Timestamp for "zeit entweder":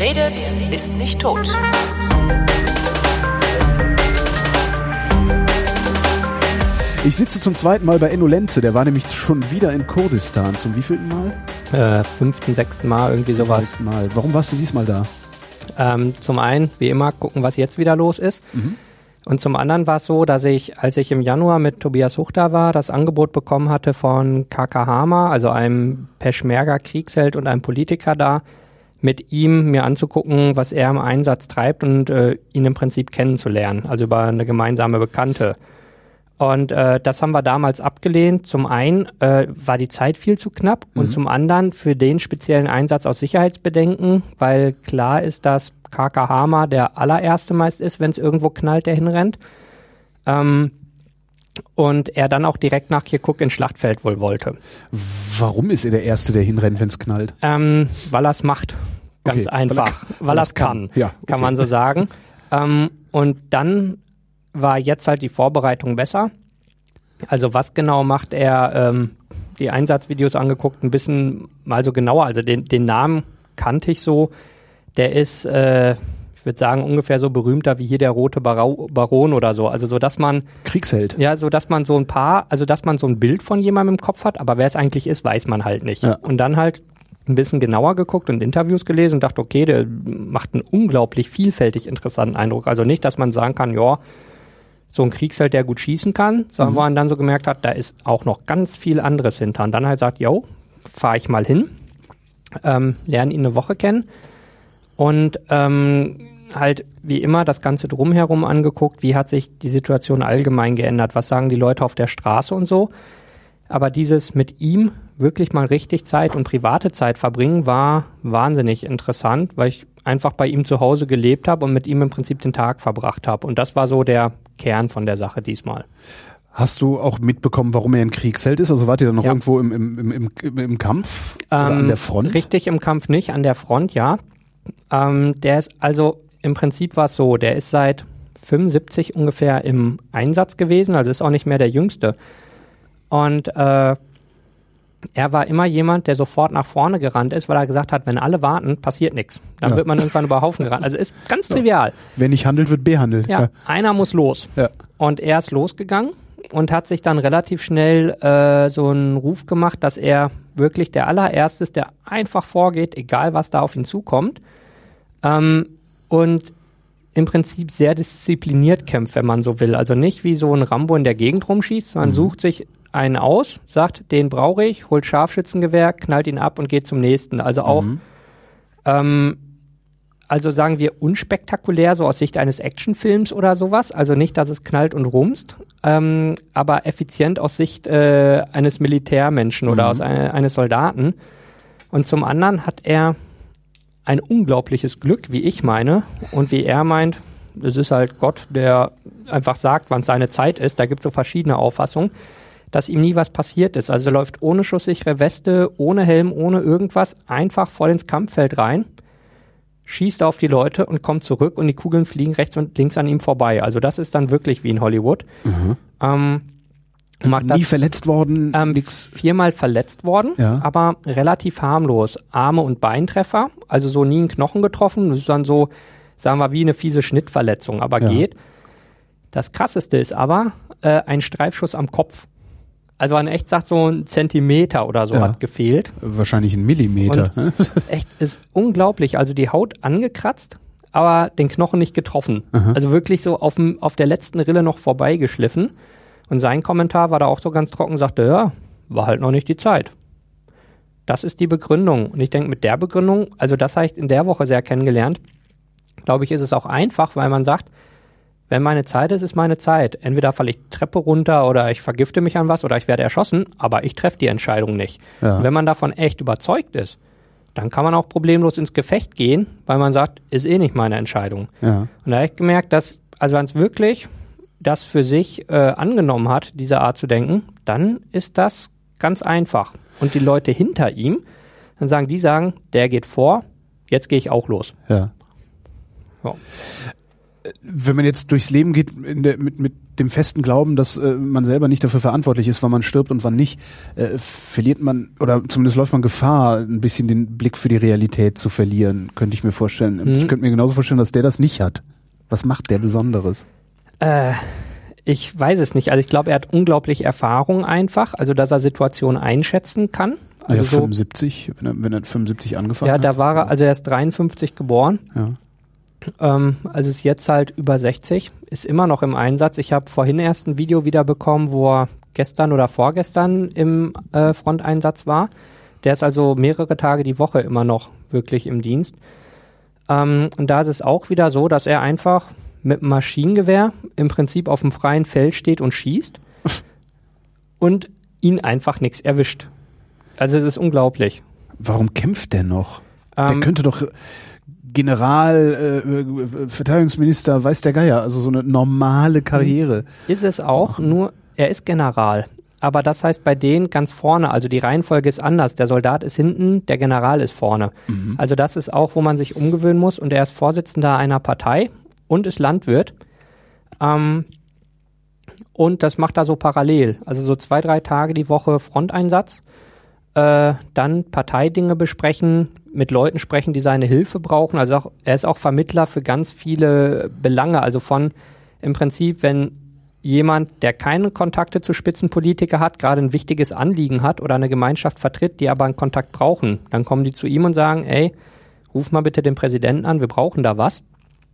259.58-260.32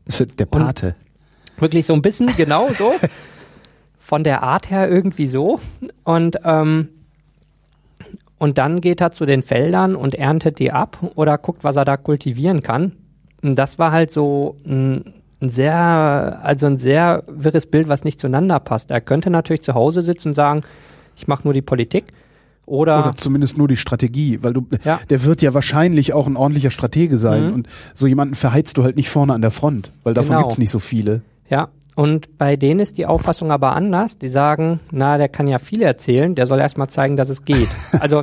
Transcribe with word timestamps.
Das 0.06 0.20
ist 0.20 0.38
der 0.38 0.46
Pate. 0.46 0.94
Und 1.56 1.62
wirklich 1.62 1.86
so 1.86 1.92
ein 1.92 2.02
bisschen, 2.02 2.34
genau 2.36 2.70
so. 2.70 2.92
Von 3.98 4.24
der 4.24 4.42
Art 4.42 4.70
her 4.70 4.88
irgendwie 4.88 5.26
so. 5.26 5.60
Und 6.04 6.38
ähm, 6.44 6.88
und 8.38 8.58
dann 8.58 8.80
geht 8.80 9.00
er 9.00 9.12
zu 9.12 9.24
den 9.24 9.42
Feldern 9.42 9.96
und 9.96 10.14
erntet 10.14 10.58
die 10.58 10.72
ab 10.72 10.98
oder 11.14 11.38
guckt, 11.38 11.64
was 11.64 11.76
er 11.76 11.84
da 11.84 11.96
kultivieren 11.96 12.62
kann. 12.62 12.92
Und 13.42 13.58
das 13.58 13.78
war 13.78 13.92
halt 13.92 14.12
so 14.12 14.56
ein, 14.66 15.14
ein 15.40 15.48
sehr, 15.48 16.40
also 16.42 16.66
ein 16.66 16.78
sehr 16.78 17.24
wirres 17.26 17.66
Bild, 17.66 17.88
was 17.88 18.04
nicht 18.04 18.20
zueinander 18.20 18.60
passt. 18.60 18.90
Er 18.90 19.00
könnte 19.00 19.30
natürlich 19.30 19.62
zu 19.62 19.74
Hause 19.74 20.02
sitzen 20.02 20.28
und 20.28 20.34
sagen, 20.34 20.60
ich 21.16 21.28
mache 21.28 21.44
nur 21.44 21.54
die 21.54 21.62
Politik. 21.62 22.06
Oder, 22.66 22.98
oder 22.98 23.14
zumindest 23.14 23.56
nur 23.56 23.68
die 23.68 23.76
Strategie, 23.76 24.40
weil 24.42 24.52
du, 24.52 24.66
ja. 24.84 24.98
der 25.08 25.22
wird 25.22 25.40
ja 25.40 25.54
wahrscheinlich 25.54 26.12
auch 26.12 26.26
ein 26.26 26.36
ordentlicher 26.36 26.70
Stratege 26.70 27.16
sein 27.16 27.46
mhm. 27.46 27.54
und 27.54 27.68
so 27.94 28.08
jemanden 28.08 28.34
verheizt 28.34 28.76
du 28.76 28.82
halt 28.82 28.96
nicht 28.96 29.08
vorne 29.08 29.34
an 29.34 29.40
der 29.40 29.52
Front, 29.52 29.92
weil 30.02 30.14
davon 30.14 30.30
genau. 30.30 30.42
gibt's 30.42 30.58
nicht 30.58 30.72
so 30.72 30.80
viele. 30.80 31.22
Ja, 31.48 31.68
und 31.94 32.36
bei 32.38 32.56
denen 32.56 32.80
ist 32.80 32.98
die 32.98 33.06
Auffassung 33.06 33.50
aber 33.50 33.74
anders. 33.74 34.18
Die 34.18 34.28
sagen, 34.28 34.80
na, 34.92 35.16
der 35.16 35.28
kann 35.28 35.48
ja 35.48 35.58
viel 35.58 35.80
erzählen, 35.80 36.34
der 36.34 36.46
soll 36.46 36.60
erstmal 36.60 36.88
zeigen, 36.88 37.16
dass 37.16 37.30
es 37.30 37.44
geht. 37.44 37.68
Also 38.00 38.22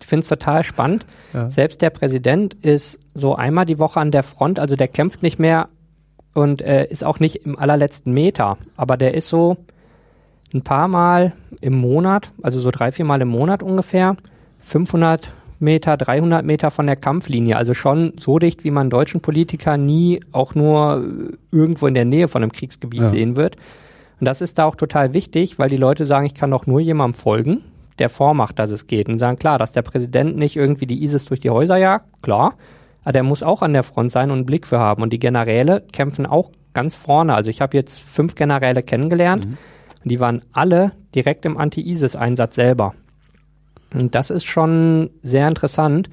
ich 0.00 0.06
finde 0.06 0.24
es 0.24 0.28
total 0.28 0.64
spannend. 0.64 1.06
Ja. 1.32 1.48
Selbst 1.48 1.80
der 1.80 1.90
Präsident 1.90 2.54
ist 2.54 2.98
so 3.14 3.36
einmal 3.36 3.64
die 3.64 3.78
Woche 3.78 4.00
an 4.00 4.10
der 4.10 4.24
Front, 4.24 4.58
also 4.58 4.74
der 4.74 4.88
kämpft 4.88 5.22
nicht 5.22 5.38
mehr 5.38 5.68
und 6.34 6.60
äh, 6.60 6.86
ist 6.86 7.04
auch 7.04 7.20
nicht 7.20 7.36
im 7.46 7.58
allerletzten 7.58 8.12
Meter, 8.12 8.58
aber 8.76 8.96
der 8.96 9.14
ist 9.14 9.28
so 9.28 9.58
ein 10.54 10.62
paar 10.62 10.88
Mal 10.88 11.32
im 11.60 11.74
Monat, 11.74 12.30
also 12.42 12.60
so 12.60 12.70
drei, 12.70 12.92
vier 12.92 13.04
Mal 13.04 13.20
im 13.20 13.28
Monat 13.28 13.62
ungefähr, 13.62 14.16
500 14.60 15.30
Meter, 15.62 15.96
300 15.96 16.44
Meter 16.44 16.70
von 16.70 16.86
der 16.86 16.96
Kampflinie. 16.96 17.56
Also 17.56 17.72
schon 17.72 18.14
so 18.18 18.38
dicht, 18.38 18.64
wie 18.64 18.70
man 18.70 18.90
deutschen 18.90 19.20
Politiker 19.20 19.76
nie 19.76 20.20
auch 20.32 20.54
nur 20.54 21.06
irgendwo 21.50 21.86
in 21.86 21.94
der 21.94 22.04
Nähe 22.04 22.28
von 22.28 22.42
einem 22.42 22.52
Kriegsgebiet 22.52 23.02
ja. 23.02 23.08
sehen 23.08 23.36
wird. 23.36 23.56
Und 24.20 24.26
das 24.26 24.40
ist 24.40 24.58
da 24.58 24.64
auch 24.64 24.76
total 24.76 25.14
wichtig, 25.14 25.58
weil 25.58 25.68
die 25.68 25.76
Leute 25.76 26.04
sagen, 26.04 26.26
ich 26.26 26.34
kann 26.34 26.50
doch 26.50 26.66
nur 26.66 26.80
jemandem 26.80 27.14
folgen, 27.14 27.62
der 27.98 28.08
vormacht, 28.08 28.58
dass 28.58 28.70
es 28.70 28.86
geht. 28.86 29.08
Und 29.08 29.18
sagen, 29.18 29.38
klar, 29.38 29.58
dass 29.58 29.72
der 29.72 29.82
Präsident 29.82 30.36
nicht 30.36 30.56
irgendwie 30.56 30.86
die 30.86 31.02
ISIS 31.02 31.26
durch 31.26 31.40
die 31.40 31.50
Häuser 31.50 31.76
jagt, 31.76 32.06
klar. 32.22 32.54
Aber 33.02 33.12
der 33.12 33.22
muss 33.22 33.42
auch 33.42 33.62
an 33.62 33.72
der 33.72 33.82
Front 33.82 34.12
sein 34.12 34.30
und 34.30 34.38
einen 34.38 34.46
Blick 34.46 34.66
für 34.66 34.78
haben. 34.78 35.02
Und 35.02 35.12
die 35.12 35.18
Generäle 35.18 35.82
kämpfen 35.92 36.26
auch 36.26 36.50
ganz 36.74 36.94
vorne. 36.94 37.34
Also 37.34 37.50
ich 37.50 37.60
habe 37.60 37.76
jetzt 37.76 38.00
fünf 38.00 38.34
Generäle 38.34 38.82
kennengelernt 38.82 39.46
mhm. 39.46 39.58
Und 40.02 40.10
die 40.10 40.20
waren 40.20 40.42
alle 40.52 40.92
direkt 41.14 41.44
im 41.44 41.56
Anti-ISIS-Einsatz 41.56 42.54
selber. 42.54 42.94
Und 43.94 44.14
das 44.14 44.30
ist 44.30 44.44
schon 44.44 45.10
sehr 45.22 45.48
interessant. 45.48 46.08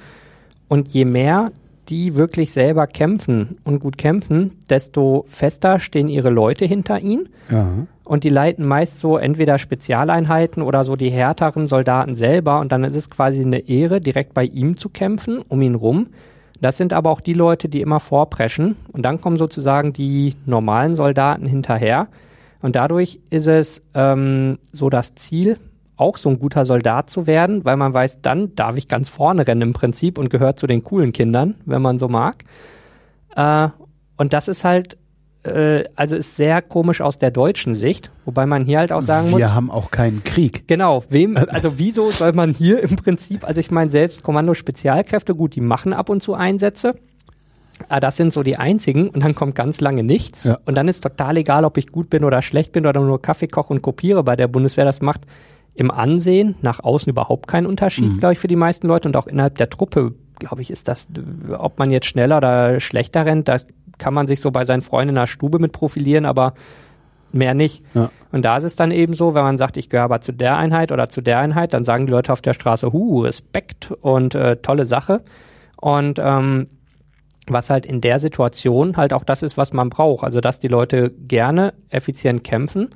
Und 0.68 0.90
je 0.90 1.06
mehr 1.06 1.52
die 1.90 2.16
wirklich 2.16 2.52
selber 2.52 2.86
kämpfen 2.86 3.58
und 3.64 3.80
gut 3.80 3.98
kämpfen, 3.98 4.52
desto 4.70 5.26
fester 5.28 5.80
stehen 5.80 6.08
ihre 6.08 6.30
Leute 6.30 6.66
hinter 6.66 7.00
ihnen. 7.00 7.30
Ja. 7.50 7.68
Und 8.04 8.24
die 8.24 8.30
leiten 8.30 8.66
meist 8.66 9.00
so 9.00 9.18
entweder 9.18 9.58
Spezialeinheiten 9.58 10.62
oder 10.62 10.84
so 10.84 10.96
die 10.96 11.10
härteren 11.10 11.68
Soldaten 11.68 12.16
selber. 12.16 12.60
Und 12.60 12.72
dann 12.72 12.84
ist 12.84 12.96
es 12.96 13.10
quasi 13.10 13.42
eine 13.42 13.68
Ehre, 13.68 14.02
direkt 14.02 14.34
bei 14.34 14.46
ihm 14.46 14.78
zu 14.78 14.90
kämpfen, 14.90 15.40
um 15.48 15.62
ihn 15.62 15.76
rum. 15.76 16.08
Das 16.62 16.78
sind 16.78 16.94
aber 16.94 17.10
auch 17.10 17.22
die 17.22 17.34
Leute, 17.34 17.70
die 17.70 17.82
immer 17.82 18.00
vorpreschen. 18.00 18.76
Und 18.92 19.04
dann 19.04 19.22
kommen 19.22 19.38
sozusagen 19.38 19.94
die 19.94 20.36
normalen 20.46 20.96
Soldaten 20.96 21.46
hinterher. 21.46 22.08
Und 22.62 22.76
dadurch 22.76 23.20
ist 23.30 23.48
es 23.48 23.82
ähm, 23.94 24.60
so 24.72 24.90
das 24.90 25.16
Ziel, 25.16 25.58
auch 26.00 26.18
so 26.18 26.30
ein 26.30 26.40
guter 26.40 26.66
Soldat 26.66 27.10
zu 27.10 27.28
werden, 27.28 27.66
weil 27.66 27.76
man 27.76 27.94
weiß, 27.94 28.22
dann 28.22 28.56
darf 28.56 28.78
ich 28.78 28.88
ganz 28.88 29.10
vorne 29.10 29.46
rennen 29.46 29.62
im 29.62 29.74
Prinzip 29.74 30.18
und 30.18 30.30
gehört 30.30 30.58
zu 30.58 30.66
den 30.66 30.84
coolen 30.84 31.12
Kindern, 31.12 31.56
wenn 31.66 31.82
man 31.82 31.98
so 31.98 32.08
mag. 32.08 32.44
Äh, 33.36 33.68
und 34.18 34.34
das 34.34 34.48
ist 34.48 34.64
halt, 34.64 34.98
äh, 35.44 35.84
also 35.96 36.16
ist 36.16 36.38
sehr 36.38 36.62
komisch 36.62 37.02
aus 37.02 37.20
der 37.20 37.32
deutschen 37.32 37.76
Sicht, 37.76 38.12
wobei 38.24 38.46
man 38.46 38.64
hier 38.64 38.80
halt 38.80 38.94
auch 38.94 39.02
sagen 39.02 39.28
Wir 39.28 39.32
muss. 39.32 39.40
Wir 39.40 39.54
haben 39.54 39.70
auch 39.72 39.92
keinen 39.92 40.24
Krieg. 40.24 40.68
Genau, 40.68 41.04
wem, 41.10 41.36
also 41.36 41.78
wieso 41.80 42.12
soll 42.12 42.32
man 42.32 42.52
hier 42.52 42.82
im 42.82 42.96
Prinzip, 42.96 43.46
also 43.46 43.60
ich 43.60 43.70
meine 43.72 43.92
selbst 43.92 44.24
Kommando 44.24 44.54
Spezialkräfte, 44.54 45.36
gut, 45.36 45.56
die 45.56 45.62
machen 45.62 45.92
ab 45.92 46.10
und 46.10 46.24
zu 46.24 46.34
Einsätze. 46.34 46.96
Aber 47.88 48.00
das 48.00 48.18
sind 48.18 48.34
so 48.34 48.44
die 48.44 48.58
einzigen 48.58 49.10
und 49.10 49.24
dann 49.24 49.36
kommt 49.36 49.56
ganz 49.56 49.80
lange 49.80 50.04
nichts. 50.04 50.44
Ja. 50.44 50.60
Und 50.66 50.76
dann 50.76 50.88
ist 50.88 51.02
total 51.02 51.38
egal, 51.38 51.66
ob 51.66 51.78
ich 51.78 51.88
gut 51.88 52.10
bin 52.10 52.24
oder 52.24 52.42
schlecht 52.42 52.72
bin 52.72 52.86
oder 52.86 53.00
nur 53.00 53.22
Kaffee 53.22 53.48
koche 53.48 53.74
und 53.74 53.82
kopiere 53.82 54.24
bei 54.24 54.36
der 54.36 54.48
Bundeswehr. 54.48 54.86
Das 54.86 55.02
macht 55.02 55.22
im 55.76 55.92
Ansehen 55.92 56.56
nach 56.62 56.82
außen 56.82 57.10
überhaupt 57.10 57.48
keinen 57.48 57.66
Unterschied, 57.66 58.14
mhm. 58.14 58.18
glaube 58.18 58.34
ich, 58.34 58.40
für 58.40 58.48
die 58.50 58.58
meisten 58.58 58.88
Leute 58.88 59.08
und 59.08 59.16
auch 59.16 59.28
innerhalb 59.28 59.58
der 59.58 59.70
Truppe, 59.70 60.14
glaube 60.38 60.62
ich, 60.62 60.72
ist 60.72 60.90
das, 60.90 61.08
ob 61.58 61.80
man 61.80 61.90
jetzt 61.90 62.08
schneller 62.08 62.38
oder 62.38 62.80
schlechter 62.82 63.26
rennt, 63.26 63.48
da 63.48 63.60
kann 63.98 64.14
man 64.14 64.28
sich 64.28 64.42
so 64.42 64.52
bei 64.52 64.66
seinen 64.66 64.82
Freunden 64.82 65.10
in 65.10 65.16
der 65.16 65.28
Stube 65.28 65.60
mit 65.60 65.72
profilieren, 65.72 66.26
aber 66.26 66.54
mehr 67.32 67.54
nicht. 67.54 67.84
Ja. 67.94 68.10
Und 68.32 68.44
da 68.44 68.58
ist 68.58 68.64
es 68.64 68.76
dann 68.76 68.92
eben 68.92 69.14
so, 69.14 69.34
wenn 69.36 69.44
man 69.44 69.58
sagt, 69.58 69.78
ich 69.78 69.90
gehöre 69.90 70.06
aber 70.06 70.22
zu 70.22 70.34
der 70.34 70.58
Einheit 70.58 70.92
oder 70.92 71.10
zu 71.10 71.22
der 71.22 71.40
Einheit, 71.40 71.74
dann 71.74 71.84
sagen 71.84 72.06
die 72.06 72.12
Leute 72.12 72.34
auf 72.34 72.42
der 72.42 72.54
Straße, 72.54 72.92
hu, 72.92 73.22
Respekt 73.22 73.92
und 74.02 74.36
äh, 74.36 74.58
tolle 74.58 74.86
Sache. 74.86 75.22
Und 75.78 76.20
ähm, 76.22 76.68
was 77.50 77.70
halt 77.70 77.86
in 77.86 78.02
der 78.02 78.20
Situation 78.20 78.98
halt 78.98 79.14
auch 79.14 79.24
das 79.24 79.42
ist, 79.42 79.58
was 79.58 79.74
man 79.74 79.90
braucht. 79.90 80.24
Also, 80.24 80.42
dass 80.42 80.60
die 80.60 80.68
Leute 80.68 81.12
gerne 81.12 81.74
effizient 81.90 82.44
kämpfen. 82.44 82.90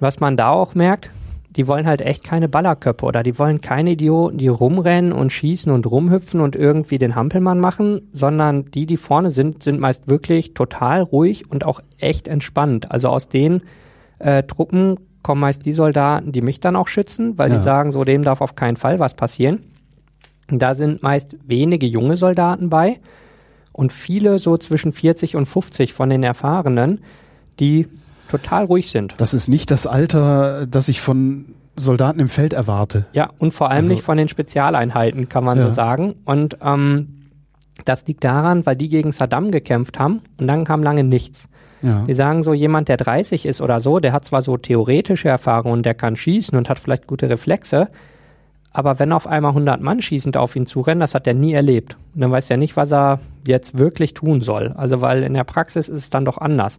Was 0.00 0.20
man 0.20 0.36
da 0.36 0.50
auch 0.50 0.74
merkt, 0.74 1.10
die 1.56 1.68
wollen 1.68 1.86
halt 1.86 2.00
echt 2.00 2.24
keine 2.24 2.48
Ballerköpfe 2.48 3.04
oder 3.04 3.22
die 3.22 3.38
wollen 3.38 3.60
keine 3.60 3.92
Idioten, 3.92 4.38
die 4.38 4.48
rumrennen 4.48 5.12
und 5.12 5.32
schießen 5.32 5.70
und 5.70 5.86
rumhüpfen 5.86 6.40
und 6.40 6.56
irgendwie 6.56 6.98
den 6.98 7.14
Hampelmann 7.14 7.60
machen, 7.60 8.08
sondern 8.12 8.64
die, 8.66 8.86
die 8.86 8.96
vorne 8.96 9.30
sind, 9.30 9.62
sind 9.62 9.78
meist 9.78 10.08
wirklich 10.08 10.54
total 10.54 11.02
ruhig 11.02 11.50
und 11.50 11.66
auch 11.66 11.80
echt 11.98 12.26
entspannt. 12.26 12.90
Also 12.90 13.08
aus 13.08 13.28
den 13.28 13.62
äh, 14.18 14.42
Truppen 14.44 14.98
kommen 15.22 15.40
meist 15.40 15.64
die 15.66 15.72
Soldaten, 15.72 16.32
die 16.32 16.42
mich 16.42 16.60
dann 16.60 16.74
auch 16.74 16.88
schützen, 16.88 17.38
weil 17.38 17.50
ja. 17.50 17.56
die 17.56 17.62
sagen, 17.62 17.92
so 17.92 18.04
dem 18.04 18.22
darf 18.22 18.40
auf 18.40 18.56
keinen 18.56 18.76
Fall 18.76 18.98
was 18.98 19.14
passieren. 19.14 19.62
Da 20.48 20.74
sind 20.74 21.02
meist 21.02 21.36
wenige 21.46 21.86
junge 21.86 22.16
Soldaten 22.16 22.70
bei 22.70 22.98
und 23.72 23.92
viele 23.92 24.38
so 24.38 24.56
zwischen 24.58 24.92
40 24.92 25.36
und 25.36 25.46
50 25.46 25.92
von 25.94 26.10
den 26.10 26.22
Erfahrenen, 26.22 27.00
die 27.60 27.88
total 28.30 28.64
ruhig 28.64 28.90
sind. 28.90 29.14
Das 29.18 29.34
ist 29.34 29.48
nicht 29.48 29.70
das 29.70 29.86
Alter, 29.86 30.66
das 30.66 30.88
ich 30.88 31.00
von 31.00 31.54
Soldaten 31.76 32.20
im 32.20 32.28
Feld 32.28 32.52
erwarte. 32.52 33.06
Ja, 33.12 33.30
und 33.38 33.52
vor 33.54 33.68
allem 33.70 33.78
Also- 33.78 33.92
nicht 33.92 34.02
von 34.02 34.16
den 34.18 34.28
Spezialeinheiten, 34.28 35.28
kann 35.28 35.44
man 35.44 35.58
Ja. 35.58 35.64
so 35.64 35.70
sagen. 35.70 36.14
Und 36.24 36.58
ähm, 36.62 37.28
das 37.84 38.06
liegt 38.06 38.24
daran, 38.24 38.64
weil 38.66 38.76
die 38.76 38.88
gegen 38.88 39.12
Saddam 39.12 39.50
gekämpft 39.50 39.98
haben 39.98 40.20
und 40.38 40.46
dann 40.46 40.64
kam 40.64 40.82
lange 40.82 41.04
nichts. 41.04 41.48
Ja. 41.82 42.04
Die 42.06 42.14
sagen 42.14 42.42
so, 42.42 42.52
jemand, 42.54 42.88
der 42.88 42.96
30 42.96 43.44
ist 43.46 43.60
oder 43.60 43.80
so, 43.80 43.98
der 43.98 44.12
hat 44.12 44.24
zwar 44.24 44.40
so 44.42 44.56
theoretische 44.56 45.28
Erfahrungen 45.28 45.72
und 45.78 45.86
der 45.86 45.94
kann 45.94 46.14
schießen 46.14 46.56
und 46.56 46.68
hat 46.68 46.78
vielleicht 46.78 47.06
gute 47.08 47.28
Reflexe, 47.28 47.88
aber 48.72 48.98
wenn 49.00 49.10
auf 49.12 49.26
einmal 49.26 49.52
100 49.52 49.80
Mann 49.80 50.00
schießend 50.00 50.36
auf 50.36 50.54
ihn 50.54 50.66
zurennen, 50.66 51.00
das 51.00 51.14
hat 51.14 51.26
er 51.26 51.34
nie 51.34 51.52
erlebt. 51.54 51.96
Und 52.14 52.20
dann 52.20 52.30
weiß 52.30 52.50
er 52.50 52.56
nicht, 52.56 52.76
was 52.76 52.92
er 52.92 53.18
jetzt 53.46 53.78
wirklich 53.78 54.14
tun 54.14 54.40
soll. 54.40 54.72
Also 54.76 55.00
weil 55.00 55.22
in 55.22 55.34
der 55.34 55.44
Praxis 55.44 55.88
ist 55.88 55.98
es 55.98 56.10
dann 56.10 56.24
doch 56.24 56.38
anders. 56.38 56.78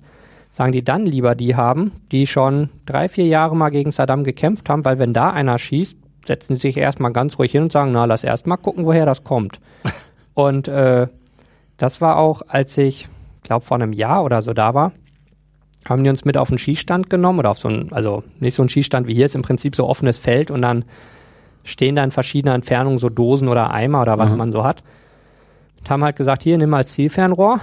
Sagen 0.51 0.71
die 0.71 0.83
dann 0.83 1.05
lieber 1.05 1.33
die 1.35 1.55
haben, 1.55 1.91
die 2.11 2.27
schon 2.27 2.69
drei, 2.85 3.09
vier 3.09 3.25
Jahre 3.25 3.55
mal 3.55 3.69
gegen 3.69 3.91
Saddam 3.91 4.23
gekämpft 4.23 4.69
haben, 4.69 4.85
weil 4.85 4.99
wenn 4.99 5.13
da 5.13 5.31
einer 5.31 5.57
schießt, 5.57 5.97
setzen 6.27 6.55
sie 6.55 6.61
sich 6.61 6.77
erstmal 6.77 7.11
ganz 7.11 7.39
ruhig 7.39 7.51
hin 7.51 7.63
und 7.63 7.71
sagen, 7.71 7.91
na, 7.91 8.05
lass 8.05 8.23
erst 8.23 8.47
mal 8.47 8.57
gucken, 8.57 8.85
woher 8.85 9.05
das 9.05 9.23
kommt. 9.23 9.59
und 10.33 10.67
äh, 10.67 11.07
das 11.77 12.01
war 12.01 12.17
auch, 12.17 12.43
als 12.47 12.77
ich, 12.77 13.07
glaube 13.41 13.65
vor 13.65 13.75
einem 13.75 13.93
Jahr 13.93 14.23
oder 14.23 14.41
so 14.41 14.53
da 14.53 14.73
war, 14.73 14.91
haben 15.89 16.03
die 16.03 16.09
uns 16.09 16.23
mit 16.23 16.37
auf 16.37 16.49
den 16.49 16.57
Skistand 16.57 17.09
genommen 17.09 17.39
oder 17.39 17.51
auf 17.51 17.59
so 17.59 17.67
ein, 17.67 17.91
also 17.91 18.23
nicht 18.39 18.55
so 18.55 18.63
ein 18.63 18.69
Skistand 18.69 19.07
wie 19.07 19.13
hier, 19.15 19.25
ist 19.25 19.35
im 19.35 19.41
Prinzip 19.41 19.75
so 19.75 19.87
offenes 19.87 20.17
Feld 20.17 20.51
und 20.51 20.61
dann 20.61 20.85
stehen 21.63 21.95
da 21.95 22.03
in 22.03 22.11
verschiedener 22.11 22.55
Entfernung 22.55 22.97
so 22.97 23.09
Dosen 23.09 23.47
oder 23.47 23.71
Eimer 23.71 24.01
oder 24.01 24.17
was 24.17 24.29
Aha. 24.29 24.37
man 24.37 24.51
so 24.51 24.63
hat. 24.63 24.83
Und 25.83 25.89
haben 25.89 26.03
halt 26.05 26.15
gesagt, 26.15 26.43
hier, 26.43 26.57
nimm 26.57 26.69
mal 26.69 26.77
als 26.77 26.93
Zielfernrohr. 26.93 27.59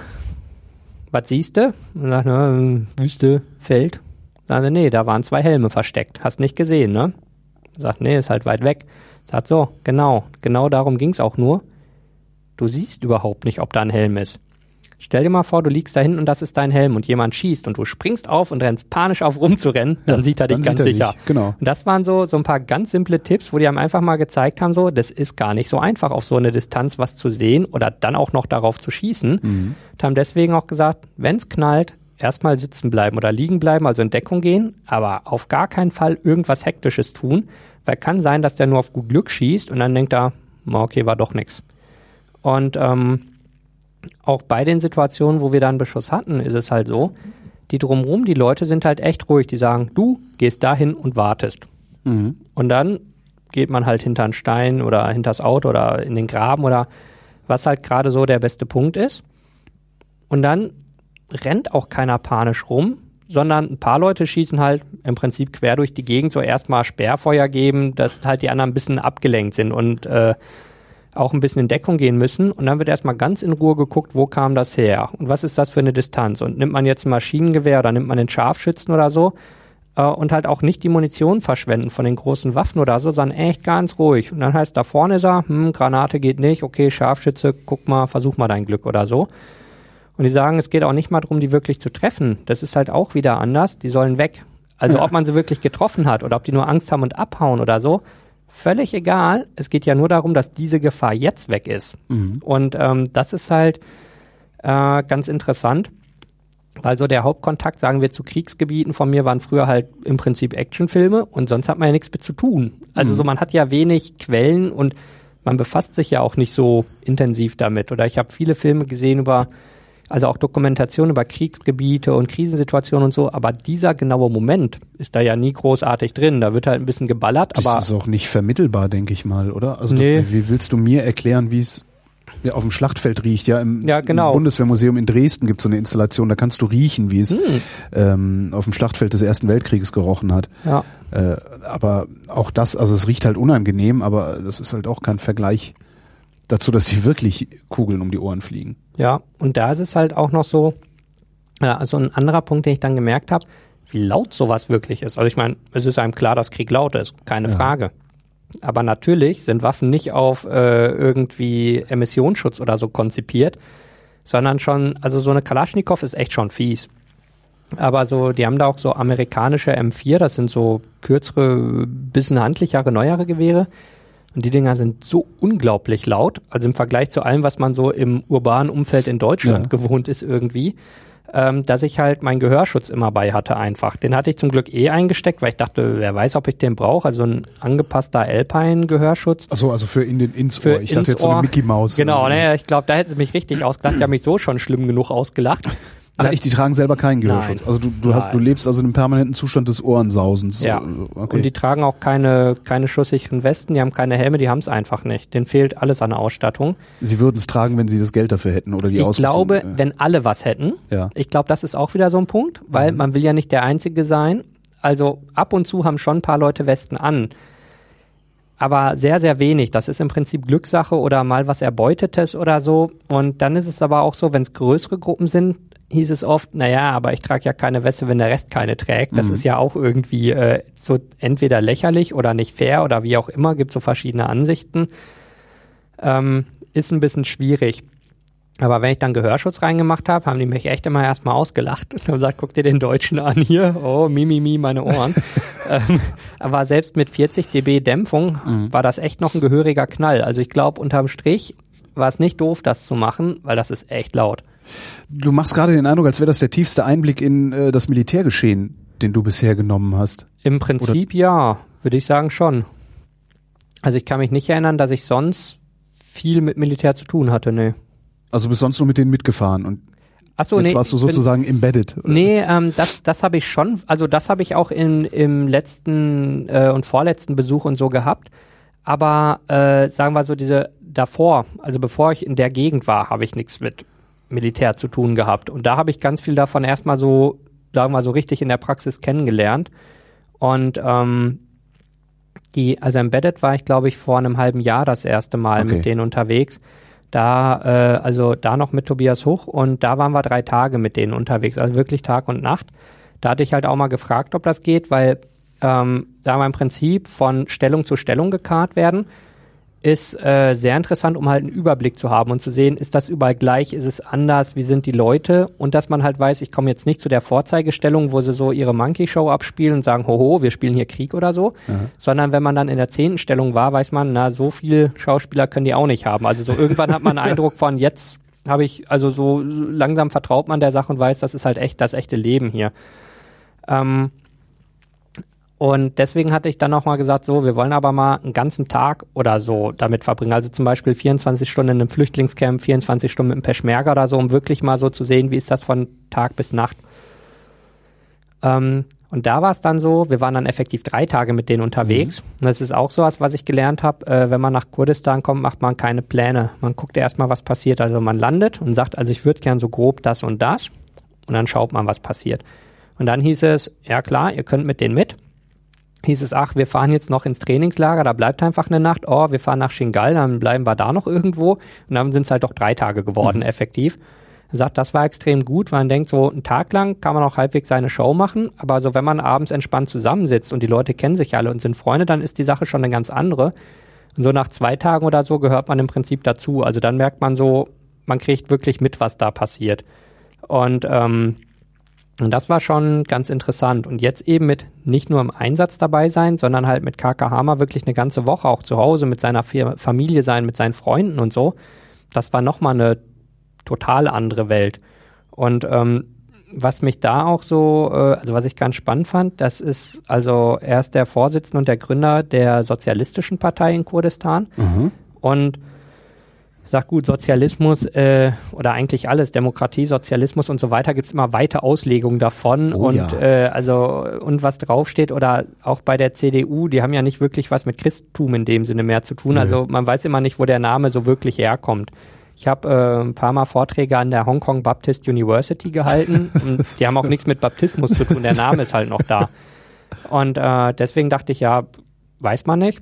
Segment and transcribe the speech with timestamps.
[1.10, 1.72] Was siehst du?
[1.94, 4.00] Und sagt, äh, Wüste, Feld.
[4.46, 6.22] Sagt nee, da waren zwei Helme versteckt.
[6.22, 7.14] Hast nicht gesehen, ne?
[7.78, 8.84] Sagt, nee, ist halt weit weg.
[9.24, 11.62] Sagt so, genau, genau darum ging's auch nur.
[12.58, 14.38] Du siehst überhaupt nicht, ob da ein Helm ist.
[15.02, 17.34] Stell dir mal vor, du liegst da hinten und das ist dein Helm und jemand
[17.34, 20.78] schießt und du springst auf und rennst panisch auf rumzurennen, dann sieht er dich ganz
[20.78, 21.14] er sicher.
[21.16, 21.54] dich, genau.
[21.58, 24.16] Und das waren so, so ein paar ganz simple Tipps, wo die einem einfach mal
[24.16, 27.30] gezeigt haben, so, das ist gar nicht so einfach, auf so eine Distanz was zu
[27.30, 29.40] sehen oder dann auch noch darauf zu schießen.
[29.42, 29.74] Mhm.
[29.92, 34.10] Und haben deswegen auch gesagt, wenn's knallt, erstmal sitzen bleiben oder liegen bleiben, also in
[34.10, 37.48] Deckung gehen, aber auf gar keinen Fall irgendwas Hektisches tun,
[37.86, 40.34] weil kann sein, dass der nur auf gut Glück schießt und dann denkt er,
[40.66, 41.62] "Na, okay, war doch nix.
[42.42, 43.22] Und ähm,
[44.24, 47.12] auch bei den Situationen, wo wir dann Beschuss hatten, ist es halt so,
[47.70, 49.46] die drumherum, die Leute sind halt echt ruhig.
[49.46, 51.66] Die sagen, du gehst dahin und wartest.
[52.04, 52.36] Mhm.
[52.54, 53.00] Und dann
[53.52, 56.88] geht man halt hinter einen Stein oder hinters Auto oder in den Graben oder
[57.46, 59.22] was halt gerade so der beste Punkt ist.
[60.28, 60.72] Und dann
[61.32, 65.94] rennt auch keiner panisch rum, sondern ein paar Leute schießen halt im Prinzip quer durch
[65.94, 70.06] die Gegend, so erstmal Sperrfeuer geben, dass halt die anderen ein bisschen abgelenkt sind und
[70.06, 70.34] äh,
[71.14, 72.52] auch ein bisschen in Deckung gehen müssen.
[72.52, 75.58] Und dann wird erstmal ganz in Ruhe geguckt, wo kam das her und was ist
[75.58, 76.40] das für eine Distanz.
[76.40, 79.34] Und nimmt man jetzt ein Maschinengewehr oder nimmt man den Scharfschützen oder so,
[79.96, 83.36] äh, und halt auch nicht die Munition verschwenden von den großen Waffen oder so, sondern
[83.36, 84.32] echt ganz ruhig.
[84.32, 88.06] Und dann heißt da vorne ist er, hm, Granate geht nicht, okay, Scharfschütze, guck mal,
[88.06, 89.28] versuch mal dein Glück oder so.
[90.16, 92.38] Und die sagen, es geht auch nicht mal darum, die wirklich zu treffen.
[92.46, 93.78] Das ist halt auch wieder anders.
[93.78, 94.44] Die sollen weg.
[94.76, 97.60] Also ob man sie wirklich getroffen hat oder ob die nur Angst haben und abhauen
[97.60, 98.00] oder so,
[98.50, 99.46] völlig egal.
[99.56, 101.94] Es geht ja nur darum, dass diese Gefahr jetzt weg ist.
[102.44, 103.80] Und ähm, das ist halt
[104.62, 105.90] äh, ganz interessant.
[106.82, 110.54] Weil so der Hauptkontakt, sagen wir, zu Kriegsgebieten von mir waren früher halt im Prinzip
[110.54, 112.72] Actionfilme und sonst hat man ja nichts mit zu tun.
[112.94, 114.94] Also so man hat ja wenig Quellen und
[115.44, 117.92] man befasst sich ja auch nicht so intensiv damit.
[117.92, 119.48] Oder ich habe viele Filme gesehen über,
[120.10, 125.20] also auch Dokumentationen über Kriegsgebiete und Krisensituationen und so, aber dieser genaue Moment ist da
[125.20, 126.40] ja nie großartig drin.
[126.40, 129.50] Da wird halt ein bisschen geballert, Das aber ist auch nicht vermittelbar, denke ich mal,
[129.52, 129.80] oder?
[129.80, 130.16] Also Nee.
[130.20, 131.84] du, wie willst du mir erklären, wie es
[132.42, 133.46] ja, auf dem Schlachtfeld riecht?
[133.48, 134.28] Ja, im, Ja, genau.
[134.28, 137.30] im Bundeswehrmuseum in Dresden gibt es so eine Installation, da kannst du riechen, wie es
[137.32, 137.38] Hm.
[137.92, 140.48] ähm, auf dem Schlachtfeld des Ersten Weltkrieges gerochen hat.
[140.64, 140.84] ja.
[141.12, 145.18] Äh, aber auch das, also es riecht halt unangenehm, aber das ist halt auch kein
[145.18, 145.74] Vergleich
[146.52, 148.76] dazu, dass die wirklich Kugeln um die Ohren fliegen.
[148.96, 150.74] Ja, und da ist es halt auch noch so,
[151.60, 153.46] ja, also ein anderer Punkt, den ich dann gemerkt habe,
[153.90, 155.18] wie laut sowas wirklich ist.
[155.18, 157.56] Also ich meine, es ist einem klar, dass Krieg laut ist, keine Ja.
[157.56, 157.90] Frage.
[158.62, 163.56] Aber natürlich sind Waffen nicht auf äh, irgendwie Emissionsschutz oder so konzipiert,
[164.24, 166.88] sondern schon, also so eine Kalaschnikow ist echt schon fies.
[167.76, 172.90] Aber so, die haben da auch so amerikanische M4, das sind so kürzere, bisschen handlichere,
[172.90, 173.68] neuere Gewehre.
[174.34, 177.90] Und die Dinger sind so unglaublich laut, also im Vergleich zu allem, was man so
[177.90, 179.68] im urbanen Umfeld in Deutschland Ja.
[179.68, 180.76] gewohnt ist irgendwie,
[181.32, 183.96] ähm, dass ich halt meinen Gehörschutz immer bei hatte einfach.
[183.96, 186.76] Den hatte ich zum Glück eh eingesteckt, weil ich dachte, wer weiß, ob ich den
[186.76, 187.06] brauche.
[187.06, 189.46] Also ein angepasster Alpine-Gehörschutz.
[189.50, 190.80] Achso, also für in den ins Ohr.
[190.80, 191.42] Ich dachte jetzt so eine.
[191.42, 191.96] Mickey Maus.
[191.96, 193.98] Genau, ne, ich glaube, da hätten sie mich richtig ausgelacht.
[193.98, 195.64] Die haben mich so schon schlimm genug ausgelacht.
[196.26, 197.60] Ach echt, die tragen selber keinen Gehörschutz.
[197.60, 197.66] Nein.
[197.68, 200.62] Also du, du hast, du lebst also in einem permanenten Zustand des Ohrensausens.
[200.62, 200.82] Ja.
[201.14, 201.36] Okay.
[201.36, 204.68] Und die tragen auch keine, keine schusssicheren Westen, die haben keine Helme, die haben es
[204.68, 205.34] einfach nicht.
[205.34, 206.76] Denen fehlt alles an der Ausstattung.
[207.00, 209.24] sie würden es tragen, wenn sie das Geld dafür hätten oder die ich Ausrüstung.
[209.24, 211.10] glaube, äh, wenn alle was hätten, Ja.
[211.14, 213.62] ich glaube, das ist auch wieder so ein Punkt, weil man will ja nicht der
[213.62, 214.44] Einzige sein.
[214.82, 217.28] Also ab und zu haben schon ein paar Leute Westen an.
[218.58, 219.70] Aber sehr, sehr wenig.
[219.70, 222.90] Das ist im Prinzip Glückssache oder mal was Erbeutetes oder so.
[223.08, 225.56] Und dann ist es aber auch so, wenn es größere Gruppen sind,
[225.90, 229.16] hieß es oft, naja, aber ich trage ja keine Weste, wenn der Rest keine trägt.
[229.16, 233.28] Das ist ja auch irgendwie äh, so entweder lächerlich oder nicht fair oder wie auch
[233.28, 234.86] immer, gibt so verschiedene Ansichten.
[236.00, 237.82] Ähm, ist ein bisschen schwierig.
[238.60, 242.06] Aber wenn ich dann Gehörschutz reingemacht habe, haben die mich echt immer erstmal ausgelacht und
[242.06, 245.14] haben gesagt, guck dir den Deutschen an hier, oh, mi, mi, mi, meine Ohren.
[245.68, 246.00] ähm,
[246.38, 248.72] aber selbst mit 40 dB Dämpfung mhm.
[248.72, 250.22] war das echt noch ein gehöriger Knall.
[250.22, 251.56] Also ich glaube, unterm Strich
[251.94, 254.44] war es nicht doof, das zu machen, weil das ist echt laut.
[255.08, 258.76] Du machst gerade den Eindruck, als wäre das der tiefste Einblick in äh, das Militärgeschehen,
[259.02, 260.26] den du bisher genommen hast.
[260.42, 261.18] Im Prinzip Oder?
[261.18, 262.64] ja, würde ich sagen schon.
[263.82, 265.58] Also ich kann mich nicht erinnern, dass ich sonst
[265.92, 267.74] viel mit Militär zu tun hatte, nee.
[268.30, 269.80] Also bist sonst nur mit denen mitgefahren und
[270.36, 271.98] Ach so, jetzt nee, warst du sozusagen bin, embedded.
[271.98, 272.08] Oder?
[272.08, 276.48] Nee, ähm, das, das habe ich schon, also das habe ich auch in, im letzten
[276.48, 278.30] äh, und vorletzten Besuch und so gehabt.
[278.82, 283.24] Aber äh, sagen wir so, diese davor, also bevor ich in der Gegend war, habe
[283.24, 283.84] ich nichts mit
[284.30, 285.50] Militär zu tun gehabt.
[285.50, 287.40] Und da habe ich ganz viel davon erstmal so,
[287.72, 289.70] sagen wir so, richtig in der Praxis kennengelernt.
[290.38, 291.40] Und ähm,
[292.54, 295.74] die, also Embedded war ich, glaube ich, vor einem halben Jahr das erste Mal okay.
[295.74, 296.60] mit denen unterwegs.
[297.10, 300.96] Da, äh, also da noch mit Tobias Hoch und da waren wir drei Tage mit
[300.96, 302.68] denen unterwegs, also wirklich Tag und Nacht.
[303.20, 305.18] Da hatte ich halt auch mal gefragt, ob das geht, weil
[305.60, 309.06] ähm, da wir im Prinzip von Stellung zu Stellung gekarrt werden
[309.82, 313.08] ist äh, sehr interessant, um halt einen Überblick zu haben und zu sehen, ist das
[313.08, 316.52] überall gleich, ist es anders, wie sind die Leute und dass man halt weiß, ich
[316.52, 320.06] komme jetzt nicht zu der Vorzeigestellung, wo sie so ihre Monkey Show abspielen und sagen,
[320.06, 321.74] hoho, wir spielen hier Krieg oder so, ja.
[321.98, 325.46] sondern wenn man dann in der zehnten Stellung war, weiß man, na, so viel Schauspieler
[325.46, 326.26] können die auch nicht haben.
[326.26, 330.46] Also so irgendwann hat man einen Eindruck von, jetzt habe ich, also so langsam vertraut
[330.46, 332.72] man der Sache und weiß, das ist halt echt das echte Leben hier.
[333.66, 334.10] Ähm,
[335.60, 339.04] und deswegen hatte ich dann nochmal gesagt, so, wir wollen aber mal einen ganzen Tag
[339.12, 340.32] oder so damit verbringen.
[340.32, 344.30] Also zum Beispiel 24 Stunden in einem Flüchtlingscamp, 24 Stunden im Peschmerga oder so, um
[344.30, 346.78] wirklich mal so zu sehen, wie ist das von Tag bis Nacht.
[348.40, 351.62] Ähm, und da war es dann so, wir waren dann effektiv drei Tage mit denen
[351.62, 352.22] unterwegs.
[352.22, 352.28] Mhm.
[352.40, 354.06] Und das ist auch so was, was ich gelernt habe.
[354.06, 356.52] Äh, wenn man nach Kurdistan kommt, macht man keine Pläne.
[356.62, 357.82] Man guckt erstmal, was passiert.
[357.82, 360.70] Also man landet und sagt, also ich würde gern so grob das und das.
[361.26, 362.44] Und dann schaut man, was passiert.
[362.98, 365.16] Und dann hieß es, ja klar, ihr könnt mit denen mit
[366.04, 369.06] hieß es, ach, wir fahren jetzt noch ins Trainingslager, da bleibt einfach eine Nacht.
[369.06, 371.52] Oh, wir fahren nach Shingal, dann bleiben wir da noch irgendwo.
[371.88, 373.44] Und dann sind es halt doch drei Tage geworden, mhm.
[373.44, 373.98] effektiv.
[374.52, 377.22] Er sagt, das war extrem gut, weil man denkt, so einen Tag lang kann man
[377.22, 380.92] auch halbwegs seine Show machen, aber so wenn man abends entspannt zusammensitzt und die Leute
[380.92, 383.52] kennen sich alle und sind Freunde, dann ist die Sache schon eine ganz andere.
[384.16, 386.64] Und so nach zwei Tagen oder so gehört man im Prinzip dazu.
[386.64, 387.68] Also dann merkt man so,
[388.06, 389.84] man kriegt wirklich mit, was da passiert.
[390.48, 391.36] Und ähm,
[392.22, 393.86] und das war schon ganz interessant.
[393.86, 397.60] Und jetzt eben mit nicht nur im Einsatz dabei sein, sondern halt mit KK Hammer
[397.60, 401.32] wirklich eine ganze Woche auch zu Hause mit seiner Familie sein, mit seinen Freunden und
[401.32, 401.54] so.
[402.12, 402.98] Das war nochmal eine
[403.64, 404.80] total andere Welt.
[405.30, 406.16] Und ähm,
[406.52, 410.58] was mich da auch so, äh, also was ich ganz spannend fand, das ist, also
[410.60, 414.48] er ist der Vorsitzende und der Gründer der Sozialistischen Partei in Kurdistan.
[414.56, 414.90] Mhm.
[415.20, 415.58] Und
[416.70, 421.64] sagt gut, Sozialismus äh, oder eigentlich alles, Demokratie, Sozialismus und so weiter, gibt's immer weite
[421.64, 423.20] Auslegungen davon oh, und ja.
[423.20, 427.50] äh, also und was draufsteht oder auch bei der CDU, die haben ja nicht wirklich
[427.50, 429.34] was mit Christentum in dem Sinne mehr zu tun.
[429.34, 429.40] Nö.
[429.40, 431.90] Also man weiß immer nicht, wo der Name so wirklich herkommt.
[432.36, 436.78] Ich habe äh, ein paar Mal Vorträge an der Hong Kong Baptist University gehalten und
[436.78, 438.22] die haben auch nichts mit Baptismus zu tun.
[438.22, 439.28] Der Name ist halt noch da.
[440.08, 441.64] Und äh, deswegen dachte ich, ja,
[442.20, 442.80] weiß man nicht.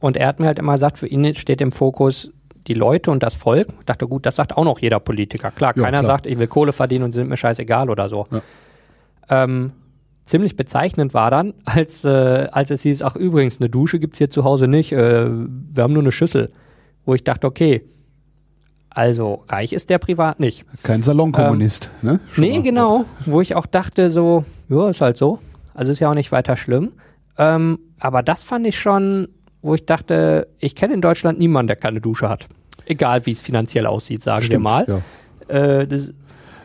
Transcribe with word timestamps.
Und 0.00 0.16
er 0.16 0.26
hat 0.26 0.40
mir 0.40 0.46
halt 0.46 0.58
immer 0.58 0.74
gesagt, 0.74 0.98
für 0.98 1.06
ihn 1.06 1.34
steht 1.34 1.60
im 1.60 1.70
Fokus 1.70 2.32
die 2.68 2.74
Leute 2.74 3.10
und 3.10 3.22
das 3.22 3.34
Volk. 3.34 3.68
Ich 3.80 3.86
dachte, 3.86 4.06
gut, 4.06 4.26
das 4.26 4.36
sagt 4.36 4.56
auch 4.56 4.64
noch 4.64 4.78
jeder 4.78 5.00
Politiker. 5.00 5.50
Klar, 5.50 5.72
ja, 5.76 5.82
keiner 5.82 6.00
klar. 6.00 6.16
sagt, 6.16 6.26
ich 6.26 6.38
will 6.38 6.46
Kohle 6.46 6.72
verdienen 6.72 7.04
und 7.04 7.12
sind 7.14 7.28
mir 7.28 7.36
scheißegal 7.36 7.90
oder 7.90 8.08
so. 8.08 8.26
Ja. 8.30 8.42
Ähm, 9.30 9.72
ziemlich 10.24 10.56
bezeichnend 10.56 11.14
war 11.14 11.30
dann, 11.30 11.54
als, 11.64 12.04
äh, 12.04 12.46
als 12.52 12.70
es 12.70 12.82
hieß, 12.82 13.02
ach 13.02 13.16
übrigens, 13.16 13.60
eine 13.60 13.70
Dusche 13.70 13.98
gibt's 13.98 14.18
hier 14.18 14.30
zu 14.30 14.44
Hause 14.44 14.68
nicht, 14.68 14.92
äh, 14.92 15.26
wir 15.28 15.82
haben 15.82 15.92
nur 15.92 16.02
eine 16.02 16.12
Schüssel. 16.12 16.52
Wo 17.04 17.14
ich 17.14 17.24
dachte, 17.24 17.46
okay, 17.46 17.82
also 18.90 19.44
reich 19.48 19.72
ist 19.72 19.88
der 19.88 19.98
privat 19.98 20.40
nicht. 20.40 20.66
Kein 20.82 21.02
Salonkommunist, 21.02 21.88
ähm, 22.02 22.10
ne? 22.10 22.20
Schon 22.32 22.44
nee, 22.44 22.60
genau. 22.60 23.06
Wo 23.24 23.40
ich 23.40 23.54
auch 23.54 23.64
dachte, 23.64 24.10
so, 24.10 24.44
ja, 24.68 24.90
ist 24.90 25.00
halt 25.00 25.16
so. 25.16 25.38
Also 25.72 25.92
ist 25.92 26.00
ja 26.00 26.10
auch 26.10 26.14
nicht 26.14 26.32
weiter 26.32 26.56
schlimm. 26.56 26.92
Ähm, 27.38 27.78
aber 27.98 28.22
das 28.22 28.42
fand 28.42 28.66
ich 28.66 28.78
schon, 28.78 29.28
wo 29.62 29.74
ich 29.74 29.86
dachte, 29.86 30.48
ich 30.58 30.74
kenne 30.74 30.92
in 30.92 31.00
Deutschland 31.00 31.38
niemanden, 31.38 31.68
der 31.68 31.76
keine 31.76 32.00
Dusche 32.02 32.28
hat 32.28 32.46
egal 32.88 33.26
wie 33.26 33.30
es 33.30 33.40
finanziell 33.40 33.86
aussieht, 33.86 34.22
sagen 34.22 34.42
Stimmt, 34.42 34.64
wir 34.64 34.70
mal. 34.70 35.02
Ja. 35.48 35.54
Äh, 35.54 35.86
das, 35.86 36.12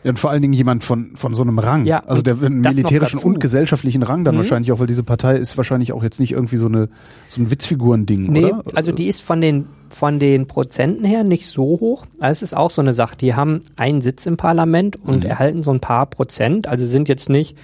ja, 0.04 0.10
und 0.10 0.20
vor 0.20 0.32
allen 0.32 0.42
Dingen 0.42 0.54
jemand 0.54 0.84
von, 0.84 1.16
von 1.16 1.34
so 1.34 1.44
einem 1.44 1.60
Rang. 1.60 1.86
Ja, 1.86 2.04
also 2.06 2.22
der 2.22 2.36
militärischen 2.36 3.20
und 3.20 3.40
gesellschaftlichen 3.40 4.04
Rang 4.04 4.26
dann 4.26 4.36
mhm. 4.36 4.40
wahrscheinlich 4.40 4.72
auch, 4.74 4.80
weil 4.80 4.88
diese 4.88 5.04
Partei 5.04 5.38
ist 5.38 5.56
wahrscheinlich 5.56 5.94
auch 5.94 6.04
jetzt 6.04 6.20
nicht 6.20 6.34
irgendwie 6.34 6.58
so 6.58 6.68
eine 6.68 6.90
so 7.30 7.42
ein 7.42 7.50
Witzfigurending, 7.50 8.32
nee, 8.32 8.46
oder? 8.46 8.64
Also 8.76 8.92
die 8.92 9.08
ist 9.08 9.22
von 9.22 9.40
den 9.40 9.68
von 9.90 10.20
den 10.20 10.48
Prozenten 10.48 11.06
her 11.06 11.24
nicht 11.24 11.48
so 11.48 11.64
hoch. 11.64 12.06
Es 12.20 12.42
ist 12.42 12.56
auch 12.56 12.72
so 12.72 12.82
eine 12.82 12.94
Sache. 12.94 13.16
Die 13.16 13.36
haben 13.36 13.62
einen 13.76 14.02
Sitz 14.02 14.26
im 14.26 14.38
Parlament 14.38 14.98
und 14.98 15.24
mhm. 15.24 15.30
erhalten 15.30 15.62
so 15.62 15.72
ein 15.72 15.80
paar 15.80 16.08
Prozent. 16.08 16.68
Also 16.68 16.86
sind 16.86 17.08
jetzt 17.08 17.30
nicht 17.30 17.56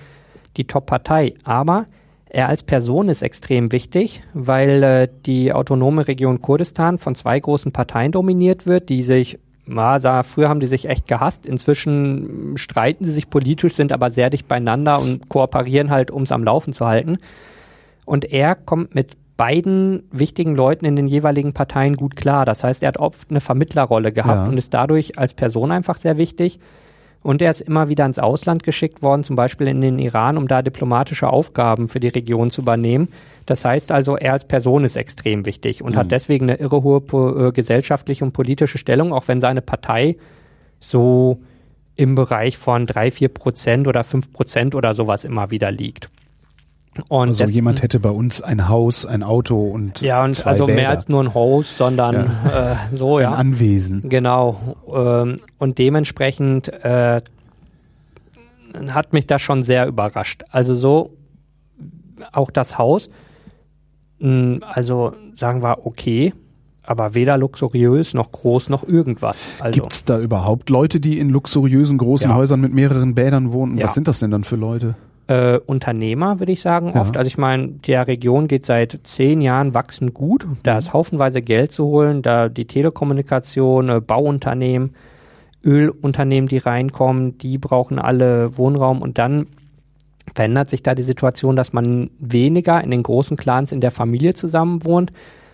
die 0.56 0.66
Top-Partei. 0.66 1.34
Aber 1.44 1.88
er 2.30 2.48
als 2.48 2.64
Person 2.64 3.10
ist 3.10 3.24
extrem 3.24 3.72
wichtig, 3.72 4.22
weil 4.34 4.84
äh, 4.84 5.08
die 5.26 5.52
autonome 5.52 6.08
Region 6.08 6.42
Kurdistan 6.42 7.00
von 7.00 7.16
zwei 7.16 7.40
großen 7.40 7.72
Parteien 7.72 8.12
dominiert 8.12 8.68
wird, 8.68 8.90
die 8.90 9.02
sich, 9.02 9.40
na, 9.66 10.24
früher 10.24 10.48
haben 10.48 10.60
die 10.60 10.68
sich 10.68 10.88
echt 10.88 11.08
gehasst, 11.08 11.48
inzwischen 11.48 12.56
streiten 12.56 13.04
sie 13.04 13.12
sich 13.12 13.32
politisch, 13.32 13.74
sind 13.74 13.92
aber 13.92 14.12
sehr 14.12 14.30
dicht 14.30 14.48
beieinander 14.48 15.00
und 15.00 15.28
kooperieren 15.28 15.90
halt, 15.90 16.12
um 16.12 16.24
es 16.24 16.32
am 16.32 16.44
Laufen 16.44 16.72
zu 16.74 16.86
halten. 16.86 17.18
Und 18.06 18.26
er 18.26 18.56
kommt 18.56 18.94
mit 18.94 19.18
beiden 19.36 20.04
wichtigen 20.12 20.56
Leuten 20.56 20.86
in 20.86 20.96
den 20.96 21.08
jeweiligen 21.08 21.54
Parteien 21.54 21.96
gut 21.96 22.16
klar. 22.16 22.46
Das 22.46 22.64
heißt, 22.64 22.84
er 22.84 22.90
hat 22.90 22.98
oft 22.98 23.32
eine 23.32 23.40
Vermittlerrolle 23.40 24.12
gehabt 24.12 24.44
ja. 24.44 24.48
und 24.48 24.58
ist 24.58 24.74
dadurch 24.74 25.18
als 25.18 25.34
Person 25.34 25.72
einfach 25.72 25.98
sehr 25.98 26.18
wichtig. 26.18 26.60
Und 27.22 27.42
er 27.42 27.52
ist 27.52 27.62
immer 27.62 27.90
wieder 27.90 28.06
ins 28.06 28.18
Ausland 28.20 28.64
geschickt 28.64 29.02
worden, 29.02 29.24
zum 29.24 29.36
Beispiel 29.36 29.68
in 29.68 29.82
den 29.82 30.00
Iran, 30.00 30.38
um 30.38 30.48
da 30.48 30.62
diplomatische 30.62 31.30
Aufgaben 31.30 31.90
für 31.90 32.00
die 32.00 32.08
Region 32.08 32.50
zu 32.50 32.62
übernehmen. 32.62 33.10
Das 33.46 33.66
heißt 33.66 33.92
also, 33.92 34.16
er 34.16 34.34
als 34.34 34.46
Person 34.46 34.86
ist 34.86 34.96
extrem 34.96 35.46
wichtig 35.46 35.84
und 35.84 35.96
mhm. 35.96 35.98
hat 35.98 36.12
deswegen 36.12 36.50
eine 36.50 36.60
irre 36.60 36.82
hohe 36.84 37.48
äh, 37.48 37.52
gesellschaftliche 37.52 38.24
und 38.24 38.32
politische 38.32 38.78
Stellung, 38.78 39.12
auch 39.12 39.28
wenn 39.28 39.42
seine 39.42 39.62
Partei 39.62 40.16
so 40.80 41.42
im 41.96 42.16
Bereich 42.16 42.58
von 42.58 42.86
drei, 42.86 43.12
vier 43.12 43.28
Prozent 43.28 43.88
oder 43.88 44.06
fünf 44.06 44.32
Prozent 44.32 44.74
oder 44.74 44.94
sowas 44.94 45.26
immer 45.26 45.52
wieder 45.52 45.72
liegt. 45.72 46.10
Und 47.08 47.30
also 47.30 47.46
jemand 47.46 47.82
hätte 47.82 48.00
bei 48.00 48.10
uns 48.10 48.42
ein 48.42 48.68
Haus, 48.68 49.06
ein 49.06 49.24
Auto 49.24 49.70
und 49.70 50.02
ja 50.02 50.24
und 50.24 50.46
also 50.46 50.66
Bäder. 50.66 50.76
mehr 50.76 50.90
als 50.90 51.10
nur 51.10 51.24
ein 51.24 51.34
Haus, 51.34 51.78
sondern 51.78 52.32
ja. 52.46 52.72
äh, 52.74 52.76
so 52.96 53.20
ja 53.20 53.30
ein 53.30 53.36
Anwesen. 53.36 54.10
Genau 54.10 54.76
ähm, 54.94 55.40
und 55.58 55.78
dementsprechend 55.78 56.70
äh, 56.84 57.22
hat 58.90 59.14
mich 59.14 59.28
das 59.28 59.42
schon 59.42 59.64
sehr 59.64 59.88
überrascht. 59.88 60.44
Also 60.52 60.74
so 60.74 61.12
auch 62.32 62.52
das 62.52 62.78
Haus, 62.78 63.10
mh, 64.20 64.66
also 64.66 65.14
sagen 65.36 65.64
wir 65.64 65.86
okay, 65.86 66.34
aber 66.84 67.14
weder 67.14 67.38
luxuriös 67.38 68.14
noch 68.16 68.32
groß 68.32 68.70
noch 68.70 68.84
irgendwas. 68.84 69.46
Also, 69.60 69.80
Gibt 69.82 69.94
es 69.94 70.06
da 70.06 70.20
überhaupt 70.20 70.70
Leute, 70.72 71.00
die 71.00 71.20
in 71.20 71.30
luxuriösen 71.30 72.00
großen 72.00 72.32
Ja. 72.32 72.36
Häusern 72.36 72.60
mit 72.62 72.74
mehreren 72.74 73.14
Bädern 73.14 73.52
wohnen? 73.52 73.78
Ja. 73.78 73.84
Was 73.84 73.94
sind 73.94 74.08
das 74.08 74.20
denn 74.20 74.32
dann 74.32 74.44
für 74.44 74.56
Leute? 74.56 74.96
Äh, 75.30 75.60
Unternehmer, 75.66 76.40
würde 76.40 76.52
ich 76.52 76.60
sagen, 76.62 76.94
Ja. 76.96 77.02
oft. 77.02 77.16
Also 77.16 77.28
ich 77.28 77.38
meine, 77.38 77.68
der 77.86 78.08
Region 78.08 78.48
geht 78.48 78.66
seit 78.66 79.00
zehn 79.04 79.42
Jahren 79.42 79.76
wachsend 79.76 80.14
gut. 80.16 80.48
Da 80.64 80.78
ist 80.78 80.92
haufenweise 80.92 81.42
Geld 81.44 81.72
zu 81.72 81.86
holen, 81.86 82.22
da 82.24 82.50
die 82.50 82.66
Telekommunikation, 82.66 83.90
äh, 83.90 84.02
Bauunternehmen, 84.02 84.96
Ölunternehmen, 85.64 86.48
die 86.48 86.58
reinkommen, 86.58 87.38
die 87.38 87.58
brauchen 87.58 88.00
alle 88.00 88.58
Wohnraum 88.58 89.02
und 89.02 89.18
dann 89.18 89.48
verändert 90.34 90.70
sich 90.70 90.84
da 90.84 90.96
die 90.96 91.04
Situation, 91.04 91.56
dass 91.56 91.74
man 91.74 92.10
weniger 92.20 92.84
in 92.84 92.92
den 92.92 93.04
großen 93.04 93.36
Clans 93.38 93.72
in 93.72 93.82
der 93.82 93.92
Familie 93.92 94.34
zusammen 94.36 94.84
wohnt, 94.86 95.12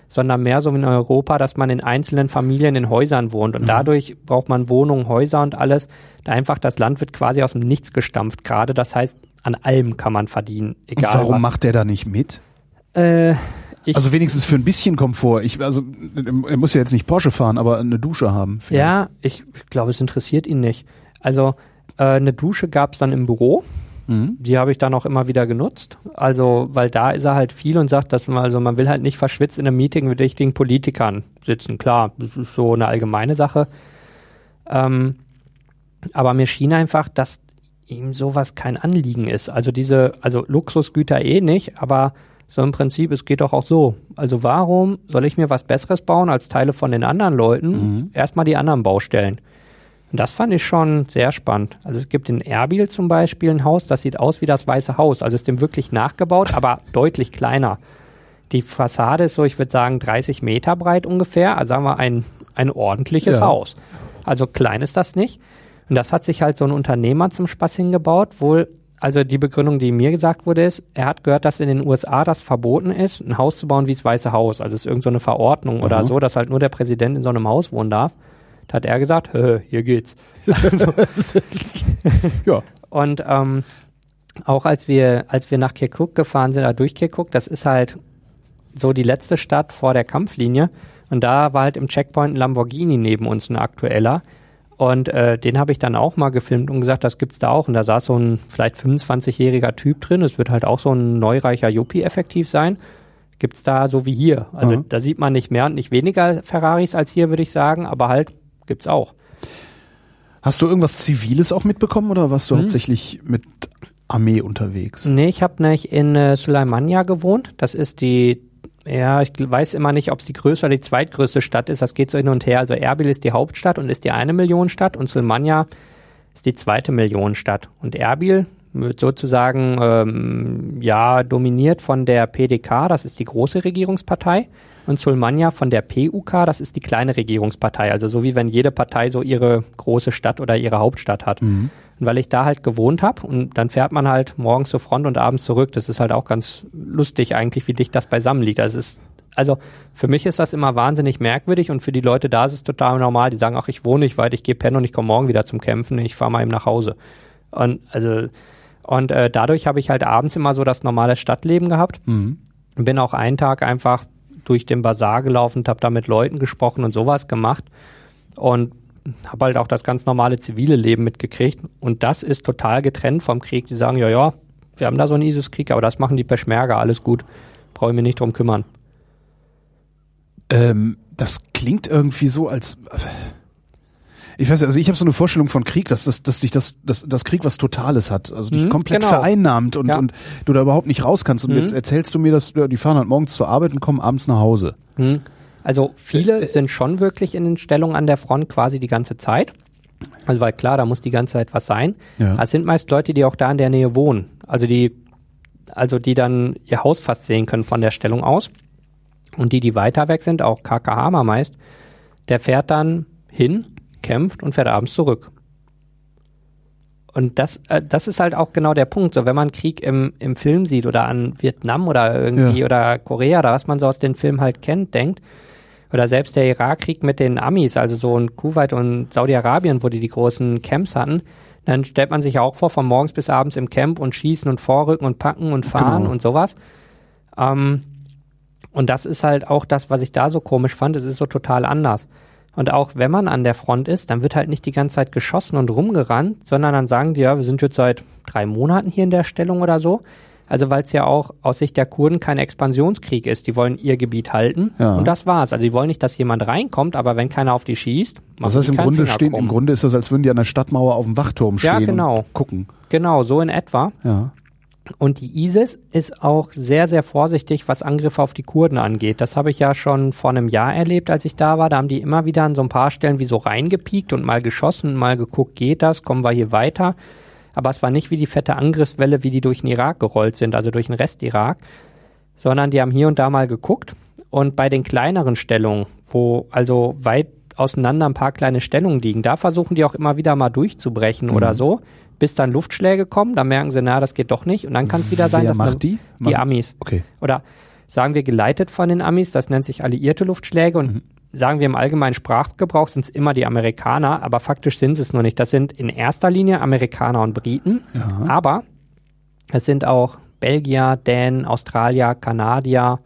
sondern 0.10 0.44
mehr 0.44 0.62
so 0.62 0.72
wie 0.74 0.78
in 0.78 0.86
Europa, 0.86 1.38
dass 1.38 1.58
man 1.58 1.70
in 1.70 1.82
einzelnen 1.82 2.30
Familien 2.30 2.76
in 2.76 2.90
Häusern 2.90 3.32
wohnt. 3.34 3.56
Und 3.56 3.64
Mhm. 3.64 3.68
dadurch 3.68 4.16
braucht 4.26 4.48
man 4.50 4.70
Wohnungen, 4.70 5.08
Häuser 5.08 5.42
und 5.42 5.58
alles. 5.58 5.88
Da 6.24 6.34
einfach 6.34 6.60
das 6.60 6.78
Land 6.78 7.00
wird 7.00 7.14
quasi 7.14 7.42
aus 7.42 7.54
dem 7.54 7.62
Nichts 7.62 7.92
gestampft 7.94 8.44
gerade. 8.44 8.74
Das 8.74 8.96
heißt, 8.96 9.18
an 9.46 9.56
allem 9.62 9.96
kann 9.96 10.12
man 10.12 10.28
verdienen, 10.28 10.70
Und 10.70 10.92
egal 10.98 11.14
warum 11.20 11.36
was. 11.36 11.42
macht 11.42 11.64
der 11.64 11.72
da 11.72 11.86
nicht 11.86 12.06
mit? 12.08 12.42
äh, 12.96 13.34
ich, 13.88 13.96
Also 13.96 14.12
wenigstens 14.12 14.44
für 14.46 14.56
ein 14.56 14.64
bisschen 14.64 14.96
Komfort. 14.96 15.42
Ich, 15.44 15.62
also 15.62 15.84
er 16.48 16.58
muss 16.58 16.74
ja 16.74 16.82
jetzt 16.82 16.92
nicht 16.92 17.06
Porsche 17.06 17.30
fahren, 17.30 17.60
aber 17.60 17.78
eine 17.78 18.00
Dusche 18.00 18.34
haben. 18.34 18.60
vielleicht. 18.60 18.80
ja, 18.80 19.10
ich 19.22 19.44
glaube, 19.70 19.92
es 19.92 20.02
interessiert 20.02 20.48
ihn 20.48 20.60
nicht. 20.60 20.88
Also 21.20 21.54
äh, 21.98 22.04
eine 22.06 22.34
Dusche 22.34 22.68
gab 22.68 22.94
es 22.94 23.00
dann 23.00 23.12
im 23.12 23.28
Büro. 23.28 23.64
Mhm. 24.08 24.38
Die 24.40 24.58
habe 24.58 24.72
ich 24.72 24.80
dann 24.80 24.96
auch 24.96 25.06
immer 25.06 25.28
wieder 25.28 25.46
genutzt. 25.46 26.00
Also, 26.16 26.68
weil 26.72 26.90
da 26.90 27.12
ist 27.12 27.26
er 27.26 27.36
halt 27.36 27.52
viel 27.54 27.78
und 27.78 27.88
sagt, 27.90 28.12
dass 28.14 28.28
man, 28.28 28.40
also 28.44 28.60
man 28.60 28.78
will 28.80 28.90
halt 28.90 29.04
nicht 29.04 29.18
verschwitzt 29.18 29.60
in 29.60 29.68
einem 29.68 29.78
Meeting 29.78 30.08
mit 30.08 30.20
richtigen 30.20 30.54
Politikern 30.54 31.24
sitzen. 31.44 31.78
Klar, 31.78 32.12
das 32.18 32.36
ist 32.38 32.56
so 32.56 32.74
eine 32.74 32.88
allgemeine 32.88 33.36
Sache. 33.36 33.68
Ähm, 34.68 35.16
aber 36.14 36.34
mir 36.34 36.48
schien 36.48 36.74
einfach, 36.74 37.08
dass 37.10 37.40
ihm 37.88 38.14
sowas 38.14 38.56
kein 38.56 38.78
Anliegen 38.78 39.28
ist. 39.28 39.50
Also 39.50 39.72
diese, 39.72 40.14
also 40.22 40.46
Luxusgüter 40.48 41.24
eh 41.24 41.42
nicht, 41.42 41.82
aber 41.82 42.14
so 42.48 42.62
im 42.62 42.72
Prinzip, 42.72 43.12
es 43.12 43.26
geht 43.26 43.42
doch 43.42 43.54
auch 43.54 43.66
so. 43.66 43.96
Also 44.16 44.44
warum 44.44 45.00
soll 45.08 45.26
ich 45.26 45.38
mir 45.38 45.50
was 45.50 45.64
Besseres 45.64 46.02
bauen 46.02 46.30
als 46.30 46.48
Teile 46.50 46.74
von 46.74 46.92
den 46.92 47.04
anderen 47.04 47.36
Leuten? 47.36 47.70
Mhm. 47.70 48.12
Erstmal 48.14 48.46
die 48.46 48.56
anderen 48.58 48.84
Baustellen. 48.84 49.40
Und 50.12 50.20
das 50.20 50.32
fand 50.32 50.54
ich 50.54 50.66
schon 50.66 51.08
sehr 51.10 51.32
spannend. 51.32 51.78
Also 51.84 52.00
es 52.00 52.08
gibt 52.10 52.30
in 52.30 52.42
Erbil 52.42 52.88
zum 52.90 53.08
Beispiel 53.08 53.50
ein 53.50 53.64
Haus, 53.64 53.88
das 53.88 54.04
sieht 54.04 54.20
aus 54.20 54.42
wie 54.42 54.46
das 54.46 54.68
Weiße 54.68 54.98
Haus. 54.98 55.22
Also 55.22 55.36
ist 55.36 55.48
dem 55.48 55.60
wirklich 55.62 55.92
nachgebaut, 55.92 56.54
aber 56.54 56.78
deutlich 56.94 57.32
kleiner. 57.32 57.80
Die 58.52 58.62
Fassade 58.62 59.24
ist 59.26 59.34
so, 59.36 59.44
ich 59.44 59.58
würde 59.58 59.72
sagen, 59.72 60.00
30 60.00 60.44
Meter 60.44 60.76
breit 60.76 61.06
ungefähr. 61.08 61.58
Also 61.58 61.70
sagen 61.70 61.84
wir 61.84 61.98
ein, 61.98 62.24
ein 62.54 62.70
ordentliches 62.72 63.40
Ja. 63.40 63.48
Haus. 63.48 63.76
Also 64.24 64.46
klein 64.48 64.82
ist 64.82 64.96
das 64.96 65.16
nicht. 65.16 65.40
Und 65.90 65.96
das 65.96 66.12
hat 66.12 66.24
sich 66.24 66.42
halt 66.42 66.58
so 66.58 66.66
ein 66.66 66.72
Unternehmer 66.72 67.30
zum 67.30 67.48
Spaß 67.48 67.76
hingebaut. 67.76 68.36
Wohl, 68.40 68.68
also 69.00 69.24
die 69.24 69.38
Begründung, 69.38 69.80
die 69.80 69.92
mir 69.92 70.12
gesagt 70.12 70.46
wurde, 70.46 70.64
ist, 70.64 70.84
er 70.94 71.06
hat 71.06 71.24
gehört, 71.24 71.46
dass 71.46 71.60
in 71.60 71.68
den 71.68 71.86
USA 71.86 72.24
das 72.24 72.42
verboten 72.42 72.92
ist, 72.92 73.22
ein 73.22 73.38
Haus 73.38 73.58
zu 73.58 73.68
bauen 73.68 73.88
wie 73.88 73.94
das 73.94 74.04
Weiße 74.04 74.32
Haus. 74.32 74.62
Also 74.62 74.74
es 74.74 74.82
ist 74.82 74.86
irgendeine 74.86 75.04
so 75.04 75.10
eine 75.10 75.20
Verordnung 75.20 75.84
oder 75.84 75.98
Aha. 75.98 76.06
so, 76.06 76.20
dass 76.20 76.36
halt 76.36 76.50
nur 76.50 76.60
der 76.60 76.70
Präsident 76.70 77.16
in 77.16 77.24
so 77.24 77.30
einem 77.30 77.48
Haus 77.48 77.72
wohnen 77.72 77.90
darf. 77.90 78.14
Da 78.68 78.78
hat 78.78 78.86
er 78.86 78.98
gesagt, 78.98 79.34
"Hö, 79.34 79.60
hier 79.68 79.84
geht's. 79.84 80.16
Ja. 82.46 82.64
Und 82.90 83.24
ähm, 83.28 83.64
auch 84.44 84.66
als 84.66 84.88
wir, 84.88 85.26
als 85.28 85.50
wir 85.52 85.58
nach 85.58 85.74
Kirkuk 85.74 86.16
gefahren 86.16 86.52
sind, 86.52 86.64
oder 86.64 86.74
durch 86.74 86.96
Kirkuk, 86.96 87.32
das 87.32 87.48
ist 87.48 87.66
halt 87.66 87.98
so 88.80 88.94
die 88.94 89.04
letzte 89.04 89.38
Stadt 89.38 89.72
vor 89.74 89.94
der 89.94 90.04
Kampflinie. 90.04 90.70
Und 91.10 91.24
da 91.24 91.54
war 91.54 91.64
halt 91.64 91.78
im 91.78 91.88
Checkpoint 91.88 92.34
ein 92.34 92.38
Lamborghini 92.38 92.98
neben 92.98 93.28
uns, 93.28 93.50
ein 93.50 93.56
aktueller. 93.56 94.22
Und 94.78 95.08
äh, 95.10 95.38
den 95.38 95.58
habe 95.58 95.72
ich 95.72 95.80
dann 95.80 95.96
auch 95.96 96.18
mal 96.18 96.30
gefilmt 96.30 96.70
und 96.70 96.82
gesagt, 96.82 97.04
das 97.06 97.18
gibt's 97.18 97.40
da 97.40 97.50
auch. 97.50 97.68
Und 97.70 97.74
da 97.76 97.84
saß 97.86 98.06
so 98.06 98.18
ein 98.20 98.40
vielleicht 98.50 98.76
25-jähriger 98.76 99.76
Typ 99.76 100.02
drin. 100.02 100.22
Es 100.22 100.38
wird 100.38 100.50
halt 100.50 100.66
auch 100.66 100.80
so 100.80 100.92
ein 100.92 101.18
neureicher 101.18 101.70
Yuppie 101.70 102.04
effektiv 102.04 102.50
sein. 102.50 102.78
Gibt's 103.40 103.64
da 103.64 103.88
so 103.88 104.06
wie 104.06 104.14
hier. 104.14 104.48
Also 104.54 104.78
Mhm. 104.78 104.86
da 104.90 105.00
sieht 105.00 105.18
man 105.20 105.32
nicht 105.34 105.50
mehr 105.50 105.66
und 105.66 105.76
nicht 105.76 105.92
weniger 105.92 106.44
Ferraris 106.44 106.94
als 106.96 107.12
hier, 107.12 107.30
würde 107.30 107.44
ich 107.44 107.52
sagen, 107.52 107.86
aber 107.86 108.10
halt 108.10 108.34
gibt's 108.66 108.88
auch. 108.88 109.14
Hast 110.42 110.62
du 110.62 110.68
irgendwas 110.68 111.00
Ziviles 111.00 111.52
auch 111.52 111.64
mitbekommen 111.64 112.12
oder 112.12 112.30
warst 112.30 112.52
du 112.52 112.56
Hm. 112.56 112.64
hauptsächlich 112.64 113.22
mit 113.24 113.44
Armee 114.08 114.42
unterwegs? 114.42 115.06
Nee, 115.06 115.28
ich 115.28 115.42
habe 115.42 115.64
nicht 115.64 115.92
in 115.92 116.16
äh, 116.16 116.36
Suleimania 116.36 117.04
gewohnt. 117.04 117.54
Das 117.58 117.74
ist 117.76 118.02
die, 118.02 118.42
ja, 118.86 119.22
ich 119.22 119.32
weiß 119.38 119.74
immer 119.74 119.92
nicht, 119.92 120.12
ob 120.12 120.20
es 120.20 120.26
die 120.26 120.34
größte 120.34 120.68
oder 120.68 120.76
die 120.76 120.82
zweitgrößte 120.82 121.42
Stadt 121.42 121.70
ist. 121.70 121.82
Das 121.82 121.94
geht 121.94 122.12
so 122.12 122.18
hin 122.18 122.30
und 122.30 122.46
her. 122.46 122.60
Also 122.60 122.74
Erbil 122.74 123.08
ist 123.08 123.24
die 123.24 123.32
Hauptstadt 123.32 123.80
und 123.80 123.90
ist 123.90 124.04
die 124.04 124.12
eine 124.12 124.34
Millionenstadt 124.34 124.96
und 124.96 125.10
Suleimania 125.10 125.66
ist 126.36 126.46
die 126.46 126.54
zweite 126.54 126.92
Millionenstadt. 126.92 127.70
Und 127.82 127.96
Erbil 127.96 128.46
wird 128.74 129.00
sozusagen 129.00 129.80
ähm, 129.82 130.78
ja 130.82 131.24
dominiert 131.24 131.82
von 131.82 132.06
der 132.06 132.28
PDK, 132.28 132.88
das 132.88 133.06
ist 133.06 133.20
die 133.20 133.24
große 133.24 133.64
Regierungspartei. 133.64 134.50
Und 134.88 135.00
Sulmania 135.00 135.52
von 135.52 135.70
der 135.70 135.82
PUK, 135.82 136.32
das 136.46 136.62
ist 136.62 136.76
die 136.76 136.80
kleine 136.80 137.18
Regierungspartei. 137.18 137.92
Also 137.92 138.08
so 138.08 138.24
wie 138.24 138.36
wenn 138.36 138.48
jede 138.48 138.72
Partei 138.72 139.10
so 139.10 139.22
ihre 139.22 139.64
große 139.78 140.12
Stadt 140.12 140.40
oder 140.40 140.58
ihre 140.58 140.80
Hauptstadt 140.80 141.26
hat. 141.26 141.42
Und 142.00 142.06
weil 142.06 142.18
ich 142.18 142.30
da 142.30 142.46
halt 142.46 142.62
gewohnt 142.62 143.02
habe 143.02 143.26
und 143.26 143.58
dann 143.58 143.70
fährt 143.70 143.92
man 143.92 144.08
halt 144.08 144.38
morgens 144.38 144.70
zur 144.70 144.80
Front 144.80 145.08
und 145.08 145.18
abends 145.18 145.46
zurück. 145.46 145.72
Das 145.72 145.90
ist 145.90 146.00
halt 146.00 146.12
auch 146.12 146.26
ganz 146.26 146.66
lustig 146.74 147.36
eigentlich, 147.36 147.68
wie 147.68 147.74
dicht 147.74 147.96
das 147.96 148.08
beisammen 148.08 148.42
liegt. 148.42 148.60
Das 148.60 148.76
ist, 148.76 149.00
also 149.36 149.58
für 149.94 150.08
mich 150.08 150.26
ist 150.26 150.40
das 150.40 150.54
immer 150.54 150.76
wahnsinnig 150.76 151.20
merkwürdig 151.20 151.72
und 151.72 151.82
für 151.82 151.92
die 151.92 152.02
Leute 152.02 152.30
da 152.30 152.46
ist 152.46 152.54
es 152.54 152.64
total 152.64 153.00
normal. 153.00 153.30
Die 153.30 153.38
sagen, 153.38 153.56
ach, 153.56 153.70
ich 153.70 153.86
wohne 153.86 154.06
nicht 154.06 154.18
weit, 154.18 154.34
ich 154.34 154.44
gehe 154.44 154.56
pennen 154.56 154.76
und 154.76 154.84
ich 154.84 154.94
komme 154.94 155.08
morgen 155.08 155.30
wieder 155.30 155.46
zum 155.46 155.62
Kämpfen, 155.62 155.98
ich 156.00 156.16
fahre 156.16 156.32
mal 156.32 156.42
eben 156.42 156.52
nach 156.52 156.66
Hause. 156.66 156.96
Und 157.52 157.80
also 157.92 158.28
und 158.84 159.12
äh, 159.12 159.30
dadurch 159.30 159.66
habe 159.66 159.80
ich 159.80 159.90
halt 159.90 160.04
abends 160.04 160.36
immer 160.36 160.54
so 160.54 160.64
das 160.64 160.84
normale 160.84 161.16
Stadtleben 161.16 161.70
gehabt. 161.70 162.00
Mhm. 162.06 162.38
Bin 162.76 163.00
auch 163.00 163.14
einen 163.14 163.38
Tag 163.38 163.64
einfach 163.64 164.06
durch 164.46 164.66
den 164.66 164.82
Bazar 164.82 165.24
gelaufen 165.24 165.60
und 165.60 165.70
habe 165.70 165.80
da 165.80 165.90
mit 165.90 166.08
Leuten 166.08 166.40
gesprochen 166.40 166.84
und 166.84 166.94
sowas 166.94 167.28
gemacht. 167.28 167.66
Und 168.36 168.74
habe 169.28 169.46
halt 169.46 169.58
auch 169.58 169.68
das 169.68 169.84
ganz 169.84 170.06
normale 170.06 170.40
zivile 170.40 170.76
Leben 170.76 171.04
mitgekriegt. 171.04 171.60
Und 171.80 172.04
das 172.04 172.24
ist 172.24 172.46
total 172.46 172.82
getrennt 172.82 173.24
vom 173.24 173.40
Krieg. 173.40 173.68
Die 173.68 173.76
sagen, 173.76 173.98
ja, 173.98 174.10
ja, 174.10 174.34
wir 174.78 174.88
haben 174.88 174.98
da 174.98 175.08
so 175.08 175.14
einen 175.14 175.24
ISIS-Krieg, 175.24 175.72
aber 175.72 175.82
das 175.82 176.00
machen 176.00 176.18
die 176.18 176.24
Peschmerga, 176.24 176.78
alles 176.78 177.04
gut. 177.04 177.24
Brauche 177.74 177.92
ich 177.92 177.96
mir 177.96 178.02
nicht 178.02 178.20
drum 178.20 178.34
kümmern. 178.34 178.66
Ähm, 180.50 180.98
das 181.16 181.40
klingt 181.54 181.88
irgendwie 181.88 182.28
so, 182.28 182.48
als 182.48 182.78
ich 184.38 184.50
weiß 184.50 184.64
also 184.64 184.80
ich 184.80 184.88
habe 184.88 184.98
so 184.98 185.06
eine 185.06 185.14
Vorstellung 185.14 185.48
von 185.50 185.64
Krieg, 185.64 185.88
dass 185.88 186.06
das, 186.06 186.24
dass 186.24 186.40
dich 186.42 186.52
das, 186.52 186.76
dass 186.84 187.06
das 187.08 187.24
Krieg 187.24 187.46
was 187.46 187.58
Totales 187.58 188.12
hat, 188.12 188.32
also 188.34 188.50
dich 188.50 188.66
Mhm, 188.66 188.70
komplett 188.70 189.02
genau. 189.02 189.10
vereinnahmt 189.10 189.78
und, 189.78 189.88
Ja. 189.88 189.98
und 189.98 190.12
du 190.46 190.54
da 190.54 190.62
überhaupt 190.62 190.88
nicht 190.88 191.04
raus 191.04 191.24
kannst. 191.26 191.46
Und 191.46 191.52
Mhm. 191.54 191.60
jetzt 191.60 191.74
erzählst 191.74 192.14
du 192.16 192.20
mir, 192.20 192.32
dass 192.32 192.54
ja, 192.54 192.68
die 192.68 192.78
fahren 192.78 192.98
halt 192.98 193.08
morgens 193.08 193.34
zur 193.36 193.48
Arbeit 193.48 193.72
und 193.72 193.80
kommen 193.80 194.00
abends 194.02 194.28
nach 194.28 194.40
Hause. 194.40 194.76
Hm. 194.98 195.22
Also 195.64 195.92
viele 195.96 196.46
sind 196.46 196.70
schon 196.70 197.00
wirklich 197.00 197.34
in 197.36 197.44
den 197.44 197.58
Stellungen 197.58 197.96
an 197.96 198.06
der 198.08 198.18
Front 198.18 198.50
quasi 198.50 198.80
die 198.80 198.88
ganze 198.88 199.18
Zeit. 199.18 199.52
Also 200.26 200.42
weil 200.42 200.54
klar, 200.54 200.78
da 200.78 200.86
muss 200.86 201.02
die 201.02 201.10
ganze 201.12 201.34
Zeit 201.34 201.54
was 201.54 201.66
sein. 201.66 201.96
Ja. 202.20 202.42
Es 202.42 202.52
sind 202.52 202.66
meist 202.66 202.92
Leute, 202.92 203.14
die 203.14 203.24
auch 203.26 203.36
da 203.36 203.50
in 203.52 203.58
der 203.58 203.70
Nähe 203.70 203.96
wohnen. 203.96 204.30
Also 204.46 204.68
die, 204.68 204.92
also 205.72 205.98
die 205.98 206.14
dann 206.14 206.56
ihr 206.66 206.84
Haus 206.84 207.00
fast 207.00 207.26
sehen 207.26 207.46
können 207.46 207.64
von 207.64 207.82
der 207.82 207.92
Stellung 207.92 208.24
aus. 208.24 208.52
Und 209.38 209.54
die, 209.54 209.60
die 209.60 209.74
weiter 209.76 210.08
weg 210.08 210.22
sind, 210.22 210.42
auch 210.42 210.62
KK 210.64 210.96
Hammer 210.96 211.24
meist, 211.24 211.54
der 212.30 212.40
fährt 212.40 212.70
dann 212.70 213.06
hin, 213.30 213.66
kämpft 214.06 214.44
und 214.44 214.54
fährt 214.54 214.68
abends 214.68 214.94
zurück. 214.94 215.32
Und 217.14 217.40
das, 217.40 217.62
äh, 217.70 217.82
das 217.82 218.08
ist 218.08 218.20
halt 218.20 218.36
auch 218.36 218.52
genau 218.54 218.74
der 218.74 218.86
Punkt. 218.86 219.14
So, 219.14 219.26
wenn 219.26 219.36
man 219.36 219.52
Krieg 219.52 219.82
im, 219.82 220.14
im 220.20 220.36
Film 220.36 220.66
sieht 220.66 220.86
oder 220.86 221.08
an 221.08 221.34
Vietnam 221.40 221.88
oder 221.88 222.22
irgendwie 222.22 222.60
Ja. 222.60 222.66
oder 222.66 223.00
Korea 223.00 223.40
oder 223.40 223.52
was 223.54 223.68
man 223.68 223.80
so 223.80 223.88
aus 223.88 224.00
den 224.00 224.16
Filmen 224.16 224.42
halt 224.42 224.62
kennt, 224.62 224.94
denkt, 224.94 225.22
oder 225.94 226.08
selbst 226.10 226.36
der 226.36 226.46
Irakkrieg 226.50 227.04
mit 227.04 227.20
den 227.22 227.40
Amis, 227.40 227.78
also 227.78 227.96
so 227.96 228.18
in 228.18 228.36
Kuwait 228.36 228.74
und 228.74 229.14
Saudi-Arabien, 229.14 229.82
wo 229.82 229.88
die 229.88 230.02
die 230.02 230.10
großen 230.10 230.62
Camps 230.62 230.96
hatten, 230.96 231.22
dann 231.64 231.86
stellt 231.86 232.10
man 232.12 232.22
sich 232.22 232.38
auch 232.38 232.56
vor, 232.56 232.70
von 232.70 232.86
morgens 232.86 233.14
bis 233.14 233.30
abends 233.30 233.56
im 233.56 233.70
Camp 233.70 234.00
und 234.00 234.14
schießen 234.14 234.50
und 234.50 234.60
vorrücken 234.60 235.06
und 235.06 235.18
packen 235.18 235.54
und 235.54 235.66
fahren 235.66 236.02
Genau. 236.04 236.12
und 236.12 236.22
sowas. 236.22 236.56
Ähm, 237.38 237.84
und 238.74 238.90
das 238.90 239.06
ist 239.06 239.24
halt 239.24 239.48
auch 239.48 239.64
das, 239.64 239.90
was 239.90 240.02
ich 240.02 240.12
da 240.12 240.30
so 240.30 240.42
komisch 240.42 240.76
fand. 240.76 240.98
Es 240.98 241.06
ist 241.06 241.16
so 241.18 241.28
total 241.28 241.64
anders. 241.64 242.08
Und 242.56 242.72
auch 242.72 242.92
wenn 242.96 243.12
man 243.12 243.28
an 243.28 243.44
der 243.44 243.54
Front 243.54 243.88
ist, 243.88 244.10
dann 244.10 244.22
wird 244.24 244.36
halt 244.36 244.50
nicht 244.50 244.66
die 244.66 244.72
ganze 244.72 244.96
Zeit 244.96 245.12
geschossen 245.12 245.58
und 245.58 245.70
rumgerannt, 245.70 246.48
sondern 246.48 246.74
dann 246.74 246.88
sagen 246.88 247.14
die, 247.14 247.22
ja, 247.22 247.36
wir 247.36 247.44
sind 247.44 247.62
jetzt 247.62 247.76
seit 247.76 248.04
drei 248.26 248.46
Monaten 248.46 248.90
hier 248.90 249.04
in 249.04 249.10
der 249.10 249.24
Stellung 249.24 249.62
oder 249.62 249.80
so. 249.80 250.02
Also 250.48 250.70
weil 250.70 250.84
es 250.84 250.92
ja 250.94 251.06
auch 251.06 251.32
aus 251.42 251.58
Sicht 251.58 251.76
der 251.76 251.88
Kurden 251.88 252.20
kein 252.20 252.38
Expansionskrieg 252.38 253.26
ist. 253.26 253.48
Die 253.48 253.56
wollen 253.56 253.80
ihr 253.80 253.98
Gebiet 253.98 254.32
halten 254.32 254.72
Ja. 254.78 254.96
und 254.96 255.06
das 255.08 255.26
war's. 255.26 255.52
Also 255.54 255.64
die 255.64 255.74
wollen 255.74 255.88
nicht, 255.88 256.04
dass 256.04 256.18
jemand 256.20 256.46
reinkommt, 256.48 256.96
aber 256.96 257.16
wenn 257.16 257.30
keiner 257.30 257.54
auf 257.54 257.64
die 257.64 257.76
schießt, 257.76 258.18
Das 258.40 258.56
heißt, 258.56 258.70
im 258.70 258.78
Grunde 258.78 259.08
stehen, 259.08 259.34
im 259.34 259.48
Grunde 259.48 259.74
ist 259.74 259.84
das, 259.84 259.96
als 259.96 260.12
würden 260.12 260.22
die 260.24 260.30
an 260.30 260.36
der 260.36 260.44
Stadtmauer 260.44 260.96
auf 260.96 261.06
dem 261.06 261.18
Wachturm 261.18 261.58
Ja, 261.62 261.76
stehen 261.78 261.88
genau. 261.88 262.18
und 262.20 262.34
gucken. 262.34 262.68
Genau, 262.90 263.24
so 263.24 263.42
in 263.42 263.50
etwa. 263.50 263.92
Ja. 264.04 264.32
Und 265.00 265.20
die 265.20 265.46
ISIS 265.46 265.80
ist 265.92 266.22
auch 266.22 266.52
sehr, 266.52 266.88
sehr 266.88 267.02
vorsichtig, 267.02 267.68
was 267.68 267.82
Angriffe 267.82 268.22
auf 268.22 268.34
die 268.34 268.44
Kurden 268.44 268.78
angeht. 268.78 269.20
Das 269.20 269.36
habe 269.36 269.50
ich 269.50 269.60
ja 269.60 269.74
schon 269.74 270.14
vor 270.14 270.30
einem 270.30 270.48
Jahr 270.48 270.74
erlebt, 270.74 271.10
als 271.10 271.26
ich 271.26 271.36
da 271.36 271.58
war. 271.58 271.70
Da 271.70 271.78
haben 271.78 271.88
die 271.88 272.02
immer 272.02 272.26
wieder 272.26 272.44
an 272.44 272.56
so 272.56 272.62
ein 272.62 272.70
paar 272.70 272.92
Stellen 272.92 273.20
wie 273.20 273.26
so 273.26 273.38
reingepiekt 273.38 274.14
und 274.14 274.24
mal 274.24 274.42
geschossen, 274.42 274.96
mal 274.96 275.18
geguckt, 275.18 275.56
geht 275.56 275.82
das, 275.82 276.04
kommen 276.04 276.24
wir 276.24 276.32
hier 276.32 276.52
weiter. 276.52 276.96
Aber 277.56 277.70
es 277.70 277.82
war 277.82 277.90
nicht 277.90 278.12
wie 278.12 278.18
die 278.18 278.28
fette 278.28 278.56
Angriffswelle, 278.56 279.24
wie 279.24 279.30
die 279.30 279.42
durch 279.42 279.62
den 279.62 279.72
Irak 279.72 280.00
gerollt 280.00 280.38
sind, 280.38 280.56
also 280.56 280.72
durch 280.72 280.88
den 280.88 280.96
Rest 280.96 281.24
Irak, 281.24 281.58
sondern 282.38 282.70
die 282.70 282.82
haben 282.82 282.92
hier 282.92 283.08
und 283.08 283.18
da 283.18 283.30
mal 283.30 283.48
geguckt. 283.48 283.94
Und 284.30 284.56
bei 284.56 284.70
den 284.70 284.84
kleineren 284.84 285.36
Stellungen, 285.36 285.88
wo 286.10 286.48
also 286.52 286.96
weit 287.00 287.28
auseinander 287.56 288.06
ein 288.06 288.14
paar 288.14 288.34
kleine 288.34 288.60
Stellungen 288.60 289.02
liegen, 289.02 289.22
da 289.22 289.38
versuchen 289.38 289.76
die 289.76 289.86
auch 289.86 289.96
immer 289.96 290.18
wieder 290.18 290.36
mal 290.36 290.50
durchzubrechen 290.50 291.30
oder 291.30 291.56
so, 291.56 291.80
bis 292.20 292.36
dann 292.36 292.52
Luftschläge 292.52 293.06
kommen, 293.06 293.36
dann 293.36 293.48
merken 293.48 293.72
sie, 293.72 293.82
na, 293.82 294.00
das 294.00 294.14
geht 294.14 294.32
doch 294.32 294.46
nicht. 294.46 294.66
Und 294.68 294.74
dann 294.74 294.88
kann 294.88 295.02
es 295.02 295.12
wieder 295.12 295.30
sein, 295.30 295.46
dass 295.46 295.58
macht 295.58 295.84
die? 295.84 296.00
die 296.20 296.36
Amis. 296.36 296.76
Okay. 296.80 297.04
Oder 297.22 297.44
sagen 297.88 298.14
wir 298.14 298.24
geleitet 298.24 298.72
von 298.72 298.90
den 298.90 299.02
Amis, 299.02 299.32
das 299.32 299.50
nennt 299.50 299.66
sich 299.66 299.84
alliierte 299.84 300.24
Luftschläge 300.24 300.78
und 300.78 301.04
sagen 301.34 301.60
wir 301.60 301.66
im 301.66 301.76
allgemeinen 301.76 302.14
Sprachgebrauch 302.14 302.88
sind 302.88 303.04
es 303.06 303.10
immer 303.10 303.34
die 303.34 303.46
Amerikaner, 303.46 304.24
aber 304.24 304.40
faktisch 304.40 304.80
sind 304.80 304.98
es 304.98 305.12
nur 305.14 305.22
nicht. 305.22 305.40
Das 305.40 305.50
sind 305.52 305.74
in 305.74 305.90
erster 305.90 306.30
Linie 306.30 306.62
Amerikaner 306.62 307.22
und 307.22 307.34
Briten, 307.34 307.82
Ja. 307.94 308.26
aber 308.30 308.64
es 309.52 309.66
sind 309.66 309.86
auch 309.86 310.18
Belgier, 310.40 310.98
Dänen, 311.06 311.46
Australier, 311.46 312.16
Kanadier, 312.16 313.00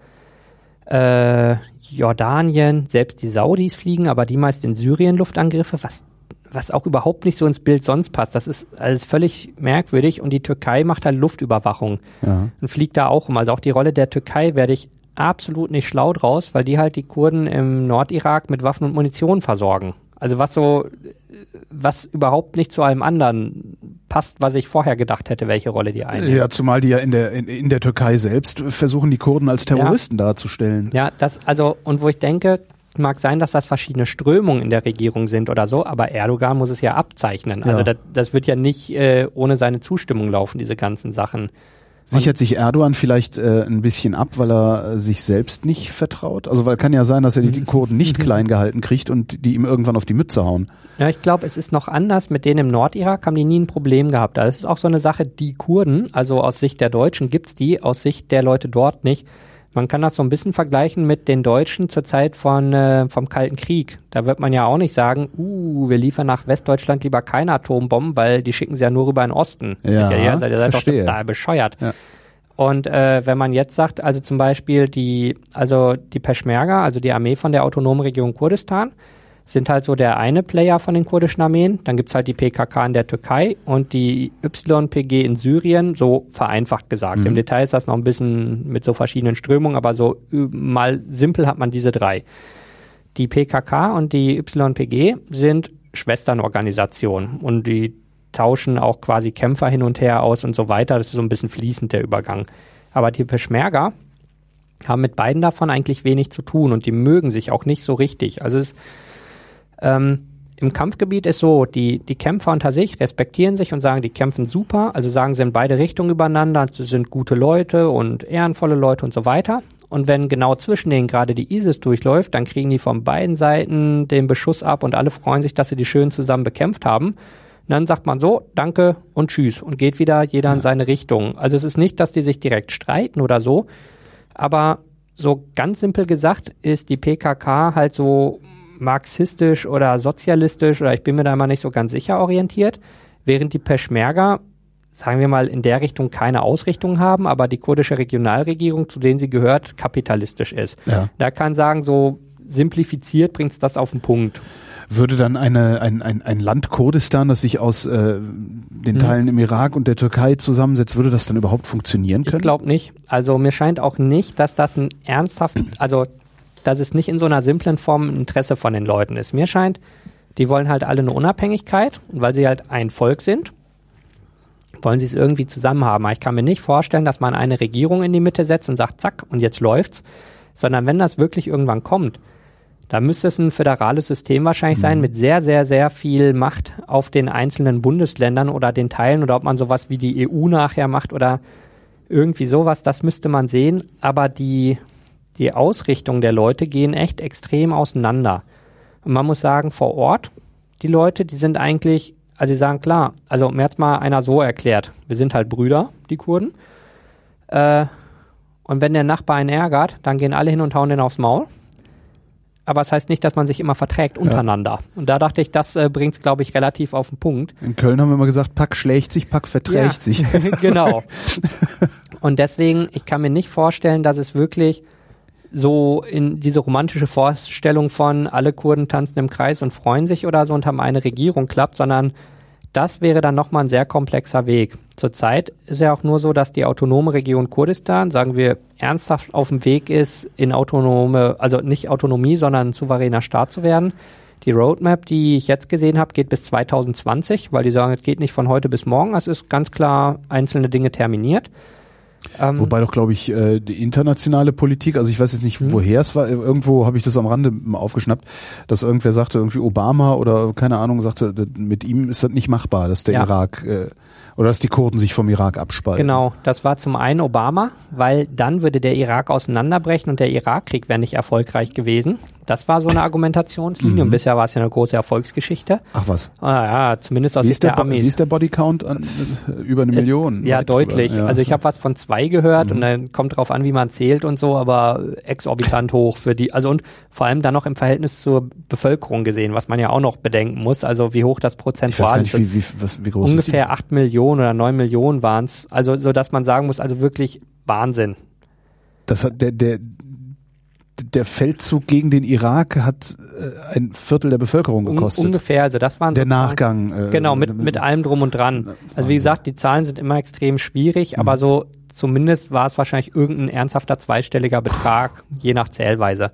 äh, 0.85 1.55
Jordanien, 1.89 2.85
selbst 2.89 3.21
die 3.23 3.29
Saudis 3.29 3.73
fliegen, 3.75 4.07
aber 4.07 4.25
die 4.25 4.37
meist 4.37 4.63
in 4.63 4.75
Syrien 4.75 5.17
Luftangriffe, 5.17 5.81
was, 5.81 6.03
was 6.51 6.71
auch 6.71 6.85
überhaupt 6.85 7.25
nicht 7.25 7.37
so 7.37 7.45
ins 7.45 7.59
Bild 7.59 7.83
sonst 7.83 8.09
passt. 8.11 8.35
Das 8.35 8.47
ist 8.47 8.67
alles 8.81 9.03
völlig 9.05 9.53
merkwürdig 9.59 10.21
und 10.21 10.31
die 10.31 10.41
Türkei 10.41 10.83
macht 10.83 11.05
halt 11.05 11.15
Luftüberwachung 11.15 11.99
Ja. 12.25 12.49
und 12.61 12.67
fliegt 12.67 12.97
da 12.97 13.07
auch 13.07 13.29
um. 13.29 13.37
Also 13.37 13.51
auch 13.53 13.59
die 13.59 13.69
Rolle 13.71 13.93
der 13.93 14.09
Türkei 14.09 14.55
werde 14.55 14.73
ich 14.73 14.89
absolut 15.15 15.69
nicht 15.71 15.87
schlau 15.87 16.13
draus, 16.13 16.53
weil 16.53 16.63
die 16.63 16.77
halt 16.77 16.95
die 16.95 17.03
Kurden 17.03 17.45
im 17.47 17.87
Nordirak 17.87 18.49
mit 18.49 18.63
Waffen 18.63 18.85
und 18.85 18.93
Munition 18.93 19.41
versorgen. 19.41 19.93
Also 20.21 20.37
was 20.37 20.53
so, 20.53 20.85
was 21.69 22.05
überhaupt 22.05 22.57
nicht 22.57 22.71
zu 22.73 22.83
allem 22.83 23.01
anderen 23.03 23.77
passt, 24.09 24.35
was 24.39 24.55
ich 24.55 24.67
vorher 24.67 24.95
gedacht 24.97 25.29
hätte, 25.29 25.47
welche 25.47 25.69
Rolle 25.69 25.93
die 25.93 26.05
einnehmen. 26.05 26.35
Ja, 26.35 26.49
zumal 26.49 26.81
die 26.81 26.89
ja 26.89 26.97
in 26.97 27.11
der, 27.11 27.31
in, 27.31 27.47
in 27.47 27.69
der 27.69 27.79
Türkei 27.79 28.17
selbst 28.17 28.59
versuchen, 28.67 29.11
die 29.11 29.17
Kurden 29.17 29.47
als 29.47 29.63
Terroristen 29.65 30.17
darzustellen. 30.17 30.89
Ja, 30.93 31.11
das, 31.19 31.39
also, 31.45 31.77
und 31.85 32.01
wo 32.01 32.09
ich 32.09 32.19
denke, 32.19 32.59
mag 32.97 33.19
sein, 33.19 33.39
dass 33.39 33.51
das 33.51 33.65
verschiedene 33.65 34.05
Strömungen 34.05 34.63
in 34.63 34.69
der 34.69 34.83
Regierung 34.85 35.27
sind 35.27 35.49
oder 35.49 35.67
so, 35.67 35.85
aber 35.85 36.11
Erdogan 36.11 36.57
muss 36.57 36.69
es 36.69 36.81
ja 36.81 36.95
abzeichnen. 36.95 37.63
Also 37.63 37.79
Ja. 37.79 37.83
das, 37.85 37.97
das 38.13 38.33
wird 38.33 38.47
ja 38.47 38.55
nicht 38.55 38.89
äh, 38.91 39.27
ohne 39.33 39.57
seine 39.57 39.79
Zustimmung 39.79 40.31
laufen, 40.31 40.57
diese 40.57 40.75
ganzen 40.75 41.11
Sachen. 41.11 41.49
Sichert 42.05 42.39
sich 42.39 42.55
Erdogan 42.55 42.95
vielleicht 42.95 43.37
äh, 43.37 43.63
ein 43.67 43.83
bisschen 43.83 44.15
ab, 44.15 44.29
weil 44.37 44.51
er 44.51 44.93
äh, 44.93 44.99
sich 44.99 45.21
selbst 45.21 45.63
nicht 45.63 45.91
vertraut? 45.91 46.47
Also 46.47 46.65
weil 46.65 46.75
kann 46.75 46.91
ja 46.91 47.05
sein, 47.05 47.21
dass 47.21 47.37
er 47.37 47.43
die, 47.43 47.51
die 47.51 47.61
Kurden 47.61 47.97
nicht 47.97 48.17
klein 48.17 48.47
gehalten 48.47 48.81
kriegt 48.81 49.11
und 49.11 49.45
die 49.45 49.53
ihm 49.53 49.63
irgendwann 49.63 49.95
auf 49.95 50.05
die 50.05 50.15
Mütze 50.15 50.43
hauen. 50.43 50.71
Ja, 50.97 51.07
ich 51.07 51.21
glaube, 51.21 51.45
es 51.45 51.55
ist 51.55 51.71
noch 51.71 51.87
anders. 51.87 52.31
Mit 52.31 52.45
denen 52.45 52.61
im 52.61 52.67
Nordirak 52.69 53.27
haben 53.27 53.35
die 53.35 53.43
nie 53.43 53.59
ein 53.59 53.67
Problem 53.67 54.09
gehabt. 54.09 54.39
Also 54.39 54.49
es 54.49 54.57
ist 54.57 54.65
auch 54.65 54.79
so 54.79 54.87
eine 54.87 54.99
Sache, 54.99 55.27
die 55.27 55.53
Kurden, 55.53 56.11
also 56.11 56.41
aus 56.41 56.59
Sicht 56.59 56.81
der 56.81 56.89
Deutschen 56.89 57.29
gibt's 57.29 57.53
die, 57.53 57.83
aus 57.83 58.01
Sicht 58.01 58.31
der 58.31 58.41
Leute 58.41 58.69
dort 58.69 59.03
nicht. 59.03 59.27
Man 59.73 59.87
kann 59.87 60.01
das 60.01 60.15
so 60.15 60.23
ein 60.23 60.29
bisschen 60.29 60.53
vergleichen 60.53 61.05
mit 61.05 61.27
den 61.27 61.43
Deutschen 61.43 61.89
zur 61.89 62.03
Zeit 62.03 62.35
von, 62.35 62.73
äh, 62.73 63.07
vom 63.07 63.29
Kalten 63.29 63.55
Krieg. 63.55 63.99
Da 64.09 64.25
wird 64.25 64.39
man 64.39 64.51
ja 64.51 64.65
auch 64.65 64.77
nicht 64.77 64.93
sagen, 64.93 65.29
uh, 65.37 65.89
wir 65.89 65.97
liefern 65.97 66.25
nach 66.25 66.47
Westdeutschland 66.47 67.03
lieber 67.03 67.21
keine 67.21 67.53
Atombomben, 67.53 68.17
weil 68.17 68.41
die 68.41 68.51
schicken 68.51 68.75
sie 68.75 68.83
ja 68.83 68.89
nur 68.89 69.05
rüber 69.07 69.23
in 69.23 69.29
den 69.29 69.37
Osten. 69.37 69.77
Ja, 69.83 70.11
ihr 70.11 70.37
seid, 70.39 70.51
ihr 70.51 70.57
seid 70.57 70.73
doch 70.73 70.83
total 70.83 71.23
bescheuert. 71.23 71.77
Ja. 71.79 71.93
Und 72.55 72.87
äh, 72.87 73.25
wenn 73.25 73.37
man 73.37 73.53
jetzt 73.53 73.75
sagt, 73.75 74.03
also 74.03 74.19
zum 74.19 74.37
Beispiel 74.37 74.89
die, 74.89 75.37
also 75.53 75.95
die 75.95 76.19
Peschmerga, 76.19 76.83
also 76.83 76.99
die 76.99 77.13
Armee 77.13 77.37
von 77.37 77.53
der 77.53 77.63
autonomen 77.63 78.01
Region 78.01 78.33
Kurdistan, 78.33 78.91
sind 79.51 79.67
halt 79.67 79.83
so 79.83 79.95
der 79.95 80.17
eine 80.17 80.43
Player 80.43 80.77
von 80.77 80.93
den 80.93 81.05
kurdischen 81.05 81.41
Armeen. 81.41 81.79
Dann 81.83 81.97
gibt's 81.97 82.13
halt 82.13 82.27
die 82.27 82.35
PKK 82.35 82.85
in 82.85 82.93
der 82.93 83.07
Türkei 83.07 83.57
und 83.65 83.93
die 83.93 84.31
YPG 84.43 85.21
in 85.23 85.35
Syrien, 85.35 85.95
so 85.95 86.27
vereinfacht 86.31 86.87
gesagt. 86.89 87.25
Im 87.25 87.33
Detail 87.33 87.63
ist 87.63 87.73
das 87.73 87.87
noch 87.87 87.95
ein 87.95 88.03
bisschen 88.03 88.67
mit 88.67 88.83
so 88.83 88.93
verschiedenen 88.93 89.33
Strömungen, 89.33 89.75
aber 89.75 89.95
so 89.95 90.17
ü- 90.31 90.47
mal 90.51 91.01
simpel 91.09 91.47
hat 91.47 91.57
man 91.57 91.71
diese 91.71 91.91
drei. 91.91 92.23
Die 93.17 93.27
PKK 93.27 93.97
und 93.97 94.13
die 94.13 94.37
YPG 94.37 95.15
sind 95.31 95.71
Schwesternorganisationen 95.95 97.37
und 97.37 97.65
die 97.65 97.95
tauschen 98.31 98.77
auch 98.77 99.01
quasi 99.01 99.31
Kämpfer 99.31 99.67
hin 99.69 99.81
und 99.81 99.99
her 99.99 100.21
aus 100.21 100.43
und 100.43 100.55
so 100.55 100.69
weiter. 100.69 100.97
Das 100.99 101.07
ist 101.07 101.13
so 101.13 101.21
ein 101.21 101.29
bisschen 101.29 101.49
fließend 101.49 101.91
der 101.91 102.03
Übergang. 102.03 102.45
Aber 102.93 103.09
die 103.09 103.25
Peschmerga 103.25 103.93
haben 104.87 105.01
mit 105.01 105.15
beiden 105.15 105.41
davon 105.41 105.69
eigentlich 105.69 106.03
wenig 106.03 106.29
zu 106.31 106.41
tun 106.43 106.71
und 106.71 106.85
die 106.85 106.91
mögen 106.91 107.31
sich 107.31 107.51
auch 107.51 107.65
nicht 107.65 107.83
so 107.83 107.95
richtig. 107.95 108.43
Also 108.43 108.59
es 108.59 108.75
ähm, 109.81 110.29
im 110.61 110.73
Kampfgebiet 110.73 111.25
ist 111.25 111.39
so, 111.39 111.63
die, 111.63 111.99
die 111.99 112.15
Kämpfer 112.15 112.51
unter 112.51 112.73
sich 112.73 112.99
respektieren 112.99 113.55
sich 113.55 113.71
und 113.71 113.79
sagen, 113.79 114.01
die 114.01 114.09
kämpfen 114.09 114.43
super, 114.43 114.93
also 114.93 115.09
sagen 115.09 115.33
sie 115.33 115.41
in 115.41 115.53
beide 115.53 115.77
Richtungen 115.77 116.09
übereinander, 116.09 116.67
sie 116.69 116.83
sind 116.83 117.09
gute 117.09 117.33
Leute 117.33 117.89
und 117.89 118.25
ehrenvolle 118.25 118.75
Leute 118.75 119.05
und 119.05 119.13
so 119.13 119.23
weiter. 119.23 119.63
Und 119.87 120.07
wenn 120.07 120.27
genau 120.27 120.55
zwischen 120.55 120.89
denen 120.89 121.07
gerade 121.07 121.33
die 121.33 121.55
ISIS 121.55 121.79
durchläuft, 121.79 122.35
dann 122.35 122.43
kriegen 122.43 122.69
die 122.69 122.77
von 122.77 123.05
beiden 123.05 123.37
Seiten 123.37 124.07
den 124.09 124.27
Beschuss 124.27 124.61
ab 124.61 124.83
und 124.83 124.95
alle 124.95 125.11
freuen 125.11 125.41
sich, 125.41 125.53
dass 125.53 125.69
sie 125.69 125.77
die 125.77 125.85
schön 125.85 126.11
zusammen 126.11 126.43
bekämpft 126.43 126.85
haben. 126.85 127.07
Und 127.07 127.69
dann 127.69 127.87
sagt 127.87 128.05
man 128.05 128.19
so, 128.19 128.49
danke 128.53 128.97
und 129.13 129.31
tschüss 129.31 129.61
und 129.61 129.77
geht 129.77 129.97
wieder 129.97 130.23
jeder 130.23 130.51
in 130.51 130.59
seine 130.59 130.87
Richtung. 130.87 131.37
Also 131.37 131.55
es 131.55 131.63
ist 131.63 131.77
nicht, 131.77 132.01
dass 132.01 132.11
die 132.11 132.21
sich 132.21 132.41
direkt 132.41 132.73
streiten 132.73 133.21
oder 133.21 133.39
so, 133.39 133.67
aber 134.33 134.79
so 135.15 135.45
ganz 135.55 135.79
simpel 135.79 136.05
gesagt 136.05 136.53
ist 136.61 136.89
die 136.89 136.97
PKK 136.97 137.75
halt 137.75 137.93
so 137.93 138.41
marxistisch 138.79 139.65
oder 139.65 139.99
sozialistisch 139.99 140.81
oder 140.81 140.93
ich 140.93 141.03
bin 141.03 141.15
mir 141.15 141.23
da 141.23 141.33
immer 141.33 141.47
nicht 141.47 141.61
so 141.61 141.69
ganz 141.71 141.91
sicher 141.91 142.19
orientiert, 142.19 142.79
während 143.25 143.53
die 143.53 143.59
Peschmerga, 143.59 144.39
sagen 144.93 145.19
wir 145.19 145.27
mal, 145.27 145.47
in 145.47 145.61
der 145.61 145.81
Richtung 145.81 146.09
keine 146.09 146.41
Ausrichtung 146.41 146.99
haben, 146.99 147.27
aber 147.27 147.47
die 147.47 147.57
kurdische 147.57 147.97
Regionalregierung, 147.97 148.89
zu 148.89 148.99
denen 148.99 149.19
sie 149.19 149.29
gehört, 149.29 149.77
kapitalistisch 149.77 150.53
ist. 150.53 150.77
Ja. 150.85 151.09
Da 151.17 151.31
kann 151.31 151.55
sagen, 151.55 151.83
so 151.83 152.19
simplifiziert 152.47 153.33
bringt's 153.33 153.59
das 153.59 153.77
auf 153.77 153.91
den 153.91 154.01
Punkt. 154.01 154.41
Würde 154.91 155.15
dann 155.17 155.37
eine, 155.37 155.81
ein, 155.83 156.01
ein, 156.01 156.23
ein 156.23 156.39
Land 156.39 156.69
Kurdistan, 156.69 157.27
das 157.27 157.41
sich 157.41 157.59
aus 157.59 157.85
äh, 157.85 158.15
den 158.19 158.95
Mhm. 158.95 158.99
Teilen 158.99 159.27
im 159.27 159.37
Irak 159.37 159.75
und 159.75 159.87
der 159.87 159.95
Türkei 159.95 160.33
zusammensetzt, 160.33 160.95
würde 160.95 161.11
das 161.11 161.27
dann 161.27 161.37
überhaupt 161.37 161.67
funktionieren 161.67 162.23
Ich 162.23 162.31
können? 162.31 162.41
glaube 162.41 162.65
nicht. 162.65 162.93
Also 163.07 163.37
mir 163.37 163.51
scheint 163.51 163.79
auch 163.79 163.99
nicht, 163.99 164.39
dass 164.39 164.55
das 164.55 164.75
ein 164.77 164.89
ernsthaft, 165.05 165.57
also 165.77 166.05
dass 166.63 166.79
es 166.79 166.93
nicht 166.93 167.09
in 167.09 167.19
so 167.19 167.25
einer 167.25 167.41
simplen 167.41 167.77
Form 167.77 168.09
ein 168.09 168.15
Interesse 168.17 168.55
von 168.55 168.73
den 168.73 168.85
Leuten 168.85 169.17
ist. 169.17 169.33
Mir 169.33 169.47
scheint, 169.47 169.79
die 170.37 170.49
wollen 170.49 170.69
halt 170.69 170.83
alle 170.83 171.01
eine 171.01 171.11
Unabhängigkeit 171.11 171.99
und 172.09 172.21
weil 172.21 172.33
sie 172.33 172.47
halt 172.47 172.69
ein 172.69 172.89
Volk 172.89 173.21
sind, 173.21 173.51
wollen 174.81 174.99
sie 174.99 175.05
es 175.05 175.13
irgendwie 175.13 175.45
zusammen 175.45 175.83
haben. 175.83 176.05
Aber 176.05 176.13
ich 176.13 176.19
kann 176.19 176.35
mir 176.35 176.43
nicht 176.43 176.61
vorstellen, 176.61 177.05
dass 177.05 177.19
man 177.19 177.33
eine 177.33 177.59
Regierung 177.59 178.03
in 178.03 178.13
die 178.13 178.19
Mitte 178.19 178.45
setzt 178.45 178.69
und 178.69 178.75
sagt, 178.75 179.01
zack, 179.01 179.25
und 179.29 179.39
jetzt 179.39 179.59
läuft's, 179.59 180.03
sondern 180.53 180.85
wenn 180.85 180.99
das 180.99 181.17
wirklich 181.17 181.47
irgendwann 181.47 181.83
kommt, 181.83 182.19
da 182.89 183.01
müsste 183.01 183.27
es 183.27 183.37
ein 183.37 183.51
föderales 183.51 184.07
System 184.07 184.45
wahrscheinlich 184.45 184.79
sein 184.79 184.99
mit 184.99 185.15
sehr, 185.15 185.43
sehr, 185.43 185.63
sehr 185.63 185.91
viel 185.91 186.33
Macht 186.33 186.73
auf 186.87 187.11
den 187.11 187.29
einzelnen 187.29 187.83
Bundesländern 187.83 188.49
oder 188.49 188.71
den 188.71 188.89
Teilen 188.89 189.21
oder 189.21 189.35
ob 189.35 189.43
man 189.43 189.57
sowas 189.57 189.91
wie 189.91 189.99
die 189.99 190.27
EU 190.27 190.47
nachher 190.47 190.87
macht 190.87 191.13
oder 191.13 191.39
irgendwie 192.09 192.45
sowas, 192.45 192.81
das 192.81 193.03
müsste 193.03 193.29
man 193.29 193.47
sehen. 193.47 193.83
Aber 194.01 194.27
die, 194.27 194.79
die 195.39 195.53
Ausrichtung 195.53 196.21
der 196.21 196.33
Leute 196.33 196.67
gehen 196.67 196.93
echt 196.93 197.21
extrem 197.21 197.73
auseinander. 197.73 198.43
Und 199.03 199.13
man 199.13 199.25
muss 199.25 199.39
sagen, 199.39 199.71
vor 199.71 199.95
Ort, 199.95 200.31
die 200.81 200.87
Leute, 200.87 201.25
die 201.25 201.37
sind 201.37 201.57
eigentlich, 201.57 202.13
also 202.37 202.53
sie 202.53 202.57
sagen 202.57 202.81
klar, 202.81 203.13
also 203.29 203.49
mir 203.49 203.63
hat's 203.63 203.77
mal 203.77 203.97
einer 203.97 204.21
so 204.21 204.41
erklärt, 204.41 204.91
wir 205.07 205.17
sind 205.17 205.33
halt 205.33 205.49
Brüder, 205.49 205.89
die 206.09 206.17
Kurden. 206.17 206.53
Äh, 207.47 207.85
und 208.63 208.81
wenn 208.81 208.93
der 208.93 209.03
Nachbar 209.03 209.37
einen 209.37 209.49
ärgert, 209.49 209.97
dann 210.03 210.17
gehen 210.17 210.33
alle 210.33 210.51
hin 210.51 210.61
und 210.61 210.75
hauen 210.75 210.89
den 210.89 210.99
aufs 210.99 211.17
Maul. 211.17 211.47
Aber 212.65 212.81
es 212.81 212.89
das 212.89 212.91
heißt 212.91 213.09
nicht, 213.09 213.23
dass 213.23 213.35
man 213.35 213.47
sich 213.47 213.59
immer 213.59 213.73
verträgt 213.73 214.19
untereinander. 214.19 214.77
Und 214.95 215.09
da 215.09 215.17
dachte 215.17 215.41
ich, 215.41 215.49
das 215.49 215.75
äh, 215.75 215.89
bringt's, 215.91 216.19
glaube 216.19 216.43
ich, 216.43 216.53
relativ 216.53 216.93
auf 216.93 217.09
den 217.09 217.17
Punkt. 217.17 217.55
In 217.61 217.75
Köln 217.75 217.99
haben 217.99 218.09
wir 218.09 218.13
immer 218.13 218.27
gesagt, 218.27 218.53
Pack 218.53 218.75
schlägt 218.75 219.11
sich, 219.11 219.27
Pack 219.27 219.47
verträgt 219.47 219.93
Ja. 219.95 219.99
sich. 219.99 220.23
genau. 220.61 221.01
Und 222.21 222.37
deswegen, 222.37 222.87
ich 222.91 223.05
kann 223.05 223.21
mir 223.21 223.31
nicht 223.31 223.49
vorstellen, 223.49 224.03
dass 224.03 224.19
es 224.19 224.35
wirklich 224.35 224.83
so 225.51 226.03
in 226.03 226.39
diese 226.39 226.59
romantische 226.59 227.07
Vorstellung 227.07 227.89
von 227.89 228.27
alle 228.27 228.53
Kurden 228.53 228.87
tanzen 228.87 229.17
im 229.17 229.29
Kreis 229.29 229.61
und 229.61 229.71
freuen 229.71 230.07
sich 230.07 230.25
oder 230.25 230.45
so 230.45 230.53
und 230.53 230.65
haben 230.65 230.79
eine 230.79 231.03
Regierung 231.03 231.47
klappt, 231.47 231.77
sondern 231.77 232.13
das 232.73 233.01
wäre 233.01 233.21
dann 233.21 233.33
nochmal 233.33 233.63
ein 233.63 233.69
sehr 233.69 233.85
komplexer 233.85 234.45
Weg. 234.45 234.77
Zurzeit 234.95 235.51
ist 235.65 235.81
ja 235.81 235.91
auch 235.91 236.03
nur 236.03 236.19
so, 236.19 236.33
dass 236.33 236.51
die 236.51 236.65
autonome 236.65 237.13
Region 237.13 237.49
Kurdistan, 237.49 238.11
sagen 238.11 238.35
wir, 238.35 238.57
ernsthaft 238.77 239.33
auf 239.33 239.49
dem 239.49 239.65
Weg 239.65 239.89
ist, 239.89 240.29
in 240.37 240.51
autonome, 240.51 241.35
also 241.39 241.61
nicht 241.61 241.89
Autonomie, 241.89 242.35
sondern 242.35 242.69
ein 242.69 242.73
souveräner 242.73 243.21
Staat 243.21 243.51
zu 243.51 243.63
werden. 243.63 243.93
Die 244.43 244.51
Roadmap, 244.51 245.05
die 245.05 245.35
ich 245.35 245.47
jetzt 245.47 245.67
gesehen 245.67 245.97
habe, 245.97 246.13
geht 246.13 246.29
bis 246.29 246.43
2020, 246.43 247.51
weil 247.51 247.63
die 247.63 247.71
sagen, 247.71 247.93
es 247.93 248.03
geht 248.03 248.19
nicht 248.19 248.31
von 248.31 248.47
heute 248.47 248.69
bis 248.69 248.85
morgen. 248.85 249.15
Es 249.15 249.27
ist 249.27 249.49
ganz 249.49 249.71
klar 249.71 250.19
einzelne 250.29 250.69
Dinge 250.69 250.91
terminiert. 250.91 251.49
Ähm, 252.39 252.59
Wobei 252.59 252.81
doch, 252.81 252.91
glaube 252.91 253.13
ich, 253.13 253.29
äh, 253.29 253.59
die 253.59 253.81
internationale 253.81 254.51
Politik, 254.51 254.97
also 254.97 255.09
ich 255.09 255.19
weiß 255.19 255.33
jetzt 255.33 255.43
nicht, 255.43 255.59
hm. 255.59 255.71
woher 255.71 256.01
es 256.01 256.15
war, 256.15 256.27
irgendwo 256.29 256.85
habe 256.85 256.97
ich 256.97 257.03
das 257.03 257.17
am 257.17 257.25
Rande 257.25 257.51
aufgeschnappt, 257.73 258.25
dass 258.67 258.83
irgendwer 258.83 259.13
sagte, 259.13 259.37
irgendwie 259.37 259.59
Obama 259.59 260.13
oder 260.15 260.53
keine 260.53 260.77
Ahnung, 260.77 261.01
sagte, 261.01 261.33
mit 261.57 261.83
ihm 261.83 262.09
ist 262.09 262.23
das 262.23 262.31
nicht 262.31 262.49
machbar, 262.49 262.87
dass 262.87 263.03
der 263.03 263.15
ja. 263.15 263.23
Irak 263.23 263.65
äh, 263.65 263.89
oder 264.39 264.47
dass 264.47 264.59
die 264.59 264.69
Kurden 264.69 264.99
sich 264.99 265.13
vom 265.13 265.27
Irak 265.27 265.57
abspalten. 265.57 266.01
Genau, 266.01 266.31
das 266.43 266.63
war 266.63 266.77
zum 266.77 266.95
einen 266.95 267.19
Obama, 267.19 267.71
weil 267.91 268.25
dann 268.27 268.61
würde 268.61 268.79
der 268.79 268.95
Irak 268.95 269.29
auseinanderbrechen 269.29 270.09
und 270.09 270.21
der 270.21 270.29
Irakkrieg 270.29 270.87
wäre 270.87 270.97
nicht 270.97 271.13
erfolgreich 271.13 271.71
gewesen. 271.71 272.19
Das 272.45 272.67
war 272.67 272.79
so 272.79 272.87
eine 272.89 273.03
Argumentationslinie 273.03 273.97
mhm. 273.97 274.01
und 274.01 274.09
bisher 274.09 274.35
war 274.37 274.45
es 274.45 274.55
ja 274.55 274.61
eine 274.61 274.69
große 274.69 274.95
Erfolgsgeschichte. 274.95 275.79
Ach 275.93 276.07
was? 276.07 276.31
Ah, 276.39 276.93
ja, 276.93 276.99
zumindest 276.99 277.37
aus 277.37 277.43
wie 277.43 277.49
Sicht 277.49 277.61
der, 277.61 277.73
der 277.73 277.79
Armee. 277.79 278.01
Wie 278.01 278.07
ist 278.07 278.17
der 278.19 278.25
Bodycount 278.25 278.85
an 278.85 279.05
äh, 279.47 279.61
über 279.61 279.83
eine 279.83 279.91
es, 279.91 279.97
Million? 279.97 280.47
Ja, 280.47 280.63
deutlich. 280.63 281.13
Ja. 281.13 281.25
Also 281.25 281.41
ich 281.41 281.51
habe 281.51 281.63
was 281.65 281.77
von 281.77 281.95
zwei 281.95 282.27
gehört 282.27 282.69
mhm. 282.69 282.75
und 282.75 282.81
dann 282.81 283.11
kommt 283.11 283.35
drauf 283.35 283.51
an, 283.51 283.65
wie 283.65 283.71
man 283.71 283.89
zählt 283.91 284.25
und 284.25 284.39
so, 284.39 284.57
aber 284.57 285.03
exorbitant 285.25 285.93
hoch 285.93 286.17
für 286.17 286.33
die, 286.33 286.51
also 286.51 286.71
und 286.71 286.81
vor 287.11 287.27
allem 287.27 287.43
dann 287.43 287.53
noch 287.53 287.67
im 287.67 287.75
Verhältnis 287.75 288.21
zur 288.21 288.49
Bevölkerung 288.67 289.25
gesehen, 289.25 289.53
was 289.53 289.67
man 289.67 289.77
ja 289.77 289.89
auch 289.89 289.99
noch 289.99 290.17
bedenken 290.17 290.63
muss, 290.63 290.83
also 290.83 291.13
wie 291.13 291.25
hoch 291.25 291.39
das 291.39 291.55
prozentual 291.55 292.21
ist. 292.21 292.35
Wie, 292.35 292.53
wie, 292.53 292.63
was, 292.79 293.05
wie 293.05 293.11
groß 293.11 293.29
Ungefähr 293.29 293.65
ist 293.65 293.71
acht 293.71 293.91
Millionen 293.91 294.28
oder 294.37 294.53
neun 294.53 294.75
Millionen 294.75 295.23
waren 295.23 295.45
es. 295.45 295.67
Also 295.71 295.95
so, 295.95 296.11
dass 296.11 296.31
man 296.31 296.45
sagen 296.45 296.67
muss, 296.67 296.79
also 296.79 296.99
wirklich 296.99 297.41
Wahnsinn. 297.65 298.15
Das 299.05 299.23
hat 299.23 299.41
der, 299.41 299.51
der, 299.51 299.79
der 301.01 301.25
Feldzug 301.25 301.87
gegen 301.87 302.11
den 302.11 302.23
Irak 302.23 302.77
hat 302.77 303.15
äh, 303.39 303.75
ein 303.75 303.91
Viertel 303.93 304.29
der 304.29 304.37
Bevölkerung 304.37 304.85
gekostet. 304.85 305.23
Un 305.23 305.27
ungefähr, 305.27 305.63
also 305.63 305.79
das 305.79 305.99
waren 305.99 306.13
der 306.13 306.25
Nachgang. 306.25 307.07
Äh, 307.07 307.09
genau, 307.09 307.35
mit, 307.35 307.55
mit 307.55 307.77
allem 307.77 308.03
drum 308.03 308.21
und 308.21 308.31
dran. 308.35 308.75
Also 308.95 309.09
wie 309.09 309.15
gesagt, 309.15 309.47
die 309.47 309.55
Zahlen 309.55 309.85
sind 309.85 309.97
immer 309.99 310.17
extrem 310.17 310.57
schwierig, 310.57 311.13
mhm. 311.13 311.21
aber 311.21 311.37
so 311.37 311.65
zumindest 311.93 312.51
war 312.51 312.65
es 312.65 312.77
wahrscheinlich 312.77 313.15
irgendein 313.15 313.49
ernsthafter 313.49 313.97
zweistelliger 313.97 314.61
Betrag, 314.61 315.23
je 315.39 315.53
nach 315.53 315.69
Zählweise. 315.69 316.31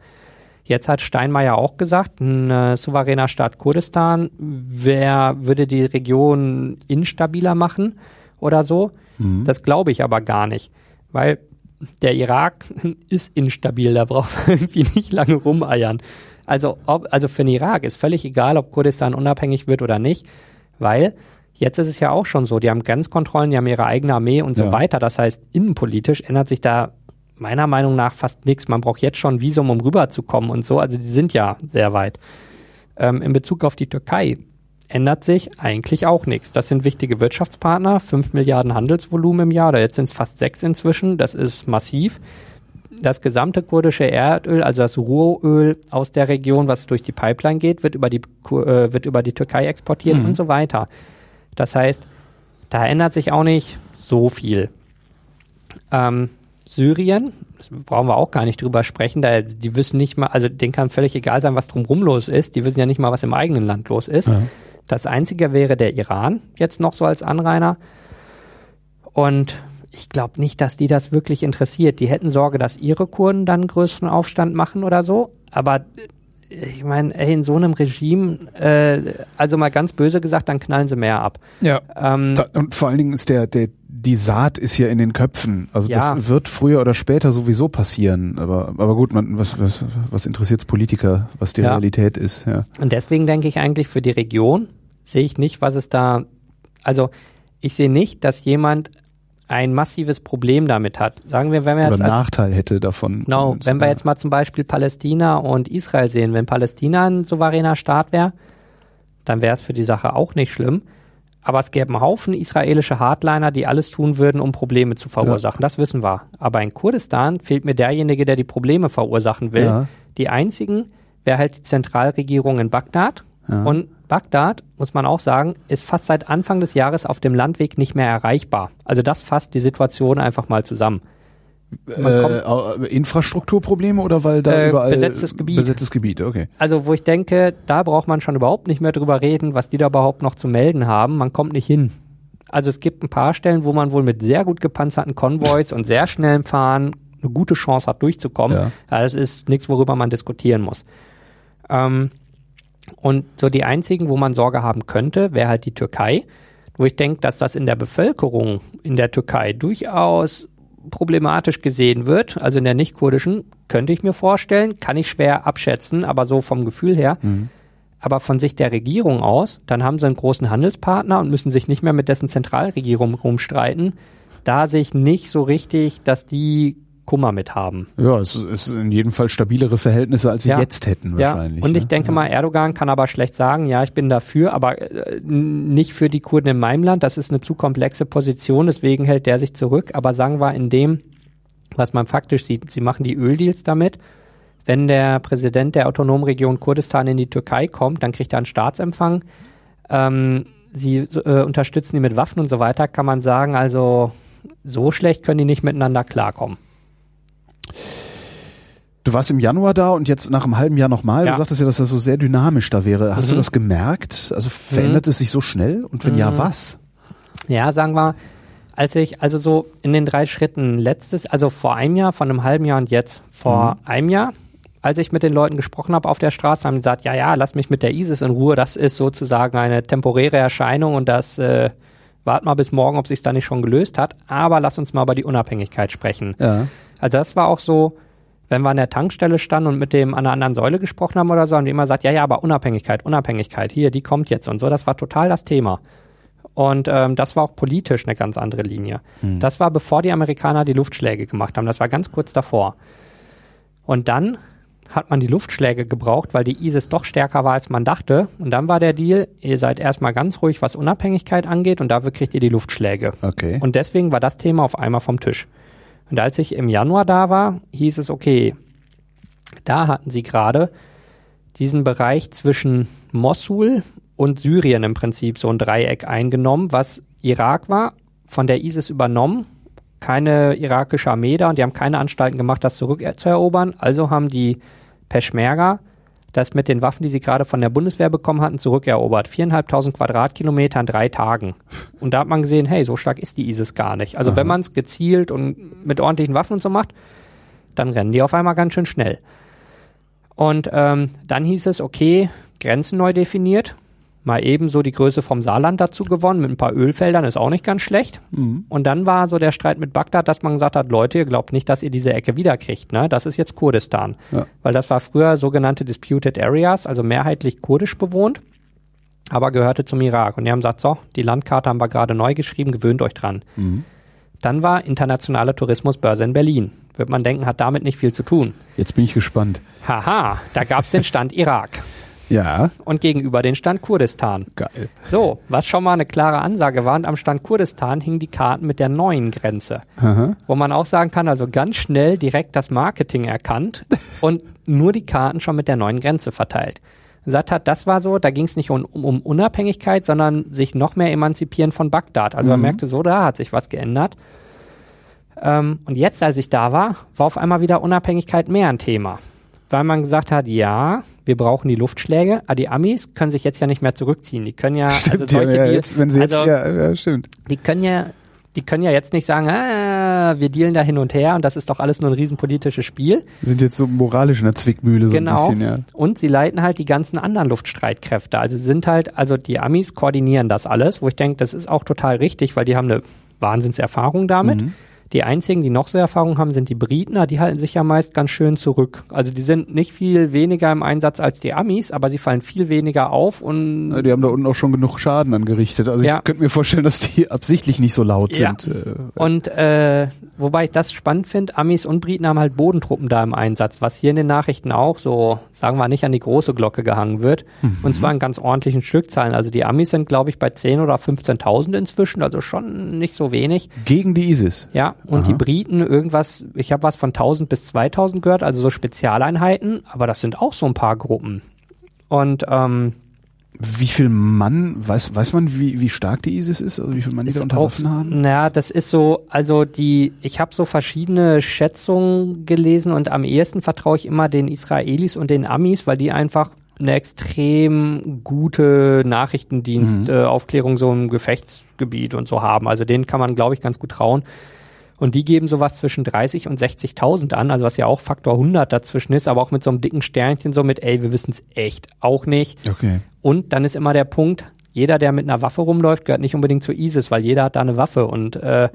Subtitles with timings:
[0.67, 7.53] Jetzt hat Steinmeier auch gesagt, ein äh, souveräner Staat Kurdistan, wer würde die Region instabiler
[7.53, 7.99] machen
[8.39, 8.91] oder so?
[9.19, 9.43] Mhm.
[9.45, 10.71] Das glaube ich aber gar nicht,
[11.11, 11.37] weil
[12.01, 12.65] der Irak
[13.09, 16.01] ist instabil, da braucht man irgendwie nicht lange rumeiern.
[16.47, 20.25] Also, ob, also für den Irak ist völlig egal, ob Kurdistan unabhängig wird oder nicht,
[20.79, 21.13] weil
[21.53, 24.41] jetzt ist es ja auch schon so, die haben Grenzkontrollen, die haben ihre eigene Armee
[24.41, 24.97] und so weiter.
[24.97, 26.93] Das heißt, innenpolitisch ändert sich da
[27.37, 28.67] meiner Meinung nach fast nichts.
[28.67, 30.79] Man braucht jetzt schon ein Visum, um rüberzukommen und so.
[30.79, 32.19] Also die sind ja sehr weit.
[32.97, 34.37] Ähm, in Bezug auf die Türkei
[34.87, 36.51] ändert sich eigentlich auch nichts.
[36.51, 40.63] Das sind wichtige Wirtschaftspartner, 5 Milliarden Handelsvolumen im Jahr, oder jetzt sind es fast 6
[40.63, 42.19] inzwischen, das ist massiv.
[43.01, 47.83] Das gesamte kurdische Erdöl, also das Rohöl aus der Region, was durch die Pipeline geht,
[47.83, 48.21] wird über die,
[48.51, 50.25] äh, wird über die Türkei exportiert mhm.
[50.25, 50.87] und so weiter.
[51.55, 52.05] Das heißt,
[52.69, 54.69] da ändert sich auch nicht so viel.
[55.91, 56.29] Ähm,
[56.67, 60.49] Syrien, das brauchen wir auch gar nicht drüber sprechen, da die wissen nicht mal, also
[60.49, 62.55] denen kann völlig egal sein, was drumherum los ist.
[62.55, 64.27] Die wissen ja nicht mal, was im eigenen Land los ist.
[64.27, 64.41] Ja.
[64.87, 67.77] Das einzige wäre der Iran jetzt noch so als Anrainer.
[69.13, 69.55] Und
[69.91, 71.99] ich glaube nicht, dass die das wirklich interessiert.
[71.99, 75.31] Die hätten Sorge, dass ihre Kurden dann einen größeren Aufstand machen oder so.
[75.51, 75.85] Aber
[76.49, 80.87] äh, ich meine, in so einem Regime, äh, also mal ganz böse gesagt, dann knallen
[80.87, 81.39] sie mehr ab.
[81.61, 81.81] Ja.
[81.95, 83.69] Ähm, da, und vor allen Dingen ist der, der,
[84.05, 85.69] die Saat ist ja in den Köpfen.
[85.73, 85.97] Also ja.
[85.97, 88.37] das wird früher oder später sowieso passieren.
[88.37, 91.71] Aber, aber gut, man, was, was, was interessiert Politiker, was die ja.
[91.71, 92.45] Realität ist.
[92.45, 92.65] Ja.
[92.79, 94.67] Und deswegen denke ich eigentlich für die Region
[95.05, 96.23] sehe ich nicht, was es da,
[96.83, 97.09] also
[97.61, 98.91] ich sehe nicht, dass jemand
[99.47, 101.21] ein massives Problem damit hat.
[101.25, 103.25] Sagen wir, wenn wir Oder jetzt Nachteil hätte davon.
[103.25, 107.75] Genau, wenn wir jetzt mal zum Beispiel Palästina und Israel sehen, wenn Palästina ein souveräner
[107.75, 108.33] Staat wäre,
[109.23, 110.81] dann wäre es für die Sache auch nicht schlimm.
[111.47, 115.59] Aber es gäbe einen Haufen israelische Hardliner, die alles tun würden, um Probleme zu verursachen.
[115.59, 115.67] Ja.
[115.67, 116.23] Das wissen wir.
[116.39, 119.65] Aber in Kurdistan fehlt mir derjenige, der die Probleme verursachen will.
[119.65, 119.87] Ja.
[120.17, 120.91] Die einzigen
[121.23, 123.23] wäre halt die Zentralregierung in Bagdad.
[123.47, 123.63] Ja.
[123.63, 127.77] Und Bagdad, muss man auch sagen, ist fast seit Anfang des Jahres auf dem Landweg
[127.77, 128.71] nicht mehr erreichbar.
[128.83, 131.03] Also das fasst die Situation einfach mal zusammen.
[131.87, 135.57] Äh, Infrastrukturprobleme oder weil da äh, überall besetztes Gebiet.
[135.57, 136.47] Besetztes Gebiet, okay.
[136.57, 139.77] Also wo ich denke, da braucht man schon überhaupt nicht mehr drüber reden, was die
[139.77, 141.17] da überhaupt noch zu melden haben.
[141.17, 141.91] Man kommt nicht hin.
[142.49, 145.85] Also es gibt ein paar Stellen, wo man wohl mit sehr gut gepanzerten Konvois und
[145.85, 148.57] sehr schnellem Fahren eine gute Chance hat, durchzukommen.
[148.57, 148.71] Ja.
[148.89, 150.85] Das ist nichts, worüber man diskutieren muss.
[151.69, 152.11] Ähm,
[152.97, 156.25] und so die einzigen, wo man Sorge haben könnte, wäre halt die Türkei,
[156.77, 160.47] wo ich denke, dass das in der Bevölkerung in der Türkei durchaus
[160.89, 166.05] problematisch gesehen wird, also in der nicht-kurdischen, könnte ich mir vorstellen, kann ich schwer abschätzen,
[166.05, 167.17] aber so vom Gefühl her.
[167.21, 167.49] Mhm.
[167.99, 171.67] Aber von Sicht der Regierung aus, dann haben sie einen großen Handelspartner und müssen sich
[171.67, 173.93] nicht mehr mit dessen Zentralregierung rumstreiten.
[174.43, 177.87] Da sehe ich nicht so richtig, dass die Kummer mit haben.
[177.97, 180.59] Ja, es ist in jedem Fall stabilere Verhältnisse, als sie ja.
[180.59, 181.59] jetzt hätten wahrscheinlich.
[181.59, 181.65] Ja.
[181.65, 182.13] Und ich denke ja.
[182.13, 186.19] mal, Erdogan kann aber schlecht sagen, ja, ich bin dafür, aber äh, nicht für die
[186.19, 187.03] Kurden in meinem Land.
[187.03, 189.91] Das ist eine zu komplexe Position, deswegen hält der sich zurück.
[189.93, 191.01] Aber sagen wir in dem,
[191.75, 193.99] was man faktisch sieht, sie machen die Öldeals damit.
[194.65, 198.47] Wenn der Präsident der autonomen Region Kurdistan in die Türkei kommt, dann kriegt er einen
[198.47, 199.23] Staatsempfang.
[199.89, 204.11] Ähm, sie äh, unterstützen ihn mit Waffen und so weiter, kann man sagen, also
[204.63, 206.57] so schlecht können die nicht miteinander klarkommen.
[209.03, 211.25] Du warst im Januar da und jetzt nach einem halben Jahr nochmal.
[211.25, 211.33] Ja.
[211.33, 213.15] Du sagtest ja, dass das so sehr dynamisch da wäre.
[213.15, 213.39] Hast du Mhm.
[213.39, 214.31] das gemerkt?
[214.33, 215.83] Also verändert es sich so schnell?
[215.85, 216.37] Und wenn ja, Mhm.
[216.39, 216.79] was?
[217.47, 218.15] Ja, sagen wir,
[218.75, 222.43] als ich, also so in den drei Schritten letztes, also vor einem Jahr, von einem
[222.43, 224.33] halben Jahr und jetzt vor einem Jahr,
[224.81, 227.35] als ich mit den Leuten gesprochen habe auf der Straße, haben die gesagt, ja, ja,
[227.35, 231.37] lass mich mit der ISIS in Ruhe, das ist sozusagen eine temporäre Erscheinung und das,
[231.37, 231.69] äh,
[232.23, 235.03] wart mal bis morgen, ob sich da nicht schon gelöst hat, aber lass uns mal
[235.03, 236.35] über die Unabhängigkeit sprechen.
[236.39, 236.65] Ja.
[236.99, 237.93] Also das war auch so,
[238.49, 241.31] wenn wir an der Tankstelle standen und mit dem an einer anderen Säule gesprochen haben
[241.31, 244.47] oder so, haben die immer gesagt, ja, ja, aber Unabhängigkeit, Unabhängigkeit, hier, die kommt jetzt
[244.47, 245.79] und so, das war total das Thema.
[246.53, 249.01] Und ähm, das war auch politisch eine ganz andere Linie.
[249.39, 252.75] Das war bevor die Amerikaner die Luftschläge gemacht haben, das war ganz kurz davor.
[253.85, 254.37] Und dann
[254.89, 258.27] hat man die Luftschläge gebraucht, weil die ISIS doch stärker war, als man dachte.
[258.37, 262.11] Und dann war der Deal, ihr seid erstmal ganz ruhig, was Unabhängigkeit angeht und dafür
[262.11, 263.13] kriegt ihr die Luftschläge.
[263.21, 263.57] Okay.
[263.61, 265.47] Und deswegen war das Thema auf einmal vom Tisch.
[266.09, 268.55] Und als ich im Januar da war, hieß es, okay,
[269.63, 270.71] da hatten sie gerade
[271.57, 273.83] diesen Bereich zwischen Mossul
[274.15, 277.93] und Syrien im Prinzip so ein Dreieck eingenommen, was Irak war,
[278.27, 279.45] von der ISIS übernommen,
[279.99, 283.73] keine irakische Armee da und die haben keine Anstalten gemacht, das zurückzuerobern.
[283.77, 284.59] Also haben die
[285.09, 285.79] Peschmerga
[286.37, 289.27] das mit den Waffen, die sie gerade von der Bundeswehr bekommen hatten, zurückerobert.
[289.27, 291.55] Viereinhalbtausend Quadratkilometer in drei Tagen.
[291.99, 294.17] Und da hat man gesehen, hey, so stark ist die ISIS gar nicht.
[294.17, 296.93] Also wenn man es gezielt und mit ordentlichen Waffen und so macht,
[297.75, 299.19] dann rennen die auf einmal ganz schön schnell.
[300.35, 302.29] Und ähm, dann hieß es, okay,
[302.59, 303.75] Grenzen neu definiert.
[304.25, 307.51] Mal eben so die Größe vom Saarland dazu gewonnen, mit ein paar Ölfeldern, ist auch
[307.51, 308.21] nicht ganz schlecht.
[308.69, 311.53] Und dann war so der Streit mit Bagdad, dass man gesagt hat, Leute, ihr glaubt
[311.53, 313.07] nicht, dass ihr diese Ecke wiederkriegt, ne?
[313.07, 314.15] Das ist jetzt Kurdistan.
[314.31, 314.47] Ja.
[314.63, 318.41] Weil das war früher sogenannte Disputed Areas, also mehrheitlich kurdisch bewohnt,
[319.29, 320.37] aber gehörte zum Irak.
[320.37, 323.43] Und die haben gesagt, so, die Landkarte haben wir gerade neu geschrieben, gewöhnt euch dran.
[324.41, 326.71] Dann war internationale Tourismusbörse in Berlin.
[326.97, 328.53] Wird man denken, hat damit nicht viel zu tun.
[328.75, 329.61] Jetzt bin ich gespannt.
[329.87, 331.83] Haha, da gab's den Stand Irak
[332.29, 334.45] Ja, und gegenüber den Stand Kurdistan.
[334.55, 334.89] geil.
[335.05, 338.65] So, was schon mal eine klare Ansage war, und am Stand Kurdistan hingen die Karten
[338.65, 339.81] mit der neuen Grenze.
[339.97, 340.31] Aha.
[340.47, 343.85] Wo man auch sagen kann, also ganz schnell direkt das Marketing erkannt
[344.21, 346.81] und nur die Karten schon mit der neuen Grenze verteilt.
[347.25, 350.95] Gesagt hat, das war so, da ging es nicht um, um, Unabhängigkeit, sondern sich noch
[350.95, 352.35] mehr emanzipieren von Bagdad.
[352.35, 354.15] Also man merkte so, da hat sich was geändert.
[355.41, 359.17] Ähm, und jetzt, als ich da war, war auf einmal wieder Unabhängigkeit mehr ein Thema.
[359.71, 363.59] Weil man gesagt hat, ja, wir brauchen die Luftschläge, aber die Amis können sich jetzt
[363.59, 364.45] ja nicht mehr zurückziehen.
[364.45, 366.95] Die können ja, also Stimmt, ja, solche ja, jetzt, wenn sie jetzt, also, ja, ja,
[366.95, 367.29] stimmt.
[367.49, 368.07] die können ja,
[368.55, 371.57] die können ja jetzt nicht sagen, ah, wir dealen da hin und her und das
[371.57, 373.25] ist doch alles nur ein riesenpolitisches Spiel.
[373.41, 375.49] Sind jetzt so moralisch in der Zwickmühle so genau.
[375.49, 375.75] ein bisschen, ja.
[375.93, 378.39] Und sie leiten halt die ganzen anderen Luftstreitkräfte.
[378.39, 381.67] Also sie sind halt, also die Amis koordinieren das alles, wo ich denke, das ist
[381.67, 383.01] auch total richtig, weil die haben eine
[383.39, 384.61] Wahnsinnserfahrung damit.
[384.61, 384.73] Mhm.
[385.15, 388.13] Die einzigen, die noch so Erfahrung haben, sind die Briten, die halten sich ja meist
[388.13, 389.05] ganz schön zurück.
[389.09, 392.67] Also die sind nicht viel weniger im Einsatz als die Amis, aber sie fallen viel
[392.67, 395.87] weniger auf und Ja, Die haben da unten auch schon genug Schaden angerichtet.
[395.87, 396.17] Also Ja.
[396.17, 398.53] ich könnte mir vorstellen, dass die absichtlich nicht so laut Ja.
[398.59, 398.75] sind.
[398.75, 400.07] Äh, Und äh,
[400.37, 403.95] wobei ich das spannend finde, Amis und Briten haben halt Bodentruppen da im Einsatz, was
[403.95, 407.45] hier in den Nachrichten auch so, sagen wir nicht an die große Glocke gehangen wird.
[407.83, 409.33] Und zwar in ganz ordentlichen Stückzahlen.
[409.33, 413.31] Also die Amis sind, glaube ich, bei 10.000 oder 15.000 inzwischen, also schon nicht so
[413.31, 413.69] wenig.
[413.85, 414.67] gegen die ISIS.
[414.73, 415.27] Ja, und Aha.
[415.27, 420.07] die Briten irgendwas, ich habe was von 1000 bis 2000 gehört, also so Spezialeinheiten, aber
[420.07, 421.41] das sind auch so ein paar Gruppen.
[422.07, 422.93] Und ähm,
[423.59, 426.79] Wie viel Mann, weiß, weiß man, wie, wie stark die ISIS ist?
[426.79, 428.21] Also wie viel Mann die da unter auch, Waffen haben?
[428.21, 433.61] naja, das ist so, also die, ich habe so verschiedene Schätzungen gelesen und am ehesten
[433.61, 440.09] vertraue ich immer den Israelis und den Amis, weil die einfach eine extrem gute Nachrichtendienst,
[440.09, 442.67] äh, Aufklärung so im Gefechtsgebiet und so haben.
[442.67, 444.23] Also denen kann man, glaube ich, ganz gut trauen.
[444.97, 448.71] Und die geben sowas zwischen 30 und 60.000 an, also was ja auch Faktor 100
[448.71, 451.43] dazwischen ist, aber auch mit so einem dicken Sternchen so mit, ey, wir wissen es
[451.53, 452.57] echt auch nicht.
[452.69, 453.01] Okay.
[453.21, 456.61] Und dann ist immer der Punkt, jeder, der mit einer Waffe rumläuft, gehört nicht unbedingt
[456.61, 458.07] zu ISIS, weil jeder hat da eine Waffe.
[458.07, 458.67] Und äh,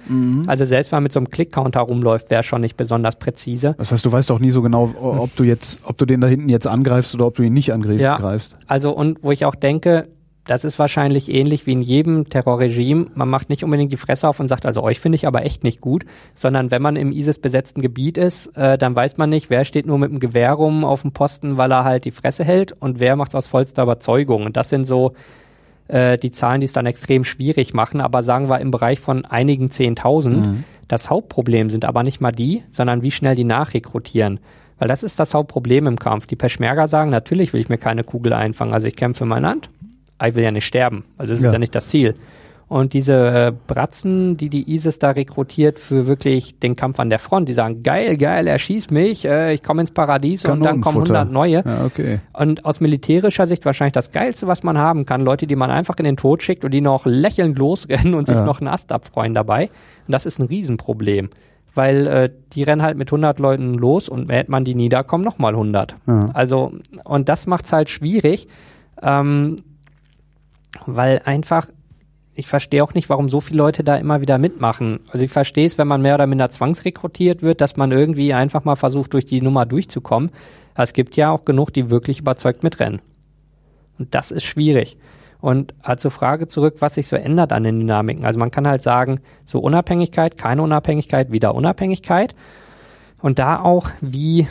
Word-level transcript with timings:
also 0.46 0.64
selbst 0.64 0.90
wenn 0.92 0.96
man 0.96 1.02
mit 1.02 1.12
so 1.12 1.20
einem 1.20 1.28
Click-Counter 1.28 1.80
rumläuft, 1.80 2.30
wäre 2.30 2.42
schon 2.42 2.62
nicht 2.62 2.78
besonders 2.78 3.16
präzise. 3.16 3.74
Das 3.76 3.92
heißt, 3.92 4.06
du 4.06 4.10
weißt 4.10 4.32
auch 4.32 4.38
nie 4.38 4.50
so 4.50 4.62
genau, 4.62 4.94
ob 4.98 5.36
du 5.36 5.44
jetzt, 5.44 5.82
ob 5.84 5.98
du 5.98 6.06
den 6.06 6.22
da 6.22 6.26
hinten 6.26 6.48
jetzt 6.48 6.66
angreifst 6.66 7.14
oder 7.14 7.26
ob 7.26 7.34
du 7.34 7.42
ihn 7.42 7.52
nicht 7.52 7.74
angreifst. 7.74 8.00
Ja. 8.00 8.58
Also 8.66 8.92
und 8.92 9.18
wo 9.22 9.30
ich 9.30 9.44
auch 9.44 9.54
denke, 9.54 10.08
das 10.46 10.64
ist 10.64 10.78
wahrscheinlich 10.78 11.30
ähnlich 11.30 11.66
wie 11.66 11.72
in 11.72 11.82
jedem 11.82 12.28
Terrorregime. 12.28 13.06
Man 13.14 13.28
macht 13.28 13.50
nicht 13.50 13.62
unbedingt 13.62 13.92
die 13.92 13.96
Fresse 13.96 14.28
auf 14.28 14.40
und 14.40 14.48
sagt, 14.48 14.66
also 14.66 14.82
euch 14.82 14.98
finde 14.98 15.16
ich 15.16 15.26
aber 15.26 15.44
echt 15.44 15.64
nicht 15.64 15.80
gut, 15.80 16.04
sondern 16.34 16.70
wenn 16.70 16.82
man 16.82 16.96
im 16.96 17.12
ISIS-besetzten 17.12 17.82
Gebiet 17.82 18.18
ist, 18.18 18.46
äh, 18.56 18.78
dann 18.78 18.96
weiß 18.96 19.16
man 19.18 19.30
nicht, 19.30 19.50
wer 19.50 19.64
steht 19.64 19.86
nur 19.86 19.98
mit 19.98 20.10
dem 20.10 20.18
Gewehr 20.18 20.52
rum 20.52 20.84
auf 20.84 21.02
dem 21.02 21.12
Posten, 21.12 21.56
weil 21.56 21.70
er 21.70 21.84
halt 21.84 22.04
die 22.04 22.10
Fresse 22.10 22.44
hält 22.44 22.72
und 22.72 23.00
wer 23.00 23.16
macht 23.16 23.34
aus 23.36 23.46
vollster 23.46 23.82
Überzeugung. 23.82 24.44
Und 24.44 24.56
das 24.56 24.70
sind 24.70 24.86
so 24.86 25.12
äh, 25.88 26.18
die 26.18 26.30
Zahlen, 26.30 26.60
die 26.60 26.66
es 26.66 26.72
dann 26.72 26.86
extrem 26.86 27.24
schwierig 27.24 27.74
machen, 27.74 28.00
aber 28.00 28.22
sagen 28.22 28.48
wir 28.48 28.60
im 28.60 28.70
Bereich 28.70 28.98
von 28.98 29.24
einigen 29.24 29.70
Zehntausend. 29.70 30.64
Das 30.88 31.10
Hauptproblem 31.10 31.70
sind 31.70 31.84
aber 31.84 32.02
nicht 32.02 32.20
mal 32.20 32.32
die, 32.32 32.64
sondern 32.70 33.02
wie 33.02 33.10
schnell 33.12 33.36
die 33.36 33.44
nachrekrutieren. 33.44 34.40
Weil 34.78 34.88
das 34.88 35.02
ist 35.02 35.20
das 35.20 35.34
Hauptproblem 35.34 35.86
im 35.86 35.98
Kampf. 35.98 36.26
Die 36.26 36.36
Peschmerga 36.36 36.88
sagen, 36.88 37.10
natürlich 37.10 37.52
will 37.52 37.60
ich 37.60 37.68
mir 37.68 37.78
keine 37.78 38.02
Kugel 38.02 38.32
einfangen. 38.32 38.72
Also 38.72 38.86
ich 38.86 38.96
kämpfe 38.96 39.26
mein 39.26 39.42
Land, 39.42 39.70
ich 40.28 40.34
will 40.34 40.44
ja 40.44 40.50
nicht 40.50 40.66
sterben. 40.66 41.04
Also 41.18 41.34
das 41.34 41.42
ist 41.42 41.52
Ja. 41.52 41.58
nicht 41.58 41.74
das 41.74 41.88
Ziel. 41.88 42.14
Und 42.68 42.92
diese 42.92 43.14
äh, 43.14 43.52
Bratzen, 43.66 44.36
die 44.36 44.48
die 44.48 44.72
ISIS 44.72 45.00
da 45.00 45.10
rekrutiert 45.10 45.80
für 45.80 46.06
wirklich 46.06 46.60
den 46.60 46.76
Kampf 46.76 47.00
an 47.00 47.10
der 47.10 47.18
Front, 47.18 47.48
die 47.48 47.52
sagen, 47.52 47.82
geil, 47.82 48.16
geil, 48.16 48.46
er 48.46 48.58
schießt 48.60 48.92
mich, 48.92 49.24
äh, 49.24 49.52
ich 49.54 49.64
komme 49.64 49.80
ins 49.80 49.90
Paradies 49.90 50.44
und 50.44 50.64
dann 50.64 50.80
kommen 50.80 50.98
100 50.98 51.32
neue. 51.32 51.64
Ja, 51.66 51.84
okay. 51.84 52.20
Und 52.32 52.64
aus 52.64 52.78
militärischer 52.78 53.48
Sicht 53.48 53.64
wahrscheinlich 53.64 53.94
das 53.94 54.12
Geilste, 54.12 54.46
was 54.46 54.62
man 54.62 54.78
haben 54.78 55.04
kann, 55.04 55.22
Leute, 55.22 55.48
die 55.48 55.56
man 55.56 55.68
einfach 55.72 55.96
in 55.98 56.04
den 56.04 56.16
Tod 56.16 56.44
schickt 56.44 56.64
und 56.64 56.70
die 56.70 56.80
noch 56.80 57.06
lächelnd 57.06 57.58
losrennen 57.58 58.14
und 58.14 58.28
sich 58.28 58.36
Ja. 58.36 58.44
noch 58.44 58.60
einen 58.60 58.68
Ast 58.68 58.92
abfreuen 58.92 59.34
dabei. 59.34 59.64
Und 60.06 60.12
das 60.12 60.24
ist 60.24 60.38
ein 60.38 60.46
Riesenproblem. 60.46 61.28
Weil 61.74 62.06
äh, 62.06 62.30
die 62.52 62.62
rennen 62.62 62.82
halt 62.82 62.96
mit 62.96 63.08
100 63.08 63.40
Leuten 63.40 63.74
los 63.74 64.08
und 64.08 64.28
mäht 64.28 64.48
man 64.48 64.64
die 64.64 64.76
nieder, 64.76 65.02
kommen 65.02 65.24
nochmal 65.24 65.54
100. 65.54 65.96
Ja. 66.06 66.30
Also, 66.34 66.70
und 67.02 67.28
das 67.28 67.48
macht's 67.48 67.72
halt 67.72 67.90
schwierig, 67.90 68.46
ähm, 69.02 69.56
weil 70.86 71.20
einfach, 71.24 71.68
ich 72.34 72.46
verstehe 72.46 72.82
auch 72.82 72.94
nicht, 72.94 73.08
warum 73.08 73.28
so 73.28 73.40
viele 73.40 73.58
Leute 73.58 73.84
da 73.84 73.96
immer 73.96 74.20
wieder 74.20 74.38
mitmachen. 74.38 75.00
Also 75.10 75.24
ich 75.24 75.30
verstehe 75.30 75.66
es, 75.66 75.78
wenn 75.78 75.88
man 75.88 76.02
mehr 76.02 76.14
oder 76.14 76.26
minder 76.26 76.50
zwangsrekrutiert 76.50 77.42
wird, 77.42 77.60
dass 77.60 77.76
man 77.76 77.92
irgendwie 77.92 78.32
einfach 78.32 78.64
mal 78.64 78.76
versucht, 78.76 79.12
durch 79.14 79.26
die 79.26 79.42
Nummer 79.42 79.66
durchzukommen. 79.66 80.30
Es 80.76 80.92
gibt 80.92 81.16
ja 81.16 81.30
auch 81.30 81.44
genug, 81.44 81.72
die 81.72 81.90
wirklich 81.90 82.20
überzeugt 82.20 82.62
mitrennen. 82.62 83.00
Und 83.98 84.14
das 84.14 84.30
ist 84.30 84.44
schwierig. 84.44 84.96
Und 85.40 85.74
halt 85.82 86.00
zur 86.00 86.10
Frage 86.10 86.48
zurück, 86.48 86.76
was 86.80 86.94
sich 86.94 87.08
so 87.08 87.16
ändert 87.16 87.52
an 87.52 87.64
den 87.64 87.80
Dynamiken. 87.80 88.24
Also 88.24 88.38
man 88.38 88.50
kann 88.50 88.68
halt 88.68 88.82
sagen, 88.82 89.20
so 89.46 89.58
Unabhängigkeit, 89.58 90.36
keine 90.36 90.62
Unabhängigkeit, 90.62 91.32
wieder 91.32 91.54
Unabhängigkeit. 91.54 92.34
Und 93.22 93.38
da 93.38 93.60
auch, 93.60 93.88
wie 94.00 94.46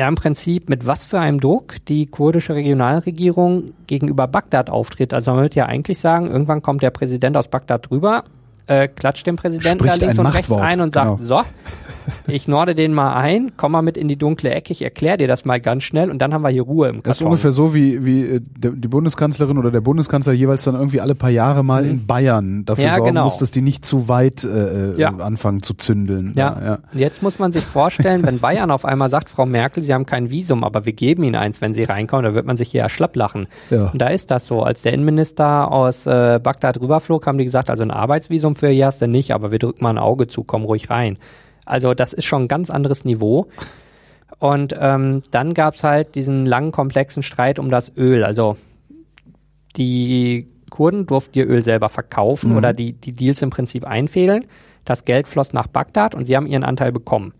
ja 0.00 0.08
im 0.08 0.14
Prinzip 0.14 0.70
mit 0.70 0.86
was 0.86 1.04
für 1.04 1.20
einem 1.20 1.40
Druck 1.40 1.76
die 1.86 2.06
kurdische 2.06 2.54
Regionalregierung 2.54 3.74
gegenüber 3.86 4.26
Bagdad 4.26 4.70
auftritt. 4.70 5.12
Also 5.12 5.32
man 5.32 5.42
würde 5.42 5.56
ja 5.56 5.66
eigentlich 5.66 5.98
sagen, 5.98 6.30
irgendwann 6.30 6.62
kommt 6.62 6.82
der 6.82 6.88
Präsident 6.88 7.36
aus 7.36 7.48
Bagdad 7.48 7.90
rüber, 7.90 8.24
äh, 8.70 8.88
klatscht 8.88 9.26
dem 9.26 9.36
Präsidenten 9.36 9.84
Spricht 9.84 10.02
da 10.02 10.06
links 10.06 10.18
ein 10.18 10.26
und 10.26 10.32
rechts 10.32 10.48
Machtwort, 10.48 10.72
ein 10.72 10.80
und 10.80 10.94
sagt, 10.94 11.18
genau. 11.18 11.28
so, 11.28 11.42
ich 12.26 12.48
norde 12.48 12.74
den 12.74 12.94
mal 12.94 13.14
ein, 13.14 13.52
komm 13.56 13.72
mal 13.72 13.82
mit 13.82 13.96
in 13.96 14.08
die 14.08 14.16
dunkle 14.16 14.50
Ecke, 14.50 14.72
ich 14.72 14.82
erkläre 14.82 15.18
dir 15.18 15.28
das 15.28 15.44
mal 15.44 15.60
ganz 15.60 15.84
schnell 15.84 16.10
und 16.10 16.18
dann 16.20 16.32
haben 16.32 16.42
wir 16.42 16.50
hier 16.50 16.62
Ruhe 16.62 16.88
im 16.88 16.94
Karton. 16.96 17.10
Das 17.10 17.16
ist 17.20 17.24
ungefähr 17.26 17.52
so, 17.52 17.74
wie, 17.74 18.04
wie 18.04 18.22
äh, 18.22 18.40
die 18.56 18.88
Bundeskanzlerin 18.88 19.58
oder 19.58 19.70
der 19.70 19.80
Bundeskanzler 19.80 20.32
jeweils 20.32 20.64
dann 20.64 20.74
irgendwie 20.76 21.00
alle 21.00 21.14
paar 21.14 21.30
Jahre 21.30 21.62
mal 21.64 21.84
in 21.84 22.06
Bayern 22.06 22.64
dafür 22.64 22.80
Mhm. 22.84 22.88
Ja, 22.88 22.94
sorgen 22.96 23.08
genau. 23.10 23.24
muss, 23.24 23.38
dass 23.38 23.50
die 23.50 23.60
nicht 23.60 23.84
zu 23.84 24.08
weit 24.08 24.44
äh, 24.44 24.96
Ja. 24.96 25.10
anfangen 25.10 25.62
zu 25.62 25.74
zündeln. 25.74 26.32
Ja. 26.36 26.56
ja. 26.64 26.78
Jetzt 26.94 27.22
muss 27.22 27.38
man 27.38 27.52
sich 27.52 27.64
vorstellen, 27.64 28.24
wenn 28.24 28.38
Bayern 28.38 28.70
auf 28.70 28.84
einmal 28.84 29.10
sagt, 29.10 29.28
Frau 29.28 29.44
Merkel, 29.44 29.82
Sie 29.82 29.92
haben 29.92 30.06
kein 30.06 30.30
Visum, 30.30 30.64
aber 30.64 30.86
wir 30.86 30.92
geben 30.92 31.22
Ihnen 31.24 31.34
eins, 31.34 31.60
wenn 31.60 31.74
Sie 31.74 31.82
reinkommen, 31.84 32.24
da 32.24 32.34
wird 32.34 32.46
man 32.46 32.56
sich 32.56 32.70
hier 32.70 32.88
schlapp 32.88 33.16
lachen. 33.16 33.48
Und 33.70 34.00
da 34.00 34.08
ist 34.08 34.30
das 34.30 34.46
so. 34.46 34.62
Als 34.62 34.82
der 34.82 34.92
Innenminister 34.94 35.70
aus 35.70 36.06
äh, 36.06 36.40
Bagdad 36.42 36.80
rüberflog, 36.80 37.26
haben 37.26 37.38
die 37.38 37.44
gesagt, 37.44 37.68
also 37.70 37.82
ein 37.82 37.90
Arbeitsvisum 37.90 38.56
für 38.60 38.70
ihr 38.70 38.86
hast 38.86 39.02
du 39.02 39.08
nicht, 39.08 39.32
aber 39.32 39.50
wir 39.50 39.58
drücken 39.58 39.82
mal 39.82 39.90
ein 39.90 39.98
Auge 39.98 40.28
zu, 40.28 40.44
komm 40.44 40.64
ruhig 40.64 40.90
rein. 40.90 41.18
Also 41.66 41.94
das 41.94 42.12
ist 42.12 42.24
schon 42.24 42.44
ein 42.44 42.48
ganz 42.48 42.70
anderes 42.70 43.04
Niveau. 43.04 43.48
Und 44.38 44.74
ähm, 44.78 45.22
dann 45.30 45.54
gab's 45.54 45.84
halt 45.84 46.14
diesen 46.14 46.46
langen, 46.46 46.72
komplexen 46.72 47.22
Streit 47.22 47.58
um 47.58 47.70
das 47.70 47.96
Öl. 47.96 48.24
Also 48.24 48.56
die 49.76 50.48
Kurden 50.70 51.06
durften 51.06 51.38
ihr 51.38 51.48
Öl 51.48 51.64
selber 51.64 51.88
verkaufen 51.88 52.56
oder 52.56 52.72
die, 52.72 52.92
die 52.92 53.12
Deals 53.12 53.42
im 53.42 53.50
Prinzip 53.50 53.86
einfädeln. 53.86 54.46
Das 54.84 55.04
Geld 55.04 55.28
floss 55.28 55.52
nach 55.52 55.66
Bagdad 55.66 56.14
und 56.14 56.26
sie 56.26 56.36
haben 56.36 56.46
ihren 56.46 56.64
Anteil 56.64 56.92
bekommen. 56.92 57.34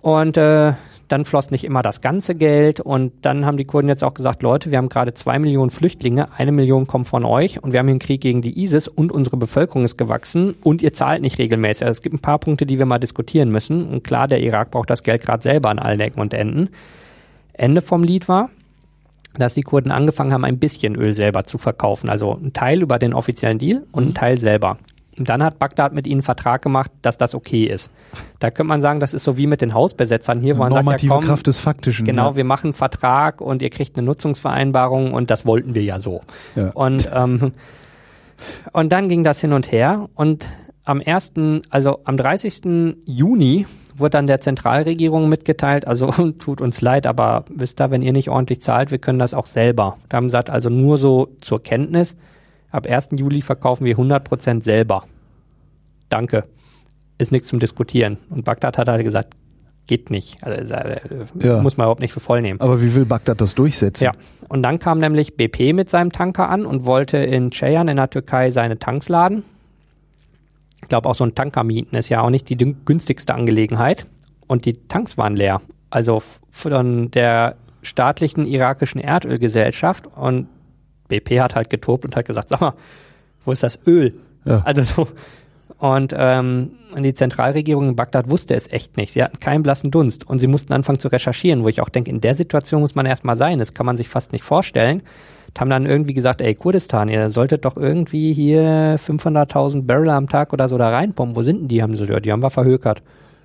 Und 0.00 0.36
äh, 0.36 0.74
dann 1.08 1.24
floss 1.24 1.50
nicht 1.50 1.64
immer 1.64 1.82
das 1.82 2.00
ganze 2.00 2.34
Geld 2.34 2.80
und 2.80 3.12
dann 3.22 3.46
haben 3.46 3.56
die 3.56 3.64
Kurden 3.64 3.88
jetzt 3.88 4.04
auch 4.04 4.14
gesagt, 4.14 4.42
Leute, 4.42 4.70
wir 4.70 4.78
haben 4.78 4.88
gerade 4.88 5.14
zwei 5.14 5.38
Millionen 5.38 5.70
Flüchtlinge, 5.70 6.28
eine 6.36 6.52
Million 6.52 6.86
kommen 6.86 7.04
von 7.04 7.24
euch 7.24 7.62
und 7.62 7.72
wir 7.72 7.80
haben 7.80 7.86
hier 7.86 7.92
einen 7.92 7.98
Krieg 8.00 8.20
gegen 8.20 8.42
die 8.42 8.62
ISIS 8.62 8.88
und 8.88 9.10
unsere 9.10 9.36
Bevölkerung 9.36 9.84
ist 9.84 9.96
gewachsen 9.96 10.54
und 10.62 10.82
ihr 10.82 10.92
zahlt 10.92 11.22
nicht 11.22 11.38
regelmäßig. 11.38 11.86
Also 11.86 11.98
es 11.98 12.02
gibt 12.02 12.14
ein 12.14 12.20
paar 12.20 12.38
Punkte, 12.38 12.66
die 12.66 12.78
wir 12.78 12.86
mal 12.86 12.98
diskutieren 12.98 13.50
müssen 13.50 13.86
und 13.86 14.04
klar, 14.04 14.28
der 14.28 14.40
Irak 14.40 14.70
braucht 14.70 14.90
das 14.90 15.02
Geld 15.02 15.22
gerade 15.22 15.42
selber 15.42 15.70
an 15.70 15.78
allen 15.78 16.00
Ecken 16.00 16.20
und 16.20 16.34
Enden. 16.34 16.68
Ende 17.54 17.80
vom 17.80 18.04
Lied 18.04 18.28
war, 18.28 18.50
dass 19.36 19.54
die 19.54 19.62
Kurden 19.62 19.90
angefangen 19.90 20.32
haben, 20.32 20.44
ein 20.44 20.58
bisschen 20.58 20.94
Öl 20.94 21.14
selber 21.14 21.44
zu 21.44 21.58
verkaufen. 21.58 22.08
Also 22.08 22.38
ein 22.42 22.52
Teil 22.52 22.82
über 22.82 22.98
den 22.98 23.14
offiziellen 23.14 23.58
Deal 23.58 23.86
und 23.92 24.08
ein 24.08 24.14
Teil 24.14 24.38
selber. 24.38 24.78
Und 25.18 25.28
dann 25.28 25.42
hat 25.42 25.58
Bagdad 25.58 25.92
mit 25.92 26.06
ihnen 26.06 26.16
einen 26.16 26.22
Vertrag 26.22 26.62
gemacht, 26.62 26.90
dass 27.02 27.18
das 27.18 27.34
okay 27.34 27.64
ist. 27.64 27.90
Da 28.38 28.50
könnte 28.50 28.68
man 28.68 28.82
sagen, 28.82 29.00
das 29.00 29.14
ist 29.14 29.24
so 29.24 29.36
wie 29.36 29.46
mit 29.46 29.60
den 29.60 29.74
Hausbesetzern 29.74 30.40
hier, 30.40 30.56
wo 30.56 30.60
man 30.60 30.72
sagt, 30.72 30.80
ja, 30.80 30.84
Normative 30.84 31.14
komm, 31.14 31.24
Kraft 31.24 31.46
des 31.46 31.60
Faktischen. 31.60 32.06
Genau, 32.06 32.30
ja. 32.30 32.36
wir 32.36 32.44
machen 32.44 32.68
einen 32.68 32.74
Vertrag 32.74 33.40
und 33.40 33.62
ihr 33.62 33.70
kriegt 33.70 33.96
eine 33.96 34.06
Nutzungsvereinbarung 34.06 35.12
und 35.12 35.30
das 35.30 35.46
wollten 35.46 35.74
wir 35.74 35.82
ja 35.82 35.98
so. 35.98 36.22
Ja. 36.54 36.70
Und, 36.70 37.08
ähm, 37.12 37.52
und 38.72 38.92
dann 38.92 39.08
ging 39.08 39.24
das 39.24 39.40
hin 39.40 39.52
und 39.52 39.72
her 39.72 40.08
und 40.14 40.48
am 40.84 41.00
ersten, 41.00 41.62
also 41.68 42.00
am 42.04 42.16
30. 42.16 42.96
Juni 43.04 43.66
wurde 43.98 44.10
dann 44.10 44.26
der 44.26 44.40
Zentralregierung 44.40 45.28
mitgeteilt, 45.28 45.86
also 45.86 46.10
tut 46.38 46.60
uns 46.60 46.80
leid, 46.80 47.06
aber 47.06 47.44
wisst 47.50 47.80
ihr, 47.80 47.90
wenn 47.90 48.02
ihr 48.02 48.12
nicht 48.12 48.30
ordentlich 48.30 48.62
zahlt, 48.62 48.90
wir 48.90 48.98
können 48.98 49.18
das 49.18 49.34
auch 49.34 49.46
selber. 49.46 49.98
Da 50.08 50.16
haben 50.16 50.26
sie 50.26 50.28
gesagt, 50.28 50.50
also 50.50 50.70
nur 50.70 50.96
so 50.96 51.28
zur 51.40 51.62
Kenntnis, 51.62 52.16
ab 52.70 52.86
1. 52.86 53.10
Juli 53.16 53.40
verkaufen 53.42 53.84
wir 53.84 53.96
100% 53.96 54.62
selber. 54.62 55.04
Danke. 56.08 56.44
Ist 57.18 57.32
nichts 57.32 57.48
zum 57.48 57.58
Diskutieren. 57.58 58.18
Und 58.30 58.44
Bagdad 58.44 58.78
hat 58.78 58.88
halt 58.88 59.04
gesagt, 59.04 59.34
geht 59.86 60.10
nicht. 60.10 60.42
Also, 60.44 60.74
äh, 60.74 61.00
Ja. 61.40 61.60
muss 61.62 61.76
man 61.76 61.84
überhaupt 61.86 62.00
nicht 62.00 62.12
für 62.12 62.20
voll 62.20 62.42
nehmen. 62.42 62.60
Aber 62.60 62.80
wie 62.82 62.94
will 62.94 63.04
Bagdad 63.06 63.40
das 63.40 63.54
durchsetzen? 63.54 64.04
Ja, 64.04 64.12
und 64.48 64.62
dann 64.62 64.78
kam 64.78 64.98
nämlich 64.98 65.36
BP 65.36 65.72
mit 65.72 65.88
seinem 65.88 66.12
Tanker 66.12 66.48
an 66.48 66.66
und 66.66 66.84
wollte 66.86 67.16
in 67.18 67.50
Ceyhan 67.50 67.88
in 67.88 67.96
der 67.96 68.10
Türkei 68.10 68.50
seine 68.50 68.78
Tanks 68.78 69.08
laden. 69.08 69.42
Ich 70.82 70.88
glaube, 70.88 71.08
auch 71.08 71.14
so 71.14 71.24
ein 71.24 71.34
Tanker 71.34 71.64
mieten 71.64 71.96
ist 71.96 72.08
ja 72.08 72.20
auch 72.22 72.30
nicht 72.30 72.48
die 72.48 72.56
günstigste 72.56 73.34
Angelegenheit. 73.34 74.06
Und 74.46 74.64
die 74.64 74.74
Tanks 74.74 75.18
waren 75.18 75.36
leer. 75.36 75.60
Also 75.90 76.22
von 76.50 77.10
der 77.10 77.56
staatlichen 77.82 78.46
irakischen 78.46 79.00
Erdölgesellschaft. 79.00 80.06
Und 80.06 80.48
BP 81.08 81.40
hat 81.40 81.54
halt 81.54 81.70
getobt 81.70 82.04
und 82.04 82.14
hat 82.16 82.26
gesagt, 82.26 82.48
sag 82.50 82.60
mal, 82.60 82.74
wo 83.44 83.52
ist 83.52 83.62
das 83.62 83.78
Öl? 83.86 84.14
Ja. 84.44 84.62
Also 84.64 84.82
so. 84.82 85.08
Und 85.78 86.14
ähm, 86.16 86.72
und 86.94 87.02
die 87.02 87.14
Zentralregierung 87.14 87.90
in 87.90 87.96
Bagdad 87.96 88.30
wusste 88.30 88.54
es 88.54 88.70
echt 88.72 88.96
nicht. 88.96 89.12
Sie 89.12 89.22
hatten 89.22 89.40
keinen 89.40 89.62
blassen 89.62 89.90
Dunst 89.90 90.26
und 90.26 90.38
sie 90.38 90.46
mussten 90.46 90.72
anfangen 90.72 90.98
zu 90.98 91.08
recherchieren, 91.08 91.62
wo 91.62 91.68
ich 91.68 91.80
auch 91.80 91.88
denke, 91.88 92.10
in 92.10 92.20
der 92.20 92.34
Situation 92.34 92.80
muss 92.80 92.94
man 92.94 93.06
erstmal 93.06 93.36
sein. 93.36 93.58
Das 93.58 93.74
kann 93.74 93.86
man 93.86 93.96
sich 93.96 94.08
fast 94.08 94.32
nicht 94.32 94.42
vorstellen. 94.42 95.02
Und 95.48 95.60
haben 95.60 95.70
dann 95.70 95.86
irgendwie 95.86 96.14
gesagt, 96.14 96.40
ey, 96.40 96.54
Kurdistan, 96.54 97.08
ihr 97.08 97.30
solltet 97.30 97.64
doch 97.64 97.76
irgendwie 97.76 98.32
hier 98.32 98.98
500.000 98.98 99.86
Barrel 99.86 100.10
am 100.10 100.28
Tag 100.28 100.52
oder 100.52 100.68
so 100.68 100.78
da 100.78 100.90
reinpumpen. 100.90 101.36
Wo 101.36 101.42
sind 101.42 101.60
denn 101.60 101.68
die? 101.68 101.82
Haben 101.82 101.96
sie 101.96 102.04
ja, 102.06 102.20
die 102.20 102.32
haben 102.32 102.42
wir 102.42 102.50
verhökert. 102.50 103.02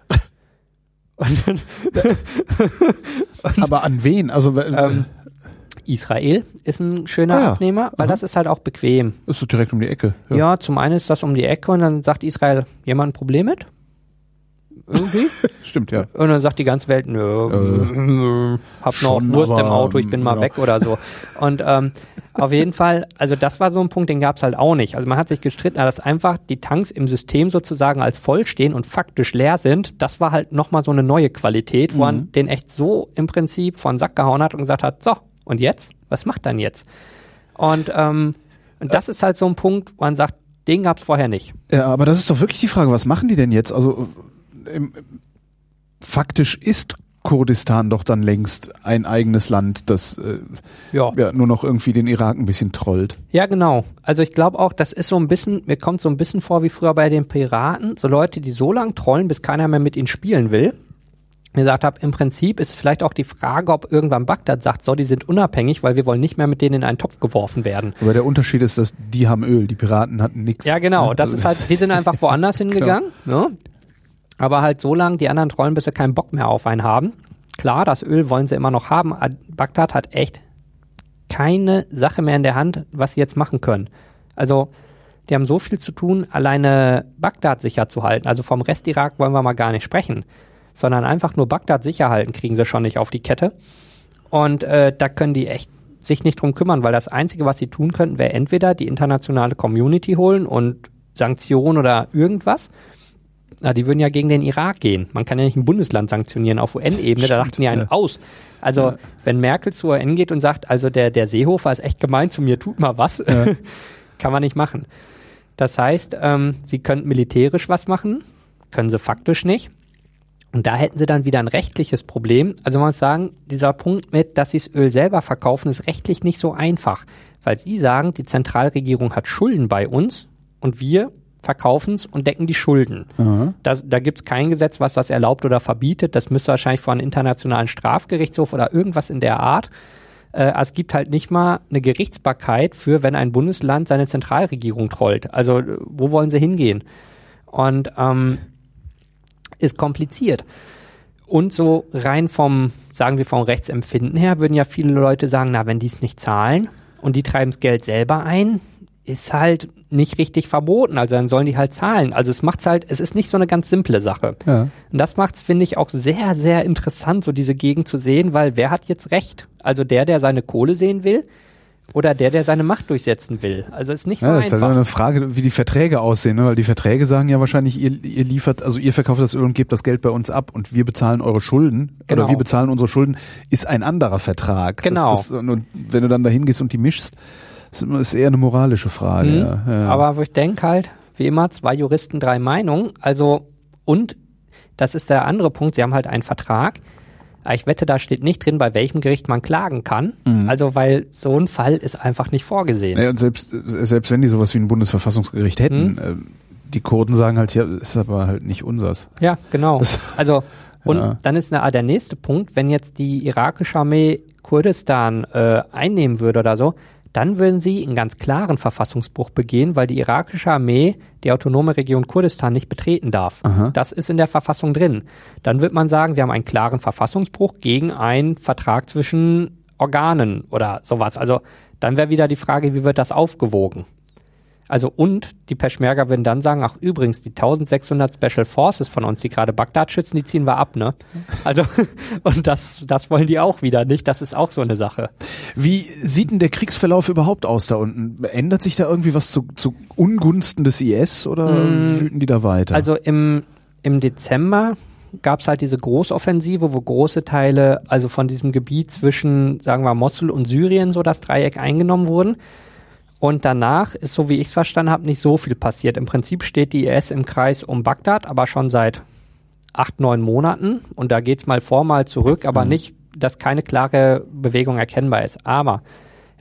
Und 1.15 1.47
dann, 1.47 1.59
Aber 3.61 3.83
an 3.83 4.03
wen? 4.03 4.29
Also 4.29 4.57
äh, 4.59 4.67
ähm, 4.67 5.05
Israel 5.85 6.43
ist 6.63 6.79
ein 6.79 7.07
schöner 7.07 7.35
Ah 7.37 7.41
ja. 7.41 7.51
Abnehmer, 7.53 7.91
weil 7.97 8.05
Aha. 8.07 8.13
das 8.13 8.23
ist 8.23 8.35
halt 8.35 8.47
auch 8.47 8.59
bequem. 8.59 9.13
ist 9.27 9.39
so 9.39 9.45
direkt 9.45 9.73
um 9.73 9.79
die 9.79 9.87
Ecke. 9.87 10.13
Ja. 10.29 10.57
zum 10.59 10.77
einen 10.77 10.95
ist 10.95 11.09
das 11.09 11.23
um 11.23 11.33
die 11.33 11.43
Ecke 11.45 11.71
und 11.71 11.79
dann 11.79 12.03
sagt 12.03 12.23
Israel, 12.23 12.65
jemand 12.85 13.09
ein 13.09 13.13
Problem 13.13 13.45
mit? 13.47 13.65
Irgendwie? 14.87 15.27
Stimmt, 15.63 15.91
ja. 15.91 16.05
Und 16.13 16.27
dann 16.27 16.41
sagt 16.41 16.59
die 16.59 16.65
ganze 16.65 16.87
Welt, 16.89 17.07
nö, 17.07 18.57
hab 18.81 19.01
noch 19.01 19.21
Wurst 19.23 19.51
im 19.57 19.67
Auto, 19.67 19.97
ich 19.97 20.09
bin 20.09 20.21
mal 20.21 20.31
genau. 20.33 20.41
weg 20.43 20.57
oder 20.57 20.79
so. 20.81 20.97
Und 21.39 21.63
ähm, 21.65 21.93
auf 22.33 22.51
jeden 22.51 22.73
Fall, 22.73 23.07
also 23.17 23.35
das 23.37 23.59
war 23.61 23.71
so 23.71 23.79
ein 23.79 23.87
Punkt, 23.89 24.09
den 24.09 24.19
gab's 24.19 24.43
halt 24.43 24.57
auch 24.57 24.75
nicht. 24.75 24.95
Also 24.95 25.07
man 25.07 25.17
hat 25.17 25.29
sich 25.29 25.39
gestritten, 25.39 25.77
dass 25.77 25.99
einfach 26.01 26.37
die 26.37 26.59
Tanks 26.59 26.91
im 26.91 27.07
System 27.07 27.49
sozusagen 27.49 28.01
als 28.01 28.17
voll 28.17 28.45
stehen 28.45 28.73
und 28.73 28.85
faktisch 28.85 29.33
leer 29.33 29.57
sind. 29.57 30.01
Das 30.01 30.19
war 30.19 30.31
halt 30.31 30.51
nochmal 30.51 30.83
so 30.83 30.91
eine 30.91 31.03
neue 31.03 31.29
Qualität, 31.29 31.93
wo 31.93 31.97
Mhm. 31.99 32.01
man 32.03 32.31
den 32.33 32.47
echt 32.49 32.71
so 32.71 33.09
im 33.15 33.27
Prinzip 33.27 33.77
von 33.77 33.95
den 33.95 33.99
Sack 33.99 34.15
gehauen 34.17 34.41
hat 34.43 34.53
und 34.53 34.61
gesagt 34.61 34.83
hat, 34.83 35.01
so, 35.03 35.15
und 35.43 35.59
jetzt? 35.59 35.91
Was 36.09 36.25
macht 36.25 36.45
dann 36.45 36.59
jetzt? 36.59 36.87
Und, 37.55 37.91
ähm, 37.95 38.35
und 38.79 38.93
das 38.93 39.09
ist 39.09 39.23
halt 39.23 39.37
so 39.37 39.45
ein 39.45 39.55
Punkt, 39.55 39.93
wo 39.97 40.03
man 40.05 40.15
sagt, 40.15 40.35
den 40.67 40.83
gab's 40.83 41.03
vorher 41.03 41.27
nicht. 41.27 41.53
Ja, 41.71 41.85
aber 41.87 42.05
das 42.05 42.19
ist 42.19 42.29
doch 42.29 42.39
wirklich 42.39 42.59
die 42.59 42.67
Frage, 42.67 42.91
was 42.91 43.05
machen 43.05 43.27
die 43.27 43.35
denn 43.35 43.51
jetzt? 43.51 43.71
Also 43.71 44.07
ähm, 44.71 44.93
faktisch 46.01 46.57
ist 46.57 46.95
Kurdistan 47.23 47.89
doch 47.89 48.03
dann 48.03 48.21
längst 48.21 48.85
ein 48.85 49.05
eigenes 49.05 49.49
Land, 49.49 49.89
das 49.89 50.17
äh, 50.17 50.39
Ja. 50.91 51.11
ja 51.15 51.31
nur 51.31 51.47
noch 51.47 51.63
irgendwie 51.63 51.93
den 51.93 52.07
Irak 52.07 52.37
ein 52.37 52.45
bisschen 52.45 52.73
trollt. 52.73 53.17
Ja, 53.31 53.45
genau. 53.45 53.85
Also 54.01 54.21
ich 54.21 54.33
glaube 54.33 54.59
auch, 54.59 54.73
das 54.73 54.91
ist 54.91 55.07
so 55.07 55.17
ein 55.17 55.29
bisschen, 55.29 55.63
mir 55.65 55.77
kommt 55.77 56.01
so 56.01 56.09
ein 56.09 56.17
bisschen 56.17 56.41
vor 56.41 56.63
wie 56.63 56.69
früher 56.69 56.93
bei 56.93 57.07
den 57.07 57.27
Piraten, 57.27 57.95
so 57.97 58.09
Leute, 58.09 58.41
die 58.41 58.51
so 58.51 58.73
lang 58.73 58.93
trollen, 58.95 59.29
bis 59.29 59.41
keiner 59.41 59.69
mehr 59.69 59.79
mit 59.79 59.95
ihnen 59.95 60.07
spielen 60.07 60.51
will. 60.51 60.73
Gesagt 61.61 61.83
habe, 61.83 61.99
im 62.01 62.11
Prinzip 62.11 62.59
ist 62.59 62.73
vielleicht 62.73 63.03
auch 63.03 63.13
die 63.13 63.23
Frage, 63.23 63.71
ob 63.71 63.91
irgendwann 63.91 64.25
Bagdad 64.25 64.63
sagt, 64.63 64.83
so, 64.83 64.95
die 64.95 65.03
sind 65.03 65.29
unabhängig, 65.29 65.83
weil 65.83 65.95
wir 65.95 66.05
wollen 66.05 66.19
nicht 66.19 66.37
mehr 66.37 66.47
mit 66.47 66.61
denen 66.61 66.75
in 66.75 66.83
einen 66.83 66.97
Topf 66.97 67.19
geworfen 67.19 67.63
werden. 67.63 67.93
Aber 68.01 68.13
der 68.13 68.25
Unterschied 68.25 68.61
ist, 68.63 68.77
dass 68.77 68.93
die 68.97 69.27
haben 69.27 69.43
Öl, 69.43 69.67
die 69.67 69.75
Piraten 69.75 70.21
hatten 70.21 70.43
nichts. 70.43 70.65
Ja, 70.65 70.79
genau. 70.79 71.13
Das 71.13 71.31
ist 71.31 71.45
halt, 71.45 71.69
die 71.69 71.75
sind 71.75 71.91
einfach 71.91 72.15
woanders 72.19 72.57
hingegangen, 72.57 73.11
ne? 73.25 73.51
Aber 74.39 74.63
halt 74.63 74.81
so 74.81 74.95
lang, 74.95 75.17
die 75.19 75.29
anderen 75.29 75.49
trollen, 75.49 75.75
bis 75.75 75.83
sie 75.83 75.91
keinen 75.91 76.15
Bock 76.15 76.33
mehr 76.33 76.47
auf 76.47 76.65
einen 76.65 76.81
haben. 76.81 77.13
Klar, 77.57 77.85
das 77.85 78.01
Öl 78.01 78.31
wollen 78.31 78.47
sie 78.47 78.55
immer 78.55 78.71
noch 78.71 78.89
haben. 78.89 79.13
Bagdad 79.55 79.93
hat 79.93 80.13
echt 80.15 80.41
keine 81.29 81.85
Sache 81.91 82.21
mehr 82.21 82.35
in 82.35 82.43
der 82.43 82.55
Hand, 82.55 82.85
was 82.91 83.13
sie 83.13 83.19
jetzt 83.19 83.37
machen 83.37 83.61
können. 83.61 83.89
Also, 84.35 84.69
die 85.29 85.35
haben 85.35 85.45
so 85.45 85.59
viel 85.59 85.79
zu 85.79 85.91
tun, 85.91 86.27
alleine 86.29 87.05
Bagdad 87.17 87.61
sicher 87.61 87.87
zu 87.89 88.03
halten. 88.03 88.27
Also 88.27 88.43
vom 88.43 88.61
Rest 88.61 88.87
Irak 88.87 89.19
wollen 89.19 89.31
wir 89.31 89.41
mal 89.41 89.53
gar 89.53 89.71
nicht 89.71 89.83
sprechen, 89.83 90.25
sondern 90.73 91.03
einfach 91.05 91.35
nur 91.35 91.47
Bagdad 91.47 91.83
sicher 91.83 92.09
halten, 92.09 92.31
kriegen 92.33 92.55
sie 92.55 92.65
schon 92.65 92.83
nicht 92.83 92.97
auf 92.97 93.09
die 93.09 93.21
Kette. 93.21 93.53
Und 94.29 94.63
äh, 94.63 94.93
da 94.97 95.09
können 95.09 95.33
die 95.33 95.47
echt 95.47 95.69
sich 96.01 96.23
nicht 96.23 96.41
drum 96.41 96.53
kümmern, 96.53 96.83
weil 96.83 96.91
das 96.91 97.07
Einzige, 97.07 97.45
was 97.45 97.59
sie 97.59 97.67
tun 97.67 97.93
könnten, 97.93 98.17
wäre 98.17 98.33
entweder 98.33 98.75
die 98.75 98.87
internationale 98.87 99.55
Community 99.55 100.13
holen 100.13 100.45
und 100.45 100.89
Sanktionen 101.13 101.77
oder 101.77 102.07
irgendwas. 102.11 102.71
Na, 103.61 103.73
die 103.73 103.85
würden 103.85 103.99
ja 103.99 104.09
gegen 104.09 104.27
den 104.27 104.41
Irak 104.41 104.81
gehen. 104.81 105.07
Man 105.13 105.23
kann 105.23 105.39
ja 105.39 105.45
nicht 105.45 105.55
ein 105.55 105.63
Bundesland 105.63 106.09
sanktionieren 106.09 106.59
auf 106.59 106.75
UN-Ebene, 106.75 107.27
da 107.27 107.37
dachten 107.37 107.61
die 107.61 107.67
einen 107.69 107.83
ja. 107.83 107.91
aus. 107.91 108.19
Also, 108.59 108.81
Ja. 108.81 108.97
wenn 109.23 109.39
Merkel 109.39 109.71
zur 109.71 109.91
UN 109.91 110.15
geht 110.15 110.31
und 110.33 110.41
sagt, 110.41 110.69
also 110.69 110.89
der, 110.89 111.11
der 111.11 111.27
Seehofer 111.27 111.71
ist 111.71 111.79
echt 111.79 112.01
gemein 112.01 112.29
zu 112.29 112.41
mir, 112.41 112.59
tut 112.59 112.79
mal 112.79 112.97
was, 112.97 113.23
kann 114.17 114.31
man 114.33 114.41
nicht 114.41 114.55
machen. 114.57 114.85
Das 115.55 115.77
heißt, 115.77 116.17
ähm, 116.19 116.55
sie 116.65 116.79
könnten 116.79 117.07
militärisch 117.07 117.69
was 117.69 117.87
machen, 117.87 118.23
können 118.71 118.89
sie 118.89 118.99
faktisch 118.99 119.45
nicht. 119.45 119.69
Und 120.53 120.67
da 120.67 120.75
hätten 120.75 120.99
sie 120.99 121.07
dann 121.07 121.25
wieder 121.25 121.39
ein 121.39 121.47
rechtliches 121.47 122.03
Problem. 122.03 122.55
Also 122.63 122.77
man 122.79 122.89
muss 122.89 122.99
sagen, 122.99 123.31
dieser 123.47 123.73
Punkt 123.73 124.13
mit, 124.13 124.37
dass 124.37 124.51
sie 124.51 124.59
das 124.59 124.73
Öl 124.73 124.91
selber 124.91 125.21
verkaufen, 125.23 125.69
ist 125.69 125.87
rechtlich 125.87 126.23
nicht 126.23 126.39
so 126.39 126.53
einfach. 126.53 127.05
Weil 127.43 127.59
sie 127.59 127.79
sagen, 127.79 128.13
die 128.13 128.23
Zentralregierung 128.23 129.15
hat 129.15 129.27
Schulden 129.27 129.67
bei 129.67 129.87
uns 129.87 130.29
und 130.61 130.79
wir 130.79 131.11
verkaufen 131.41 131.95
es 131.95 132.05
und 132.05 132.27
decken 132.27 132.47
die 132.47 132.53
Schulden. 132.53 133.07
Aha. 133.17 133.53
Das, 133.63 133.83
da 133.85 133.99
gibt 133.99 134.19
es 134.19 134.25
kein 134.25 134.51
Gesetz, 134.51 134.79
was 134.79 134.93
das 134.93 135.09
erlaubt 135.09 135.43
oder 135.43 135.59
verbietet. 135.59 136.15
Das 136.15 136.29
müsste 136.29 136.49
wahrscheinlich 136.49 136.81
vor 136.81 136.93
einem 136.93 137.01
internationalen 137.01 137.67
Strafgerichtshof 137.67 138.53
oder 138.53 138.73
irgendwas 138.73 139.09
in 139.09 139.19
der 139.19 139.39
Art. 139.39 139.71
Äh, 140.33 140.53
es 140.59 140.73
gibt 140.75 140.93
halt 140.93 141.09
nicht 141.09 141.31
mal 141.31 141.61
eine 141.69 141.81
Gerichtsbarkeit 141.81 142.75
für, 142.75 143.01
wenn 143.01 143.15
ein 143.15 143.31
Bundesland 143.31 143.87
seine 143.87 144.07
Zentralregierung 144.07 144.89
trollt. 144.89 145.33
Also 145.33 145.61
wo 145.79 146.11
wollen 146.11 146.29
sie 146.29 146.39
hingehen? 146.39 146.83
Und 147.45 147.91
ähm, 147.97 148.37
ist 149.63 149.77
kompliziert. 149.77 150.45
Und 151.25 151.53
so 151.53 151.85
rein 151.93 152.27
vom, 152.27 152.71
sagen 152.93 153.17
wir 153.17 153.25
vom 153.25 153.43
Rechtsempfinden 153.43 154.17
her, 154.17 154.39
würden 154.39 154.53
ja 154.53 154.65
viele 154.65 154.91
Leute 154.91 155.27
sagen, 155.27 155.51
na, 155.51 155.65
wenn 155.65 155.79
die 155.79 155.87
es 155.87 156.01
nicht 156.01 156.19
zahlen 156.19 156.69
und 157.01 157.15
die 157.15 157.23
treiben 157.23 157.51
das 157.51 157.59
Geld 157.59 157.85
selber 157.85 158.23
ein, 158.23 158.59
ist 159.05 159.33
halt 159.33 159.69
nicht 159.89 160.17
richtig 160.17 160.47
verboten. 160.47 160.97
Also 160.97 161.15
dann 161.15 161.27
sollen 161.27 161.45
die 161.45 161.57
halt 161.57 161.73
zahlen. 161.73 162.13
Also 162.13 162.31
es 162.31 162.41
macht's 162.41 162.65
halt, 162.65 162.85
es 162.87 162.99
ist 162.99 163.15
nicht 163.15 163.29
so 163.29 163.37
eine 163.37 163.47
ganz 163.47 163.69
simple 163.69 164.01
Sache. 164.01 164.35
Ja. 164.45 164.69
Und 164.91 164.97
das 164.97 165.17
macht's, 165.17 165.41
finde 165.41 165.63
ich, 165.63 165.77
auch 165.77 165.89
sehr, 165.89 166.35
sehr 166.35 166.65
interessant, 166.65 167.23
so 167.23 167.31
diese 167.31 167.55
Gegend 167.55 167.87
zu 167.87 167.97
sehen, 167.97 168.33
weil 168.33 168.55
wer 168.55 168.71
hat 168.71 168.85
jetzt 168.85 169.11
recht? 169.11 169.47
Also 169.61 169.83
der, 169.83 170.05
der 170.05 170.19
seine 170.19 170.41
Kohle 170.41 170.75
sehen 170.75 171.03
will 171.03 171.23
oder 171.93 172.15
der, 172.15 172.31
der 172.31 172.43
seine 172.43 172.63
Macht 172.63 172.89
durchsetzen 172.89 173.41
will? 173.41 173.65
Also 173.71 173.91
ist 173.91 174.07
nicht 174.07 174.21
so 174.21 174.27
Ja, 174.27 174.37
das 174.37 174.47
ist 174.47 174.53
einfach. 174.53 174.67
halt 174.67 174.75
eine 174.77 174.85
Frage, 174.85 175.35
wie 175.35 175.41
die 175.41 175.49
Verträge 175.51 175.99
aussehen, 175.99 176.37
ne? 176.37 176.45
weil 176.45 176.55
die 176.55 176.63
Verträge 176.63 177.05
sagen 177.05 177.29
ja 177.29 177.39
wahrscheinlich, 177.39 177.79
ihr, 177.79 178.03
ihr 178.03 178.23
liefert, 178.23 178.63
also 178.63 178.79
ihr 178.79 178.93
verkauft 178.93 179.21
das 179.21 179.33
Öl 179.35 179.43
und 179.43 179.53
gebt 179.53 179.71
das 179.71 179.83
Geld 179.83 180.01
bei 180.01 180.09
uns 180.09 180.29
ab 180.29 180.51
und 180.53 180.73
wir 180.73 180.85
bezahlen 180.85 181.21
eure 181.21 181.41
Schulden 181.41 181.99
Genau. 182.07 182.23
oder 182.23 182.29
wir 182.31 182.37
bezahlen 182.37 182.69
unsere 182.69 182.87
Schulden, 182.87 183.17
ist 183.49 183.67
ein 183.67 183.83
anderer 183.83 184.19
Vertrag. 184.19 184.81
Genau. 184.81 185.09
Das, 185.09 185.27
das, 185.27 185.31
und 185.37 185.65
wenn 185.73 186.01
du 186.01 186.07
dann 186.07 186.23
da 186.23 186.29
hingehst 186.29 186.61
und 186.61 186.71
die 186.73 186.77
mischst, 186.77 187.15
ist 187.71 187.83
ist 187.83 188.13
eher 188.13 188.27
eine 188.27 188.37
moralische 188.37 188.89
Frage. 188.89 189.29
Mhm. 189.29 189.35
Ja. 189.37 189.63
Ja. 189.67 189.87
Aber 189.89 190.15
wo 190.15 190.21
ich 190.21 190.31
denke 190.31 190.61
halt, 190.67 190.89
wie 191.17 191.27
immer, 191.27 191.49
zwei 191.49 191.73
Juristen, 191.75 192.19
drei 192.19 192.39
Meinungen. 192.39 192.91
Also, 193.01 193.47
und 193.85 194.15
das 194.77 194.95
ist 194.95 195.09
der 195.09 195.25
andere 195.25 195.51
Punkt, 195.51 195.75
sie 195.75 195.83
haben 195.83 195.93
halt 195.93 196.07
einen 196.07 196.23
Vertrag. 196.23 196.79
Aber 197.43 197.55
ich 197.55 197.65
wette, 197.67 197.85
da 197.85 197.99
steht 197.99 198.23
nicht 198.23 198.45
drin, 198.45 198.57
bei 198.57 198.73
welchem 198.73 199.01
Gericht 199.01 199.27
man 199.27 199.41
klagen 199.41 199.83
kann. 199.83 200.13
Also, 200.47 200.75
weil 200.75 201.05
so 201.11 201.39
ein 201.39 201.47
Fall 201.47 201.75
ist 201.75 201.95
einfach 201.99 202.31
nicht 202.31 202.43
vorgesehen. 202.45 202.99
Ja, 203.01 203.09
und 203.09 203.19
selbst, 203.19 203.53
selbst 203.65 204.11
wenn 204.11 204.21
die 204.21 204.27
sowas 204.27 204.53
wie 204.53 204.59
ein 204.59 204.67
Bundesverfassungsgericht 204.67 205.59
hätten, 205.59 205.97
äh, 205.97 206.15
die 206.73 206.81
Kurden 206.81 207.13
sagen 207.15 207.37
halt, 207.37 207.53
ja, 207.53 207.63
ist 207.65 207.97
aber 207.97 208.27
halt 208.27 208.43
nicht 208.43 208.63
unsers. 208.63 209.09
Ja, 209.19 209.37
genau. 209.51 209.79
Das- 209.79 210.17
Also, 210.17 210.43
und 210.85 210.97
Ja. 210.97 211.17
dann 211.23 211.35
ist 211.35 211.53
eine, 211.53 211.71
der 211.71 211.83
nächste 211.83 212.15
Punkt, 212.15 212.55
wenn 212.55 212.69
jetzt 212.69 212.97
die 212.97 213.25
irakische 213.27 213.77
Armee 213.79 214.21
Kurdistan 214.41 215.23
äh, 215.33 215.63
einnehmen 215.71 216.19
würde 216.19 216.39
oder 216.39 216.57
so, 216.57 216.75
dann 217.13 217.39
würden 217.39 217.61
sie 217.61 217.85
einen 217.85 217.95
ganz 217.95 218.17
klaren 218.17 218.57
Verfassungsbruch 218.57 219.29
begehen, 219.29 219.75
weil 219.75 219.87
die 219.87 219.99
irakische 219.99 220.51
Armee 220.51 220.97
die 221.23 221.31
autonome 221.31 221.77
Region 221.77 222.07
Kurdistan 222.07 222.53
nicht 222.53 222.69
betreten 222.69 223.11
darf. 223.11 223.39
Aha. 223.43 223.69
Das 223.71 223.91
ist 223.91 224.09
in 224.09 224.17
der 224.17 224.27
Verfassung 224.27 224.73
drin. 224.73 225.03
Dann 225.43 225.61
wird 225.61 225.73
man 225.73 225.89
sagen, 225.89 226.15
wir 226.15 226.23
haben 226.23 226.31
einen 226.31 226.43
klaren 226.43 226.79
Verfassungsbruch 226.79 227.55
gegen 227.61 227.91
einen 227.91 228.35
Vertrag 228.37 228.89
zwischen 228.89 229.63
Organen 229.77 230.45
oder 230.49 230.79
sowas. 230.83 231.17
Also 231.17 231.41
dann 231.79 231.97
wäre 231.97 232.09
wieder 232.09 232.27
die 232.27 232.35
Frage, 232.35 232.73
wie 232.73 232.83
wird 232.83 232.97
das 232.97 233.11
aufgewogen? 233.11 233.85
Also 234.69 234.91
und 234.95 235.29
die 235.49 235.55
Peschmerga 235.55 236.09
würden 236.09 236.23
dann 236.23 236.41
sagen, 236.41 236.63
ach 236.63 236.77
übrigens, 236.79 237.21
die 237.21 237.29
1600 237.29 238.13
Special 238.13 238.45
Forces 238.45 238.87
von 238.87 239.03
uns, 239.03 239.21
die 239.21 239.29
gerade 239.29 239.51
Bagdad 239.51 239.91
schützen, 239.91 240.15
die 240.15 240.23
ziehen 240.23 240.45
wir 240.45 240.57
ab, 240.57 240.75
ne? 240.75 240.93
Also 241.43 241.63
und 242.23 242.47
das, 242.47 242.83
das 242.87 243.09
wollen 243.09 243.27
die 243.27 243.39
auch 243.39 243.61
wieder 243.61 243.85
nicht. 243.85 244.07
Das 244.07 244.21
ist 244.21 244.35
auch 244.35 244.51
so 244.51 244.61
eine 244.61 244.77
Sache. 244.77 245.09
Wie 245.55 245.85
sieht 246.01 246.31
denn 246.31 246.39
der 246.39 246.49
Kriegsverlauf 246.49 247.09
überhaupt 247.09 247.45
aus 247.45 247.67
da 247.67 247.75
unten? 247.75 248.23
Ändert 248.23 248.61
sich 248.61 248.75
da 248.75 248.89
irgendwie 248.89 249.13
was 249.13 249.31
zu, 249.31 249.47
zu 249.55 249.75
Ungunsten 249.95 250.63
des 250.63 250.79
IS 250.79 251.27
oder 251.27 251.49
wüten 252.01 252.19
die 252.19 252.25
da 252.25 252.43
weiter? 252.43 252.75
Also 252.75 252.95
im, 252.95 253.43
im 253.81 253.99
Dezember 253.99 254.77
gab 255.21 255.41
es 255.41 255.47
halt 255.47 255.61
diese 255.61 255.77
Großoffensive, 255.77 256.73
wo 256.73 256.81
große 256.81 257.23
Teile, 257.23 257.81
also 257.87 258.09
von 258.09 258.27
diesem 258.27 258.51
Gebiet 258.51 258.91
zwischen, 258.91 259.59
sagen 259.59 259.83
wir, 259.83 259.93
Mosul 259.93 260.31
und 260.31 260.47
Syrien, 260.47 260.91
so 260.91 261.03
das 261.03 261.19
Dreieck 261.19 261.57
eingenommen 261.57 262.07
wurden. 262.07 262.37
Und 263.23 263.45
danach 263.45 263.95
ist, 263.95 264.15
so 264.15 264.27
wie 264.27 264.41
ich 264.41 264.47
es 264.47 264.53
verstanden 264.53 264.91
habe, 264.91 265.05
nicht 265.05 265.21
so 265.21 265.37
viel 265.37 265.55
passiert. 265.55 265.95
Im 265.95 266.05
Prinzip 266.05 266.43
steht 266.43 266.73
die 266.73 266.87
IS 266.87 267.09
im 267.09 267.23
Kreis 267.23 267.63
um 267.63 267.81
Bagdad, 267.81 268.29
aber 268.29 268.47
schon 268.47 268.69
seit 268.69 269.01
acht, 269.71 270.01
neun 270.01 270.19
Monaten. 270.19 270.81
Und 270.95 271.13
da 271.13 271.21
geht's 271.21 271.47
mal 271.47 271.61
vor, 271.61 271.85
mal 271.85 272.05
zurück, 272.05 272.45
aber 272.45 272.65
nicht, 272.65 272.93
dass 273.15 273.37
keine 273.37 273.61
klare 273.61 274.25
Bewegung 274.29 274.77
erkennbar 274.77 275.23
ist. 275.23 275.47
Aber 275.47 275.83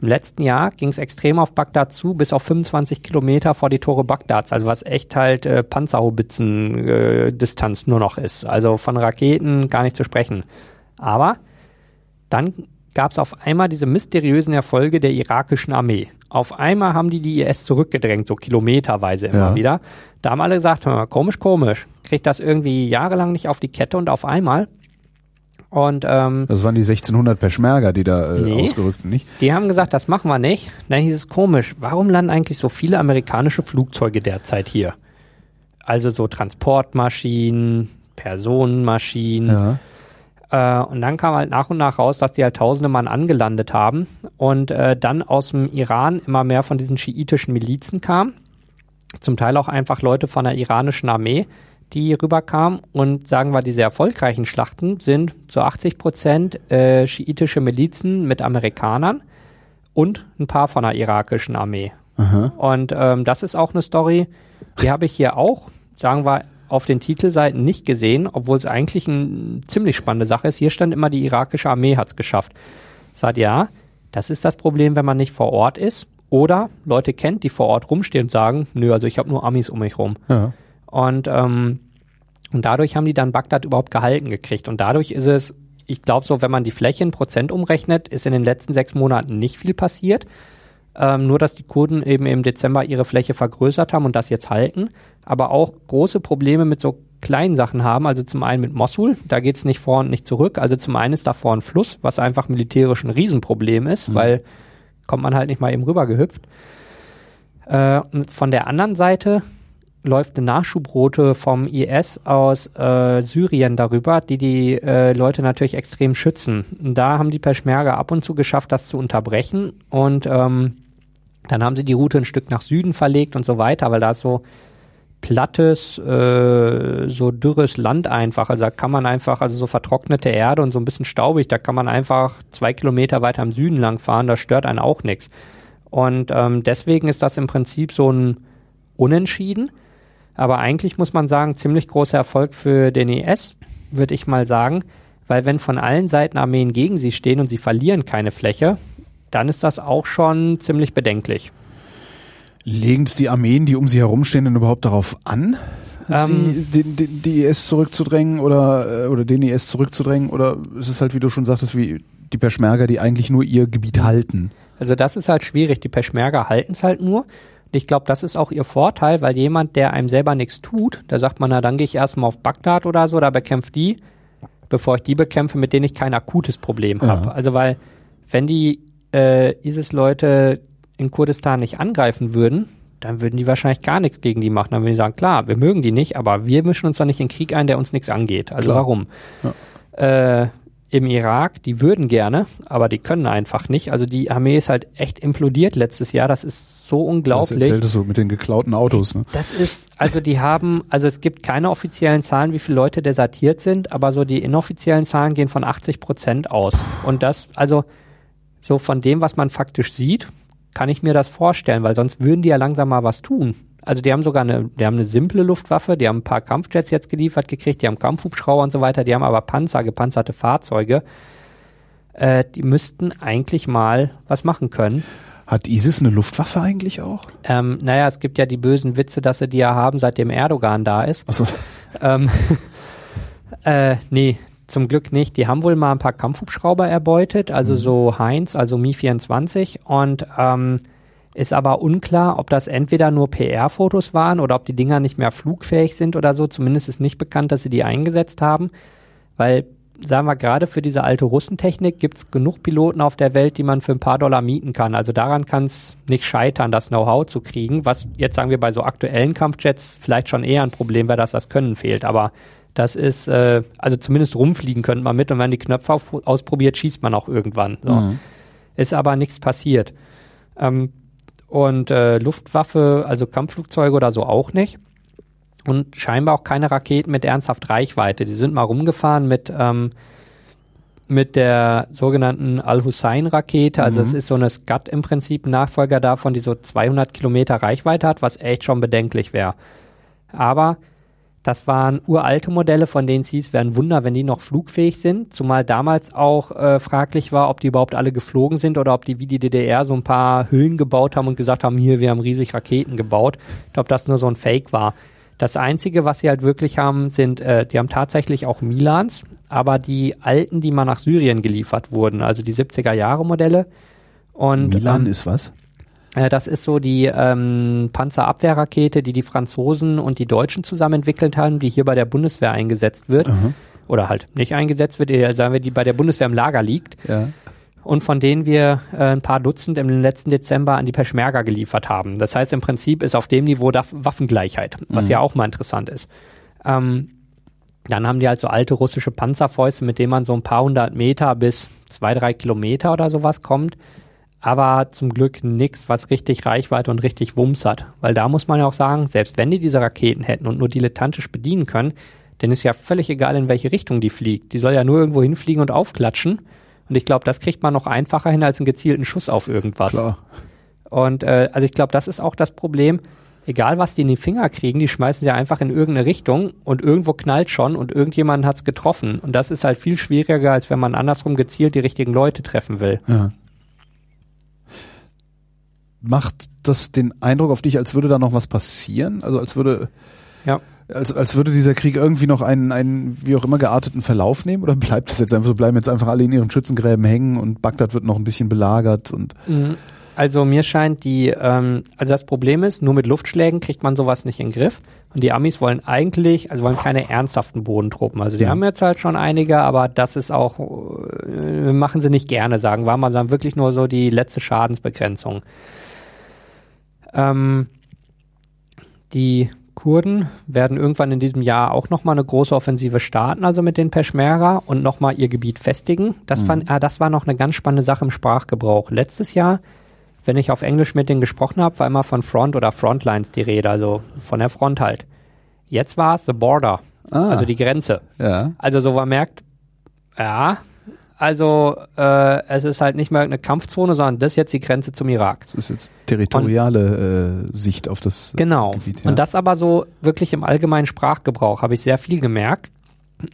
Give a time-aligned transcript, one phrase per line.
[0.00, 3.78] im letzten Jahr ging es extrem auf Bagdad zu, bis auf 25 Kilometer vor die
[3.78, 8.44] Tore Bagdads, also was echt halt äh, Panzerhaubitzen-Distanz nur noch ist.
[8.44, 10.42] Also von Raketen gar nicht zu sprechen.
[10.98, 11.36] Aber
[12.28, 12.54] dann
[12.94, 16.08] gab es auf einmal diese mysteriösen Erfolge der irakischen Armee.
[16.32, 19.54] Auf einmal haben die die IS zurückgedrängt, so kilometerweise immer Ja.
[19.54, 19.80] wieder.
[20.22, 21.86] Da haben alle gesagt, komisch, komisch.
[22.04, 24.66] Kriegt das irgendwie jahrelang nicht auf die Kette und auf einmal.
[25.68, 28.62] Und ähm, das waren die 1600 Peschmerga, die da äh, Nee.
[28.62, 29.26] ausgerückt sind, nicht?
[29.42, 30.70] die haben gesagt, das machen wir nicht.
[30.88, 34.94] Dann hieß es komisch, warum landen eigentlich so viele amerikanische Flugzeuge derzeit hier?
[35.84, 39.48] Also so Transportmaschinen, Personenmaschinen.
[39.50, 39.78] Ja.
[40.53, 43.72] Äh, und dann kam halt nach und nach raus, dass die halt tausende Mann angelandet
[43.72, 48.34] haben und äh, dann aus dem Iran immer mehr von diesen schiitischen Milizen kam.
[49.18, 51.46] Zum Teil auch einfach Leute von der iranischen Armee,
[51.92, 58.28] die rüberkamen und sagen wir, diese erfolgreichen Schlachten sind zu 80 Prozent äh, schiitische Milizen
[58.28, 59.22] mit Amerikanern
[59.94, 61.92] und ein paar von der irakischen Armee.
[62.16, 62.53] Aha.
[62.57, 64.28] Und ähm, das ist auch eine Story,
[64.82, 69.06] die habe ich hier auch, sagen wir, auf den Titelseiten nicht gesehen, obwohl es eigentlich
[69.06, 70.56] eine ziemlich spannende Sache ist.
[70.56, 72.52] Hier stand immer, die irakische Armee hat es geschafft.
[73.14, 73.68] Sagt ja,
[74.10, 77.66] das ist das Problem, wenn man nicht vor Ort ist oder Leute kennt, die vor
[77.66, 80.16] Ort rumstehen und sagen, nö, also ich habe nur Amis um mich rum.
[80.28, 80.54] Ja.
[80.86, 81.80] Und, ähm,
[82.52, 84.66] und dadurch haben die dann Bagdad überhaupt gehalten gekriegt.
[84.66, 85.54] Und dadurch ist es,
[85.86, 88.94] ich glaube so, wenn man die Fläche in Prozent umrechnet, ist in den letzten sechs
[88.94, 90.24] Monaten nicht viel passiert.
[90.95, 94.51] Ähm, nur, dass die Kurden eben im Dezember ihre Fläche vergrößert haben und das jetzt
[94.51, 94.90] halten.
[95.24, 98.07] Aber auch große Probleme mit so kleinen Sachen haben.
[98.07, 100.59] Also zum einen mit Mosul, da geht's nicht vor und nicht zurück.
[100.59, 104.43] Also zum einen ist da vor ein Fluss, was einfach militärisch ein Riesenproblem ist, weil
[105.07, 106.43] kommt man halt nicht mal eben rüber gehüpft.
[107.66, 109.43] Äh, von der anderen Seite
[110.05, 116.14] läuft eine Nachschubroute vom IS aus äh, Syrien darüber, die die äh, Leute natürlich extrem
[116.14, 116.64] schützen.
[116.82, 120.78] Und da haben die Peschmerga ab und zu geschafft, das zu unterbrechen und ähm,
[121.49, 124.12] dann haben sie die Route ein Stück nach Süden verlegt und so weiter, weil da
[124.12, 124.43] ist so
[125.22, 128.51] plattes, äh, so dürres Land einfach.
[128.51, 131.59] Also da kann man einfach, also so vertrocknete Erde und so ein bisschen staubig, da
[131.59, 135.30] kann man einfach zwei Kilometer weiter im Süden lang fahren, da stört einen auch nichts.
[135.90, 138.38] Und ähm, deswegen ist das im Prinzip so ein
[138.97, 139.70] Unentschieden.
[140.34, 143.57] Aber eigentlich muss man sagen, ziemlich großer Erfolg für den IS,
[143.90, 144.84] würde ich mal sagen,
[145.28, 148.78] weil wenn von allen Seiten Armeen gegen sie stehen und sie verlieren keine Fläche,
[149.32, 151.50] dann ist das auch schon ziemlich bedenklich.
[152.64, 155.56] Legen es die Armeen, die um sie herumstehen, denn überhaupt darauf an,
[156.08, 160.30] Ähm, sie, den, den, die IS zurückzudrängen oder, äh, oder den IS zurückzudrängen?
[160.30, 163.66] Oder ist es halt, wie du schon sagtest, wie die Peschmerga, die eigentlich nur ihr
[163.66, 164.52] Gebiet halten?
[164.78, 165.80] Also das ist halt schwierig.
[165.80, 167.20] Die Peschmerga halten es halt nur.
[167.22, 171.02] Und ich glaube, das ist auch ihr Vorteil, weil jemand, der einem selber nichts tut,
[171.08, 173.96] da sagt man, na dann gehe ich erstmal auf Bagdad oder so, da bekämpft die,
[174.68, 177.08] bevor ich die bekämpfe, mit denen ich kein akutes Problem Ja.
[177.08, 177.32] habe.
[177.32, 177.76] Also weil,
[178.30, 178.80] wenn die
[179.12, 180.60] äh, ISIS-Leute
[180.96, 182.68] in Kurdistan nicht angreifen würden,
[183.00, 184.68] dann würden die wahrscheinlich gar nichts gegen die machen.
[184.70, 187.20] Dann würden die sagen, klar, wir mögen die nicht, aber wir mischen uns doch nicht
[187.20, 188.52] in Krieg ein, der uns nichts angeht.
[188.52, 188.76] Also Klar.
[188.78, 189.06] warum?
[189.92, 190.46] Äh,
[190.90, 193.90] Im Irak, die würden gerne, aber die können einfach nicht.
[193.92, 196.28] Also die Armee ist halt echt implodiert letztes Jahr.
[196.28, 197.62] Das ist so Das unglaublich.
[197.62, 199.14] erzähltest du mit den geklauten Autos.
[199.14, 199.24] Ne?
[199.32, 203.60] Das ist, also die haben, also es gibt keine offiziellen Zahlen, wie viele Leute desertiert
[203.62, 206.74] sind, aber so die inoffiziellen Zahlen gehen von 80 Prozent aus.
[207.04, 207.84] Und das, also
[208.62, 210.28] so von dem, was man faktisch sieht,
[210.72, 213.54] kann ich mir das vorstellen, weil sonst würden die ja langsam mal was tun.
[213.84, 216.90] Also die haben sogar eine, die haben eine simple Luftwaffe, die haben ein paar Kampfjets
[216.90, 221.02] jetzt geliefert gekriegt, die haben Kampfhubschrauber und so weiter, die haben aber Panzer, gepanzerte Fahrzeuge.
[222.12, 225.02] Äh, die müssten eigentlich mal was machen können.
[225.46, 227.24] Hat ISIS eine Luftwaffe eigentlich auch?
[227.44, 230.84] Ähm, naja, es gibt ja die bösen Witze, dass sie die ja haben, seitdem Erdogan
[230.84, 231.28] da ist.
[231.28, 231.46] Achso,
[232.00, 232.30] Ähm,
[233.64, 234.38] äh, nee,
[234.72, 235.36] zum Glück nicht.
[235.36, 240.78] Die haben wohl mal ein paar Kampfhubschrauber erbeutet, also so Heinz, also Mi-24 und ähm,
[241.34, 245.30] ist aber unklar, ob das entweder nur PR-Fotos waren oder ob die Dinger nicht mehr
[245.30, 246.46] flugfähig sind oder so.
[246.46, 248.70] Zumindest ist nicht bekannt, dass sie die eingesetzt haben,
[249.36, 249.64] weil
[250.06, 253.62] sagen wir gerade für diese alte Russentechnik gibt es genug Piloten auf der Welt, die
[253.62, 254.94] man für ein paar Dollar mieten kann.
[254.94, 258.72] Also daran kann es nicht scheitern, das Know-how zu kriegen, was jetzt sagen wir bei
[258.72, 262.04] so aktuellen Kampfjets vielleicht schon eher ein Problem wäre, dass das Können fehlt.
[262.04, 262.32] Aber
[262.74, 266.76] das ist, äh, also zumindest rumfliegen könnte man mit und wenn die Knöpfe auf, ausprobiert,
[266.76, 267.78] schießt man auch irgendwann.
[267.82, 267.92] So.
[267.92, 268.18] Mhm.
[268.76, 269.92] Ist aber nichts passiert.
[270.56, 270.92] Ähm,
[271.48, 274.78] und äh, Luftwaffe, also Kampfflugzeuge oder so auch nicht.
[275.66, 278.24] Und scheinbar auch keine Raketen mit ernsthaft Reichweite.
[278.24, 279.90] Die sind mal rumgefahren mit, ähm,
[281.08, 283.84] mit der sogenannten Al-Hussein-Rakete.
[283.84, 288.08] Also es ist so eine Scud im Prinzip, Nachfolger davon, die so 200 Kilometer Reichweite
[288.08, 289.54] hat, was echt schon bedenklich wäre.
[290.32, 290.78] Aber
[291.43, 294.99] das waren uralte Modelle, von denen es hieß, wäre ein Wunder, wenn die noch flugfähig
[294.99, 295.34] sind.
[295.34, 299.18] Zumal damals auch äh, fraglich war, ob die überhaupt alle geflogen sind oder ob die
[299.18, 302.20] wie die DDR so ein paar Hüllen gebaut haben und gesagt haben, hier, wir haben
[302.20, 303.38] riesig Raketen gebaut.
[303.66, 304.95] Ich glaube, das nur so ein Fake war.
[305.38, 309.80] Das Einzige, was sie halt wirklich haben, sind, äh, die haben tatsächlich auch Milans, aber
[309.80, 313.66] die alten, die mal nach Syrien geliefert wurden, also die 70er Jahre Modelle.
[314.32, 315.53] Und Milan ähm, ist was?
[316.14, 321.36] Äh, Das ist so die ähm, Panzerabwehrrakete, die die Franzosen und die Deutschen zusammen entwickelt
[321.36, 323.28] haben, die hier bei der Bundeswehr eingesetzt wird.
[323.28, 323.52] Aha.
[323.88, 326.96] Oder halt nicht eingesetzt wird, eher sagen wir, die bei der Bundeswehr im Lager liegt.
[327.08, 327.28] Ja.
[327.84, 331.88] Und von denen wir äh, ein paar Dutzend im letzten Dezember an die Peschmerga geliefert
[331.88, 332.16] haben.
[332.16, 335.90] Das heißt, im Prinzip ist auf dem Niveau da Waffengleichheit, was ja auch mal interessant
[335.90, 336.08] ist.
[336.64, 337.10] Ähm,
[337.88, 340.94] dann haben die halt so alte russische Panzerfäuste, mit denen man so ein paar hundert
[340.94, 343.76] Meter bis zwei, drei Kilometer oder sowas kommt.
[344.45, 347.86] Aber zum Glück nichts, was richtig Reichweite und richtig Wumms hat.
[348.01, 350.68] Weil da muss man ja auch sagen, selbst wenn die diese Raketen hätten und nur
[350.68, 351.95] dilettantisch bedienen können,
[352.38, 354.53] dann ist ja völlig egal, in welche Richtung die fliegt.
[354.53, 356.40] Die soll ja nur irgendwo hinfliegen und aufklatschen.
[356.88, 359.93] Und ich glaube, das kriegt man noch einfacher hin als einen gezielten Schuss auf irgendwas.
[359.93, 360.18] Klar.
[360.90, 362.99] Und äh, also ich glaube, das ist auch das Problem.
[363.47, 366.82] Egal, was die in die Finger kriegen, die schmeißen sie einfach in irgendeine Richtung und
[366.82, 369.20] irgendwo knallt schon und irgendjemand hat's getroffen.
[369.20, 372.80] Und das ist halt viel schwieriger, als wenn man andersrum gezielt die richtigen Leute treffen
[372.80, 373.01] will.
[373.07, 373.30] Ja.
[376.03, 379.22] Macht das den Eindruck auf dich, als würde da noch was passieren?
[379.22, 379.88] Also als würde,
[380.44, 380.61] Ja.
[380.92, 384.62] als, als würde dieser Krieg irgendwie noch einen, einen, wie auch immer gearteten Verlauf nehmen?
[384.62, 387.62] Oder bleibt es jetzt einfach so, bleiben jetzt einfach alle in ihren Schützengräben hängen und
[387.62, 389.34] Bagdad wird noch ein bisschen belagert und
[390.14, 394.24] Also mir scheint die, ähm, also das Problem ist, nur mit Luftschlägen kriegt man sowas
[394.26, 394.80] nicht in den Griff.
[395.14, 398.20] Und die Amis wollen eigentlich, also wollen keine ernsthaften Bodentruppen.
[398.22, 398.50] Also die Ja.
[398.50, 400.59] haben jetzt halt schon einige, aber das ist auch,
[401.26, 405.42] äh, machen sie nicht gerne, sagen wir mal, sondern wirklich nur so die letzte Schadensbegrenzung.
[407.12, 407.66] Ähm,
[409.12, 413.76] die Kurden werden irgendwann in diesem Jahr auch nochmal eine große Offensive starten, also mit
[413.76, 416.14] den Peschmerga und nochmal ihr Gebiet festigen.
[416.26, 416.46] Das, mhm.
[416.46, 418.90] fand, ah, das war noch eine ganz spannende Sache im Sprachgebrauch.
[418.90, 419.60] Letztes Jahr,
[420.24, 423.42] wenn ich auf Englisch mit denen gesprochen habe, war immer von Front oder Frontlines die
[423.42, 425.06] Rede, also von der Front halt.
[425.68, 427.30] Jetzt war es the border, ah.
[427.30, 428.02] also die Grenze.
[428.18, 428.52] Ja.
[428.58, 429.42] Also so man merkt,
[430.18, 430.58] ja,
[431.22, 434.90] also äh, es ist halt nicht mehr eine Kampfzone, sondern das ist jetzt die Grenze
[434.90, 435.46] zum Irak.
[435.46, 438.72] Das ist jetzt territoriale und, äh, Sicht auf das genau.
[438.72, 439.04] Gebiet.
[439.04, 439.10] Ja.
[439.10, 442.72] Und das aber so wirklich im allgemeinen Sprachgebrauch habe ich sehr viel gemerkt.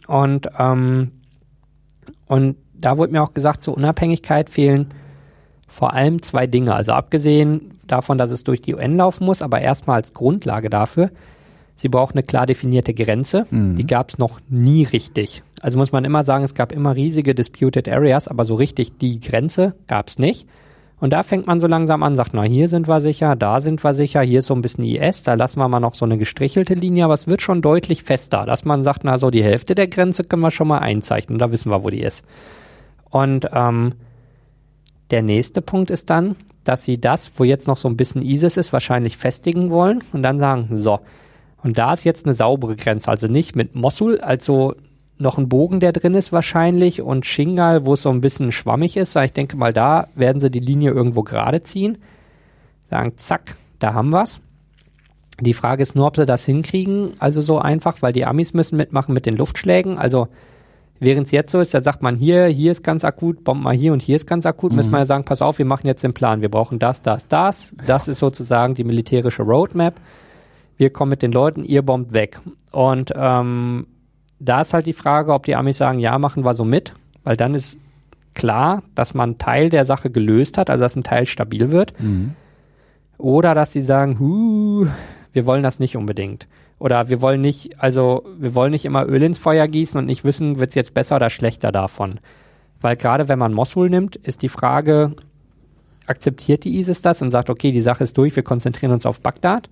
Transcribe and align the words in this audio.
Und, 0.05 0.49
ähm, 0.59 1.09
und 2.27 2.57
da 2.75 2.99
wurde 2.99 3.11
mir 3.11 3.23
auch 3.23 3.33
gesagt, 3.33 3.63
zur 3.63 3.75
Unabhängigkeit 3.75 4.51
fehlen 4.51 4.89
vor 5.67 5.95
allem 5.95 6.21
zwei 6.21 6.45
Dinge. 6.45 6.75
Also 6.75 6.91
abgesehen 6.91 7.79
davon, 7.87 8.19
dass 8.19 8.29
es 8.29 8.43
durch 8.43 8.61
die 8.61 8.75
UN 8.75 8.97
laufen 8.97 9.25
muss, 9.25 9.41
aber 9.41 9.61
erstmal 9.61 9.95
als 9.95 10.13
Grundlage 10.13 10.69
dafür, 10.69 11.09
sie 11.75 11.89
braucht 11.89 12.13
eine 12.13 12.21
klar 12.21 12.45
definierte 12.45 12.93
Grenze. 12.93 13.47
Mhm. 13.49 13.77
Die 13.77 13.87
gab 13.87 14.09
es 14.11 14.19
noch 14.19 14.39
nie 14.47 14.83
richtig. 14.83 15.41
Also 15.61 15.77
muss 15.77 15.91
man 15.91 16.05
immer 16.05 16.23
sagen, 16.23 16.43
es 16.43 16.53
gab 16.53 16.71
immer 16.71 16.95
riesige 16.95 17.35
Disputed 17.35 17.87
Areas, 17.87 18.27
aber 18.27 18.45
so 18.45 18.55
richtig 18.55 18.97
die 18.97 19.19
Grenze 19.19 19.75
gab 19.87 20.07
es 20.07 20.19
nicht. 20.19 20.47
Und 20.99 21.13
da 21.13 21.23
fängt 21.23 21.47
man 21.47 21.59
so 21.59 21.67
langsam 21.67 22.03
an, 22.03 22.15
sagt, 22.15 22.33
na, 22.33 22.43
hier 22.43 22.67
sind 22.67 22.87
wir 22.87 22.99
sicher, 22.99 23.35
da 23.37 23.61
sind 23.61 23.83
wir 23.83 23.93
sicher, 23.93 24.21
hier 24.21 24.39
ist 24.39 24.47
so 24.47 24.53
ein 24.53 24.61
bisschen 24.61 24.83
IS, 24.83 25.23
da 25.23 25.35
lassen 25.35 25.59
wir 25.59 25.67
mal 25.69 25.79
noch 25.79 25.95
so 25.95 26.03
eine 26.03 26.17
gestrichelte 26.17 26.73
Linie, 26.73 27.05
aber 27.05 27.13
es 27.13 27.27
wird 27.27 27.41
schon 27.41 27.61
deutlich 27.61 28.03
fester, 28.03 28.45
dass 28.45 28.65
man 28.65 28.83
sagt, 28.83 29.05
na, 29.05 29.17
so 29.17 29.31
die 29.31 29.43
Hälfte 29.43 29.75
der 29.75 29.87
Grenze 29.87 30.25
können 30.25 30.41
wir 30.41 30.51
schon 30.51 30.67
mal 30.67 30.79
einzeichnen, 30.79 31.39
da 31.39 31.51
wissen 31.51 31.71
wir, 31.71 31.85
wo 31.85 31.89
die 31.89 32.01
ist. 32.01 32.25
Und 33.09 33.49
ähm, 33.53 33.93
der 35.11 35.21
nächste 35.21 35.61
Punkt 35.61 35.89
ist 35.89 36.09
dann, 36.09 36.35
dass 36.65 36.83
sie 36.83 36.99
das, 36.99 37.31
wo 37.37 37.45
jetzt 37.45 37.67
noch 37.67 37.77
so 37.77 37.87
ein 37.87 37.97
bisschen 37.97 38.21
ISIS 38.21 38.57
ist, 38.57 38.73
wahrscheinlich 38.73 39.15
festigen 39.15 39.69
wollen 39.69 40.03
und 40.11 40.21
dann 40.21 40.39
sagen, 40.39 40.67
so, 40.71 40.99
und 41.63 41.77
da 41.77 41.93
ist 41.93 42.03
jetzt 42.03 42.25
eine 42.25 42.33
saubere 42.33 42.75
Grenze, 42.75 43.09
also 43.09 43.27
nicht 43.27 43.55
mit 43.55 43.73
Mosul, 43.73 44.19
also 44.19 44.75
noch 45.19 45.37
ein 45.37 45.49
Bogen, 45.49 45.79
der 45.79 45.91
drin 45.91 46.15
ist 46.15 46.31
wahrscheinlich 46.31 47.01
und 47.01 47.25
Shingal, 47.25 47.85
wo 47.85 47.93
es 47.93 48.01
so 48.01 48.09
ein 48.09 48.21
bisschen 48.21 48.51
schwammig 48.51 48.97
ist. 48.97 49.15
Ich 49.15 49.33
denke 49.33 49.57
mal, 49.57 49.73
da 49.73 50.07
werden 50.15 50.41
sie 50.41 50.49
die 50.49 50.59
Linie 50.59 50.91
irgendwo 50.91 51.23
gerade 51.23 51.61
ziehen. 51.61 51.97
Sagen, 52.89 53.13
zack, 53.17 53.55
da 53.79 53.93
haben 53.93 54.11
wir's. 54.11 54.39
Die 55.41 55.53
Frage 55.53 55.81
ist 55.81 55.95
nur, 55.95 56.07
ob 56.07 56.15
sie 56.15 56.25
das 56.25 56.45
hinkriegen, 56.45 57.13
also 57.19 57.41
so 57.41 57.59
einfach, 57.59 58.01
weil 58.01 58.13
die 58.13 58.25
Amis 58.25 58.53
müssen 58.53 58.77
mitmachen 58.77 59.13
mit 59.13 59.25
den 59.25 59.37
Luftschlägen. 59.37 59.97
Also 59.97 60.27
während 60.99 61.27
es 61.27 61.31
jetzt 61.31 61.51
so 61.51 61.59
ist, 61.59 61.73
da 61.73 61.81
sagt 61.81 62.01
man 62.01 62.15
hier, 62.15 62.47
hier 62.47 62.71
ist 62.71 62.83
ganz 62.83 63.05
akut, 63.05 63.43
bombt 63.43 63.63
mal 63.63 63.75
hier 63.75 63.93
und 63.93 64.01
hier 64.01 64.15
ist 64.15 64.27
ganz 64.27 64.45
akut, 64.45 64.71
mhm. 64.71 64.77
müssen 64.77 64.91
wir 64.91 64.99
ja 64.99 65.05
sagen, 65.05 65.23
pass 65.23 65.41
auf, 65.41 65.57
wir 65.57 65.65
machen 65.65 65.87
jetzt 65.87 66.03
den 66.03 66.13
Plan. 66.13 66.41
Wir 66.41 66.49
brauchen 66.49 66.79
das, 66.79 67.01
das, 67.01 67.27
das. 67.27 67.75
Das 67.85 68.07
ist 68.07 68.19
sozusagen 68.19 68.75
die 68.75 68.83
militärische 68.83 69.43
Roadmap. 69.43 69.95
Wir 70.77 70.91
kommen 70.91 71.09
mit 71.09 71.21
den 71.21 71.31
Leuten, 71.31 71.63
ihr 71.63 71.81
bombt 71.81 72.13
weg. 72.13 72.39
Und 72.71 73.11
ähm, 73.15 73.85
da 74.39 74.61
ist 74.61 74.73
halt 74.73 74.85
die 74.85 74.93
Frage, 74.93 75.33
ob 75.33 75.45
die 75.45 75.55
Amis 75.55 75.77
sagen, 75.77 75.99
ja, 75.99 76.17
machen 76.17 76.45
wir 76.45 76.53
so 76.53 76.63
mit, 76.63 76.93
weil 77.23 77.35
dann 77.35 77.53
ist 77.53 77.77
klar, 78.33 78.83
dass 78.95 79.13
man 79.13 79.37
Teil 79.37 79.69
der 79.69 79.85
Sache 79.85 80.09
gelöst 80.09 80.57
hat, 80.57 80.69
also 80.69 80.85
dass 80.85 80.95
ein 80.95 81.03
Teil 81.03 81.25
stabil 81.25 81.71
wird. 81.71 81.93
Mhm. 81.99 82.35
Oder 83.17 83.53
dass 83.53 83.73
sie 83.73 83.81
sagen, 83.81 84.17
huh, 84.19 84.87
wir 85.33 85.45
wollen 85.45 85.63
das 85.63 85.79
nicht 85.79 85.97
unbedingt. 85.97 86.47
Oder 86.79 87.09
wir 87.09 87.21
wollen 87.21 87.41
nicht, 87.41 87.81
also 87.81 88.23
wir 88.39 88.55
wollen 88.55 88.71
nicht 88.71 88.85
immer 88.85 89.05
Öl 89.05 89.21
ins 89.23 89.37
Feuer 89.37 89.67
gießen 89.67 89.99
und 89.99 90.05
nicht 90.05 90.23
wissen, 90.23 90.59
wird 90.59 90.69
es 90.69 90.75
jetzt 90.75 90.93
besser 90.93 91.17
oder 91.17 91.29
schlechter 91.29 91.73
davon. 91.73 92.21
Weil 92.79 92.95
gerade 92.95 93.27
wenn 93.27 93.39
man 93.39 93.53
Mosul 93.53 93.89
nimmt, 93.89 94.15
ist 94.15 94.41
die 94.41 94.49
Frage, 94.49 95.13
akzeptiert 96.07 96.63
die 96.63 96.79
ISIS 96.79 97.01
das 97.01 97.21
und 97.21 97.31
sagt, 97.31 97.49
okay, 97.49 97.73
die 97.73 97.81
Sache 97.81 98.05
ist 98.05 98.17
durch, 98.17 98.37
wir 98.37 98.43
konzentrieren 98.43 98.93
uns 98.93 99.05
auf 99.05 99.19
Bagdad? 99.19 99.69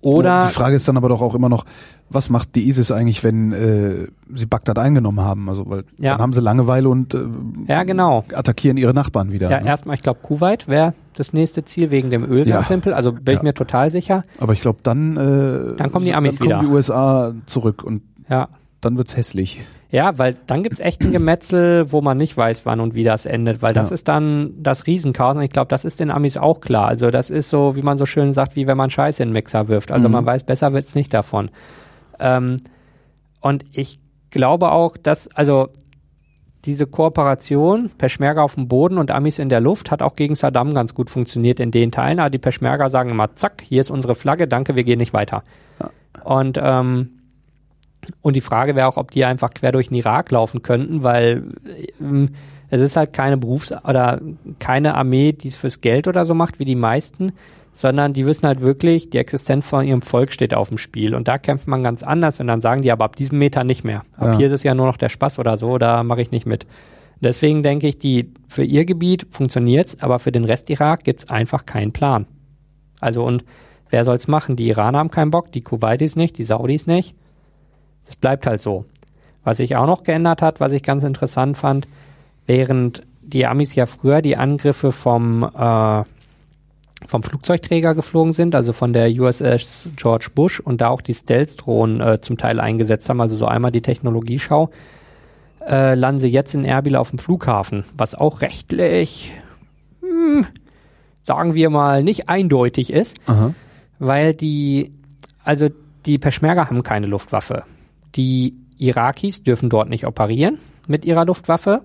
Oder 0.00 0.40
die 0.46 0.52
Frage 0.52 0.76
ist 0.76 0.86
dann 0.86 0.96
aber 0.96 1.08
doch 1.08 1.20
auch 1.20 1.34
immer 1.34 1.48
noch, 1.48 1.64
was 2.08 2.30
macht 2.30 2.54
die 2.54 2.68
ISIS 2.68 2.92
eigentlich, 2.92 3.24
wenn 3.24 3.52
äh, 3.52 4.06
sie 4.32 4.46
Bagdad 4.46 4.78
eingenommen 4.78 5.20
haben? 5.20 5.48
Also 5.48 5.68
weil 5.68 5.84
ja. 5.98 6.12
dann 6.12 6.22
haben 6.22 6.32
sie 6.32 6.40
Langeweile 6.40 6.88
und 6.88 7.14
äh, 7.14 7.24
ja, 7.66 7.82
genau. 7.82 8.24
attackieren 8.32 8.76
ihre 8.76 8.94
Nachbarn 8.94 9.32
wieder. 9.32 9.50
Ja, 9.50 9.60
ne? 9.60 9.66
erstmal, 9.66 9.96
ich 9.96 10.02
glaube, 10.02 10.20
Kuwait 10.22 10.68
wäre 10.68 10.94
das 11.14 11.32
nächste 11.32 11.64
Ziel 11.64 11.90
wegen 11.90 12.10
dem 12.10 12.24
Öl 12.24 12.46
ja. 12.46 12.62
simpel. 12.62 12.94
Also 12.94 13.12
bin 13.12 13.36
ich 13.36 13.42
mir 13.42 13.54
total 13.54 13.90
sicher. 13.90 14.22
Aber 14.38 14.52
ich 14.52 14.60
glaube, 14.60 14.78
dann 14.82 15.16
äh, 15.16 15.76
dann 15.76 15.90
kommen 15.90 16.04
die 16.04 16.14
Amis 16.14 16.38
dann 16.38 16.46
wieder. 16.46 16.56
kommen 16.58 16.68
die 16.68 16.74
USA 16.74 17.34
zurück 17.46 17.82
und 17.82 18.02
ja 18.28 18.48
dann 18.80 18.96
wird's 18.96 19.16
hässlich. 19.16 19.60
Ja, 19.90 20.18
weil 20.18 20.36
dann 20.46 20.62
gibt's 20.62 20.80
echt 20.80 21.02
ein 21.02 21.10
Gemetzel, 21.10 21.90
wo 21.90 22.00
man 22.00 22.16
nicht 22.16 22.36
weiß, 22.36 22.64
wann 22.64 22.80
und 22.80 22.94
wie 22.94 23.04
das 23.04 23.26
endet, 23.26 23.60
weil 23.62 23.72
das 23.72 23.90
ja. 23.90 23.94
ist 23.94 24.06
dann 24.06 24.54
das 24.58 24.86
Riesenchaos 24.86 25.36
und 25.36 25.42
ich 25.42 25.50
glaube, 25.50 25.68
das 25.68 25.84
ist 25.84 25.98
den 25.98 26.10
Amis 26.10 26.36
auch 26.36 26.60
klar. 26.60 26.86
Also 26.86 27.10
das 27.10 27.30
ist 27.30 27.48
so, 27.48 27.74
wie 27.74 27.82
man 27.82 27.98
so 27.98 28.06
schön 28.06 28.32
sagt, 28.34 28.54
wie 28.54 28.66
wenn 28.66 28.76
man 28.76 28.90
Scheiße 28.90 29.22
in 29.22 29.30
den 29.30 29.32
Mixer 29.32 29.68
wirft. 29.68 29.90
Also 29.90 30.08
mhm. 30.08 30.12
man 30.12 30.26
weiß, 30.26 30.44
besser 30.44 30.72
wird's 30.72 30.94
nicht 30.94 31.12
davon. 31.12 31.50
Ähm, 32.20 32.58
und 33.40 33.64
ich 33.72 33.98
glaube 34.30 34.70
auch, 34.70 34.96
dass, 34.96 35.28
also 35.28 35.68
diese 36.64 36.86
Kooperation, 36.86 37.90
Peschmerga 37.96 38.42
auf 38.42 38.54
dem 38.54 38.68
Boden 38.68 38.98
und 38.98 39.10
Amis 39.10 39.38
in 39.38 39.48
der 39.48 39.60
Luft, 39.60 39.90
hat 39.90 40.02
auch 40.02 40.14
gegen 40.14 40.34
Saddam 40.34 40.74
ganz 40.74 40.94
gut 40.94 41.08
funktioniert 41.08 41.60
in 41.60 41.70
den 41.70 41.90
Teilen. 41.90 42.20
Aber 42.20 42.30
die 42.30 42.38
Peschmerga 42.38 42.90
sagen 42.90 43.10
immer, 43.10 43.34
zack, 43.34 43.62
hier 43.62 43.80
ist 43.80 43.90
unsere 43.90 44.14
Flagge, 44.14 44.46
danke, 44.46 44.76
wir 44.76 44.84
gehen 44.84 44.98
nicht 44.98 45.12
weiter. 45.12 45.42
Ja. 45.80 45.90
Und 46.24 46.58
ähm, 46.62 47.17
und 48.22 48.36
die 48.36 48.40
Frage 48.40 48.74
wäre 48.74 48.88
auch, 48.88 48.96
ob 48.96 49.10
die 49.10 49.24
einfach 49.24 49.50
quer 49.50 49.72
durch 49.72 49.88
den 49.88 49.96
Irak 49.96 50.30
laufen 50.30 50.62
könnten, 50.62 51.02
weil 51.02 51.44
ähm, 52.00 52.30
es 52.70 52.80
ist 52.80 52.96
halt 52.96 53.12
keine 53.12 53.36
Berufs- 53.36 53.72
oder 53.84 54.20
keine 54.58 54.94
Armee, 54.94 55.32
die 55.32 55.48
es 55.48 55.56
fürs 55.56 55.80
Geld 55.80 56.06
oder 56.08 56.24
so 56.24 56.34
macht, 56.34 56.58
wie 56.58 56.64
die 56.64 56.74
meisten, 56.74 57.32
sondern 57.72 58.12
die 58.12 58.26
wissen 58.26 58.46
halt 58.46 58.60
wirklich, 58.60 59.08
die 59.10 59.18
Existenz 59.18 59.66
von 59.66 59.86
ihrem 59.86 60.02
Volk 60.02 60.32
steht 60.32 60.52
auf 60.52 60.68
dem 60.68 60.78
Spiel. 60.78 61.14
Und 61.14 61.28
da 61.28 61.38
kämpft 61.38 61.68
man 61.68 61.82
ganz 61.82 62.02
anders 62.02 62.40
und 62.40 62.46
dann 62.46 62.60
sagen 62.60 62.82
die 62.82 62.92
aber 62.92 63.04
ab 63.04 63.16
diesem 63.16 63.38
Meter 63.38 63.64
nicht 63.64 63.84
mehr. 63.84 64.02
Ab 64.16 64.32
ja. 64.32 64.36
hier 64.36 64.46
ist 64.48 64.52
es 64.52 64.62
ja 64.64 64.74
nur 64.74 64.86
noch 64.86 64.96
der 64.96 65.08
Spaß 65.08 65.38
oder 65.38 65.56
so, 65.56 65.78
da 65.78 66.02
mache 66.02 66.20
ich 66.20 66.30
nicht 66.30 66.46
mit. 66.46 66.66
Deswegen 67.20 67.62
denke 67.62 67.88
ich, 67.88 67.98
die 67.98 68.32
für 68.46 68.64
ihr 68.64 68.84
Gebiet 68.84 69.26
funktioniert's, 69.30 69.96
aber 70.02 70.18
für 70.18 70.32
den 70.32 70.44
Rest 70.44 70.70
Irak 70.70 71.04
gibt's 71.04 71.30
einfach 71.30 71.66
keinen 71.66 71.92
Plan. 71.92 72.26
Also 73.00 73.24
und 73.24 73.44
wer 73.90 74.04
soll's 74.04 74.28
machen? 74.28 74.56
Die 74.56 74.68
Iraner 74.68 74.98
haben 74.98 75.10
keinen 75.10 75.30
Bock, 75.30 75.52
die 75.52 75.62
Kuwaitis 75.62 76.16
nicht, 76.16 76.38
die 76.38 76.44
Saudis 76.44 76.86
nicht. 76.86 77.14
Es 78.08 78.16
bleibt 78.16 78.46
halt 78.46 78.62
so. 78.62 78.86
Was 79.44 79.58
sich 79.58 79.76
auch 79.76 79.86
noch 79.86 80.02
geändert 80.02 80.42
hat, 80.42 80.60
was 80.60 80.72
ich 80.72 80.82
ganz 80.82 81.04
interessant 81.04 81.56
fand, 81.56 81.86
während 82.46 83.02
die 83.22 83.46
Amis 83.46 83.74
ja 83.74 83.86
früher 83.86 84.22
die 84.22 84.36
Angriffe 84.36 84.90
vom, 84.90 85.42
äh, 85.44 86.02
vom 87.06 87.22
Flugzeugträger 87.22 87.94
geflogen 87.94 88.32
sind, 88.32 88.54
also 88.54 88.72
von 88.72 88.92
der 88.92 89.10
USS 89.10 89.90
George 89.96 90.28
Bush 90.34 90.60
und 90.60 90.80
da 90.80 90.88
auch 90.88 91.02
die 91.02 91.14
Stealth-Drohnen 91.14 92.00
äh, 92.00 92.20
zum 92.20 92.38
Teil 92.38 92.58
eingesetzt 92.58 93.08
haben, 93.08 93.20
also 93.20 93.36
so 93.36 93.46
einmal 93.46 93.70
die 93.70 93.82
Technologieschau, 93.82 94.70
äh, 95.66 95.94
landen 95.94 96.20
sie 96.20 96.28
jetzt 96.28 96.54
in 96.54 96.64
Erbil 96.64 96.96
auf 96.96 97.10
dem 97.10 97.18
Flughafen, 97.18 97.84
was 97.96 98.14
auch 98.14 98.40
rechtlich, 98.40 99.34
hm, 100.00 100.46
sagen 101.22 101.54
wir 101.54 101.68
mal, 101.68 102.02
nicht 102.02 102.30
eindeutig 102.30 102.90
ist, 102.90 103.18
Aha. 103.26 103.52
weil 103.98 104.34
die, 104.34 104.92
also 105.44 105.68
die 106.06 106.18
Peschmerga 106.18 106.70
haben 106.70 106.82
keine 106.82 107.06
Luftwaffe. 107.06 107.64
Die 108.14 108.54
Irakis 108.76 109.42
dürfen 109.42 109.70
dort 109.70 109.88
nicht 109.88 110.06
operieren 110.06 110.58
mit 110.86 111.04
ihrer 111.04 111.24
Luftwaffe. 111.24 111.82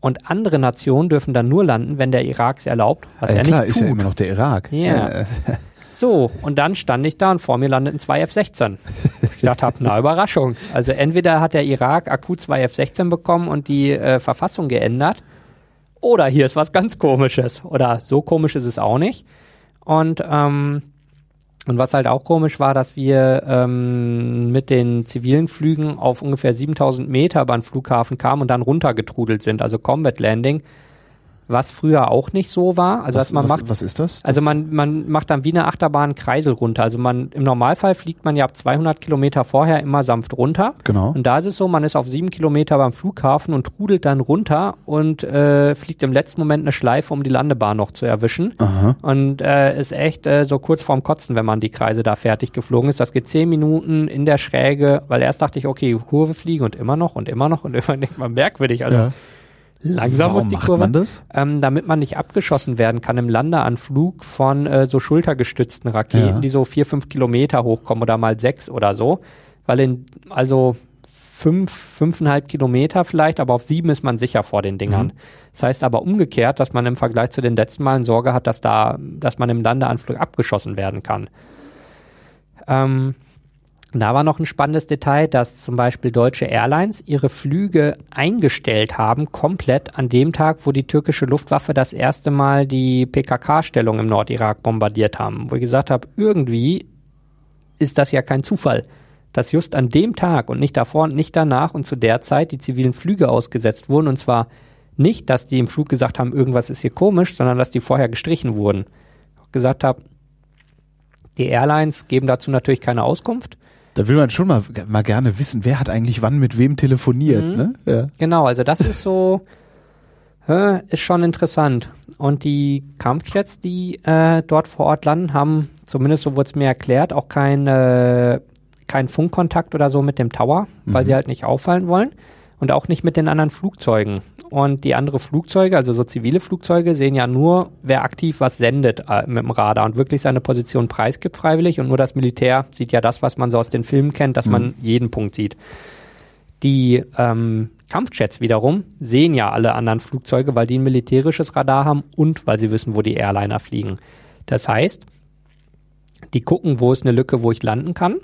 Und 0.00 0.30
andere 0.30 0.58
Nationen 0.58 1.10
dürfen 1.10 1.34
dann 1.34 1.48
nur 1.48 1.64
landen, 1.64 1.98
wenn 1.98 2.10
der 2.10 2.24
Irak 2.24 2.58
es 2.58 2.66
erlaubt. 2.66 3.06
Was 3.20 3.30
ja, 3.30 3.36
er 3.36 3.42
klar, 3.42 3.60
nicht 3.60 3.70
ist 3.70 3.80
ja 3.80 3.86
immer 3.86 4.02
noch 4.02 4.14
der 4.14 4.28
Irak. 4.28 4.72
Yeah. 4.72 5.20
Ja. 5.20 5.26
So, 5.94 6.30
und 6.40 6.56
dann 6.56 6.74
stand 6.74 7.04
ich 7.04 7.18
da 7.18 7.30
und 7.30 7.40
vor 7.40 7.58
mir 7.58 7.68
landeten 7.68 7.98
zwei 7.98 8.20
F-16. 8.22 8.78
Ich 9.36 9.42
dachte, 9.42 9.66
hab, 9.66 9.74
na 9.80 9.98
Überraschung. 9.98 10.56
Also 10.72 10.92
entweder 10.92 11.42
hat 11.42 11.52
der 11.52 11.64
Irak 11.64 12.10
akut 12.10 12.40
zwei 12.40 12.62
F-16 12.62 13.10
bekommen 13.10 13.48
und 13.48 13.68
die 13.68 13.90
äh, 13.90 14.18
Verfassung 14.18 14.68
geändert, 14.68 15.22
oder 16.00 16.26
hier 16.26 16.46
ist 16.46 16.56
was 16.56 16.72
ganz 16.72 16.98
Komisches. 16.98 17.64
Oder 17.64 18.00
so 18.00 18.22
komisch 18.22 18.56
ist 18.56 18.64
es 18.64 18.78
auch 18.78 18.98
nicht. 18.98 19.26
Und 19.84 20.22
ähm, 20.26 20.82
und 21.66 21.78
was 21.78 21.94
halt 21.94 22.06
auch 22.06 22.24
komisch 22.24 22.58
war, 22.58 22.74
dass 22.74 22.96
wir 22.96 23.42
ähm, 23.46 24.50
mit 24.50 24.70
den 24.70 25.04
zivilen 25.06 25.46
Flügen 25.46 25.98
auf 25.98 26.22
ungefähr 26.22 26.54
7000 26.54 27.08
Meter 27.08 27.44
beim 27.44 27.62
Flughafen 27.62 28.16
kamen 28.16 28.42
und 28.42 28.48
dann 28.48 28.62
runtergetrudelt 28.62 29.42
sind, 29.42 29.60
also 29.60 29.78
Combat 29.78 30.18
Landing, 30.18 30.62
was 31.50 31.70
früher 31.70 32.10
auch 32.10 32.32
nicht 32.32 32.50
so 32.50 32.76
war. 32.76 33.04
Also 33.04 33.18
was, 33.18 33.26
dass 33.26 33.32
man 33.32 33.44
was, 33.44 33.50
macht, 33.50 33.68
was 33.68 33.82
ist 33.82 33.98
das? 33.98 34.24
also 34.24 34.40
man, 34.40 34.72
man 34.72 35.08
macht 35.08 35.30
dann 35.30 35.44
wie 35.44 35.50
eine 35.50 35.66
Achterbahn 35.66 36.14
Kreisel 36.14 36.52
runter. 36.52 36.82
Also 36.84 36.98
man, 36.98 37.30
im 37.32 37.42
Normalfall 37.42 37.94
fliegt 37.94 38.24
man 38.24 38.36
ja 38.36 38.44
ab 38.44 38.56
200 38.56 39.00
Kilometer 39.00 39.44
vorher 39.44 39.80
immer 39.80 40.02
sanft 40.04 40.36
runter. 40.36 40.74
Genau. 40.84 41.10
Und 41.10 41.24
da 41.24 41.38
ist 41.38 41.46
es 41.46 41.56
so, 41.56 41.68
man 41.68 41.84
ist 41.84 41.96
auf 41.96 42.06
sieben 42.08 42.30
Kilometer 42.30 42.78
beim 42.78 42.92
Flughafen 42.92 43.54
und 43.54 43.66
trudelt 43.66 44.04
dann 44.04 44.20
runter 44.20 44.74
und 44.86 45.24
äh, 45.24 45.74
fliegt 45.74 46.02
im 46.02 46.12
letzten 46.12 46.40
Moment 46.40 46.64
eine 46.64 46.72
Schleife, 46.72 47.12
um 47.12 47.22
die 47.22 47.30
Landebahn 47.30 47.76
noch 47.76 47.90
zu 47.90 48.06
erwischen. 48.06 48.54
Aha. 48.58 48.96
Und 49.02 49.42
äh, 49.42 49.78
ist 49.78 49.92
echt 49.92 50.26
äh, 50.26 50.44
so 50.44 50.58
kurz 50.58 50.82
vorm 50.82 51.02
Kotzen, 51.02 51.36
wenn 51.36 51.46
man 51.46 51.60
die 51.60 51.70
Kreise 51.70 52.02
da 52.02 52.16
fertig 52.16 52.52
geflogen 52.52 52.88
ist. 52.88 53.00
Das 53.00 53.12
geht 53.12 53.28
zehn 53.28 53.48
Minuten 53.48 54.08
in 54.08 54.24
der 54.24 54.38
Schräge, 54.38 55.02
weil 55.08 55.22
erst 55.22 55.42
dachte 55.42 55.58
ich, 55.58 55.66
okay, 55.66 55.98
Kurve 56.08 56.34
fliegen 56.34 56.64
und 56.64 56.76
immer 56.76 56.96
noch 56.96 57.16
und 57.16 57.28
immer 57.28 57.48
noch 57.48 57.64
und 57.64 57.74
immer 57.88 57.96
denkt 57.96 58.18
man 58.18 58.32
merkwürdig. 58.32 58.84
Also 58.84 58.96
Ja. 58.96 59.12
Langsam 59.82 60.20
Warum 60.28 60.34
muss 60.42 60.48
die 60.48 60.56
macht 60.56 60.66
Kurve. 60.66 60.80
man 60.80 60.92
das? 60.92 61.24
Ähm, 61.32 61.60
damit 61.60 61.86
man 61.86 61.98
nicht 61.98 62.16
abgeschossen 62.16 62.78
werden 62.78 63.00
kann 63.00 63.16
im 63.18 63.28
Landeanflug 63.28 64.24
von 64.24 64.66
äh, 64.66 64.86
so 64.86 65.00
schultergestützten 65.00 65.90
Raketen, 65.90 66.26
Ja. 66.28 66.40
die 66.40 66.50
so 66.50 66.64
vier, 66.64 66.86
fünf 66.86 67.08
Kilometer 67.08 67.64
hochkommen 67.64 68.02
oder 68.02 68.18
mal 68.18 68.38
sechs 68.38 68.68
oder 68.70 68.94
so. 68.94 69.20
Weil 69.66 69.80
in, 69.80 70.06
also 70.28 70.76
fünf, 71.12 71.70
fünfeinhalb 71.72 72.48
Kilometer 72.48 73.04
vielleicht, 73.04 73.40
aber 73.40 73.54
auf 73.54 73.62
sieben 73.62 73.88
ist 73.88 74.02
man 74.02 74.18
sicher 74.18 74.42
vor 74.42 74.60
den 74.62 74.76
Dingern. 74.76 75.06
Mhm. 75.06 75.12
Das 75.52 75.62
heißt 75.62 75.84
aber 75.84 76.02
umgekehrt, 76.02 76.60
dass 76.60 76.72
man 76.74 76.84
im 76.86 76.96
Vergleich 76.96 77.30
zu 77.30 77.40
den 77.40 77.56
letzten 77.56 77.82
Malen 77.82 78.04
Sorge 78.04 78.34
hat, 78.34 78.46
dass 78.46 78.60
da, 78.60 78.98
dass 79.00 79.38
man 79.38 79.48
im 79.48 79.62
Landeanflug 79.62 80.18
abgeschossen 80.20 80.76
werden 80.76 81.02
kann. 81.02 81.30
Ähm, 82.68 83.14
da 83.92 84.14
war 84.14 84.22
noch 84.22 84.38
ein 84.38 84.46
spannendes 84.46 84.86
Detail, 84.86 85.26
dass 85.26 85.58
zum 85.58 85.74
Beispiel 85.74 86.12
deutsche 86.12 86.44
Airlines 86.44 87.02
ihre 87.06 87.28
Flüge 87.28 87.96
eingestellt 88.10 88.98
haben, 88.98 89.32
komplett 89.32 89.98
an 89.98 90.08
dem 90.08 90.32
Tag, 90.32 90.58
wo 90.64 90.70
die 90.70 90.86
türkische 90.86 91.26
Luftwaffe 91.26 91.74
das 91.74 91.92
erste 91.92 92.30
Mal 92.30 92.66
die 92.66 93.06
PKK-Stellung 93.06 93.98
im 93.98 94.06
Nordirak 94.06 94.62
bombardiert 94.62 95.18
haben. 95.18 95.50
Wo 95.50 95.56
ich 95.56 95.62
gesagt 95.62 95.90
habe, 95.90 96.06
irgendwie 96.16 96.86
ist 97.80 97.98
das 97.98 98.12
ja 98.12 98.22
kein 98.22 98.44
Zufall, 98.44 98.86
dass 99.32 99.50
just 99.50 99.74
an 99.74 99.88
dem 99.88 100.14
Tag 100.14 100.50
und 100.50 100.60
nicht 100.60 100.76
davor 100.76 101.04
und 101.04 101.16
nicht 101.16 101.34
danach 101.34 101.74
und 101.74 101.84
zu 101.84 101.96
der 101.96 102.20
Zeit 102.20 102.52
die 102.52 102.58
zivilen 102.58 102.92
Flüge 102.92 103.28
ausgesetzt 103.28 103.88
wurden. 103.88 104.06
Und 104.06 104.18
zwar 104.18 104.46
nicht, 104.96 105.28
dass 105.30 105.46
die 105.46 105.58
im 105.58 105.66
Flug 105.66 105.88
gesagt 105.88 106.20
haben, 106.20 106.32
irgendwas 106.32 106.70
ist 106.70 106.82
hier 106.82 106.90
komisch, 106.90 107.34
sondern 107.34 107.58
dass 107.58 107.70
die 107.70 107.80
vorher 107.80 108.08
gestrichen 108.08 108.56
wurden. 108.56 108.84
Gesagt 109.50 109.82
habe, 109.82 110.02
die 111.38 111.46
Airlines 111.46 112.06
geben 112.06 112.28
dazu 112.28 112.52
natürlich 112.52 112.80
keine 112.80 113.02
Auskunft. 113.02 113.56
Da 113.94 114.06
will 114.08 114.16
man 114.16 114.30
schon 114.30 114.46
mal, 114.48 114.62
mal 114.88 115.02
gerne 115.02 115.38
wissen, 115.38 115.64
wer 115.64 115.80
hat 115.80 115.90
eigentlich 115.90 116.22
wann 116.22 116.38
mit 116.38 116.56
wem 116.58 116.76
telefoniert, 116.76 117.44
Mhm. 117.44 117.54
ne? 117.56 117.72
Ja. 117.86 118.06
Genau, 118.18 118.46
also 118.46 118.62
das 118.62 118.80
ist 118.80 119.02
so, 119.02 119.40
ist 120.88 121.00
schon 121.00 121.22
interessant. 121.22 121.90
Und 122.18 122.42
die 122.44 122.82
Kampfjets, 122.98 123.60
die 123.60 124.00
äh, 124.04 124.42
dort 124.46 124.66
vor 124.66 124.86
Ort 124.86 125.04
landen, 125.04 125.32
haben, 125.32 125.68
zumindest 125.84 126.24
so 126.24 126.32
wurde 126.36 126.48
es 126.48 126.54
mir 126.56 126.64
erklärt, 126.66 127.12
auch 127.12 127.28
kein, 127.28 127.66
äh, 127.68 128.40
kein 128.88 129.06
Funkkontakt 129.08 129.74
oder 129.76 129.90
so 129.90 130.02
mit 130.02 130.18
dem 130.18 130.30
Tower, 130.30 130.66
weil 130.86 131.06
sie 131.06 131.14
halt 131.14 131.28
nicht 131.28 131.44
auffallen 131.44 131.86
wollen. 131.86 132.10
Und 132.60 132.72
auch 132.72 132.88
nicht 132.88 133.04
mit 133.04 133.16
den 133.16 133.26
anderen 133.26 133.50
Flugzeugen. 133.50 134.20
Und 134.50 134.84
die 134.84 134.94
anderen 134.94 135.18
Flugzeuge, 135.18 135.76
also 135.76 135.92
so 135.92 136.04
zivile 136.04 136.40
Flugzeuge, 136.40 136.94
sehen 136.94 137.14
ja 137.14 137.26
nur, 137.26 137.70
wer 137.82 138.02
aktiv 138.02 138.40
was 138.40 138.58
sendet 138.58 139.04
äh, 139.08 139.22
mit 139.26 139.38
dem 139.38 139.50
Radar 139.50 139.86
und 139.86 139.96
wirklich 139.96 140.20
seine 140.20 140.40
Position 140.40 140.86
preisgibt 140.86 141.36
freiwillig. 141.36 141.80
Und 141.80 141.88
nur 141.88 141.96
das 141.96 142.14
Militär 142.14 142.66
sieht 142.74 142.92
ja 142.92 143.00
das, 143.00 143.22
was 143.22 143.38
man 143.38 143.50
so 143.50 143.58
aus 143.58 143.70
den 143.70 143.82
Filmen 143.82 144.12
kennt, 144.12 144.36
dass 144.36 144.46
man 144.46 144.74
jeden 144.82 145.10
Punkt 145.10 145.34
sieht. 145.34 145.56
Die 146.62 147.02
ähm, 147.16 147.70
Kampfjets 147.88 148.40
wiederum 148.40 148.84
sehen 149.00 149.34
ja 149.34 149.50
alle 149.50 149.74
anderen 149.74 150.00
Flugzeuge, 150.00 150.54
weil 150.54 150.66
die 150.66 150.78
ein 150.78 150.82
militärisches 150.82 151.56
Radar 151.56 151.84
haben 151.86 152.04
und 152.14 152.46
weil 152.46 152.58
sie 152.58 152.70
wissen, 152.70 152.94
wo 152.94 153.02
die 153.02 153.14
Airliner 153.14 153.58
fliegen. 153.58 153.96
Das 154.46 154.68
heißt, 154.68 155.06
die 156.34 156.40
gucken, 156.40 156.80
wo 156.80 156.92
ist 156.92 157.02
eine 157.02 157.12
Lücke, 157.12 157.42
wo 157.42 157.50
ich 157.50 157.62
landen 157.62 157.94
kann 157.94 158.16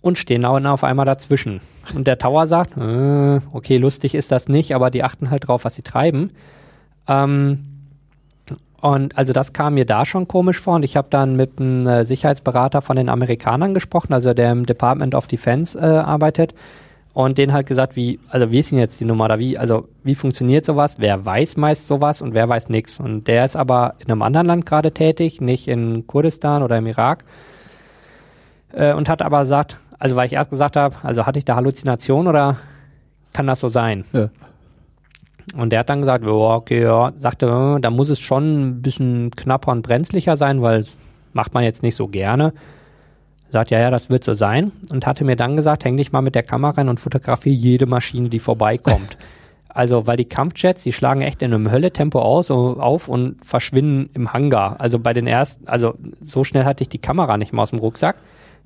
und 0.00 0.18
stehen 0.18 0.42
dann 0.42 0.66
auf 0.66 0.84
einmal 0.84 1.06
dazwischen. 1.06 1.60
Und 1.94 2.06
der 2.06 2.18
Tower 2.18 2.46
sagt, 2.46 2.76
äh, 2.76 3.40
okay, 3.52 3.78
lustig 3.78 4.14
ist 4.14 4.30
das 4.30 4.48
nicht, 4.48 4.74
aber 4.74 4.90
die 4.90 5.02
achten 5.02 5.30
halt 5.30 5.48
drauf, 5.48 5.64
was 5.64 5.74
sie 5.74 5.82
treiben. 5.82 6.30
Ähm, 7.06 7.64
und 8.80 9.18
also 9.18 9.32
das 9.32 9.52
kam 9.52 9.74
mir 9.74 9.86
da 9.86 10.04
schon 10.04 10.28
komisch 10.28 10.60
vor 10.60 10.76
und 10.76 10.84
ich 10.84 10.96
habe 10.96 11.08
dann 11.10 11.34
mit 11.34 11.58
einem 11.58 11.86
äh, 11.86 12.04
Sicherheitsberater 12.04 12.80
von 12.80 12.96
den 12.96 13.08
Amerikanern 13.08 13.74
gesprochen, 13.74 14.12
also 14.12 14.34
der 14.34 14.52
im 14.52 14.66
Department 14.66 15.16
of 15.16 15.26
Defense 15.26 15.76
äh, 15.76 15.82
arbeitet 15.82 16.54
und 17.12 17.36
den 17.36 17.52
halt 17.52 17.66
gesagt, 17.66 17.96
wie, 17.96 18.20
also 18.28 18.52
wie 18.52 18.60
ist 18.60 18.70
denn 18.70 18.78
jetzt 18.78 19.00
die 19.00 19.04
Nummer 19.04 19.26
da, 19.26 19.40
wie, 19.40 19.58
also 19.58 19.88
wie 20.04 20.14
funktioniert 20.14 20.64
sowas, 20.64 20.96
wer 20.98 21.24
weiß 21.24 21.56
meist 21.56 21.88
sowas 21.88 22.22
und 22.22 22.34
wer 22.34 22.48
weiß 22.48 22.68
nichts. 22.68 23.00
Und 23.00 23.26
der 23.26 23.44
ist 23.44 23.56
aber 23.56 23.94
in 23.98 24.12
einem 24.12 24.22
anderen 24.22 24.46
Land 24.46 24.66
gerade 24.66 24.92
tätig, 24.92 25.40
nicht 25.40 25.66
in 25.66 26.06
Kurdistan 26.06 26.62
oder 26.62 26.78
im 26.78 26.86
Irak 26.86 27.24
äh, 28.72 28.92
und 28.92 29.08
hat 29.08 29.22
aber 29.22 29.40
gesagt, 29.40 29.78
also 29.98 30.16
weil 30.16 30.26
ich 30.26 30.32
erst 30.32 30.50
gesagt 30.50 30.76
habe, 30.76 30.96
also 31.02 31.26
hatte 31.26 31.38
ich 31.38 31.44
da 31.44 31.56
Halluzination 31.56 32.26
oder 32.26 32.56
kann 33.32 33.46
das 33.46 33.60
so 33.60 33.68
sein? 33.68 34.04
Ja. 34.12 34.30
Und 35.56 35.70
der 35.70 35.80
hat 35.80 35.90
dann 35.90 36.00
gesagt, 36.00 36.24
ja, 36.24 36.30
okay, 36.30 36.82
ja, 36.82 37.12
sagte, 37.16 37.46
äh, 37.46 37.80
da 37.80 37.90
muss 37.90 38.10
es 38.10 38.20
schon 38.20 38.68
ein 38.68 38.82
bisschen 38.82 39.30
knapper 39.30 39.72
und 39.72 39.82
brenzlicher 39.82 40.36
sein, 40.36 40.62
weil 40.62 40.80
das 40.80 40.96
macht 41.32 41.54
man 41.54 41.64
jetzt 41.64 41.82
nicht 41.82 41.96
so 41.96 42.08
gerne. 42.08 42.52
Sagt, 43.50 43.70
ja, 43.70 43.78
ja, 43.78 43.90
das 43.90 44.10
wird 44.10 44.24
so 44.24 44.34
sein. 44.34 44.72
Und 44.90 45.06
hatte 45.06 45.24
mir 45.24 45.36
dann 45.36 45.56
gesagt, 45.56 45.84
häng 45.84 45.96
dich 45.96 46.12
mal 46.12 46.20
mit 46.20 46.34
der 46.34 46.42
Kamera 46.42 46.72
rein 46.72 46.88
und 46.88 47.00
fotografiere 47.00 47.54
jede 47.54 47.86
Maschine, 47.86 48.28
die 48.28 48.40
vorbeikommt. 48.40 49.16
also, 49.68 50.06
weil 50.06 50.18
die 50.18 50.26
Kampfjets, 50.26 50.82
die 50.82 50.92
schlagen 50.92 51.22
echt 51.22 51.40
in 51.42 51.54
einem 51.54 51.70
Hölletempo 51.70 52.20
aus, 52.20 52.50
auf 52.50 53.08
und 53.08 53.42
verschwinden 53.44 54.10
im 54.12 54.34
Hangar. 54.34 54.80
Also 54.80 54.98
bei 54.98 55.14
den 55.14 55.26
ersten, 55.26 55.66
also 55.66 55.94
so 56.20 56.44
schnell 56.44 56.66
hatte 56.66 56.82
ich 56.82 56.90
die 56.90 56.98
Kamera 56.98 57.38
nicht 57.38 57.54
mal 57.54 57.62
aus 57.62 57.70
dem 57.70 57.78
Rucksack. 57.78 58.16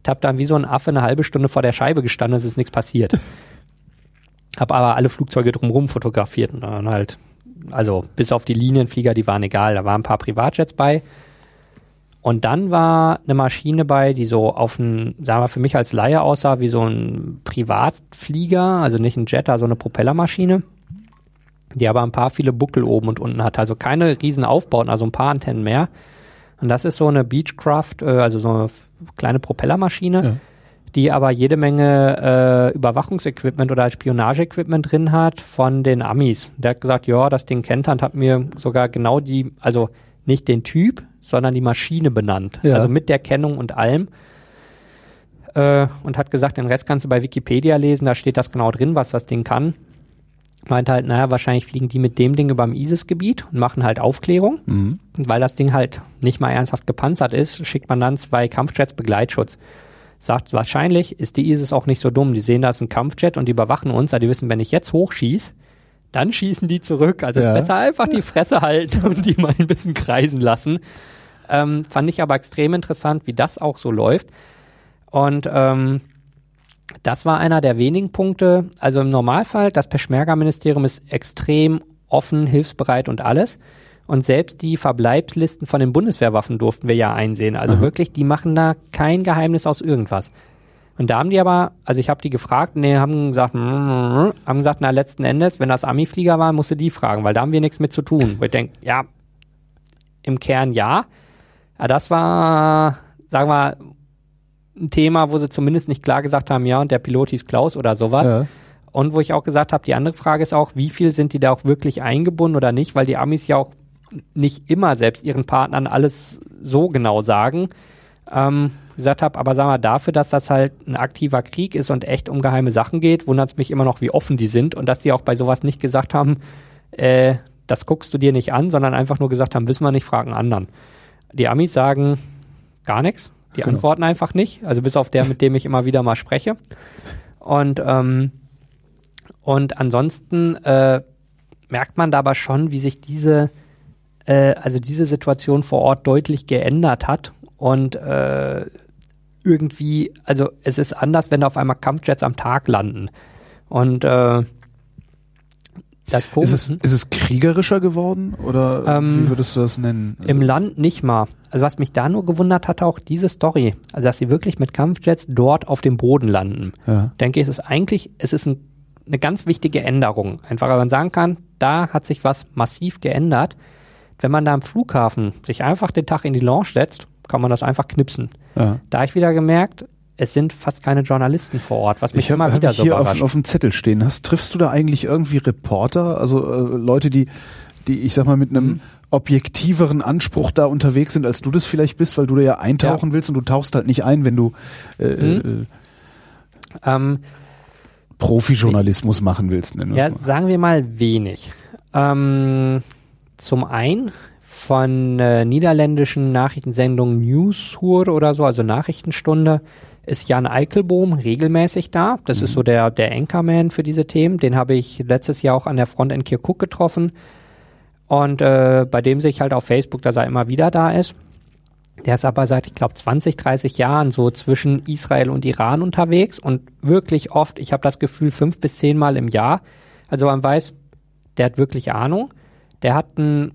Ich 0.03 0.09
hab 0.09 0.21
dann 0.21 0.39
wie 0.39 0.47
so 0.47 0.57
ein 0.57 0.65
Affe 0.65 0.91
eine 0.91 1.03
halbe 1.03 1.25
Stunde 1.25 1.49
vor 1.49 1.63
der 1.63 1.73
Scheibe 1.73 2.03
gestanden, 2.03 2.37
es 2.37 2.45
ist 2.45 2.57
nichts 2.57 2.73
passiert. 2.73 3.13
Hab 4.59 4.71
aber 4.71 4.97
alle 4.97 5.09
Flugzeuge 5.09 5.51
drumherum 5.51 5.89
fotografiert 5.89 6.53
und 6.53 6.61
dann 6.61 6.87
halt, 6.87 7.19
also 7.71 8.05
bis 8.17 8.33
auf 8.33 8.45
die 8.45 8.53
Linienflieger, 8.53 9.15
die 9.15 9.27
waren 9.27 9.43
egal, 9.43 9.75
da 9.75 9.85
waren 9.87 10.01
ein 10.01 10.05
paar 10.05 10.19
Privatjets 10.19 10.75
bei. 10.75 11.03
Und 12.21 12.45
dann 12.45 12.71
war 12.71 13.21
eine 13.25 13.35
Maschine 13.35 13.85
bei, 13.85 14.13
die 14.13 14.27
so 14.27 14.55
auf 14.55 14.79
ein, 14.79 15.17
sagen 15.21 15.43
wir 15.43 15.49
für 15.49 15.59
mich 15.59 15.75
als 15.75 15.93
Laie 15.93 16.21
aussah, 16.21 16.61
wie 16.61 16.69
so 16.69 16.83
ein 16.83 17.41
Privatflieger, 17.43 18.63
also 18.63 18.99
nicht 18.99 19.17
ein 19.17 19.27
Jet, 19.27 19.49
also 19.49 19.65
eine 19.65 19.75
Propellermaschine, 19.75 20.63
die 21.75 21.89
aber 21.89 22.03
ein 22.03 22.13
paar 22.13 22.31
viele 22.31 22.53
Buckel 22.53 22.85
oben 22.85 23.09
und 23.09 23.19
unten 23.19 23.43
hat. 23.43 23.59
Also 23.59 23.75
keine 23.75 24.23
riesen 24.23 24.45
Aufbauten, 24.45 24.91
also 24.91 25.05
ein 25.05 25.13
paar 25.13 25.31
Antennen 25.31 25.65
mehr. 25.65 25.89
Und 26.63 26.69
das 26.69 26.85
ist 26.87 26.97
so 26.97 27.09
eine 27.09 27.25
Beechcraft, 27.25 27.97
äh, 28.03 28.07
also 28.07 28.39
so 28.39 28.49
eine 28.49 28.69
kleine 29.17 29.39
Propellermaschine, 29.41 30.25
Ja. 30.25 30.37
die 30.95 31.11
aber 31.11 31.31
jede 31.31 31.57
Menge 31.57 32.71
äh, 32.73 32.77
Überwachungsequipment 32.77 33.71
oder 33.73 33.91
Spionageequipment 33.91 34.91
drin 34.93 35.11
hat 35.13 35.41
von 35.41 35.83
den 35.83 36.03
Amis. 36.03 36.51
Der 36.57 36.71
hat 36.71 36.81
gesagt, 36.81 37.07
ja, 37.09 37.29
das 37.29 37.45
Ding 37.47 37.63
kennt 37.63 37.89
er 37.89 37.93
und 37.93 38.03
hat 38.03 38.15
mir 38.15 38.47
sogar 38.57 38.89
genau 38.89 39.19
die, 39.21 39.53
also 39.61 39.91
nicht 40.25 40.47
den 40.47 40.63
Typ, 40.63 41.03
sondern 41.21 41.53
die 41.53 41.61
Maschine 41.61 42.11
benannt. 42.13 42.61
Ja. 42.63 42.77
Also 42.77 42.89
mit 42.89 43.09
der 43.09 43.19
Kennung 43.19 43.59
und 43.59 43.77
allem. 43.77 44.09
Äh, 45.55 45.89
und 46.05 46.17
hat 46.17 46.31
gesagt, 46.31 46.57
den 46.59 46.67
Rest 46.67 46.87
kannst 46.87 47.05
du 47.05 47.09
bei 47.09 47.23
Wikipedia 47.23 47.77
lesen, 47.77 48.05
da 48.07 48.15
steht 48.15 48.37
das 48.37 48.51
genau 48.53 48.71
drin, 48.71 48.95
was 48.95 49.11
das 49.11 49.27
Ding 49.27 49.45
kann. 49.45 49.75
Meint 50.69 50.89
halt, 50.89 51.07
naja, 51.07 51.31
wahrscheinlich 51.31 51.67
fliegen 51.67 51.89
die 51.89 51.99
mit 51.99 52.19
dem 52.19 52.37
Ding 52.37 52.49
über 52.49 52.65
dem 52.65 52.75
ISIS-Gebiet 52.75 53.47
und 53.51 53.59
machen 53.59 53.83
halt 53.83 53.99
Aufklärung. 53.99 54.61
Mhm. 54.67 55.01
Und 55.19 55.29
weil 55.29 55.41
das 55.41 55.57
Ding 55.57 55.73
halt 55.73 56.01
nicht 56.23 56.41
mal 56.41 56.51
ernsthaft 56.51 56.87
gepanzert 56.87 57.33
ist, 57.33 57.67
schickt 57.67 57.89
man 57.89 57.99
dann 57.99 58.17
zwei 58.17 58.47
Kampfjets 58.47 58.93
Begleitschutz. 58.93 59.59
Sagt, 60.21 60.53
wahrscheinlich 60.53 61.19
ist 61.19 61.37
die 61.37 61.51
ISIS 61.51 61.73
auch 61.73 61.87
nicht 61.87 62.01
so 62.01 62.11
dumm. 62.11 62.33
Die 62.33 62.41
sehen, 62.41 62.63
da 62.63 62.71
ist 62.71 62.81
ein 62.81 62.89
Kampfjet 62.89 63.37
und 63.37 63.47
die 63.47 63.53
überwachen 63.53 63.91
uns, 63.91 64.13
da 64.13 64.21
die 64.21 64.29
wissen, 64.29 64.49
wenn 64.49 64.61
ich 64.61 64.71
jetzt 64.71 64.93
hochschieß, 64.93 65.53
dann 66.13 66.33
schießen 66.33 66.69
die 66.69 66.81
zurück. 66.81 67.25
Also 67.25 67.41
Ja. 67.41 67.49
ist 67.49 67.55
besser 67.61 67.77
einfach 67.77 68.07
die 68.07 68.23
Fresse 68.23 68.61
halten 68.61 69.05
und 69.05 69.27
die 69.27 69.35
mal 69.41 69.55
ein 69.59 69.67
bisschen 69.67 69.95
kreisen 69.95 70.41
lassen. 70.41 70.79
Ähm, 71.49 71.83
fand 71.85 72.09
ich 72.09 72.23
aber 72.23 72.37
extrem 72.37 72.73
interessant, 72.75 73.27
wie 73.27 73.33
das 73.35 73.59
auch 73.59 73.79
so 73.79 73.91
läuft. 73.91 74.29
Und 75.11 75.49
ähm, 75.53 76.03
das 77.03 77.25
war 77.25 77.39
einer 77.39 77.61
der 77.61 77.79
wenigen 77.79 78.13
Punkte. 78.13 78.67
Also 78.81 79.01
im 79.01 79.11
Normalfall, 79.11 79.71
das 79.71 79.89
Peschmerga-Ministerium 79.89 80.85
ist 80.85 81.03
extrem 81.09 81.83
offen, 82.09 82.47
hilfsbereit 82.47 83.09
und 83.09 83.21
alles. 83.21 83.59
Und 84.07 84.25
selbst 84.25 84.63
die 84.63 84.77
Verbleibslisten 84.77 85.67
von 85.67 85.81
den 85.81 85.93
Bundeswehrwaffen 85.93 86.59
durften 86.59 86.89
wir 86.89 86.97
ja 86.97 87.15
einsehen. 87.15 87.57
Also 87.57 87.81
wirklich, 87.81 88.13
die 88.13 88.25
machen 88.25 88.55
da 88.55 88.75
kein 88.93 89.23
Geheimnis 89.23 89.67
aus 89.67 89.81
irgendwas. 89.81 90.31
Und 90.99 91.09
da 91.09 91.19
haben 91.19 91.31
die 91.31 91.41
aber, 91.41 91.73
also 91.85 92.01
ich 92.01 92.11
habe 92.11 92.21
die 92.21 92.31
gefragt 92.31 92.77
und 92.77 92.83
die 92.83 92.97
haben 92.97 93.29
gesagt, 93.29 93.55
mm, 93.55 93.59
mm, 93.61 94.33
haben 94.45 94.59
gesagt, 94.59 94.81
na 94.81 94.91
letzten 94.91 95.25
Endes, 95.25 95.59
wenn 95.61 95.69
das 95.69 95.85
Ami-Flieger 95.85 96.39
war, 96.39 96.53
musst 96.53 96.71
du 96.71 96.77
die 96.77 96.91
fragen, 96.91 97.25
weil 97.25 97.33
da 97.33 97.41
haben 97.41 97.53
wir 97.53 97.61
nichts 97.61 97.81
mit 97.81 97.93
zu 97.93 98.03
tun. 98.03 98.37
Wo 98.39 98.45
ich 98.45 98.51
denke, 98.51 98.75
ja, 98.83 99.05
im 100.23 100.39
Kern 100.39 100.73
ja. 100.73 101.07
Aber 101.79 101.89
das 101.89 102.11
war, 102.11 102.99
sagen 103.31 103.49
wir, 103.49 103.77
ein 104.77 104.91
Thema, 104.91 105.31
wo 105.31 105.39
sie 105.39 105.49
zumindest 105.49 105.89
nicht 105.89 106.03
klar 106.03 106.23
gesagt 106.23 106.51
haben, 106.51 106.67
ja, 106.67 106.81
und 106.81 106.91
der 106.91 106.99
Pilot 106.99 107.31
hieß 107.31 107.47
Klaus 107.47 107.77
oder 107.77 107.97
sowas. 107.97 108.27
Ja. 108.27 108.47
Und 108.91 109.13
wo 109.13 109.21
ich 109.21 109.33
auch 109.33 109.43
gesagt 109.43 109.73
habe, 109.73 109.85
die 109.85 109.95
andere 109.95 110.15
Frage 110.15 110.43
ist 110.43 110.53
auch, 110.53 110.73
wie 110.75 110.91
viel 110.91 111.13
sind 111.13 111.33
die 111.33 111.41
da 111.41 111.51
auch 111.51 111.65
wirklich 111.65 112.03
eingebunden 112.03 112.57
oder 112.57 112.73
nicht, 112.73 112.95
weil 112.95 113.07
die 113.07 113.17
Amis 113.17 113.47
ja 113.47 113.57
auch 113.57 113.73
nicht 114.35 114.71
immer 114.71 114.97
selbst 114.97 115.25
ihren 115.25 115.45
Partnern 115.45 115.87
alles 115.87 116.41
so 116.61 116.89
genau 116.89 117.23
sagen. 117.23 117.71
Ähm, 118.31 118.71
gesagt 118.97 119.23
habe, 119.23 119.39
aber 119.39 119.55
sag 119.55 119.67
mal, 119.67 119.79
dafür, 119.79 120.13
dass 120.13 120.29
das 120.29 120.51
halt 120.51 120.87
ein 120.87 120.97
aktiver 120.97 121.43
Krieg 121.43 121.75
ist 121.75 121.91
und 121.91 122.05
echt 122.05 122.29
um 122.29 122.43
geheime 122.43 122.71
Sachen 122.71 123.01
geht, 123.01 123.27
wundert 123.27 123.51
es 123.51 123.57
mich 123.57 123.71
immer 123.71 123.85
noch, 123.85 124.01
wie 124.01 124.11
offen 124.11 124.37
die 124.37 124.47
sind 124.47 124.75
und 124.75 124.87
dass 124.87 125.01
die 125.01 125.13
auch 125.13 125.23
bei 125.23 125.35
sowas 125.35 125.63
nicht 125.63 125.81
gesagt 125.81 126.15
haben, 126.15 126.39
äh, 126.93 127.37
das 127.67 127.87
guckst 127.87 128.13
du 128.13 128.19
dir 128.19 128.33
nicht 128.33 128.53
an, 128.53 128.71
sondern 128.71 128.95
einfach 128.95 129.19
nur 129.19 129.29
gesagt 129.29 129.55
haben, 129.55 129.69
wissen 129.69 129.85
wir 129.85 129.93
nicht, 129.93 130.05
fragen 130.05 130.33
anderen. 130.33 130.69
Die 131.33 131.49
Amis 131.49 131.73
sagen 131.73 132.19
gar 132.85 133.03
nichts, 133.03 133.31
die 133.57 133.61
Genau. 133.61 133.75
antworten 133.75 134.03
einfach 134.03 134.35
nicht, 134.35 134.65
also 134.65 134.83
bis 134.83 134.97
auf 134.97 135.11
der, 135.11 135.25
mit 135.27 135.41
dem 135.41 135.55
ich 135.55 135.65
immer 135.67 135.85
wieder 135.85 136.03
mal 136.03 136.17
spreche. 136.17 136.57
Und, 137.39 137.83
ähm, 137.85 138.31
und 139.43 139.79
ansonsten 139.79 140.57
äh, 140.65 141.03
merkt 141.69 141.97
man 141.97 142.11
da 142.11 142.19
aber 142.21 142.35
schon, 142.35 142.71
wie 142.71 142.81
sich 142.81 143.01
diese, 143.01 143.51
äh, 144.27 144.55
also 144.55 144.79
diese 144.79 145.07
Situation 145.07 145.63
vor 145.63 145.81
Ort 145.81 146.07
deutlich 146.07 146.47
geändert 146.47 147.09
hat 147.09 147.33
und 147.57 147.97
äh, 147.97 148.67
irgendwie, 149.45 150.13
also 150.25 150.51
es 150.63 150.79
ist 150.79 150.93
anders, 150.93 151.31
wenn 151.31 151.41
da 151.41 151.49
auf 151.49 151.57
einmal 151.57 151.77
Kampfjets 151.77 152.23
am 152.23 152.37
Tag 152.37 152.69
landen. 152.69 153.11
Und 153.69 154.05
äh, 154.05 154.43
das 156.13 156.27
Ist 156.27 156.53
es, 156.53 156.71
ist 156.71 156.93
es 156.93 157.11
kriegerischer 157.11 157.81
geworden 157.81 158.35
oder 158.35 158.85
Ähm, 158.87 159.25
wie 159.25 159.29
würdest 159.31 159.57
du 159.57 159.61
das 159.61 159.79
nennen? 159.79 160.17
Also, 160.19 160.31
im 160.31 160.43
Land 160.43 160.79
nicht 160.79 161.03
mal. 161.03 161.27
Also 161.51 161.65
was 161.65 161.79
mich 161.79 161.93
da 161.93 162.09
nur 162.09 162.25
gewundert 162.25 162.69
hat, 162.69 162.83
auch 162.83 162.99
diese 162.99 163.29
Story, 163.29 163.75
also 163.93 164.07
dass 164.09 164.19
sie 164.19 164.31
wirklich 164.31 164.59
mit 164.59 164.73
Kampfjets 164.73 165.27
dort 165.29 165.69
auf 165.69 165.81
dem 165.81 165.97
Boden 165.97 166.29
landen. 166.29 166.73
ja. 166.87 167.13
Denke 167.21 167.41
ich, 167.41 167.45
es 167.45 167.49
ist 167.49 167.61
eigentlich, 167.61 168.11
es 168.19 168.33
ist 168.33 168.47
ein, 168.47 168.61
eine 169.07 169.19
ganz 169.19 169.47
wichtige 169.47 169.83
Änderung. 169.83 170.41
Einfach, 170.49 170.69
weil 170.69 170.79
man 170.79 170.91
sagen 170.91 171.13
kann, 171.13 171.39
da 171.59 171.89
hat 171.89 172.07
sich 172.07 172.25
was 172.25 172.47
massiv 172.55 173.01
geändert. 173.01 173.57
Wenn 174.21 174.31
man 174.31 174.45
da 174.45 174.55
am 174.55 174.63
Flughafen 174.63 175.33
sich 175.45 175.65
einfach 175.65 175.91
den 175.91 176.07
Tag 176.07 176.25
in 176.25 176.33
die 176.33 176.41
Lounge 176.41 176.69
setzt, 176.73 177.09
kann 177.29 177.41
man 177.41 177.51
das 177.51 177.63
einfach 177.63 177.89
knipsen. 177.89 178.31
ja. 178.57 178.79
Da 178.91 178.99
habe 178.99 179.07
ich 179.07 179.15
wieder 179.15 179.33
gemerkt, 179.33 179.87
es 180.23 180.33
sind 180.35 180.53
fast 180.53 180.83
keine 180.83 181.01
Journalisten 181.01 181.59
vor 181.61 181.79
Ort, 181.79 182.01
was 182.03 182.15
mich 182.15 182.25
Ich 182.25 182.31
habe 182.31 182.37
immer 182.37 182.53
hab 182.53 182.57
wieder 182.57 182.71
ich 182.71 182.77
so 182.77 182.83
hier 182.85 182.95
auf, 182.95 183.01
überrascht. 183.03 183.23
auf 183.23 183.33
dem 183.33 183.45
Zettel 183.45 183.73
stehen. 183.73 184.05
Hast, 184.05 184.25
triffst 184.25 184.55
du 184.55 184.59
da 184.59 184.71
eigentlich 184.71 185.05
irgendwie 185.05 185.39
Reporter, 185.39 186.19
also 186.19 186.51
äh, 186.53 186.77
Leute, 186.77 187.11
die, 187.11 187.27
die, 187.89 188.01
ich 188.01 188.15
sag 188.15 188.27
mal, 188.27 188.37
mit 188.37 188.51
einem 188.51 188.65
Mhm. 188.67 188.81
objektiveren 189.11 190.01
Anspruch 190.03 190.51
da 190.53 190.65
unterwegs 190.67 191.13
sind, 191.13 191.27
als 191.27 191.41
du 191.43 191.51
das 191.51 191.67
vielleicht 191.67 191.99
bist, 191.99 192.17
weil 192.17 192.27
du 192.27 192.37
da 192.37 192.43
ja 192.43 192.59
eintauchen 192.59 193.13
willst 193.13 193.29
und 193.31 193.35
du 193.35 193.41
tauchst 193.43 193.75
halt 193.75 193.87
nicht 193.87 194.05
ein, 194.05 194.25
wenn 194.25 194.37
du 194.37 194.53
äh, 194.99 195.07
Mhm. 195.09 195.67
äh, 196.85 196.91
ähm, 196.91 197.19
Profijournalismus 198.19 199.21
machen 199.21 199.51
willst. 199.51 199.75
Ja, 199.95 200.11
sagen 200.11 200.47
wir 200.47 200.59
mal 200.59 200.99
wenig. 200.99 201.51
Ähm, 201.93 202.83
zum 203.37 203.65
einen 203.65 204.13
von 204.43 205.19
äh, 205.19 205.45
niederländischen 205.45 206.31
Nachrichtensendungen 206.31 207.21
Newshour 207.21 208.09
oder 208.09 208.33
so, 208.35 208.45
also 208.45 208.63
Nachrichtenstunde, 208.63 209.61
ist 210.05 210.29
Jan 210.29 210.47
Eichelbohm 210.47 211.13
regelmäßig 211.13 211.91
da. 211.91 212.19
Das 212.25 212.43
ist 212.43 212.53
so 212.53 212.63
der, 212.63 212.91
der 212.91 213.13
Anchorman 213.13 213.71
für 213.71 213.83
diese 213.83 214.07
Themen. 214.07 214.39
Den 214.39 214.57
habe 214.57 214.75
ich 214.75 214.99
letztes 214.99 215.43
Jahr 215.43 215.55
auch 215.55 215.67
an 215.67 215.77
der 215.77 215.87
Front 215.87 216.13
in 216.13 216.25
Kirkuk 216.25 216.59
getroffen. 216.59 217.13
Und 218.09 218.43
äh, 218.43 218.85
bei 218.91 219.01
dem 219.01 219.21
sehe 219.21 219.31
ich 219.31 219.41
halt 219.41 219.55
auf 219.55 219.65
Facebook, 219.65 220.03
dass 220.03 220.17
er 220.17 220.27
immer 220.27 220.49
wieder 220.49 220.71
da 220.71 220.91
ist. 220.91 221.15
Der 222.05 222.15
ist 222.15 222.25
aber 222.25 222.47
seit, 222.47 222.67
ich 222.67 222.75
glaube, 222.75 222.95
20, 222.95 223.37
30 223.37 223.79
Jahren 223.79 224.11
so 224.11 224.31
zwischen 224.31 224.81
Israel 224.87 225.31
und 225.31 225.45
Iran 225.45 225.83
unterwegs 225.83 226.39
und 226.39 226.63
wirklich 226.81 227.31
oft, 227.31 227.59
ich 227.59 227.73
habe 227.73 227.83
das 227.83 227.99
Gefühl, 227.99 228.31
fünf 228.31 228.59
bis 228.59 228.77
zehn 228.77 228.99
Mal 228.99 229.17
im 229.17 229.29
Jahr. 229.29 229.63
Also 230.09 230.27
man 230.27 230.43
weiß, 230.43 230.75
der 231.37 231.47
hat 231.47 231.59
wirklich 231.59 231.93
Ahnung. 231.93 232.35
Der 232.83 232.95
hat 232.95 233.19
einen, 233.19 233.53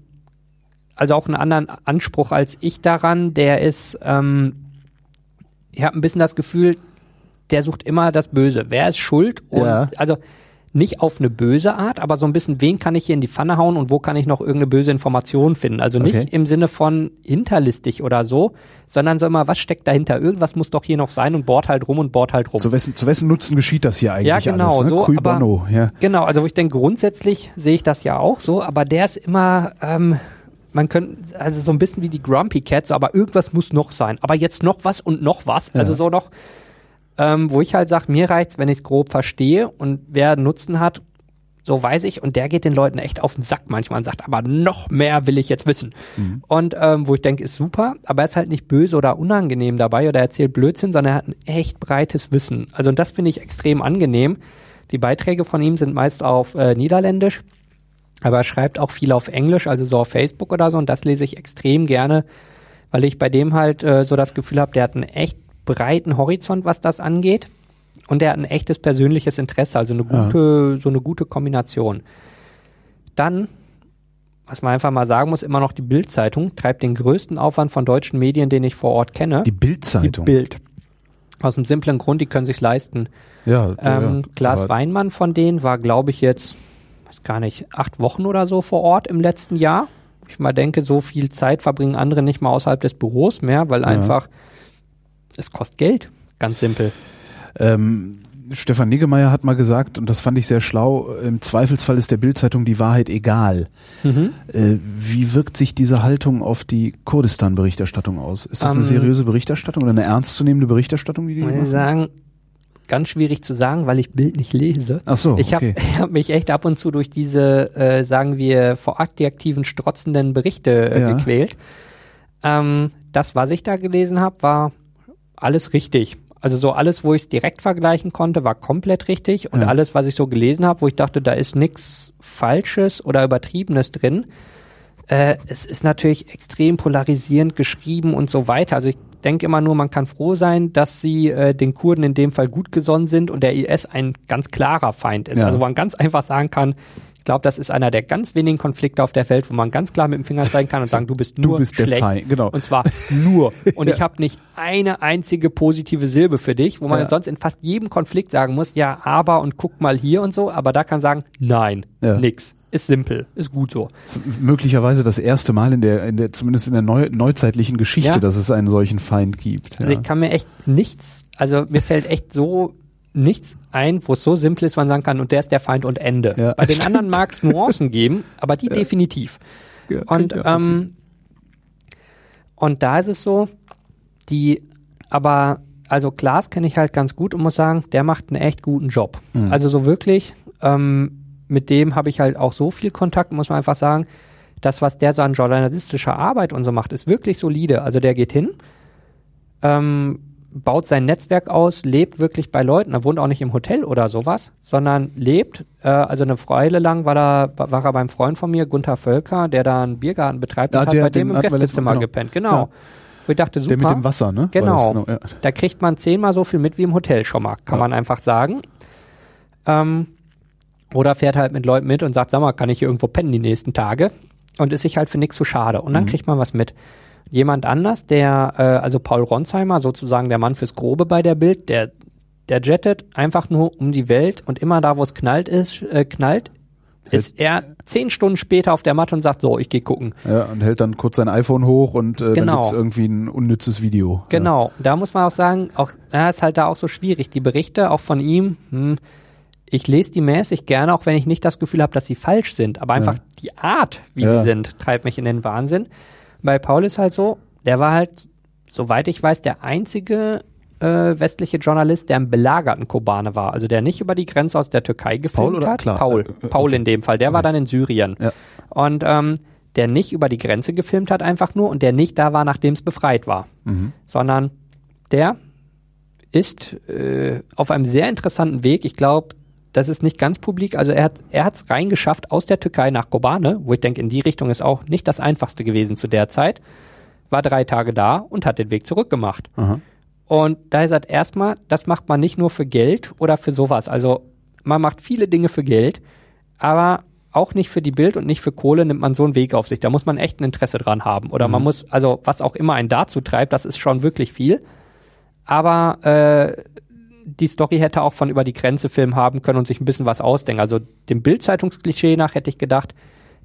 also 0.95 1.15
auch 1.15 1.27
einen 1.27 1.35
anderen 1.35 1.67
Anspruch 1.83 2.31
als 2.31 2.57
ich 2.61 2.79
daran. 2.79 3.33
Der 3.33 3.61
ist, 3.61 3.99
ähm, 4.01 4.66
ich 5.77 5.83
habe 5.83 5.97
ein 5.97 6.01
bisschen 6.01 6.19
das 6.19 6.35
Gefühl, 6.35 6.77
der 7.51 7.61
sucht 7.63 7.83
immer 7.83 8.11
das 8.11 8.27
Böse. 8.29 8.65
Wer 8.69 8.89
ist 8.89 8.97
schuld? 8.97 9.41
Und 9.49 9.63
Ja. 9.65 9.89
also 9.95 10.17
nicht 10.73 10.99
auf 10.99 11.19
eine 11.19 11.29
böse 11.29 11.75
Art, 11.75 11.99
aber 12.01 12.17
so 12.17 12.25
ein 12.25 12.33
bisschen, 12.33 12.59
wen 12.61 12.77
kann 12.77 12.93
ich 12.93 13.05
hier 13.05 13.13
in 13.15 13.21
die 13.21 13.27
Pfanne 13.27 13.57
hauen 13.57 13.77
und 13.77 13.89
wo 13.89 13.99
kann 13.99 14.15
ich 14.15 14.27
noch 14.27 14.41
irgendeine 14.41 14.67
böse 14.67 14.91
Information 14.91 15.55
finden? 15.55 15.79
Also 15.81 15.97
nicht 15.97 16.15
Okay. 16.17 16.27
im 16.31 16.45
Sinne 16.45 16.67
von 16.67 17.11
hinterlistig 17.23 18.03
oder 18.03 18.25
so, 18.25 18.51
sondern 18.85 19.17
so 19.17 19.25
immer, 19.25 19.47
was 19.47 19.57
steckt 19.59 19.87
dahinter? 19.87 20.19
Irgendwas 20.19 20.55
muss 20.55 20.69
doch 20.69 20.83
hier 20.83 20.97
noch 20.97 21.09
sein 21.09 21.35
und 21.35 21.45
bohrt 21.45 21.69
halt 21.69 21.87
rum 21.87 21.99
und 21.99 22.11
bohrt 22.11 22.33
halt 22.33 22.51
rum. 22.53 22.59
Zu 22.59 22.71
wessen, 22.71 22.95
zu 22.95 23.07
wessen 23.07 23.27
Nutzen 23.27 23.55
geschieht 23.55 23.85
das 23.85 23.97
hier 23.97 24.13
eigentlich 24.13 24.27
Ja, 24.27 24.39
genau, 24.39 24.65
alles? 24.77 24.79
Ne? 24.83 24.89
so, 24.89 25.03
Cui 25.05 25.17
aber- 25.17 25.33
bono, 25.39 25.65
ja. 25.71 25.91
Genau, 25.99 26.25
also 26.25 26.41
wo 26.41 26.45
ich 26.45 26.53
denke, 26.53 26.77
grundsätzlich 26.77 27.49
sehe 27.55 27.75
ich 27.75 27.83
das 27.83 28.03
ja 28.03 28.17
auch 28.19 28.39
so, 28.41 28.61
aber 28.61 28.83
der 28.83 29.05
ist 29.05 29.17
immer, 29.17 29.71
ähm, 29.81 30.19
man 30.77 30.87
könnte, 30.87 31.37
also 31.39 31.59
so 31.59 31.71
ein 31.71 31.79
bisschen 31.79 32.01
wie 32.03 32.09
die 32.09 32.21
Grumpy 32.23 32.61
Cats, 32.61 32.91
aber 32.91 33.13
irgendwas 33.13 33.51
muss 33.51 33.73
noch 33.73 33.91
sein. 33.91 34.17
Aber 34.21 34.35
jetzt 34.35 34.63
noch 34.63 34.77
was 34.83 35.01
und 35.01 35.21
noch 35.21 35.45
was. 35.45 35.75
Also 35.75 35.91
Ja. 35.91 35.97
so 35.97 36.09
noch, 36.09 36.29
ähm, 37.17 37.51
wo 37.51 37.59
ich 37.61 37.75
halt 37.75 37.89
sage, 37.89 38.09
mir 38.11 38.29
reicht's, 38.29 38.57
wenn 38.57 38.69
ich 38.69 38.77
es 38.77 38.83
grob 38.83 39.09
verstehe 39.11 39.67
und 39.69 39.99
wer 40.07 40.35
Nutzen 40.37 40.79
hat, 40.79 41.01
so 41.63 41.83
weiß 41.83 42.05
ich. 42.05 42.23
Und 42.23 42.37
der 42.37 42.47
geht 42.47 42.63
den 42.63 42.73
Leuten 42.75 42.97
echt 42.97 43.21
auf 43.21 43.33
den 43.35 43.41
Sack 43.43 43.63
manchmal 43.65 43.97
und 43.97 44.05
sagt, 44.05 44.23
aber 44.25 44.41
noch 44.41 44.89
mehr 44.89 45.27
will 45.27 45.37
ich 45.37 45.49
jetzt 45.49 45.67
wissen. 45.67 45.93
Und 46.47 46.75
ähm, 46.79 47.07
wo 47.07 47.15
ich 47.15 47.21
denke, 47.21 47.43
ist 47.43 47.55
super, 47.57 47.95
aber 48.05 48.21
er 48.21 48.29
ist 48.29 48.35
halt 48.37 48.47
nicht 48.47 48.69
böse 48.69 48.95
oder 48.95 49.19
unangenehm 49.19 49.75
dabei 49.75 50.07
oder 50.07 50.21
erzählt 50.21 50.53
Blödsinn, 50.53 50.93
sondern 50.93 51.13
er 51.13 51.17
hat 51.17 51.27
ein 51.27 51.35
echt 51.45 51.79
breites 51.81 52.31
Wissen. 52.31 52.67
Also 52.71 52.89
und 52.89 52.97
das 52.99 53.11
finde 53.11 53.29
ich 53.29 53.41
extrem 53.41 53.81
angenehm. 53.81 54.37
Die 54.91 54.97
Beiträge 54.97 55.43
von 55.43 55.61
ihm 55.61 55.75
sind 55.75 55.93
meist 55.93 56.23
auf 56.23 56.55
äh, 56.55 56.73
Niederländisch, 56.75 57.41
aber 58.23 58.37
er 58.37 58.43
schreibt 58.43 58.79
auch 58.79 58.91
viel 58.91 59.11
auf 59.11 59.27
Englisch, 59.27 59.67
also 59.67 59.85
so 59.85 59.97
auf 59.99 60.09
Facebook 60.09 60.51
oder 60.51 60.71
so. 60.71 60.77
Und 60.77 60.89
das 60.89 61.03
lese 61.05 61.23
ich 61.23 61.37
extrem 61.37 61.85
gerne, 61.85 62.25
weil 62.91 63.03
ich 63.03 63.17
bei 63.19 63.29
dem 63.29 63.53
halt 63.53 63.83
äh, 63.83 64.03
so 64.03 64.15
das 64.15 64.33
Gefühl 64.33 64.59
habe, 64.59 64.71
der 64.71 64.83
hat 64.83 64.95
einen 64.95 65.03
echt 65.03 65.37
breiten 65.65 66.17
Horizont, 66.17 66.65
was 66.65 66.81
das 66.81 66.99
angeht. 66.99 67.47
Und 68.07 68.21
der 68.21 68.31
hat 68.31 68.37
ein 68.37 68.45
echtes 68.45 68.79
persönliches 68.79 69.37
Interesse, 69.37 69.77
also 69.77 69.93
eine 69.93 70.03
Ja. 70.03 70.25
gute, 70.25 70.77
so 70.81 70.89
eine 70.89 71.01
gute 71.01 71.25
Kombination. 71.25 72.03
Dann, 73.15 73.47
was 74.45 74.61
man 74.61 74.73
einfach 74.73 74.91
mal 74.91 75.05
sagen 75.07 75.29
muss, 75.29 75.43
immer 75.43 75.59
noch 75.59 75.71
die 75.71 75.81
Bild-Zeitung 75.81 76.55
treibt 76.55 76.83
den 76.83 76.95
größten 76.95 77.37
Aufwand 77.37 77.71
von 77.71 77.83
deutschen 77.85 78.19
Medien, 78.19 78.49
den 78.49 78.63
ich 78.63 78.75
vor 78.75 78.91
Ort 78.91 79.13
kenne. 79.13 79.43
Die 79.43 79.51
Bildzeitung. 79.51 80.25
Die 80.25 80.31
Bild. 80.31 80.57
Aus 81.41 81.55
dem 81.55 81.65
simplen 81.65 81.97
Grund, 81.97 82.21
die 82.21 82.25
können 82.25 82.45
sich 82.45 82.61
leisten. 82.61 83.09
ja, 83.45 83.75
Ähm, 83.79 84.21
ja, 84.25 84.31
Klaas 84.35 84.69
Weinmann 84.69 85.09
von 85.09 85.33
denen 85.33 85.61
war, 85.63 85.77
glaube 85.77 86.09
ich, 86.11 86.21
jetzt, 86.21 86.55
weiß 87.07 87.23
gar 87.23 87.39
nicht, 87.39 87.67
acht 87.73 87.99
Wochen 87.99 88.25
oder 88.25 88.47
so 88.47 88.61
vor 88.61 88.81
Ort 88.81 89.07
im 89.07 89.21
letzten 89.21 89.55
Jahr. 89.55 89.87
Ich 90.27 90.39
mal 90.39 90.53
denke, 90.53 90.81
so 90.81 90.99
viel 90.99 91.29
Zeit 91.29 91.63
verbringen 91.63 91.95
andere 91.95 92.21
nicht 92.21 92.41
mal 92.41 92.49
außerhalb 92.49 92.81
des 92.81 92.93
Büros 92.93 93.41
mehr, 93.41 93.69
weil 93.69 93.85
einfach 93.85 94.27
es 95.37 95.51
kostet 95.51 95.77
Geld. 95.77 96.09
Ganz 96.39 96.59
simpel. 96.59 96.91
Ähm, 97.57 98.19
Stefan 98.51 98.89
Niggemeier 98.89 99.31
hat 99.31 99.43
mal 99.43 99.55
gesagt, 99.55 99.97
und 99.97 100.09
das 100.09 100.19
fand 100.19 100.37
ich 100.37 100.47
sehr 100.47 100.61
schlau, 100.61 101.13
im 101.21 101.41
Zweifelsfall 101.41 101.97
ist 101.97 102.11
der 102.11 102.17
Bildzeitung 102.17 102.65
die 102.65 102.79
Wahrheit 102.79 103.09
egal. 103.09 103.67
Mhm. 104.03 104.31
Äh, 104.51 104.77
wie 104.83 105.33
wirkt 105.33 105.57
sich 105.57 105.75
diese 105.75 106.03
Haltung 106.03 106.41
auf 106.41 106.63
die 106.63 106.93
Kurdistan-Berichterstattung 107.03 108.19
aus? 108.19 108.45
Ist 108.45 108.63
das 108.63 108.71
eine 108.71 108.81
Ähm, 108.81 108.85
seriöse 108.85 109.25
Berichterstattung 109.25 109.83
oder 109.83 109.91
eine 109.91 110.03
ernstzunehmende 110.03 110.67
Berichterstattung, 110.67 111.27
die 111.27 111.35
die 111.35 111.41
machen? 111.41 111.65
sagen, 111.65 112.07
ganz 112.87 113.09
schwierig 113.09 113.43
zu 113.43 113.53
sagen, 113.53 113.85
weil 113.87 113.99
ich 113.99 114.11
Bild 114.13 114.37
nicht 114.37 114.53
lese. 114.53 115.01
Ach 115.05 115.17
so, 115.17 115.37
Ich 115.37 115.53
habe 115.53 115.69
okay. 115.69 115.81
hab 115.99 116.11
mich 116.11 116.29
echt 116.29 116.51
ab 116.51 116.65
und 116.65 116.77
zu 116.79 116.91
durch 116.91 117.09
diese, 117.09 117.75
äh, 117.75 118.03
sagen 118.03 118.37
wir, 118.37 118.75
vor 118.75 118.99
adjektiven, 119.01 119.63
strotzenden 119.63 120.33
Berichte 120.33 120.91
äh, 120.91 121.01
Ja. 121.01 121.13
gequält. 121.13 121.57
Ähm, 122.43 122.91
das, 123.11 123.35
was 123.35 123.51
ich 123.51 123.63
da 123.63 123.75
gelesen 123.75 124.19
habe, 124.19 124.35
war 124.41 124.71
alles 125.35 125.73
richtig. 125.73 126.17
Also 126.39 126.55
so 126.57 126.71
alles, 126.71 127.03
wo 127.03 127.13
ich 127.13 127.23
es 127.23 127.29
direkt 127.29 127.61
vergleichen 127.61 128.13
konnte, 128.13 128.43
war 128.43 128.55
komplett 128.55 129.07
richtig. 129.07 129.51
Und 129.53 129.61
Ja. 129.61 129.67
alles, 129.67 129.95
was 129.95 130.05
ich 130.07 130.15
so 130.15 130.27
gelesen 130.27 130.65
habe, 130.65 130.81
wo 130.81 130.87
ich 130.87 130.95
dachte, 130.95 131.21
da 131.21 131.31
ist 131.33 131.55
nichts 131.55 132.13
Falsches 132.19 133.03
oder 133.03 133.23
Übertriebenes 133.23 133.91
drin, 133.91 134.27
äh, 135.07 135.37
es 135.47 135.65
ist 135.65 135.83
natürlich 135.83 136.31
extrem 136.33 136.77
polarisierend 136.77 137.55
geschrieben 137.55 138.13
und 138.13 138.29
so 138.29 138.47
weiter. 138.47 138.75
Also 138.75 138.89
ich 138.89 138.97
denke 139.23 139.45
immer 139.45 139.61
nur, 139.61 139.75
man 139.75 139.89
kann 139.89 140.05
froh 140.05 140.35
sein, 140.35 140.73
dass 140.73 141.01
sie 141.01 141.29
äh, 141.29 141.53
den 141.53 141.73
Kurden 141.73 142.03
in 142.03 142.13
dem 142.13 142.31
Fall 142.31 142.47
gut 142.47 142.71
gesonnen 142.71 143.07
sind 143.07 143.31
und 143.31 143.41
der 143.41 143.53
IS 143.55 143.85
ein 143.85 144.13
ganz 144.27 144.49
klarer 144.49 144.93
Feind 144.93 145.27
ist. 145.29 145.39
Ja. 145.39 145.45
Also 145.47 145.59
wo 145.59 145.63
man 145.63 145.75
ganz 145.75 145.95
einfach 145.95 146.23
sagen 146.23 146.49
kann, 146.51 146.75
ich 147.17 147.23
glaube, 147.29 147.41
das 147.43 147.59
ist 147.59 147.71
einer 147.71 147.91
der 147.91 148.03
ganz 148.03 148.35
wenigen 148.35 148.57
Konflikte 148.57 149.03
auf 149.03 149.11
der 149.11 149.29
Welt, 149.29 149.49
wo 149.49 149.53
man 149.53 149.69
ganz 149.69 149.91
klar 149.91 150.07
mit 150.07 150.17
dem 150.17 150.23
Finger 150.23 150.43
zeigen 150.43 150.69
kann 150.69 150.81
und 150.81 150.87
sagen, 150.89 151.07
du 151.07 151.13
bist 151.13 151.37
nur 151.37 151.57
bist 151.57 151.77
der 151.77 151.85
schlecht. 151.87 152.01
Feind, 152.01 152.29
genau. 152.29 152.49
Und 152.49 152.63
zwar 152.63 152.83
nur. 153.11 153.51
Und 153.75 153.89
ich 153.89 153.99
habe 154.01 154.13
nicht 154.19 154.39
eine 154.55 155.01
einzige 155.01 155.49
positive 155.49 156.07
Silbe 156.07 156.37
für 156.37 156.55
dich, 156.55 156.79
wo 156.79 156.87
man 156.87 157.01
Ja. 157.01 157.09
sonst 157.09 157.27
in 157.27 157.35
fast 157.35 157.61
jedem 157.61 157.89
Konflikt 157.89 158.31
sagen 158.31 158.55
muss, 158.55 158.75
ja, 158.75 158.99
aber 159.03 159.41
und 159.41 159.57
guck 159.57 159.81
mal 159.81 159.97
hier 159.97 160.21
und 160.21 160.33
so, 160.33 160.49
aber 160.49 160.71
da 160.71 160.85
kann 160.85 161.01
sagen, 161.01 161.25
nein, 161.37 161.85
Ja. 162.01 162.17
nix. 162.17 162.55
Ist 162.69 162.87
simpel, 162.87 163.27
ist 163.35 163.51
gut 163.51 163.71
so. 163.71 163.89
Ist 164.05 164.41
möglicherweise 164.41 165.03
das 165.03 165.19
erste 165.19 165.53
Mal 165.53 165.71
in 165.71 165.81
der, 165.81 166.03
in 166.03 166.17
der 166.17 166.33
zumindest 166.33 166.67
in 166.67 166.73
der 166.73 166.81
neu, 166.81 167.07
neuzeitlichen 167.09 167.77
Geschichte, 167.77 168.13
Ja. 168.15 168.19
dass 168.19 168.35
es 168.35 168.51
einen 168.51 168.67
solchen 168.67 168.99
Feind 168.99 169.37
gibt. 169.37 169.79
Also 169.79 169.93
ja. 169.93 169.99
ich 169.99 170.03
kann 170.05 170.19
mir 170.19 170.31
echt 170.31 170.47
nichts, 170.67 171.23
also 171.37 171.65
mir 171.69 171.81
fällt 171.81 172.05
echt 172.05 172.33
so 172.33 172.73
nichts 173.13 173.55
ein, 173.71 174.01
wo 174.05 174.13
es 174.13 174.23
so 174.23 174.35
simpel 174.35 174.65
ist, 174.65 174.75
man 174.75 174.87
sagen 174.89 175.01
kann, 175.03 175.19
und 175.21 175.31
der 175.31 175.39
ist 175.39 175.51
der 175.51 175.59
Feind 175.61 175.85
und 175.85 175.97
Ende. 175.97 176.35
Ja, 176.37 176.53
Bei 176.55 176.65
den 176.65 176.75
stimmt. 176.75 176.87
anderen 176.87 177.07
mag 177.07 177.31
es 177.31 177.41
Nuancen 177.41 177.89
geben, 177.89 178.23
aber 178.37 178.57
die 178.57 178.67
definitiv. 178.67 179.39
Und, 180.07 180.35
ähm, 180.43 180.95
und 182.55 182.83
da 182.83 182.99
ist 182.99 183.07
es 183.07 183.23
so, 183.23 183.47
die, 184.29 184.61
aber, 185.09 185.61
also 185.89 186.11
Klaas 186.11 186.49
kenne 186.49 186.67
ich 186.67 186.77
halt 186.77 186.91
ganz 186.91 187.15
gut 187.15 187.33
und 187.33 187.41
muss 187.41 187.55
sagen, 187.55 187.85
der 187.91 188.03
macht 188.03 188.25
einen 188.29 188.41
echt 188.41 188.61
guten 188.61 188.89
Job. 188.89 189.19
Mhm. 189.33 189.51
Also 189.51 189.69
so 189.69 189.85
wirklich, 189.85 190.33
ähm, 190.61 191.23
mit 191.47 191.69
dem 191.69 191.95
habe 191.95 192.09
ich 192.09 192.19
halt 192.19 192.37
auch 192.37 192.53
so 192.53 192.71
viel 192.71 192.91
Kontakt, 192.91 193.31
muss 193.31 193.49
man 193.49 193.57
einfach 193.57 193.75
sagen, 193.75 194.05
das, 194.61 194.81
was 194.81 194.97
der 194.97 195.13
so 195.13 195.21
an 195.21 195.33
journalistischer 195.33 196.17
Arbeit 196.17 196.51
und 196.53 196.63
so 196.63 196.71
macht, 196.71 196.91
ist 196.91 197.07
wirklich 197.07 197.37
solide. 197.37 197.83
Also 197.83 197.99
der 197.99 198.13
geht 198.13 198.33
hin, 198.33 198.49
ähm, 199.61 200.19
baut 200.51 200.87
sein 200.87 201.05
Netzwerk 201.05 201.49
aus, 201.49 201.85
lebt 201.85 202.19
wirklich 202.19 202.51
bei 202.51 202.63
Leuten, 202.63 202.93
er 202.93 203.03
wohnt 203.03 203.19
auch 203.19 203.27
nicht 203.27 203.41
im 203.41 203.53
Hotel 203.53 203.83
oder 203.83 204.09
sowas, 204.09 204.51
sondern 204.59 205.11
lebt, 205.15 205.65
äh, 205.83 205.89
also 205.89 206.23
eine 206.23 206.35
Weile 206.47 206.79
lang 206.79 207.05
war, 207.05 207.15
er 207.15 207.51
war 207.57 207.85
er 207.85 207.93
beim 207.93 208.09
Freund 208.09 208.37
von 208.37 208.49
mir, 208.49 208.65
Gunther 208.65 208.97
Völker, 208.97 209.47
der 209.47 209.63
da 209.63 209.83
einen 209.83 209.99
Biergarten 209.99 210.39
betreibt 210.39 210.75
Ah, 210.75 210.81
und 210.81 210.87
hat 210.87 210.99
bei 210.99 211.09
dem 211.09 211.35
im 211.35 211.41
Gästezimmer 211.41 211.91
genau. 211.91 212.01
gepennt. 212.01 212.31
Genau. 212.31 212.51
Ja. 212.51 212.69
Wo 213.27 213.31
ich 213.31 213.35
dachte, 213.35 213.59
super. 213.59 213.75
Der 213.75 213.87
mit 213.89 213.97
dem 213.97 214.03
Wasser, 214.05 214.31
ne? 214.31 214.47
Genau. 214.51 215.03
das? 215.05 215.21
ja. 215.33 215.37
Da 215.41 215.51
kriegt 215.51 215.81
man 215.81 215.97
zehnmal 215.97 216.33
so 216.33 216.43
viel 216.43 216.59
mit 216.59 216.77
wie 216.77 216.83
im 216.83 216.93
Hotel 216.93 217.23
schon 217.25 217.43
mal, 217.43 217.57
kann 217.65 217.77
Ja. 217.77 217.83
man 217.83 217.93
einfach 217.93 218.19
sagen. 218.21 218.61
Ähm, 219.65 220.07
oder 220.93 221.15
fährt 221.15 221.35
halt 221.35 221.51
mit 221.53 221.65
Leuten 221.65 221.87
mit 221.87 222.03
und 222.03 222.13
sagt, 222.13 222.31
sag 222.31 222.39
mal, 222.41 222.53
kann 222.53 222.69
ich 222.69 222.79
hier 222.79 222.87
irgendwo 222.87 223.07
pennen 223.07 223.31
die 223.31 223.39
nächsten 223.39 223.73
Tage? 223.73 224.11
Und 224.59 224.73
ist 224.73 224.81
sich 224.81 224.97
halt 224.97 225.09
für 225.09 225.17
nichts 225.17 225.35
zu 225.35 225.43
schade. 225.45 225.81
Und 225.81 225.93
dann 225.93 226.03
Mhm. 226.03 226.07
kriegt 226.07 226.27
man 226.27 226.37
was 226.39 226.53
mit. 226.53 226.73
Jemand 227.29 227.65
anders, 227.65 228.05
der, 228.05 228.53
äh, 228.57 228.61
also 228.61 228.99
Paul 228.99 229.21
Ronsheimer, 229.23 229.79
sozusagen 229.81 230.29
der 230.29 230.37
Mann 230.37 230.55
fürs 230.55 230.75
Grobe 230.75 231.05
bei 231.05 231.21
der 231.21 231.35
Bild, 231.35 231.67
der, 231.69 231.91
der 232.49 232.61
jettet 232.61 233.05
einfach 233.13 233.49
nur 233.49 233.77
um 233.79 233.91
die 233.91 234.07
Welt 234.07 234.43
und 234.45 234.59
immer 234.59 234.79
da, 234.81 234.95
wo 234.97 235.03
es 235.03 235.13
knallt 235.13 235.49
ist, 235.49 235.81
äh, 235.83 236.05
knallt, 236.05 236.51
ist 237.11 237.39
er 237.39 237.63
zehn 237.85 238.09
Stunden 238.09 238.35
später 238.37 238.73
auf 238.73 238.81
der 238.81 238.93
Matte 238.93 239.15
und 239.15 239.21
sagt, 239.21 239.41
so, 239.41 239.59
ich 239.59 239.69
gehe 239.69 239.81
gucken. 239.81 240.13
Ja, 240.27 240.43
und 240.45 240.61
hält 240.63 240.79
dann 240.81 240.97
kurz 240.97 241.17
sein 241.17 241.27
iPhone 241.29 241.65
hoch 241.65 241.93
und 241.93 242.19
äh, 242.21 242.25
dann 242.25 242.33
Genau. 242.33 242.55
gibt's 242.61 242.71
irgendwie 242.71 243.05
ein 243.07 243.27
unnützes 243.29 243.81
Video. 243.81 244.23
Genau, 244.29 244.71
da 244.79 244.95
muss 244.95 245.13
man 245.13 245.25
auch 245.25 245.31
sagen, 245.31 245.69
auch 245.75 245.91
ja, 246.11 246.29
ist 246.29 246.41
halt 246.41 246.57
da 246.57 246.65
auch 246.67 246.75
so 246.77 246.87
schwierig. 246.87 247.29
Die 247.29 247.39
Berichte 247.41 247.91
auch 247.91 247.99
von 248.01 248.19
ihm, 248.19 248.57
hm, 248.71 248.95
ich 249.69 249.87
lese 249.87 250.11
die 250.11 250.21
mäßig 250.21 250.65
gerne, 250.65 250.93
auch 250.93 251.05
wenn 251.05 251.15
ich 251.17 251.25
nicht 251.25 251.43
das 251.43 251.59
Gefühl 251.59 251.81
habe, 251.81 251.93
dass 251.93 252.07
sie 252.07 252.15
falsch 252.15 252.55
sind. 252.55 252.81
Aber 252.81 252.93
einfach 252.93 253.17
die 253.39 253.57
Art, 253.57 254.01
wie 254.15 254.23
Ja. 254.23 254.37
sie 254.39 254.43
sind, 254.43 254.79
treibt 254.79 255.03
mich 255.03 255.17
in 255.17 255.25
den 255.25 255.43
Wahnsinn. 255.43 255.87
Bei 256.41 256.57
Paul 256.59 256.85
ist 256.85 256.97
halt 256.97 257.13
so, 257.13 257.37
der 257.65 257.79
war 257.79 257.91
halt, 257.91 258.29
soweit 258.71 259.07
ich 259.07 259.21
weiß, 259.21 259.41
der 259.41 259.63
einzige 259.63 260.41
äh, 260.79 260.85
westliche 261.19 261.57
Journalist, 261.57 262.07
der 262.09 262.17
im 262.17 262.29
belagerten 262.29 262.87
Kobane 262.87 263.35
war. 263.35 263.53
Also 263.53 263.67
der 263.67 263.81
nicht 263.81 263.99
über 263.99 264.15
die 264.15 264.25
Grenze 264.25 264.57
aus 264.59 264.69
der 264.69 264.83
Türkei 264.83 265.17
gefilmt 265.17 265.57
oder? 265.57 265.71
hat. 265.71 265.81
Klar. 265.81 265.97
Paul. 265.97 266.21
Äh, 266.21 266.45
äh, 266.45 266.49
Paul 266.49 266.69
okay. 266.69 266.75
in 266.75 266.85
dem 266.85 267.01
Fall. 267.01 267.17
Der 267.17 267.33
war 267.33 267.41
dann 267.41 267.55
in 267.55 267.65
Syrien. 267.65 268.15
Ja. 268.19 268.31
Und 268.69 269.03
ähm, 269.05 269.35
der 269.75 269.87
nicht 269.89 270.13
über 270.13 270.29
die 270.29 270.37
Grenze 270.37 270.73
gefilmt 270.73 271.11
hat 271.11 271.21
einfach 271.21 271.55
nur 271.55 271.69
und 271.69 271.81
der 271.81 271.93
nicht 271.93 272.17
da 272.17 272.31
war, 272.31 272.45
nachdem 272.45 272.73
es 272.73 272.81
befreit 272.81 273.27
war. 273.27 273.47
Mhm. 273.65 273.91
Sondern 274.05 274.51
der 275.11 275.37
ist 276.31 276.73
äh, 276.89 277.41
auf 277.55 277.71
einem 277.71 277.85
sehr 277.85 278.07
interessanten 278.09 278.63
Weg. 278.63 278.85
Ich 278.85 278.95
glaube, 278.95 279.29
das 279.77 279.89
ist 279.89 280.01
nicht 280.01 280.17
ganz 280.17 280.39
publik. 280.39 280.75
Also 280.75 280.91
er 280.91 281.03
hat 281.03 281.23
er 281.29 281.45
hat's 281.45 281.69
reingeschafft 281.69 282.31
aus 282.31 282.47
der 282.47 282.59
Türkei 282.59 282.89
nach 282.89 283.09
Kobane, 283.09 283.59
wo 283.61 283.73
ich 283.73 283.79
denke, 283.79 284.01
in 284.01 284.09
die 284.09 284.21
Richtung 284.21 284.49
ist 284.49 284.63
auch 284.63 284.83
nicht 284.85 285.07
das 285.07 285.19
einfachste 285.19 285.63
gewesen 285.63 285.97
zu 285.97 286.07
der 286.07 286.27
Zeit. 286.29 286.61
War 287.29 287.43
drei 287.43 287.63
Tage 287.63 287.93
da 287.93 288.17
und 288.17 288.45
hat 288.45 288.57
den 288.57 288.71
Weg 288.71 288.87
zurückgemacht. 288.87 289.49
Aha. 289.55 289.79
Und 290.25 290.57
da 290.71 290.83
ist 290.83 290.91
halt 290.91 291.05
erstmal, 291.05 291.57
das 291.67 291.85
macht 291.85 292.09
man 292.09 292.19
nicht 292.19 292.37
nur 292.37 292.49
für 292.49 292.65
Geld 292.65 293.13
oder 293.19 293.37
für 293.37 293.51
sowas. 293.51 293.87
Also 293.87 294.23
man 294.63 294.81
macht 294.81 295.01
viele 295.01 295.27
Dinge 295.27 295.47
für 295.47 295.63
Geld, 295.63 296.01
aber 296.57 297.03
auch 297.31 297.53
nicht 297.53 297.69
für 297.69 297.83
die 297.83 297.91
Bild 297.91 298.17
und 298.17 298.25
nicht 298.25 298.41
für 298.41 298.51
Kohle 298.51 298.83
nimmt 298.83 298.99
man 298.99 299.13
so 299.13 299.23
einen 299.25 299.35
Weg 299.35 299.53
auf 299.53 299.67
sich. 299.67 299.79
Da 299.79 299.91
muss 299.91 300.07
man 300.07 300.17
echt 300.17 300.39
ein 300.41 300.43
Interesse 300.43 300.79
dran 300.79 301.05
haben. 301.05 301.29
Oder 301.29 301.47
man 301.47 301.61
muss, 301.61 301.85
also 301.91 302.19
was 302.23 302.41
auch 302.41 302.55
immer 302.55 302.73
einen 302.73 302.89
dazu 302.89 303.21
treibt, 303.21 303.53
das 303.53 303.63
ist 303.63 303.77
schon 303.77 304.01
wirklich 304.01 304.33
viel. 304.33 304.63
Aber 305.45 305.99
äh, 306.03 306.63
die 307.27 307.47
Story 307.47 307.77
hätte 307.77 308.01
auch 308.01 308.13
von 308.13 308.29
über 308.29 308.45
die 308.45 308.53
Grenze 308.53 308.87
Film 308.87 309.15
haben 309.15 309.41
können 309.41 309.59
und 309.59 309.67
sich 309.67 309.81
ein 309.81 309.85
bisschen 309.85 310.05
was 310.05 310.21
ausdenken. 310.21 310.61
Also 310.61 310.79
dem 311.09 311.21
Bildzeitungsklischee 311.21 312.15
nach 312.15 312.35
hätte 312.35 312.49
ich 312.49 312.57
gedacht, 312.57 312.95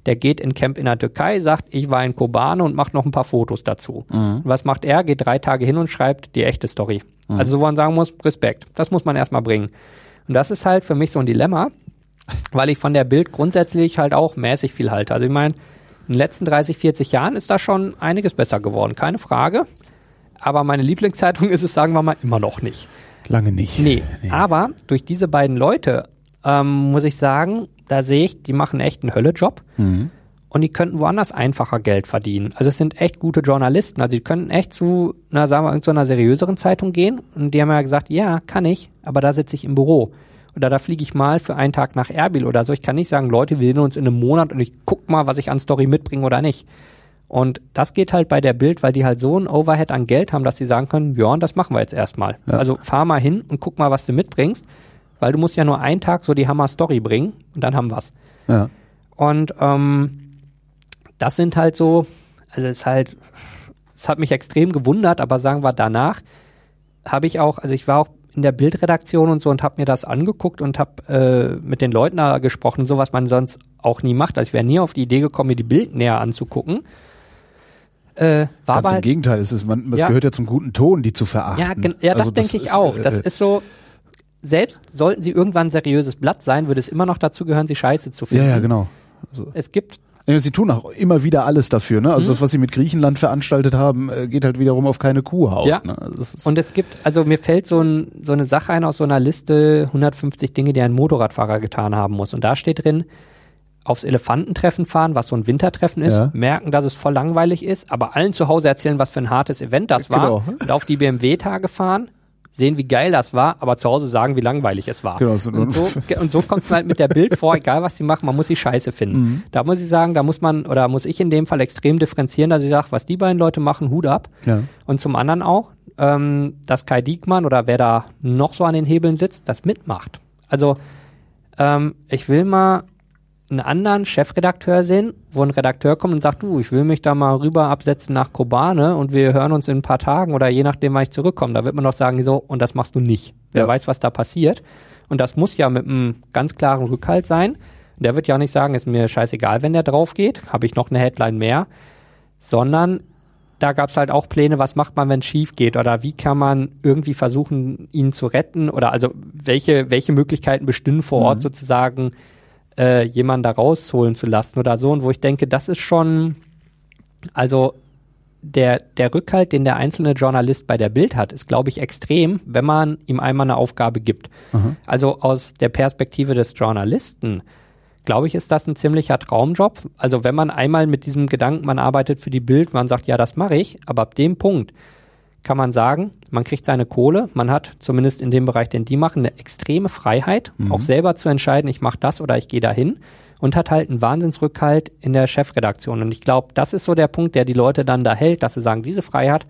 der 0.05 0.15
geht 0.15 0.39
in 0.39 0.53
Camp 0.53 0.77
in 0.77 0.85
der 0.85 0.97
Türkei, 0.97 1.39
sagt, 1.41 1.65
ich 1.69 1.89
war 1.89 2.03
in 2.03 2.15
Kobane 2.15 2.63
und 2.63 2.75
macht 2.75 2.93
noch 2.93 3.05
ein 3.05 3.11
paar 3.11 3.23
Fotos 3.25 3.63
dazu. 3.63 4.05
Und 4.35 4.45
was 4.45 4.63
macht 4.63 4.85
er? 4.85 5.03
Geht 5.03 5.25
drei 5.25 5.37
Tage 5.37 5.65
hin 5.65 5.77
und 5.77 5.89
schreibt 5.89 6.35
die 6.35 6.43
echte 6.43 6.67
Story. 6.67 7.01
Also 7.37 7.59
wo 7.59 7.63
man 7.63 7.75
sagen 7.75 7.93
muss, 7.93 8.13
Respekt. 8.23 8.65
Das 8.75 8.91
muss 8.91 9.05
man 9.05 9.15
erstmal 9.15 9.41
bringen. 9.41 9.69
Und 10.27 10.33
das 10.33 10.51
ist 10.51 10.65
halt 10.65 10.83
für 10.85 10.95
mich 10.95 11.11
so 11.11 11.19
ein 11.19 11.25
Dilemma, 11.25 11.69
weil 12.51 12.69
ich 12.69 12.77
von 12.77 12.93
der 12.93 13.03
Bild 13.03 13.31
grundsätzlich 13.31 13.97
halt 13.97 14.13
auch 14.13 14.35
mäßig 14.37 14.73
viel 14.73 14.91
halte. 14.91 15.13
Also 15.13 15.25
ich 15.25 15.31
meine, 15.31 15.55
in 16.07 16.13
den 16.13 16.17
letzten 16.17 16.45
30, 16.45 16.77
40 16.77 17.11
Jahren 17.11 17.35
ist 17.35 17.49
da 17.49 17.59
schon 17.59 17.95
einiges 17.99 18.33
besser 18.33 18.59
geworden, 18.59 18.95
keine 18.95 19.17
Frage. 19.19 19.65
Aber 20.39 20.63
meine 20.63 20.83
Lieblingszeitung 20.83 21.49
ist 21.49 21.63
es, 21.63 21.73
sagen 21.73 21.93
wir 21.93 22.01
mal, 22.01 22.17
immer 22.23 22.39
noch 22.39 22.61
nicht. 22.61 22.87
Lange 23.27 23.51
nicht. 23.51 23.79
Nee, 23.79 24.03
aber 24.29 24.69
durch 24.87 25.03
diese 25.05 25.27
beiden 25.27 25.57
Leute 25.57 26.07
ähm, 26.43 26.67
muss 26.91 27.03
ich 27.03 27.15
sagen, 27.17 27.67
da 27.87 28.03
sehe 28.03 28.25
ich, 28.25 28.43
die 28.43 28.53
machen 28.53 28.79
echt 28.79 29.03
einen 29.03 29.13
Höllejob 29.15 29.61
Mhm. 29.77 30.09
und 30.49 30.61
die 30.61 30.69
könnten 30.69 30.99
woanders 30.99 31.31
einfacher 31.31 31.79
Geld 31.79 32.07
verdienen. 32.07 32.51
Also 32.55 32.69
es 32.69 32.77
sind 32.77 32.99
echt 33.01 33.19
gute 33.19 33.39
Journalisten. 33.41 34.01
Also 34.01 34.15
die 34.17 34.23
könnten 34.23 34.49
echt 34.49 34.73
zu, 34.73 35.15
na 35.29 35.47
sagen 35.47 35.65
wir, 35.65 35.69
irgendeiner 35.71 36.05
seriöseren 36.05 36.57
Zeitung 36.57 36.91
gehen 36.93 37.21
und 37.35 37.51
die 37.53 37.61
haben 37.61 37.69
ja 37.69 37.81
gesagt, 37.81 38.09
ja, 38.09 38.39
kann 38.45 38.65
ich, 38.65 38.89
aber 39.03 39.21
da 39.21 39.33
sitze 39.33 39.55
ich 39.55 39.65
im 39.65 39.75
Büro. 39.75 40.11
Oder 40.55 40.69
da 40.69 40.77
fliege 40.77 41.01
ich 41.01 41.13
mal 41.15 41.39
für 41.39 41.55
einen 41.55 41.73
Tag 41.73 41.95
nach 41.95 42.11
Erbil 42.11 42.45
oder 42.45 42.63
so. 42.63 42.73
Ich 42.73 42.83
kann 42.83 42.95
nicht 42.95 43.09
sagen, 43.09 43.29
Leute, 43.29 43.59
wir 43.59 43.67
sehen 43.69 43.79
uns 43.79 43.97
in 43.97 44.05
einem 44.05 44.19
Monat 44.19 44.51
und 44.53 44.59
ich 44.59 44.71
guck 44.85 45.09
mal, 45.09 45.25
was 45.25 45.39
ich 45.39 45.49
an 45.49 45.57
Story 45.59 45.87
mitbringe 45.87 46.23
oder 46.25 46.41
nicht. 46.43 46.67
Und 47.27 47.61
das 47.73 47.93
geht 47.93 48.13
halt 48.13 48.27
bei 48.27 48.41
der 48.41 48.53
Bild, 48.53 48.83
weil 48.83 48.93
die 48.93 49.05
halt 49.05 49.19
so 49.19 49.39
ein 49.39 49.47
Overhead 49.47 49.91
an 49.91 50.05
Geld 50.05 50.33
haben, 50.33 50.43
dass 50.43 50.57
sie 50.57 50.65
sagen 50.65 50.87
können, 50.87 51.15
ja, 51.15 51.25
und 51.25 51.41
das 51.41 51.55
machen 51.55 51.75
wir 51.75 51.79
jetzt 51.79 51.93
erstmal. 51.93 52.37
Ja. 52.45 52.57
Also 52.57 52.77
fahr 52.81 53.05
mal 53.05 53.19
hin 53.19 53.43
und 53.47 53.59
guck 53.59 53.79
mal, 53.79 53.89
was 53.89 54.05
du 54.05 54.13
mitbringst, 54.13 54.65
weil 55.19 55.31
du 55.31 55.39
musst 55.39 55.55
ja 55.55 55.63
nur 55.63 55.79
einen 55.79 56.01
Tag 56.01 56.23
so 56.25 56.33
die 56.33 56.47
Hammer-Story 56.47 56.99
bringen 56.99 57.33
und 57.55 57.63
dann 57.63 57.75
haben 57.75 57.89
wir's. 57.89 58.11
Ja. 58.47 58.69
Und 59.15 59.53
ähm, 59.59 60.41
das 61.17 61.35
sind 61.35 61.55
halt 61.55 61.75
so, 61.75 62.05
also 62.51 62.67
es 62.67 62.79
ist 62.79 62.85
halt, 62.85 63.17
es 63.95 64.09
hat 64.09 64.19
mich 64.19 64.31
extrem 64.31 64.71
gewundert, 64.71 65.21
aber 65.21 65.39
sagen 65.39 65.63
wir 65.63 65.73
danach 65.73 66.21
habe 67.05 67.27
ich 67.27 67.39
auch, 67.39 67.57
also 67.57 67.73
ich 67.73 67.87
war 67.87 67.99
auch 67.99 68.09
in 68.35 68.41
der 68.41 68.51
Bildredaktion 68.51 69.29
und 69.29 69.41
so 69.41 69.49
und 69.49 69.61
habe 69.61 69.75
mir 69.77 69.85
das 69.85 70.05
angeguckt 70.05 70.61
und 70.61 70.79
habe 70.79 71.03
äh, 71.07 71.55
mit 71.65 71.81
den 71.81 71.91
Leuten 71.91 72.17
da 72.17 72.39
gesprochen, 72.39 72.85
so 72.85 72.97
was 72.97 73.11
man 73.11 73.27
sonst 73.27 73.59
auch 73.77 74.01
nie 74.01 74.13
macht. 74.13 74.37
Also 74.37 74.49
ich 74.49 74.53
wäre 74.53 74.63
nie 74.63 74.79
auf 74.79 74.93
die 74.93 75.03
Idee 75.03 75.19
gekommen, 75.19 75.49
mir 75.49 75.55
die 75.55 75.63
Bild 75.63 75.93
näher 75.95 76.19
anzugucken. 76.19 76.83
Äh, 78.15 78.23
war 78.23 78.37
Ganz 78.37 78.49
aber 78.67 78.89
im 78.89 78.93
halt, 78.95 79.03
Gegenteil, 79.03 79.39
es 79.39 79.51
ist, 79.51 79.65
man, 79.65 79.91
es 79.93 80.01
Ja. 80.01 80.07
gehört 80.07 80.23
ja 80.23 80.31
zum 80.31 80.45
guten 80.45 80.71
Ton, 80.73 81.01
die 81.03 81.13
zu 81.13 81.25
verachten. 81.25 81.61
ja, 81.83 81.89
ja, 82.01 82.13
das 82.13 82.19
Also 82.27 82.31
denke 82.31 82.57
ich 82.57 82.63
ist, 82.65 82.73
auch. 82.73 82.95
äh, 82.97 83.01
Das 83.01 83.17
ist 83.19 83.37
so, 83.37 83.61
selbst 84.41 84.81
sollten 84.93 85.21
sie 85.21 85.31
irgendwann 85.31 85.67
ein 85.67 85.69
seriöses 85.69 86.15
Blatt 86.15 86.43
sein, 86.43 86.67
würde 86.67 86.79
es 86.79 86.87
immer 86.89 87.05
noch 87.05 87.17
dazu 87.17 87.45
gehören, 87.45 87.67
sie 87.67 87.75
scheiße 87.75 88.11
zu 88.11 88.25
ja, 88.25 88.29
finden. 88.29 88.49
ja, 88.49 88.59
genau. 88.59 88.87
Es 89.53 89.71
gibt 89.71 89.99
Ja, 90.25 90.37
Sie 90.39 90.51
tun 90.51 90.69
auch 90.71 90.89
immer 90.91 91.23
wieder 91.23 91.45
alles 91.45 91.67
dafür, 91.69 91.99
ne? 92.01 92.09
Mhm. 92.09 92.13
Also 92.13 92.29
das, 92.29 92.39
was 92.41 92.51
Sie 92.51 92.57
mit 92.57 92.71
Griechenland 92.71 93.19
veranstaltet 93.19 93.73
haben, 93.73 94.09
äh, 94.09 94.27
geht 94.29 94.45
halt 94.45 94.57
wiederum 94.59 94.85
auf 94.87 94.97
keine 94.99 95.21
Kuhhaut. 95.21 95.67
Ja. 95.67 95.81
Ne? 95.83 95.97
Also 95.99 96.15
das 96.15 96.33
ist, 96.33 96.47
Und 96.47 96.57
es 96.57 96.73
gibt, 96.73 97.05
also 97.05 97.25
mir 97.25 97.37
fällt 97.37 97.67
so, 97.67 97.81
ein, 97.81 98.07
so 98.21 98.31
eine 98.31 98.45
Sache 98.45 98.71
ein 98.73 98.83
aus 98.85 98.97
so 98.97 99.03
einer 99.03 99.19
Liste 99.19 99.83
150 99.87 100.53
Dinge, 100.53 100.71
die 100.71 100.81
ein 100.81 100.93
Motorradfahrer 100.93 101.59
getan 101.59 101.93
haben 101.95 102.13
muss. 102.15 102.33
Und 102.33 102.43
da 102.43 102.55
steht 102.55 102.85
drin, 102.85 103.03
aufs 103.85 104.03
Elefantentreffen 104.03 104.85
fahren, 104.85 105.15
was 105.15 105.27
so 105.27 105.35
ein 105.35 105.45
Wintertreffen 105.47 106.03
ist, 106.03 106.15
Ja. 106.15 106.29
merken, 106.33 106.71
dass 106.71 106.85
es 106.85 106.93
voll 106.95 107.13
langweilig 107.13 107.63
ist, 107.65 107.91
aber 107.91 108.15
allen 108.15 108.33
zu 108.33 108.47
Hause 108.47 108.67
erzählen, 108.69 108.99
was 108.99 109.09
für 109.09 109.19
ein 109.19 109.29
hartes 109.29 109.61
Event 109.61 109.91
das 109.91 110.09
war. 110.09 110.41
Genau. 110.41 110.43
Und 110.61 110.71
auf 110.71 110.85
die 110.85 110.97
BMW-Tage 110.97 111.67
fahren, 111.67 112.09
sehen, 112.55 112.77
wie 112.77 112.87
geil 112.87 113.11
das 113.11 113.33
war, 113.33 113.55
aber 113.61 113.77
zu 113.77 113.89
Hause 113.89 114.07
sagen, 114.07 114.35
wie 114.35 114.41
langweilig 114.41 114.87
es 114.87 115.03
war. 115.03 115.17
Genau, 115.17 115.37
so- 115.39 115.51
und 115.51 115.73
so, 115.73 115.87
und 116.21 116.31
so 116.31 116.41
kommt 116.43 116.61
es 116.63 116.69
halt 116.71 116.85
mit 116.85 116.99
der 116.99 117.07
Bild 117.07 117.35
vor, 117.39 117.55
egal 117.55 117.81
was 117.81 117.95
die 117.95 118.03
machen, 118.03 118.27
man 118.27 118.35
muss 118.35 118.45
die 118.47 118.55
Scheiße 118.55 118.91
finden. 118.91 119.17
Mhm. 119.19 119.43
Da 119.51 119.63
muss 119.63 119.79
ich 119.79 119.89
sagen, 119.89 120.13
da 120.13 120.21
muss 120.21 120.39
man, 120.39 120.65
oder 120.67 120.87
muss 120.87 121.05
ich 121.05 121.19
in 121.19 121.29
dem 121.31 121.47
Fall 121.47 121.59
extrem 121.61 121.97
differenzieren, 121.97 122.51
dass 122.51 122.61
ich 122.61 122.69
sage, 122.69 122.87
was 122.91 123.05
die 123.07 123.17
beiden 123.17 123.39
Leute 123.39 123.59
machen, 123.59 123.89
Hut 123.89 124.05
ab. 124.05 124.29
ja. 124.45 124.59
Und 124.85 125.01
zum 125.01 125.15
anderen 125.15 125.41
auch, 125.41 125.71
ähm, 125.97 126.57
dass 126.67 126.85
Kai 126.85 127.01
Diekmann 127.01 127.45
oder 127.45 127.65
wer 127.67 127.77
da 127.79 128.05
noch 128.21 128.53
so 128.53 128.65
an 128.65 128.73
den 128.75 128.85
Hebeln 128.85 129.17
sitzt, 129.17 129.49
das 129.49 129.65
mitmacht. 129.65 130.19
Also 130.47 130.75
ähm, 131.57 131.95
ich 132.07 132.29
will 132.29 132.45
mal 132.45 132.83
einen 133.49 133.59
anderen 133.59 134.05
Chefredakteur 134.05 134.83
sehen, 134.83 135.13
wo 135.31 135.43
ein 135.43 135.49
Redakteur 135.51 135.95
kommt 135.95 136.13
und 136.13 136.21
sagt, 136.21 136.41
du, 136.43 136.59
ich 136.59 136.71
will 136.71 136.83
mich 136.85 137.01
da 137.01 137.13
mal 137.13 137.35
rüber 137.35 137.67
absetzen 137.67 138.13
nach 138.13 138.33
Kobane 138.33 138.95
und 138.95 139.13
wir 139.13 139.33
hören 139.33 139.51
uns 139.51 139.67
in 139.67 139.77
ein 139.77 139.81
paar 139.81 139.99
Tagen 139.99 140.33
oder 140.33 140.47
je 140.47 140.63
nachdem, 140.63 140.93
wann 140.93 141.03
ich 141.03 141.11
zurückkomme. 141.11 141.53
Da 141.53 141.65
wird 141.65 141.75
man 141.75 141.83
doch 141.83 141.93
sagen, 141.93 142.23
so, 142.23 142.37
und 142.37 142.61
das 142.61 142.73
machst 142.73 142.95
du 142.95 142.99
nicht. 142.99 143.35
Wer 143.51 143.63
Ja. 143.63 143.67
weiß, 143.67 143.87
was 143.87 143.99
da 143.99 144.09
passiert. 144.09 144.63
Und 145.09 145.19
das 145.21 145.35
muss 145.35 145.57
ja 145.57 145.69
mit 145.69 145.85
einem 145.85 146.15
ganz 146.31 146.55
klaren 146.55 146.87
Rückhalt 146.87 147.25
sein. 147.27 147.57
Der 147.97 148.15
wird 148.15 148.27
ja 148.27 148.35
auch 148.35 148.39
nicht 148.39 148.51
sagen, 148.51 148.73
ist 148.73 148.87
mir 148.87 149.07
scheißegal, 149.07 149.61
wenn 149.61 149.73
der 149.73 149.83
drauf 149.83 150.13
geht, 150.15 150.41
habe 150.51 150.65
ich 150.65 150.75
noch 150.75 150.89
eine 150.89 150.99
Headline 150.99 151.37
mehr, 151.37 151.67
sondern 152.39 153.01
da 153.59 153.71
gab 153.73 153.89
es 153.91 153.97
halt 153.97 154.11
auch 154.11 154.27
Pläne, 154.27 154.57
was 154.59 154.75
macht 154.75 154.95
man, 154.95 155.07
wenn 155.09 155.19
es 155.19 155.25
schief 155.25 155.55
geht 155.55 155.77
oder 155.77 156.03
wie 156.03 156.11
kann 156.13 156.37
man 156.37 156.69
irgendwie 156.81 157.13
versuchen, 157.13 157.87
ihn 157.91 158.11
zu 158.11 158.25
retten 158.25 158.69
oder 158.69 158.91
also 158.91 159.11
welche, 159.13 159.89
welche 159.89 160.11
Möglichkeiten 160.11 160.65
bestünden 160.65 161.01
vor 161.03 161.21
Ort 161.21 161.37
Mhm. 161.37 161.41
sozusagen, 161.41 162.11
äh, 162.77 163.03
jemanden 163.03 163.43
da 163.43 163.51
rausholen 163.51 164.15
zu 164.15 164.25
lassen 164.25 164.59
oder 164.59 164.77
so. 164.77 164.91
Und 164.91 165.03
wo 165.03 165.11
ich 165.11 165.19
denke, 165.19 165.47
das 165.47 165.69
ist 165.69 165.79
schon, 165.79 166.35
also 167.33 167.75
der, 168.41 168.79
der 168.97 169.13
Rückhalt, 169.13 169.53
den 169.53 169.63
der 169.63 169.77
einzelne 169.77 170.11
Journalist 170.11 170.67
bei 170.67 170.77
der 170.77 170.89
Bild 170.89 171.15
hat, 171.15 171.31
ist, 171.31 171.47
glaube 171.47 171.69
ich, 171.69 171.79
extrem, 171.79 172.41
wenn 172.45 172.65
man 172.65 172.97
ihm 173.07 173.19
einmal 173.19 173.45
eine 173.45 173.55
Aufgabe 173.55 174.01
gibt. 174.01 174.29
Aha. 174.51 174.75
Also 174.85 175.21
aus 175.21 175.53
der 175.53 175.69
Perspektive 175.69 176.33
des 176.33 176.53
Journalisten, 176.57 177.41
glaube 178.03 178.27
ich, 178.27 178.35
ist 178.35 178.51
das 178.51 178.67
ein 178.67 178.75
ziemlicher 178.75 179.17
Traumjob. 179.17 179.79
Also 179.97 180.25
wenn 180.25 180.35
man 180.35 180.49
einmal 180.49 180.87
mit 180.87 181.05
diesem 181.05 181.27
Gedanken, 181.27 181.65
man 181.65 181.79
arbeitet 181.79 182.19
für 182.19 182.29
die 182.29 182.41
Bild, 182.41 182.73
man 182.73 182.89
sagt, 182.89 183.07
ja, 183.07 183.15
das 183.15 183.37
mache 183.37 183.55
ich, 183.55 183.79
aber 183.85 184.01
ab 184.01 184.15
dem 184.15 184.35
Punkt 184.35 184.73
kann 185.43 185.57
man 185.57 185.73
sagen, 185.73 186.11
man 186.31 186.43
kriegt 186.43 186.65
seine 186.65 186.85
Kohle, 186.85 187.29
man 187.33 187.51
hat 187.51 187.75
zumindest 187.79 188.21
in 188.21 188.31
dem 188.31 188.45
Bereich, 188.45 188.69
den 188.69 188.85
die 188.85 188.97
machen, 188.97 189.19
eine 189.19 189.37
extreme 189.37 189.89
Freiheit, 189.89 190.51
auch 190.69 190.79
selber 190.81 191.15
zu 191.15 191.29
entscheiden, 191.29 191.67
ich 191.69 191.81
mache 191.81 191.97
das 191.99 192.21
oder 192.21 192.37
ich 192.37 192.47
gehe 192.47 192.61
dahin 192.61 192.97
und 193.39 193.55
hat 193.55 193.71
halt 193.71 193.89
einen 193.89 194.01
Wahnsinnsrückhalt 194.01 194.91
in 195.01 195.11
der 195.13 195.27
Chefredaktion. 195.27 196.01
Und 196.01 196.11
ich 196.13 196.21
glaube, 196.21 196.49
das 196.53 196.71
ist 196.73 196.85
so 196.85 196.95
der 196.95 197.07
Punkt, 197.09 197.35
der 197.35 197.43
die 197.43 197.53
Leute 197.53 197.83
dann 197.83 198.03
da 198.03 198.15
hält, 198.15 198.41
dass 198.41 198.53
sie 198.53 198.61
sagen, 198.61 198.83
diese 198.83 199.01
Freiheit 199.01 199.45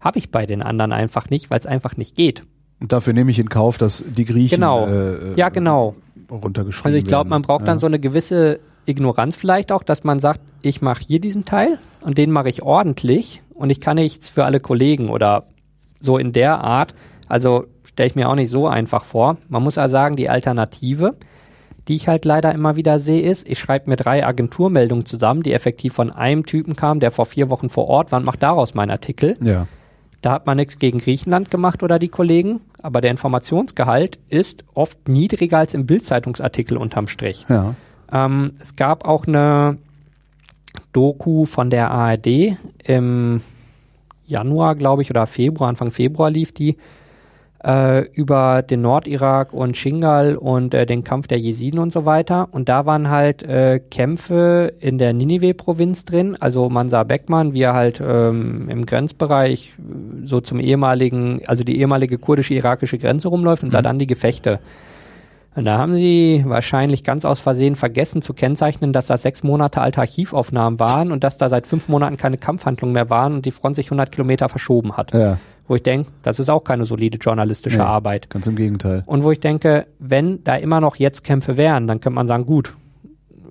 habe 0.00 0.18
ich 0.18 0.30
bei 0.30 0.44
den 0.46 0.62
anderen 0.62 0.92
einfach 0.92 1.30
nicht, 1.30 1.50
weil 1.50 1.58
es 1.58 1.66
einfach 1.66 1.96
nicht 1.96 2.14
geht. 2.14 2.44
Und 2.80 2.92
dafür 2.92 3.12
nehme 3.12 3.30
ich 3.30 3.38
in 3.38 3.48
Kauf, 3.48 3.78
dass 3.78 4.04
die 4.06 4.24
Griechen 4.24 4.56
Genau. 4.56 4.86
äh, 4.86 5.34
Ja, 5.34 5.48
genau. 5.48 5.96
runtergeschrieben 6.30 6.86
Also 6.86 6.98
ich 6.98 7.04
glaube, 7.04 7.30
man 7.30 7.42
braucht 7.42 7.62
ja. 7.62 7.66
dann 7.66 7.78
so 7.78 7.86
eine 7.86 7.98
gewisse 7.98 8.60
Ignoranz 8.86 9.34
vielleicht 9.34 9.72
auch, 9.72 9.82
dass 9.82 10.04
man 10.04 10.20
sagt, 10.20 10.40
ich 10.62 10.82
mache 10.82 11.02
hier 11.06 11.20
diesen 11.20 11.44
Teil 11.44 11.78
und 12.02 12.18
den 12.18 12.30
mache 12.30 12.48
ich 12.48 12.62
ordentlich 12.62 13.42
und 13.54 13.70
ich 13.70 13.80
kann 13.80 13.96
nichts 13.96 14.28
für 14.28 14.44
alle 14.44 14.60
Kollegen 14.60 15.10
oder 15.10 15.46
so 16.00 16.18
in 16.18 16.32
der 16.32 16.62
Art. 16.62 16.94
Also 17.28 17.66
stelle 17.84 18.08
ich 18.08 18.14
mir 18.14 18.28
auch 18.28 18.34
nicht 18.34 18.50
so 18.50 18.66
einfach 18.66 19.04
vor. 19.04 19.36
Man 19.48 19.62
muss 19.62 19.76
ja 19.76 19.88
sagen, 19.88 20.16
die 20.16 20.30
Alternative, 20.30 21.16
die 21.88 21.96
ich 21.96 22.08
halt 22.08 22.24
leider 22.24 22.52
immer 22.52 22.76
wieder 22.76 22.98
sehe, 22.98 23.22
ist, 23.22 23.48
ich 23.48 23.58
schreibe 23.58 23.90
mir 23.90 23.96
drei 23.96 24.24
Agenturmeldungen 24.24 25.06
zusammen, 25.06 25.42
die 25.42 25.52
effektiv 25.52 25.94
von 25.94 26.10
einem 26.10 26.46
Typen 26.46 26.76
kamen, 26.76 27.00
der 27.00 27.10
vor 27.10 27.26
vier 27.26 27.50
Wochen 27.50 27.68
vor 27.68 27.88
Ort 27.88 28.12
war 28.12 28.18
und 28.18 28.26
macht 28.26 28.42
daraus 28.42 28.74
meinen 28.74 28.90
Artikel. 28.90 29.36
Ja. 29.40 29.66
Da 30.20 30.32
hat 30.32 30.46
man 30.46 30.56
nichts 30.56 30.78
gegen 30.78 30.98
Griechenland 30.98 31.50
gemacht 31.50 31.82
oder 31.82 31.98
die 31.98 32.08
Kollegen, 32.08 32.60
aber 32.82 33.00
der 33.00 33.12
Informationsgehalt 33.12 34.18
ist 34.28 34.64
oft 34.74 35.08
niedriger 35.08 35.58
als 35.58 35.74
im 35.74 35.86
Bildzeitungsartikel 35.86 36.76
unterm 36.76 37.06
Strich. 37.06 37.46
Ja. 37.48 37.74
Ähm, 38.12 38.52
es 38.58 38.74
gab 38.74 39.04
auch 39.06 39.26
eine 39.26 39.78
Doku 40.92 41.44
von 41.44 41.70
der 41.70 41.90
ARD 41.90 42.56
im 42.84 43.40
Januar, 44.26 44.74
glaube 44.74 45.02
ich, 45.02 45.10
oder 45.10 45.26
Februar, 45.26 45.68
Anfang 45.68 45.90
Februar 45.90 46.30
lief 46.30 46.52
die, 46.52 46.76
äh, 47.64 48.06
über 48.12 48.62
den 48.62 48.82
Nordirak 48.82 49.52
und 49.52 49.76
Shingal 49.76 50.36
und 50.36 50.74
äh, 50.74 50.86
den 50.86 51.02
Kampf 51.02 51.26
der 51.26 51.38
Jesiden 51.38 51.80
und 51.80 51.92
so 51.92 52.04
weiter. 52.04 52.48
Und 52.52 52.68
da 52.68 52.86
waren 52.86 53.10
halt 53.10 53.42
äh, 53.42 53.80
Kämpfe 53.80 54.74
in 54.80 54.98
der 54.98 55.12
Ninive-Provinz 55.12 56.04
drin. 56.04 56.36
Also 56.38 56.68
Mansa 56.68 57.02
Beckmann, 57.02 57.54
wie 57.54 57.62
er 57.62 57.74
halt 57.74 58.00
ähm, 58.04 58.68
im 58.68 58.86
Grenzbereich 58.86 59.74
äh, 59.78 60.26
so 60.26 60.40
zum 60.40 60.60
ehemaligen, 60.60 61.40
also 61.46 61.64
die 61.64 61.78
ehemalige 61.80 62.18
kurdische-irakische 62.18 62.98
Grenze 62.98 63.28
rumläuft 63.28 63.64
und 63.64 63.70
sah 63.70 63.82
dann 63.82 63.98
die 63.98 64.06
Gefechte. 64.06 64.60
Und 65.54 65.64
da 65.64 65.76
haben 65.78 65.94
sie 65.94 66.44
wahrscheinlich 66.46 67.02
ganz 67.02 67.24
aus 67.24 67.40
Versehen 67.40 67.74
vergessen 67.74 68.22
zu 68.22 68.32
kennzeichnen, 68.32 68.92
dass 68.92 69.06
das 69.06 69.22
sechs 69.22 69.42
Monate 69.42 69.80
alte 69.80 69.98
Archivaufnahmen 70.00 70.78
waren 70.78 71.10
und 71.10 71.24
dass 71.24 71.36
da 71.36 71.48
seit 71.48 71.66
fünf 71.66 71.88
Monaten 71.88 72.16
keine 72.16 72.38
Kampfhandlungen 72.38 72.92
mehr 72.94 73.10
waren 73.10 73.34
und 73.34 73.44
die 73.46 73.50
Front 73.50 73.74
sich 73.76 73.86
100 73.86 74.12
Kilometer 74.12 74.48
verschoben 74.48 74.96
hat. 74.96 75.12
Ja. 75.12 75.38
Wo 75.66 75.74
ich 75.74 75.82
denke, 75.82 76.10
das 76.22 76.38
ist 76.38 76.48
auch 76.48 76.62
keine 76.62 76.84
solide 76.84 77.18
journalistische 77.18 77.78
Nee. 77.78 77.82
Arbeit. 77.82 78.30
Ganz 78.30 78.46
im 78.46 78.54
Gegenteil. 78.56 79.02
Und 79.06 79.24
wo 79.24 79.32
ich 79.32 79.40
denke, 79.40 79.86
wenn 79.98 80.44
da 80.44 80.54
immer 80.56 80.80
noch 80.80 80.96
jetzt 80.96 81.24
Kämpfe 81.24 81.56
wären, 81.56 81.86
dann 81.88 82.00
könnte 82.00 82.14
man 82.14 82.28
sagen, 82.28 82.46
gut, 82.46 82.74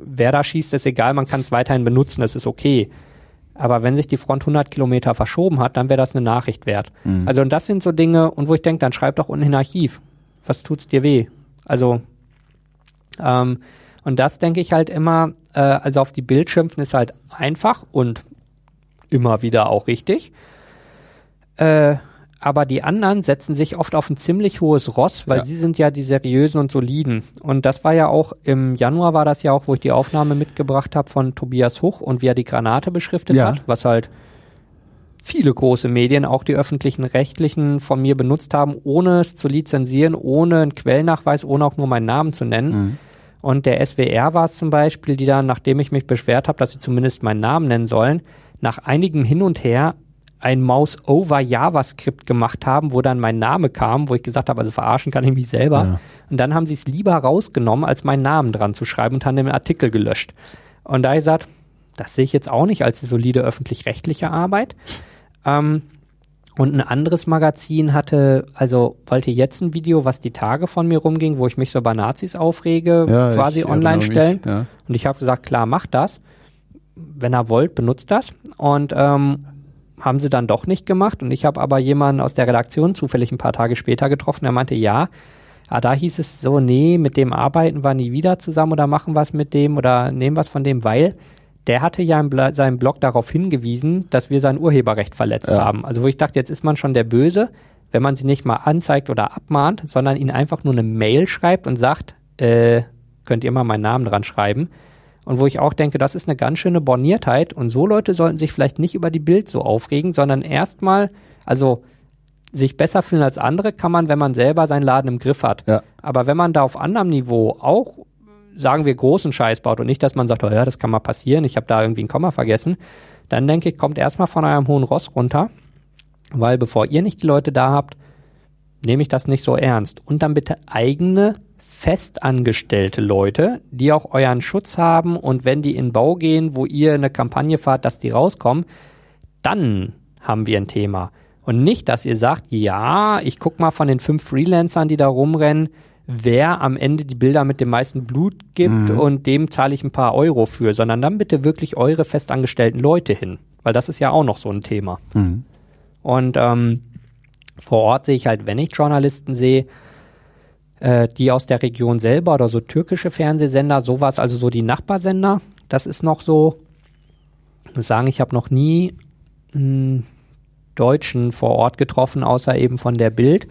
wer 0.03 0.31
da 0.31 0.43
schießt, 0.43 0.73
ist 0.73 0.85
egal, 0.85 1.13
man 1.13 1.27
kann 1.27 1.41
es 1.41 1.51
weiterhin 1.51 1.83
benutzen, 1.83 2.21
das 2.21 2.35
ist 2.35 2.47
okay. 2.47 2.89
Aber 3.53 3.83
wenn 3.83 3.95
sich 3.95 4.07
die 4.07 4.17
Front 4.17 4.43
100 4.43 4.71
Kilometer 4.71 5.13
verschoben 5.13 5.59
hat, 5.59 5.77
dann 5.77 5.89
wäre 5.89 5.97
das 5.97 6.15
eine 6.15 6.23
Nachricht 6.23 6.65
wert. 6.67 6.91
Also 7.25 7.41
und 7.41 7.49
das 7.49 7.65
sind 7.67 7.83
so 7.83 7.91
Dinge, 7.91 8.31
und 8.31 8.47
wo 8.47 8.53
ich 8.53 8.61
denke, 8.61 8.79
dann 8.79 8.93
schreib 8.93 9.15
doch 9.17 9.29
unten 9.29 9.45
in 9.47 9.55
Archiv. 9.55 9.99
Was 10.45 10.63
tut's 10.63 10.87
dir 10.87 11.03
weh? 11.03 11.27
Also, 11.67 12.01
ähm, 13.21 13.61
und 14.03 14.17
das 14.19 14.39
denke 14.39 14.61
ich 14.61 14.73
halt 14.73 14.89
immer, 14.89 15.33
äh, 15.53 15.59
also 15.59 16.01
auf 16.01 16.11
die 16.11 16.21
Bild 16.21 16.49
schimpfen 16.49 16.81
ist 16.81 16.93
halt 16.93 17.13
einfach 17.29 17.83
und 17.91 18.23
immer 19.09 19.41
wieder 19.41 19.69
auch 19.69 19.87
richtig. 19.87 20.31
Äh, 21.57 21.95
aber 22.39 22.65
die 22.65 22.83
anderen 22.83 23.23
setzen 23.23 23.55
sich 23.55 23.77
oft 23.77 23.95
auf 23.95 24.09
ein 24.11 24.15
ziemlich 24.17 24.61
hohes 24.61 24.95
Ross, 24.95 25.27
weil 25.27 25.39
Ja. 25.39 25.45
sie 25.45 25.55
sind 25.57 25.77
ja 25.79 25.89
die 25.89 26.03
seriösen 26.03 26.59
und 26.59 26.71
soliden. 26.71 27.23
Und 27.41 27.65
das 27.65 27.83
war 27.83 27.93
ja 27.93 28.07
auch 28.07 28.33
im 28.43 28.75
Januar 28.75 29.13
war 29.13 29.25
das 29.25 29.41
ja 29.41 29.51
auch, 29.53 29.67
wo 29.67 29.73
ich 29.73 29.79
die 29.79 29.91
Aufnahme 29.91 30.35
mitgebracht 30.35 30.95
habe 30.95 31.09
von 31.09 31.33
Tobias 31.33 31.81
Huch 31.81 31.99
und 31.99 32.21
wie 32.21 32.27
er 32.27 32.35
die 32.35 32.43
Granate 32.45 32.91
beschriftet 32.91 33.35
Ja. 33.35 33.47
hat, 33.47 33.63
was 33.65 33.85
halt 33.85 34.09
viele 35.27 35.53
große 35.53 35.89
Medien, 35.89 36.23
auch 36.23 36.45
die 36.45 36.55
öffentlichen 36.55 37.03
rechtlichen, 37.03 37.81
von 37.81 38.01
mir 38.01 38.15
benutzt 38.15 38.53
haben, 38.53 38.75
ohne 38.83 39.19
es 39.19 39.35
zu 39.35 39.49
lizenzieren, 39.49 40.15
ohne 40.15 40.61
einen 40.61 40.73
Quellnachweis, 40.73 41.43
ohne 41.43 41.65
auch 41.65 41.75
nur 41.75 41.87
meinen 41.87 42.05
Namen 42.05 42.31
zu 42.31 42.45
nennen. 42.45 42.71
Mhm. 42.71 42.97
Und 43.41 43.65
der 43.65 43.85
SWR 43.85 44.33
war 44.33 44.45
es 44.45 44.57
zum 44.57 44.69
Beispiel, 44.69 45.17
die 45.17 45.25
dann, 45.25 45.45
nachdem 45.45 45.79
ich 45.79 45.91
mich 45.91 46.07
beschwert 46.07 46.47
habe, 46.47 46.57
dass 46.57 46.71
sie 46.71 46.79
zumindest 46.79 47.23
meinen 47.23 47.41
Namen 47.41 47.67
nennen 47.67 47.87
sollen, 47.87 48.21
nach 48.61 48.77
einigem 48.77 49.25
Hin 49.25 49.41
und 49.41 49.63
Her 49.63 49.95
ein 50.39 50.61
Mouse-over-JavaScript 50.61 52.25
gemacht 52.25 52.65
haben, 52.65 52.93
wo 52.93 53.01
dann 53.01 53.19
mein 53.19 53.37
Name 53.37 53.69
kam, 53.69 54.07
wo 54.07 54.15
ich 54.15 54.23
gesagt 54.23 54.49
habe, 54.49 54.59
also 54.59 54.71
verarschen 54.71 55.11
kann 55.11 55.25
ich 55.25 55.33
mich 55.33 55.49
selber. 55.49 55.83
Ja. 55.83 55.99
Und 56.29 56.37
dann 56.37 56.53
haben 56.53 56.67
sie 56.67 56.73
es 56.73 56.87
lieber 56.87 57.15
rausgenommen, 57.15 57.83
als 57.83 58.03
meinen 58.03 58.21
Namen 58.21 58.53
dran 58.53 58.73
zu 58.73 58.85
schreiben 58.85 59.15
und 59.15 59.25
haben 59.25 59.35
den 59.35 59.51
Artikel 59.51 59.91
gelöscht. 59.91 60.33
Und 60.83 61.03
da 61.03 61.13
ich 61.13 61.19
gesagt, 61.19 61.47
das 61.97 62.15
sehe 62.15 62.23
ich 62.23 62.33
jetzt 62.33 62.49
auch 62.49 62.65
nicht 62.65 62.83
als 62.85 63.01
solide 63.01 63.41
öffentlich-rechtliche 63.41 64.31
Arbeit. 64.31 64.75
Ähm, 65.47 65.81
und 66.57 66.73
ein 66.73 66.81
anderes 66.81 67.27
Magazin 67.27 67.93
hatte, 67.93 68.45
also 68.53 68.97
wollte 69.05 69.29
jetzt 69.29 69.61
ein 69.61 69.73
Video, 69.73 70.05
was 70.05 70.19
die 70.19 70.31
Tage 70.31 70.65
von 70.65 70.87
mir 70.87 70.97
rumging, 70.97 71.37
wo 71.37 71.45
ich 71.45 71.57
mich 71.57 71.71
so 71.71 71.81
bei 71.81 71.93
Nazis 71.93 72.35
aufrege, 72.35 73.05
Ja, 73.07 73.33
quasi 73.33 73.59
ich 73.59 73.65
online 73.67 74.03
erinnere 74.03 74.09
mich, 74.09 74.11
stellen. 74.11 74.39
Ja. 74.45 74.65
Und 74.87 74.95
ich 74.95 75.05
habe 75.05 75.19
gesagt, 75.19 75.45
klar, 75.45 75.65
macht 75.67 75.93
das. 75.93 76.19
Wenn 76.95 77.33
er 77.33 77.47
wollt, 77.49 77.75
benutzt 77.75 78.09
das. 78.09 78.33
Und 78.57 78.91
ähm, 78.95 79.45
haben 80.01 80.19
sie 80.19 80.29
dann 80.29 80.47
doch 80.47 80.65
nicht 80.65 80.87
gemacht. 80.87 81.21
Und 81.21 81.29
ich 81.29 81.45
habe 81.45 81.61
aber 81.61 81.77
jemanden 81.77 82.21
aus 82.21 82.33
der 82.33 82.47
Redaktion 82.47 82.95
zufällig 82.95 83.31
ein 83.31 83.37
paar 83.37 83.53
Tage 83.53 83.75
später 83.75 84.09
getroffen, 84.09 84.45
der 84.45 84.51
meinte, 84.51 84.73
ja, 84.73 85.09
ah, 85.69 85.81
da 85.81 85.93
hieß 85.93 86.17
es 86.17 86.41
so, 86.41 86.59
nee, 86.59 86.97
mit 86.97 87.17
dem 87.17 87.33
arbeiten 87.33 87.83
wir 87.83 87.93
nie 87.93 88.11
wieder 88.11 88.39
zusammen 88.39 88.71
oder 88.71 88.87
machen 88.87 89.15
was 89.15 89.31
mit 89.31 89.53
dem 89.53 89.77
oder 89.77 90.11
nehmen 90.11 90.37
was 90.37 90.47
von 90.47 90.63
dem, 90.63 90.83
weil 90.83 91.15
der 91.67 91.81
hatte 91.81 92.01
ja 92.01 92.19
in 92.19 92.29
Bla- 92.29 92.53
seinem 92.53 92.79
Blog 92.79 92.99
darauf 93.01 93.29
hingewiesen, 93.29 94.07
dass 94.09 94.29
wir 94.29 94.39
sein 94.39 94.57
Urheberrecht 94.59 95.15
verletzt 95.15 95.47
Ja. 95.47 95.63
haben. 95.65 95.85
Also 95.85 96.01
wo 96.03 96.07
ich 96.07 96.17
dachte, 96.17 96.39
jetzt 96.39 96.49
ist 96.49 96.63
man 96.63 96.77
schon 96.77 96.93
der 96.93 97.03
Böse, 97.03 97.49
wenn 97.91 98.01
man 98.03 98.15
sie 98.15 98.25
nicht 98.25 98.45
mal 98.45 98.55
anzeigt 98.55 99.09
oder 99.09 99.35
abmahnt, 99.35 99.83
sondern 99.85 100.17
ihnen 100.17 100.31
einfach 100.31 100.63
nur 100.63 100.73
eine 100.73 100.83
Mail 100.83 101.27
schreibt 101.27 101.67
und 101.67 101.77
sagt, 101.77 102.15
äh, 102.37 102.81
könnt 103.25 103.43
ihr 103.43 103.51
mal 103.51 103.63
meinen 103.63 103.81
Namen 103.81 104.05
dran 104.05 104.23
schreiben. 104.23 104.69
Und 105.25 105.39
wo 105.39 105.45
ich 105.45 105.59
auch 105.59 105.73
denke, 105.73 105.97
das 105.97 106.15
ist 106.15 106.27
eine 106.29 106.37
ganz 106.37 106.59
schöne 106.59 106.79
Borniertheit 106.79 107.51
und 107.53 107.69
so 107.69 107.85
Leute 107.85 108.13
sollten 108.13 108.37
sich 108.37 108.51
vielleicht 108.53 108.79
nicht 108.79 108.95
über 108.95 109.09
die 109.11 109.19
Bild 109.19 109.49
so 109.49 109.61
aufregen, 109.61 110.13
sondern 110.13 110.41
erstmal, 110.41 111.11
also 111.45 111.83
sich 112.53 112.77
besser 112.77 113.01
fühlen 113.01 113.23
als 113.23 113.37
andere 113.37 113.73
kann 113.73 113.91
man, 113.91 114.07
wenn 114.07 114.19
man 114.19 114.33
selber 114.33 114.67
seinen 114.67 114.83
Laden 114.83 115.09
im 115.09 115.19
Griff 115.19 115.43
hat. 115.43 115.63
Ja. 115.67 115.81
Aber 116.01 116.27
wenn 116.27 116.37
man 116.37 116.53
da 116.53 116.61
auf 116.61 116.77
anderem 116.79 117.09
Niveau 117.09 117.57
auch, 117.59 117.93
sagen 118.57 118.85
wir, 118.85 118.95
großen 118.95 119.31
Scheiß 119.31 119.61
baut 119.61 119.79
und 119.79 119.87
nicht, 119.87 120.03
dass 120.03 120.15
man 120.15 120.27
sagt, 120.27 120.43
oh 120.43 120.49
ja, 120.49 120.65
das 120.65 120.79
kann 120.79 120.89
mal 120.89 120.99
passieren, 120.99 121.43
ich 121.43 121.55
habe 121.55 121.67
da 121.67 121.81
irgendwie 121.81 122.03
ein 122.03 122.07
Komma 122.07 122.31
vergessen, 122.31 122.77
dann 123.29 123.47
denke 123.47 123.69
ich, 123.69 123.77
kommt 123.77 123.97
erstmal 123.97 124.27
von 124.27 124.45
eurem 124.45 124.67
hohen 124.67 124.83
Ross 124.83 125.15
runter, 125.15 125.49
weil 126.31 126.57
bevor 126.57 126.85
ihr 126.85 127.01
nicht 127.01 127.23
die 127.23 127.27
Leute 127.27 127.51
da 127.51 127.71
habt, 127.71 127.97
nehme 128.85 129.01
ich 129.01 129.07
das 129.07 129.27
nicht 129.27 129.43
so 129.43 129.55
ernst. 129.55 130.01
Und 130.05 130.23
dann 130.23 130.33
bitte 130.33 130.55
eigene 130.65 131.35
festangestellte 131.57 133.01
Leute, 133.01 133.61
die 133.71 133.91
auch 133.91 134.11
euren 134.11 134.41
Schutz 134.41 134.77
haben 134.77 135.15
und 135.15 135.45
wenn 135.45 135.61
die 135.61 135.75
in 135.75 135.93
Bau 135.93 136.15
gehen, 136.15 136.55
wo 136.55 136.65
ihr 136.65 136.93
eine 136.93 137.09
Kampagne 137.09 137.57
fahrt, 137.57 137.85
dass 137.85 137.99
die 137.99 138.09
rauskommen, 138.09 138.65
dann 139.43 139.93
haben 140.21 140.47
wir 140.47 140.57
ein 140.57 140.67
Thema. 140.67 141.11
Und 141.43 141.63
nicht, 141.63 141.87
dass 141.87 142.05
ihr 142.05 142.15
sagt, 142.17 142.45
ja, 142.49 143.19
ich 143.21 143.39
guck 143.39 143.59
mal 143.59 143.71
von 143.71 143.87
den 143.87 143.99
fünf 143.99 144.23
Freelancern, 144.23 144.87
die 144.87 144.97
da 144.97 145.07
rumrennen, 145.07 145.69
wer 146.07 146.61
am 146.61 146.77
Ende 146.77 147.03
die 147.03 147.15
Bilder 147.15 147.43
mit 147.43 147.59
dem 147.59 147.69
meisten 147.69 148.05
Blut 148.05 148.35
gibt 148.55 148.89
und 148.89 149.27
dem 149.27 149.51
zahle 149.51 149.75
ich 149.75 149.83
ein 149.83 149.91
paar 149.91 150.15
Euro 150.15 150.45
für, 150.45 150.73
sondern 150.73 151.01
dann 151.01 151.17
bitte 151.17 151.43
wirklich 151.43 151.75
eure 151.75 152.05
festangestellten 152.05 152.79
Leute 152.79 153.13
hin. 153.13 153.39
Weil 153.63 153.73
das 153.73 153.89
ist 153.89 153.99
ja 153.99 154.09
auch 154.11 154.23
noch 154.23 154.37
so 154.37 154.49
ein 154.49 154.61
Thema. 154.61 154.99
Mhm. 155.13 155.43
Und 156.01 156.37
ähm, 156.37 156.81
vor 157.59 157.79
Ort 157.79 158.05
sehe 158.05 158.15
ich 158.15 158.27
halt, 158.27 158.47
wenn 158.47 158.57
ich 158.57 158.69
Journalisten 158.73 159.35
sehe, 159.35 159.65
äh, 160.79 161.09
die 161.09 161.31
aus 161.31 161.45
der 161.45 161.61
Region 161.61 161.99
selber 161.99 162.35
oder 162.35 162.47
so 162.47 162.61
türkische 162.61 163.11
Fernsehsender, 163.11 163.81
sowas, 163.81 164.17
also 164.17 164.37
so 164.37 164.49
die 164.49 164.61
Nachbarsender, 164.61 165.41
das 165.67 165.85
ist 165.85 166.03
noch 166.03 166.21
so, 166.21 166.55
ich 167.69 167.75
muss 167.75 167.87
sagen, 167.87 168.07
ich 168.07 168.21
habe 168.21 168.33
noch 168.33 168.49
nie 168.49 168.93
mh, 169.53 170.03
Deutschen 170.75 171.33
vor 171.33 171.51
Ort 171.51 171.77
getroffen, 171.77 172.23
außer 172.23 172.57
eben 172.57 172.77
von 172.77 172.93
der 172.93 173.09
Bild. 173.09 173.47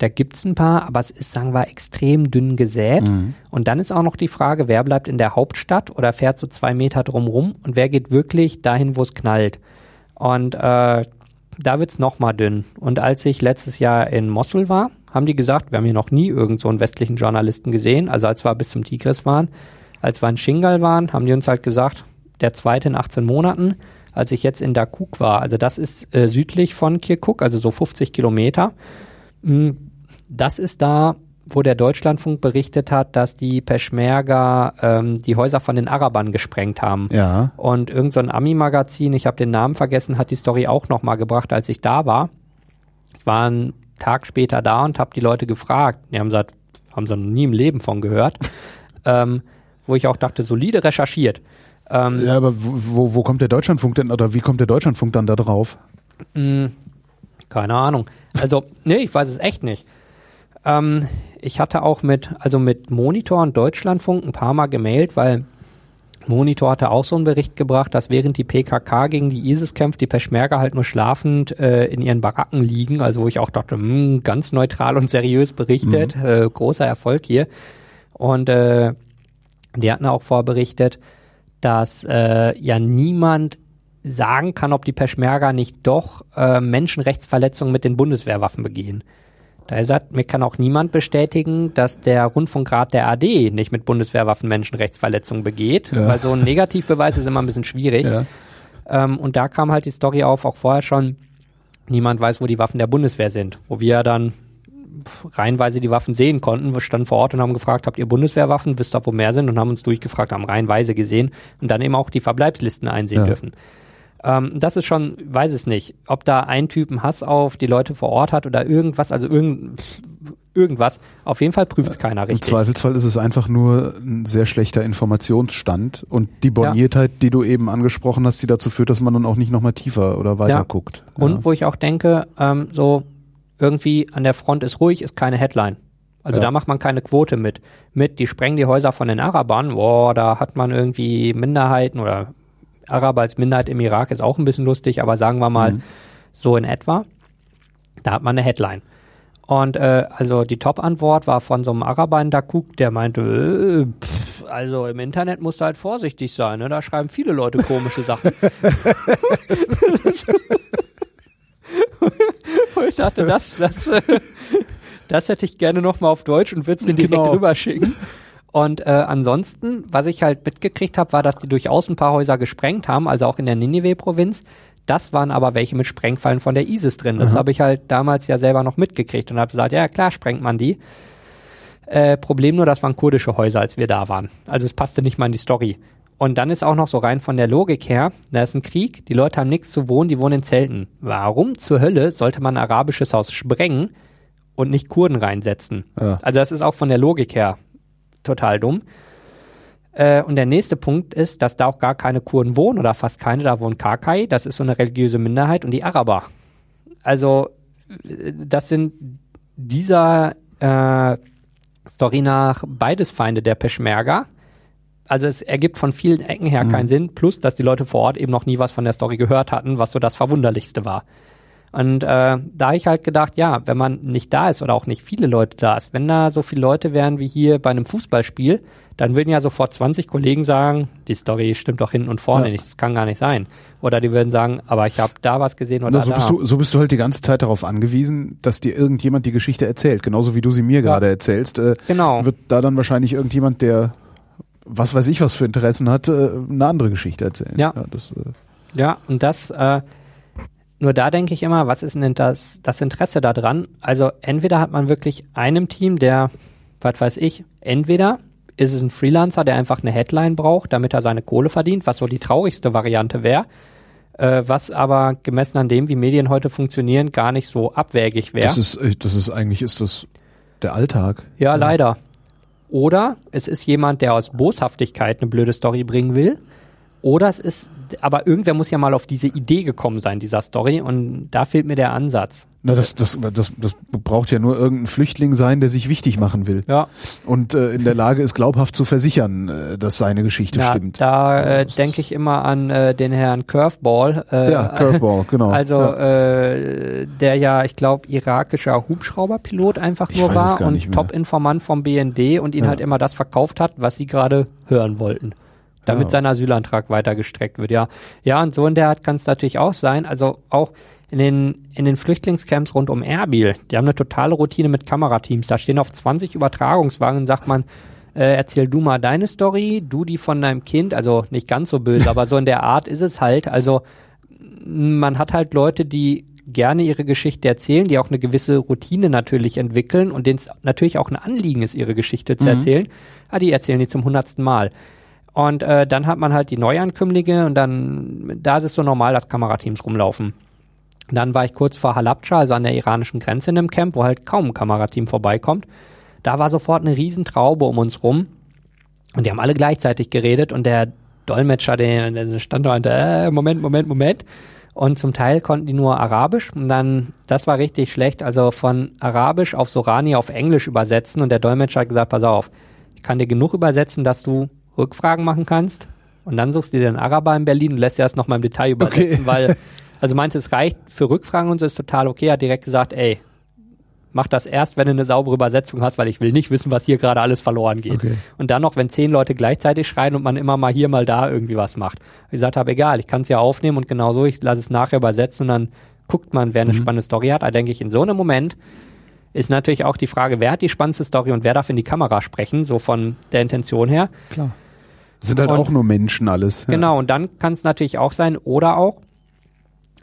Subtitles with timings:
[0.00, 3.06] Da gibt's ein paar, aber es ist, sagen wir, extrem dünn gesät.
[3.06, 3.34] Mhm.
[3.50, 6.46] Und dann ist auch noch die Frage, wer bleibt in der Hauptstadt oder fährt so
[6.46, 9.58] zwei Meter drumrum und wer geht wirklich dahin, wo es knallt.
[10.14, 10.58] Und äh,
[11.58, 12.64] da wird's noch mal dünn.
[12.78, 16.10] Und als ich letztes Jahr in Mosul war, haben die gesagt, wir haben hier noch
[16.10, 18.08] nie irgend so einen westlichen Journalisten gesehen.
[18.08, 19.48] Also als wir bis zum Tigris waren,
[20.00, 22.06] als wir in Shingal waren, haben die uns halt gesagt,
[22.40, 23.76] der zweite in 18 Monaten.
[24.12, 27.70] Als ich jetzt in Dakuk war, also das ist äh, südlich von Kirkuk, also so
[27.70, 28.72] 50 Kilometer.
[29.42, 29.72] Mm,
[30.30, 35.76] Das ist da, wo der Deutschlandfunk berichtet hat, dass die Peschmerga ähm, die Häuser von
[35.76, 37.08] den Arabern gesprengt haben.
[37.12, 37.50] Ja.
[37.56, 41.52] Und irgend so Ami-Magazin, ich habe den Namen vergessen, hat die Story auch nochmal gebracht,
[41.52, 42.30] als ich da war.
[43.18, 45.98] Ich war einen Tag später da und habe die Leute gefragt.
[46.12, 46.54] Die haben gesagt,
[46.94, 48.38] haben sie noch nie im Leben von gehört.
[49.04, 49.42] ähm,
[49.86, 51.40] wo ich auch dachte, solide recherchiert.
[51.88, 55.12] Ähm, Ja, aber wo, wo, wo kommt der Deutschlandfunk denn, oder wie kommt der Deutschlandfunk
[55.12, 55.78] dann da drauf?
[56.34, 56.70] mh,
[57.48, 58.06] keine Ahnung.
[58.40, 59.84] Also, nee, ich weiß es echt nicht.
[60.64, 61.08] Ähm,
[61.40, 65.44] ich hatte auch mit, also mit Monitor und Deutschlandfunk ein paar Mal gemailt, weil
[66.26, 70.00] Monitor hatte auch so einen Bericht gebracht, dass während die PKK gegen die ISIS kämpft,
[70.00, 73.00] die Peschmerga halt nur schlafend äh, in ihren Baracken liegen.
[73.00, 77.48] Also wo ich auch dachte, mh, ganz neutral und seriös berichtet, äh, großer Erfolg hier.
[78.12, 78.92] Und äh,
[79.76, 80.98] die hatten auch vorberichtet,
[81.60, 83.58] dass äh, ja niemand
[84.02, 89.04] sagen kann, ob die Peschmerga nicht doch äh, Menschenrechtsverletzungen mit den Bundeswehrwaffen begehen.
[89.70, 93.84] Da er sagt, mir kann auch niemand bestätigen, dass der Rundfunkrat der AD nicht mit
[93.84, 96.08] Bundeswehrwaffen Menschenrechtsverletzungen begeht, Ja.
[96.08, 98.04] weil so ein Negativbeweis ist immer ein bisschen schwierig.
[98.04, 98.26] Ja.
[98.88, 101.14] Ähm, und da kam halt die Story auf, auch vorher schon,
[101.88, 103.60] niemand weiß, wo die Waffen der Bundeswehr sind.
[103.68, 104.32] Wo wir dann
[105.34, 106.74] reihenweise die Waffen sehen konnten.
[106.74, 108.76] Wir standen vor Ort und haben gefragt, habt ihr Bundeswehrwaffen?
[108.78, 109.48] Wisst ihr, wo mehr sind?
[109.48, 111.30] Und haben uns durchgefragt, haben reihenweise gesehen
[111.60, 113.26] und dann eben auch die Verbleibslisten einsehen Ja.
[113.26, 113.52] dürfen.
[114.22, 117.94] Ähm, das ist schon, weiß es nicht, ob da ein Typen Hass auf die Leute
[117.94, 119.80] vor Ort hat oder irgendwas, also irgend,
[120.52, 121.00] irgendwas.
[121.24, 122.50] Auf jeden Fall prüft es keiner Im richtig.
[122.50, 127.68] Zweifelsfall ist es einfach nur ein sehr schlechter Informationsstand und die Borniertheit, die du eben
[127.68, 130.64] angesprochen hast, die dazu führt, dass man dann auch nicht nochmal tiefer oder weiter Ja.
[130.66, 131.04] guckt.
[131.14, 133.04] Und wo ich auch denke, ähm, so
[133.58, 135.76] irgendwie an der Front ist ruhig, ist keine Headline.
[136.22, 136.46] Also Ja.
[136.46, 137.60] da macht man keine Quote mit.
[137.94, 142.34] Mit, die sprengen die Häuser von den Arabern, boah, da hat man irgendwie Minderheiten oder
[142.90, 145.82] Araber als Minderheit im Irak ist auch ein bisschen lustig, aber sagen wir mal Mhm.
[146.32, 147.04] so in etwa.
[148.02, 148.82] Da hat man eine Headline.
[149.46, 153.86] Und äh, also die Top-Antwort war von so einem Araber in Dakuk, der meinte, äh,
[154.04, 156.68] pff, also im Internet musst du halt vorsichtig sein, ne?
[156.68, 158.30] da schreiben viele Leute komische Sachen.
[162.76, 164.20] Und ich dachte, das, das, äh,
[165.08, 167.32] das hätte ich gerne nochmal auf Deutsch und würde es dir direkt Genau.
[167.32, 167.94] rüberschicken.
[168.52, 172.36] Und äh, ansonsten, was ich halt mitgekriegt habe, war, dass die durchaus ein paar Häuser
[172.36, 174.42] gesprengt haben, also auch in der Ninive-Provinz.
[174.86, 177.18] Das waren aber welche mit Sprengfallen von der ISIS drin.
[177.18, 180.42] Das habe ich halt damals ja selber noch mitgekriegt und habe gesagt, ja klar, sprengt
[180.42, 180.78] man die.
[181.86, 184.30] Äh, Problem nur, das waren kurdische Häuser, als wir da waren.
[184.46, 185.78] Also es passte nicht mal in die Story.
[186.18, 189.06] Und dann ist auch noch so rein von der Logik her, da ist ein Krieg,
[189.06, 190.88] die Leute haben nichts zu wohnen, die wohnen in Zelten.
[191.00, 193.90] Warum zur Hölle sollte man ein arabisches Haus sprengen
[194.54, 195.84] und nicht Kurden reinsetzen?
[196.00, 196.18] Ja.
[196.20, 197.56] Also das ist auch von der Logik her
[198.22, 198.82] total dumm.
[199.92, 203.18] Äh, und der nächste Punkt ist, dass da auch gar keine Kurden wohnen oder fast
[203.18, 206.24] keine, da wohnen Kakai, das ist so eine religiöse Minderheit und die Araber.
[207.02, 207.50] Also
[208.04, 208.92] äh, das sind
[209.56, 211.16] dieser äh,
[211.88, 214.26] Story nach beides Feinde der Peschmerga.
[215.08, 218.16] Also es ergibt von vielen Ecken her keinen Sinn, plus dass die Leute vor Ort
[218.16, 221.02] eben noch nie was von der Story gehört hatten, was so das Verwunderlichste war.
[221.72, 224.86] Und äh, da habe ich halt gedacht, ja, wenn man nicht da ist oder auch
[224.86, 227.84] nicht viele Leute da ist, wenn da so viele Leute wären wie hier bei einem
[227.84, 228.60] Fußballspiel,
[228.96, 232.52] dann würden ja sofort 20 Kollegen sagen, die Story stimmt doch hinten und vorne Ja.
[232.52, 233.46] nicht, das kann gar nicht sein.
[233.82, 236.16] Oder die würden sagen, aber ich habe da was gesehen oder Na, so, da.
[236.16, 239.32] bist du, so bist du halt die ganze Zeit darauf angewiesen, dass dir irgendjemand die
[239.32, 241.58] Geschichte erzählt, genauso wie du sie mir gerade erzählst.
[241.60, 242.24] Äh, Genau.
[242.24, 243.92] Wird da dann wahrscheinlich irgendjemand, der
[244.66, 247.54] was weiß ich was für Interessen hat, äh, eine andere Geschichte erzählen.
[247.56, 247.72] Ja.
[247.90, 248.16] das, äh,
[248.74, 249.80] Ja, und das, äh,
[250.80, 253.68] nur da denke ich immer, was ist denn das, das Interesse daran?
[253.80, 256.30] Also entweder hat man wirklich einem Team, der,
[256.80, 258.18] was weiß ich, entweder
[258.56, 261.98] ist es ein Freelancer, der einfach eine Headline braucht, damit er seine Kohle verdient, was
[261.98, 263.44] so die traurigste Variante wäre,
[264.14, 268.46] äh, was aber gemessen an dem, wie Medien heute funktionieren, gar nicht so abwägig wäre.
[268.46, 270.06] das ist, äh, das ist eigentlich ist das
[270.62, 271.24] der Alltag.
[271.38, 271.98] Ja, leider.
[272.70, 276.38] Oder es ist jemand, der aus Boshaftigkeit eine blöde Story bringen will.
[277.02, 277.68] Oder es ist,
[278.02, 281.66] aber irgendwer muss ja mal auf diese Idee gekommen sein, dieser Story, und da fehlt
[281.66, 282.46] mir der Ansatz.
[282.62, 286.46] Na, das, das, das, das braucht ja nur irgendein Flüchtling sein, der sich wichtig machen
[286.46, 286.62] will.
[286.68, 286.88] Ja.
[287.24, 291.00] Und äh, in der Lage ist, glaubhaft zu versichern, äh, dass seine Geschichte Ja, stimmt.
[291.00, 294.26] da äh, denke ich immer an äh, den Herrn Curveball.
[294.30, 295.48] Äh, Ja, Curveball, genau.
[295.48, 295.94] Also Ja.
[295.96, 300.92] äh, der ja, ich glaube, irakischer Hubschrauberpilot einfach nur war und.
[300.92, 302.70] Top-Informant vom BND und ihn Ja.
[302.70, 305.32] halt immer das verkauft hat, was sie gerade hören wollten.
[305.86, 306.10] Damit Ja.
[306.10, 307.88] sein Asylantrag weiter gestreckt wird, ja.
[308.22, 310.04] Ja, und so in der Art kann es natürlich auch sein.
[310.06, 310.72] Also auch
[311.10, 315.46] in den, in den Flüchtlingscamps rund um Erbil, die haben eine totale Routine mit Kamerateams.
[315.46, 317.64] Da stehen auf 20 Übertragungswagen und sagt man,
[318.14, 321.80] äh, erzähl du mal deine Story, du die von deinem Kind, also nicht ganz so
[321.80, 323.48] böse, aber so in der Art ist es halt.
[323.48, 323.82] Also
[324.64, 329.58] man hat halt Leute, die gerne ihre Geschichte erzählen, die auch eine gewisse Routine natürlich
[329.58, 332.50] entwickeln und denen es natürlich auch ein Anliegen ist, ihre Geschichte zu Mhm.
[332.50, 332.88] erzählen.
[333.28, 334.70] Ah, die erzählen die zum hundertsten Mal.
[335.32, 339.14] Und äh, dann hat man halt die Neuankömmlinge und dann, da ist es so normal,
[339.14, 340.34] dass Kamerateams rumlaufen.
[341.10, 344.04] Dann war ich kurz vor Halabja, also an der iranischen Grenze in einem Camp, wo
[344.04, 345.66] halt kaum ein Kamerateam vorbeikommt.
[346.22, 348.26] Da war sofort eine Riesentraube um uns rum
[349.16, 350.92] und die haben alle gleichzeitig geredet und der
[351.26, 354.24] Dolmetscher, der, der stand da und äh, Moment, Moment, Moment.
[354.74, 358.92] Und zum Teil konnten die nur Arabisch und dann, das war richtig schlecht, also von
[359.00, 362.50] Arabisch auf Sorani auf Englisch übersetzen und der Dolmetscher hat gesagt, pass auf,
[362.94, 364.48] ich kann dir genug übersetzen, dass du
[364.80, 365.88] Rückfragen machen kannst
[366.24, 368.42] und dann suchst du dir einen Araber in Berlin und lässt dir das nochmal im
[368.42, 369.20] Detail übersetzen, Okay.
[369.26, 369.56] weil,
[370.00, 373.20] also meinte, es reicht für Rückfragen und so ist total okay, hat direkt gesagt, ey,
[374.12, 376.84] mach das erst, wenn du eine saubere Übersetzung hast, weil ich will nicht wissen, was
[376.84, 377.94] hier gerade alles verloren geht.
[377.94, 378.14] Okay.
[378.38, 381.30] Und dann noch, wenn zehn Leute gleichzeitig schreien und man immer mal hier, mal da
[381.30, 382.00] irgendwie was macht.
[382.26, 384.68] Ich gesagt habe, egal, ich kann es ja aufnehmen und genau so, ich lasse es
[384.68, 385.68] nachher übersetzen und dann
[386.08, 387.42] guckt man, wer eine spannende Story hat.
[387.44, 388.56] Da denke ich, in so einem Moment
[389.32, 391.84] ist natürlich auch die Frage, wer hat die spannendste Story und wer darf in die
[391.84, 394.08] Kamera sprechen, so von der Intention her.
[394.30, 394.50] Klar.
[395.22, 396.66] Sind halt Und- auch nur Menschen alles.
[396.66, 396.74] Ja.
[396.74, 398.96] Genau, und dann kann es natürlich auch sein, oder auch,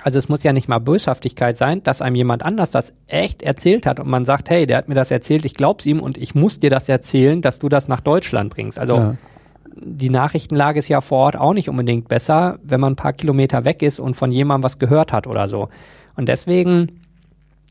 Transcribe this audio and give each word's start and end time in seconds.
also 0.04 0.18
es 0.20 0.30
muss 0.30 0.44
ja 0.44 0.54
nicht 0.54 0.68
mal 0.68 0.80
Böshaftigkeit 0.80 1.58
sein, 1.58 1.82
dass 1.84 2.02
einem 2.04 2.16
jemand 2.16 2.46
anders 2.46 2.70
das 2.70 2.94
echt 3.08 3.42
erzählt 3.42 3.86
hat 3.88 4.00
und 4.00 4.08
man 4.08 4.26
sagt, 4.26 4.50
hey, 4.50 4.68
der 4.68 4.78
hat 4.78 4.88
mir 4.90 4.96
das 4.96 5.10
erzählt, 5.10 5.44
ich 5.46 5.56
glaub's 5.56 5.86
ihm 5.88 6.00
und 6.00 6.18
ich 6.18 6.36
muss 6.36 6.60
dir 6.60 6.70
das 6.70 6.88
erzählen, 6.88 7.42
dass 7.42 7.58
du 7.60 7.68
das 7.68 7.88
nach 7.88 8.02
Deutschland 8.02 8.54
bringst. 8.54 8.78
Also 8.78 8.96
Ja. 8.96 9.16
die 9.76 10.10
Nachrichtenlage 10.12 10.78
ist 10.80 10.88
ja 10.88 11.02
vor 11.02 11.18
Ort 11.20 11.36
auch 11.38 11.54
nicht 11.54 11.68
unbedingt 11.70 12.08
besser, 12.10 12.60
wenn 12.64 12.80
man 12.80 12.94
ein 12.94 12.96
paar 12.98 13.14
Kilometer 13.14 13.66
weg 13.66 13.82
ist 13.82 14.00
und 14.00 14.16
von 14.16 14.32
jemandem 14.32 14.64
was 14.64 14.78
gehört 14.80 15.14
hat 15.14 15.26
oder 15.26 15.50
so. 15.50 15.70
Und 16.16 16.30
deswegen, 16.30 17.00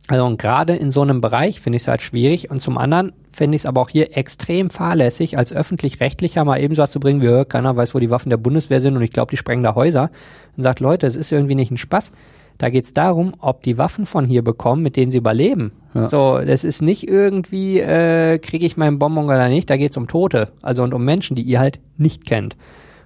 also 0.09 0.25
und 0.25 0.41
gerade 0.41 0.77
in 0.77 0.91
so 0.91 1.03
einem 1.03 1.21
Bereich 1.21 1.61
finde 1.61 1.77
ich 1.77 1.83
es 1.83 1.89
halt 1.89 2.03
schwierig 2.03 2.51
und 2.51 2.61
zum 2.61 2.79
anderen 2.79 3.13
finde 3.33 3.57
ich 3.57 3.63
es 3.63 3.67
aber 3.67 3.81
auch 3.81 3.89
hier 3.89 4.17
extrem 4.17 4.71
fahrlässig, 4.71 5.37
als 5.37 5.53
öffentlich-rechtlicher 5.53 6.45
mal 6.45 6.61
eben 6.61 6.75
so 6.75 6.83
was 6.83 6.93
zu 6.93 7.01
bringen, 7.01 7.23
wie, 7.23 7.45
keiner 7.45 7.77
weiß, 7.77 7.95
wo 7.95 7.99
die 7.99 8.11
Waffen 8.11 8.31
der 8.31 8.37
Bundeswehr 8.37 8.81
sind 8.81 8.97
und 8.97 9.03
ich 9.03 9.11
glaube, 9.11 9.31
die 9.31 9.37
sprengen 9.37 9.65
da 9.65 9.75
Häuser. 9.75 10.11
Und 10.57 10.63
sagt, 10.63 10.81
Leute, 10.81 11.07
es 11.07 11.17
ist 11.17 11.33
irgendwie 11.33 11.55
nicht 11.55 11.71
ein 11.71 11.77
Spaß. 11.77 12.13
Da 12.59 12.71
geht 12.71 12.87
es 12.87 12.95
darum, 12.95 13.35
ob 13.41 13.63
die 13.63 13.77
Waffen 13.77 14.07
von 14.07 14.25
hier 14.25 14.43
bekommen, 14.43 14.83
mit 14.83 14.97
denen 14.97 15.13
sie 15.13 15.19
überleben. 15.19 15.73
Ja. 15.93 16.09
So, 16.09 16.39
das 16.39 16.65
ist 16.65 16.81
nicht 16.81 17.07
irgendwie, 17.07 17.81
äh, 17.81 18.39
kriege 18.39 18.65
ich 18.65 18.77
meinen 18.77 18.99
Bonbon 18.99 19.27
oder 19.27 19.49
nicht, 19.49 19.69
da 19.69 19.77
geht 19.77 19.91
es 19.91 19.97
um 19.97 20.09
Tote, 20.09 20.49
also 20.63 20.83
und 20.83 20.95
um 20.95 21.05
Menschen, 21.05 21.37
die 21.37 21.43
ihr 21.43 21.61
halt 21.61 21.81
nicht 21.99 22.25
kennt. 22.27 22.57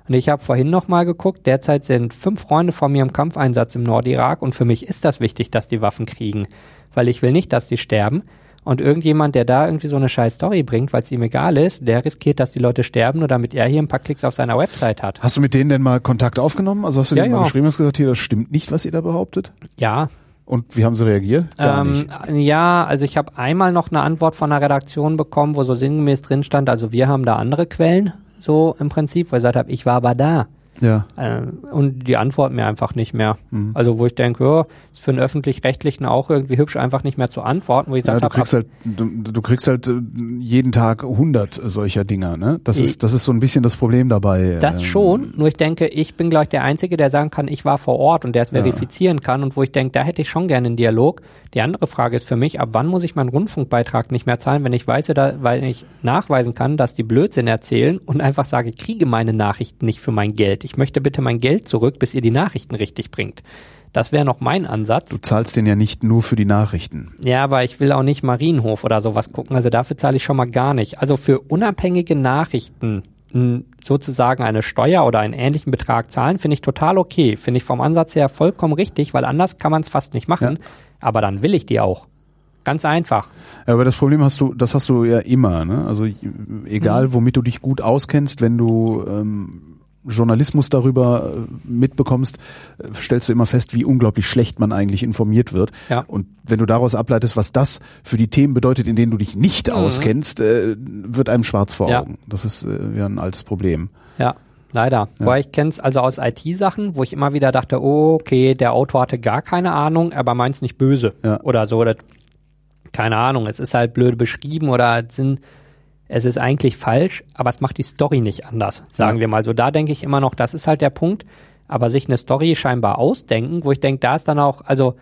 Und 0.08 0.14
ich 0.14 0.28
habe 0.28 0.42
vorhin 0.42 0.70
noch 0.70 0.88
mal 0.88 1.04
geguckt, 1.04 1.46
derzeit 1.46 1.84
sind 1.84 2.14
fünf 2.14 2.40
Freunde 2.40 2.72
von 2.72 2.90
mir 2.90 3.02
im 3.02 3.12
Kampfeinsatz 3.12 3.74
im 3.76 3.84
Nordirak 3.84 4.42
und 4.42 4.54
für 4.54 4.64
mich 4.64 4.86
ist 4.88 5.04
das 5.04 5.20
wichtig, 5.20 5.50
dass 5.50 5.68
die 5.68 5.82
Waffen 5.82 6.06
kriegen, 6.06 6.46
weil 6.94 7.08
ich 7.08 7.22
will 7.22 7.32
nicht, 7.32 7.52
dass 7.52 7.68
die 7.68 7.76
sterben. 7.76 8.22
Und 8.62 8.82
irgendjemand, 8.82 9.34
der 9.34 9.46
da 9.46 9.64
irgendwie 9.66 9.88
so 9.88 9.96
eine 9.96 10.10
scheiß 10.10 10.34
Story 10.34 10.62
bringt, 10.62 10.92
weil 10.92 11.02
es 11.02 11.10
ihm 11.10 11.22
egal 11.22 11.56
ist, 11.56 11.88
der 11.88 12.04
riskiert, 12.04 12.40
dass 12.40 12.50
die 12.50 12.58
Leute 12.58 12.82
sterben, 12.84 13.20
nur 13.20 13.28
damit 13.28 13.54
er 13.54 13.66
hier 13.66 13.80
ein 13.80 13.88
paar 13.88 14.00
Klicks 14.00 14.22
auf 14.22 14.34
seiner 14.34 14.58
Website 14.58 15.02
hat. 15.02 15.22
Hast 15.22 15.38
du 15.38 15.40
mit 15.40 15.54
denen 15.54 15.70
denn 15.70 15.80
mal 15.82 15.98
Kontakt 15.98 16.38
aufgenommen? 16.38 16.84
Also 16.84 17.00
hast 17.00 17.10
du 17.10 17.16
Ja, 17.16 17.22
denen 17.22 17.32
mal 17.34 17.38
ja. 17.40 17.44
geschrieben, 17.44 17.66
hast 17.66 17.78
gesagt, 17.78 17.96
hier, 17.96 18.08
das 18.08 18.18
stimmt 18.18 18.52
nicht, 18.52 18.70
was 18.70 18.84
ihr 18.84 18.92
da 18.92 19.00
behauptet? 19.00 19.52
Ja, 19.78 20.10
Und 20.44 20.76
wie 20.76 20.84
haben 20.84 20.94
sie 20.94 21.06
reagiert? 21.06 21.46
Ähm. 21.58 22.06
Ja, 22.34 22.84
also 22.84 23.04
ich 23.06 23.16
habe 23.16 23.32
einmal 23.38 23.72
noch 23.72 23.90
eine 23.90 24.02
Antwort 24.02 24.36
von 24.36 24.50
der 24.50 24.60
Redaktion 24.60 25.16
bekommen, 25.16 25.56
wo 25.56 25.62
so 25.62 25.74
sinngemäß 25.74 26.20
drin 26.20 26.42
stand, 26.42 26.68
also 26.68 26.92
wir 26.92 27.08
haben 27.08 27.24
da 27.24 27.36
andere 27.36 27.66
Quellen, 27.66 28.12
so 28.38 28.76
im 28.78 28.88
Prinzip, 28.90 29.32
weil 29.32 29.38
ich 29.38 29.42
gesagt 29.42 29.56
habe, 29.56 29.70
ich 29.70 29.86
war 29.86 29.94
aber 29.94 30.14
da. 30.14 30.48
Ja. 30.80 31.06
Ähm, 31.18 31.58
und 31.70 32.08
die 32.08 32.16
antworten 32.16 32.54
mir 32.56 32.66
einfach 32.66 32.94
nicht 32.94 33.14
mehr. 33.14 33.36
Mhm. 33.50 33.70
Also 33.74 33.98
wo 33.98 34.06
ich 34.06 34.14
denke, 34.14 34.44
ja, 34.44 34.66
ist 34.92 35.00
für 35.00 35.10
einen 35.10 35.20
öffentlich-rechtlichen 35.20 36.04
auch 36.06 36.30
irgendwie 36.30 36.56
hübsch, 36.56 36.76
einfach 36.76 37.04
nicht 37.04 37.18
mehr 37.18 37.30
zu 37.30 37.42
antworten, 37.42 37.90
wo 37.90 37.96
ich 37.96 38.04
Ja, 38.06 38.14
gesagt 38.14 38.24
du 38.32 38.36
kriegst 38.36 38.52
halt, 38.54 38.66
du, 38.84 39.30
du 39.32 39.42
kriegst 39.42 39.66
halt 39.68 39.86
äh, 39.88 39.92
jeden 40.38 40.72
Tag 40.72 41.04
100 41.04 41.60
solcher 41.64 42.04
Dinger, 42.04 42.36
ne? 42.36 42.60
Das 42.64 42.78
ist, 42.80 43.02
das 43.02 43.12
ist 43.12 43.24
so 43.24 43.32
ein 43.32 43.40
bisschen 43.40 43.62
das 43.62 43.76
Problem 43.76 44.08
dabei. 44.08 44.58
Das 44.60 44.78
ähm, 44.78 44.84
schon, 44.84 45.34
nur 45.36 45.48
ich 45.48 45.54
denke, 45.54 45.86
ich 45.86 46.14
bin 46.16 46.30
gleich 46.30 46.48
der 46.48 46.64
Einzige, 46.64 46.96
der 46.96 47.10
sagen 47.10 47.30
kann, 47.30 47.48
ich 47.48 47.64
war 47.64 47.78
vor 47.78 47.98
Ort 47.98 48.24
und 48.24 48.34
der 48.34 48.42
es 48.42 48.50
Ja. 48.50 48.60
verifizieren 48.62 49.20
kann 49.20 49.42
und 49.42 49.56
wo 49.56 49.62
ich 49.62 49.72
denke, 49.72 49.92
da 49.92 50.02
hätte 50.02 50.22
ich 50.22 50.28
schon 50.30 50.48
gerne 50.48 50.66
einen 50.68 50.76
Dialog. 50.76 51.20
Die 51.54 51.60
andere 51.60 51.86
Frage 51.86 52.16
ist 52.16 52.26
für 52.26 52.36
mich, 52.36 52.60
ab 52.60 52.70
wann 52.72 52.86
muss 52.86 53.02
ich 53.02 53.14
meinen 53.16 53.28
Rundfunkbeitrag 53.28 54.12
nicht 54.12 54.26
mehr 54.26 54.38
zahlen, 54.38 54.62
wenn 54.64 54.72
ich 54.72 54.86
weiß, 54.86 55.06
da, 55.08 55.34
weil 55.42 55.64
ich 55.64 55.84
nachweisen 56.02 56.54
kann, 56.54 56.76
dass 56.76 56.94
die 56.94 57.02
Blödsinn 57.02 57.46
erzählen 57.46 57.98
und 57.98 58.20
einfach 58.20 58.44
sage, 58.44 58.68
ich 58.70 58.76
kriege 58.78 59.04
meine 59.06 59.32
Nachrichten 59.32 59.84
nicht 59.84 60.00
für 60.00 60.12
mein 60.12 60.36
Geld. 60.36 60.62
Ich 60.64 60.69
möchte 60.76 61.00
bitte 61.00 61.22
mein 61.22 61.40
Geld 61.40 61.68
zurück, 61.68 61.98
bis 61.98 62.14
ihr 62.14 62.20
die 62.20 62.30
Nachrichten 62.30 62.74
richtig 62.74 63.10
bringt. 63.10 63.42
Das 63.92 64.12
wäre 64.12 64.24
noch 64.24 64.40
mein 64.40 64.66
Ansatz. 64.66 65.08
Du 65.08 65.18
zahlst 65.18 65.56
den 65.56 65.66
ja 65.66 65.74
nicht 65.74 66.04
nur 66.04 66.22
für 66.22 66.36
die 66.36 66.44
Nachrichten. 66.44 67.12
Ja, 67.24 67.42
aber 67.42 67.64
ich 67.64 67.80
will 67.80 67.90
auch 67.90 68.04
nicht 68.04 68.22
Marienhof 68.22 68.84
oder 68.84 69.00
sowas 69.02 69.32
gucken. 69.32 69.56
Also 69.56 69.68
dafür 69.68 69.96
zahle 69.96 70.16
ich 70.16 70.22
schon 70.24 70.36
mal 70.36 70.48
gar 70.48 70.74
nicht. 70.74 71.00
Also 71.00 71.16
für 71.16 71.40
unabhängige 71.40 72.14
Nachrichten 72.14 73.02
sozusagen 73.82 74.42
eine 74.42 74.62
Steuer 74.62 75.04
oder 75.06 75.20
einen 75.20 75.34
ähnlichen 75.34 75.70
Betrag 75.70 76.10
zahlen, 76.10 76.38
finde 76.38 76.54
ich 76.54 76.62
total 76.62 76.98
okay. 76.98 77.36
Finde 77.36 77.58
ich 77.58 77.64
vom 77.64 77.80
Ansatz 77.80 78.14
her 78.16 78.28
vollkommen 78.28 78.74
richtig, 78.74 79.14
weil 79.14 79.24
anders 79.24 79.58
kann 79.58 79.70
man 79.70 79.82
es 79.82 79.88
fast 79.88 80.14
nicht 80.14 80.26
machen. 80.28 80.58
Aber 81.00 81.20
dann 81.20 81.42
will 81.42 81.54
ich 81.54 81.64
die 81.66 81.78
auch. 81.80 82.06
Ganz 82.64 82.84
einfach. 82.84 83.28
Ja, 83.66 83.74
aber 83.74 83.84
das 83.84 83.96
Problem 83.96 84.22
hast 84.22 84.40
du, 84.40 84.52
das 84.52 84.74
hast 84.74 84.88
du 84.88 85.04
ja 85.04 85.20
immer, 85.20 85.64
ne? 85.64 85.86
Also 85.86 86.06
egal, 86.66 87.06
Mhm. 87.08 87.12
womit 87.14 87.36
du 87.36 87.42
dich 87.42 87.62
gut 87.62 87.80
auskennst, 87.80 88.40
wenn 88.42 88.58
du 88.58 89.04
ähm, 89.08 89.69
Journalismus 90.04 90.70
darüber 90.70 91.32
äh, 91.34 91.68
mitbekommst, 91.68 92.38
äh, 92.78 92.88
stellst 92.94 93.28
du 93.28 93.32
immer 93.32 93.46
fest, 93.46 93.74
wie 93.74 93.84
unglaublich 93.84 94.26
schlecht 94.26 94.58
man 94.58 94.72
eigentlich 94.72 95.02
informiert 95.02 95.52
wird. 95.52 95.72
Ja. 95.88 96.04
Und 96.06 96.26
wenn 96.44 96.58
du 96.58 96.66
daraus 96.66 96.94
ableitest, 96.94 97.36
was 97.36 97.52
das 97.52 97.80
für 98.02 98.16
die 98.16 98.28
Themen 98.28 98.54
bedeutet, 98.54 98.88
in 98.88 98.96
denen 98.96 99.10
du 99.12 99.18
dich 99.18 99.36
nicht 99.36 99.68
Mhm. 99.68 99.74
auskennst, 99.74 100.40
äh, 100.40 100.76
wird 100.78 101.28
einem 101.28 101.44
schwarz 101.44 101.74
vor 101.74 101.90
Ja. 101.90 102.00
Augen. 102.00 102.18
Das 102.26 102.44
ist 102.44 102.64
äh, 102.64 102.96
ja 102.96 103.06
ein 103.06 103.18
altes 103.18 103.44
Problem. 103.44 103.90
Ja, 104.18 104.36
leider. 104.72 105.08
Weil 105.18 105.40
ich 105.42 105.52
kenne 105.52 105.68
es 105.70 105.78
also 105.80 106.00
aus 106.00 106.18
IT-Sachen, 106.18 106.94
wo 106.94 107.02
ich 107.02 107.12
immer 107.12 107.32
wieder 107.32 107.52
dachte, 107.52 107.82
oh, 107.82 108.14
okay, 108.14 108.54
der 108.54 108.72
Autor 108.72 109.02
hatte 109.02 109.18
gar 109.18 109.42
keine 109.42 109.72
Ahnung, 109.72 110.12
aber 110.12 110.34
meint's 110.34 110.62
nicht 110.62 110.78
böse. 110.78 111.14
Ja. 111.22 111.40
Oder 111.42 111.66
so. 111.66 111.78
Oder, 111.78 111.96
keine 112.92 113.16
Ahnung, 113.16 113.46
es 113.46 113.60
ist 113.60 113.74
halt 113.74 113.94
blöd 113.94 114.16
beschrieben 114.18 114.68
oder 114.68 115.04
es 115.06 115.14
sind, 115.16 115.40
es 116.12 116.24
ist 116.24 116.38
eigentlich 116.38 116.76
falsch, 116.76 117.22
aber 117.34 117.50
es 117.50 117.60
macht 117.60 117.78
die 117.78 117.82
Story 117.84 118.20
nicht 118.20 118.44
anders, 118.46 118.82
sagen 118.92 119.18
Ja. 119.18 119.20
wir 119.20 119.28
mal 119.28 119.44
so. 119.44 119.52
Da 119.52 119.70
denke 119.70 119.92
ich 119.92 120.02
immer 120.02 120.20
noch, 120.20 120.34
das 120.34 120.54
ist 120.54 120.66
halt 120.66 120.80
der 120.80 120.90
Punkt. 120.90 121.24
Aber 121.68 121.88
sich 121.88 122.08
eine 122.08 122.16
Story 122.16 122.56
scheinbar 122.56 122.98
ausdenken, 122.98 123.64
wo 123.64 123.70
ich 123.70 123.78
denke, 123.78 124.00
da 124.00 124.16
ist 124.16 124.26
dann 124.26 124.40
auch, 124.40 124.62
also 124.64 124.96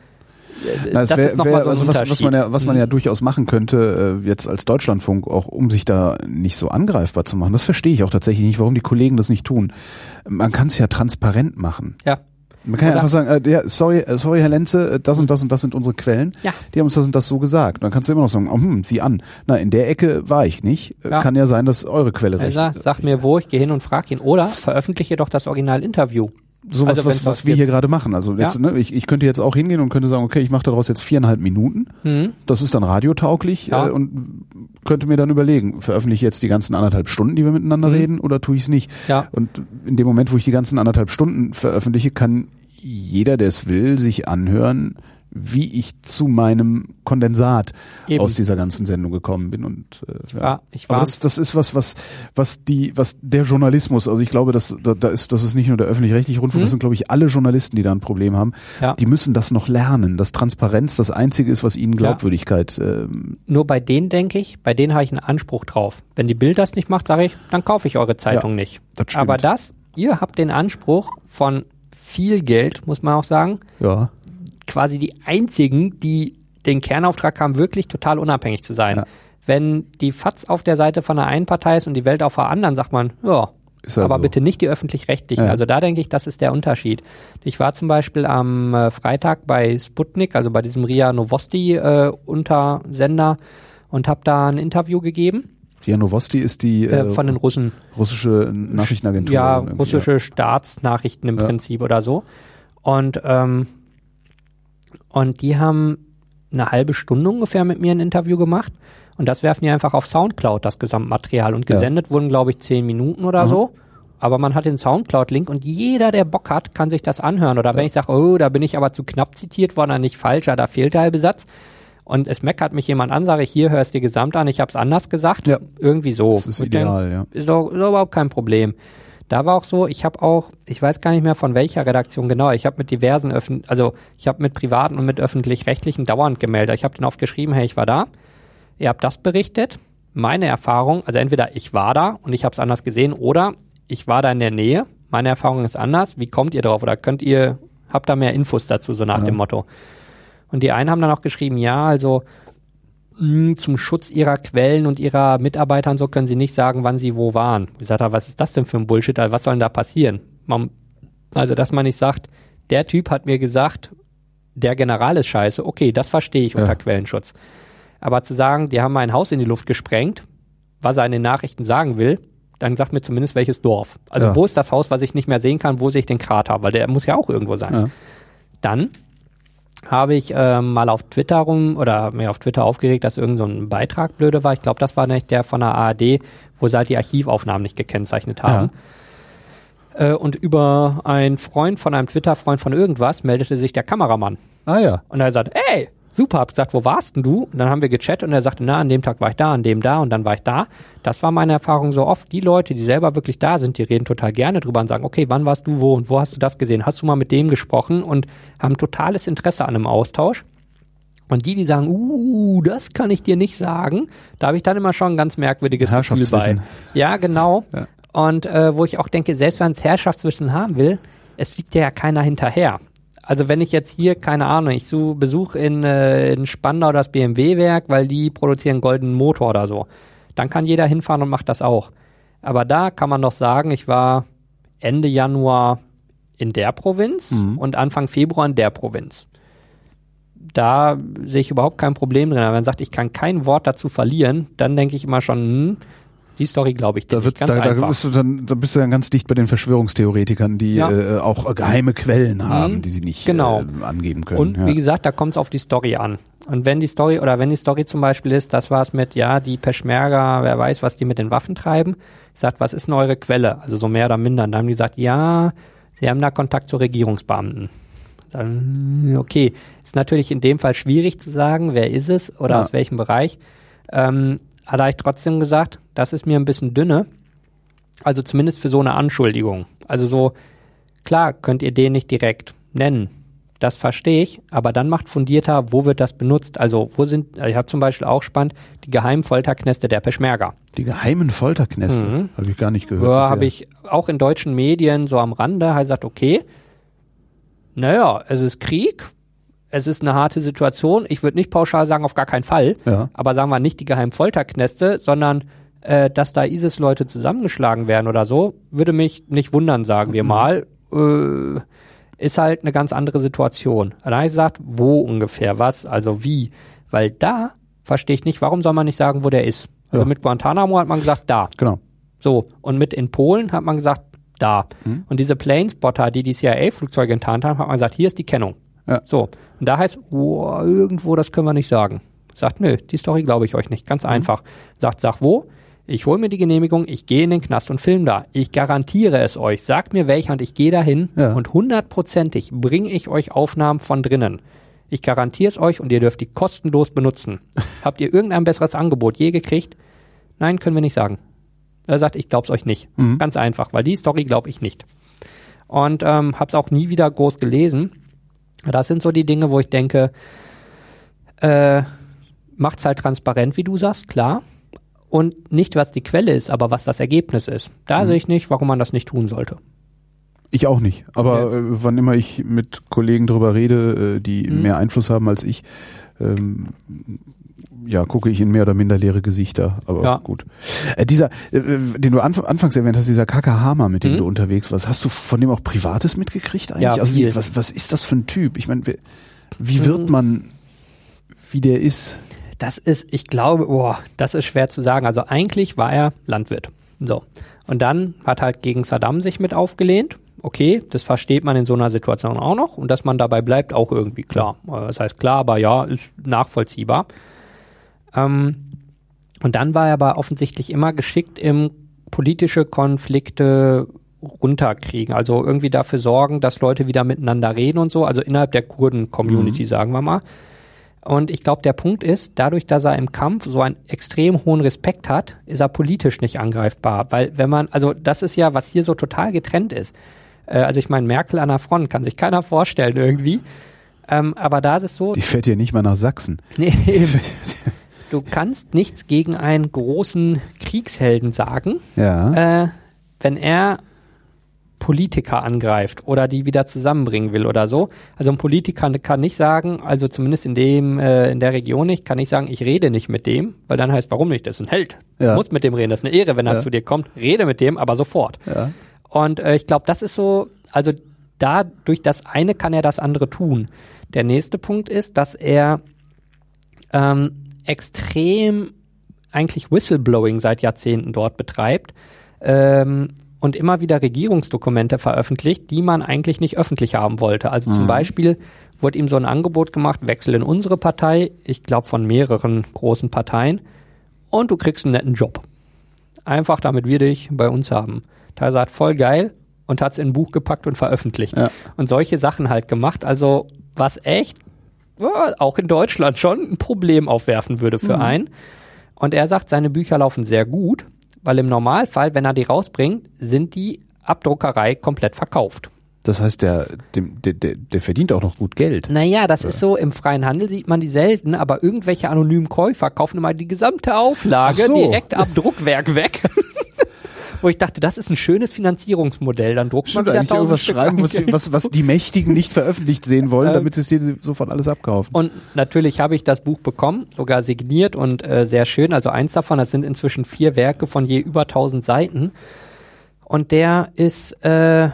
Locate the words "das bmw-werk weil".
226.92-228.08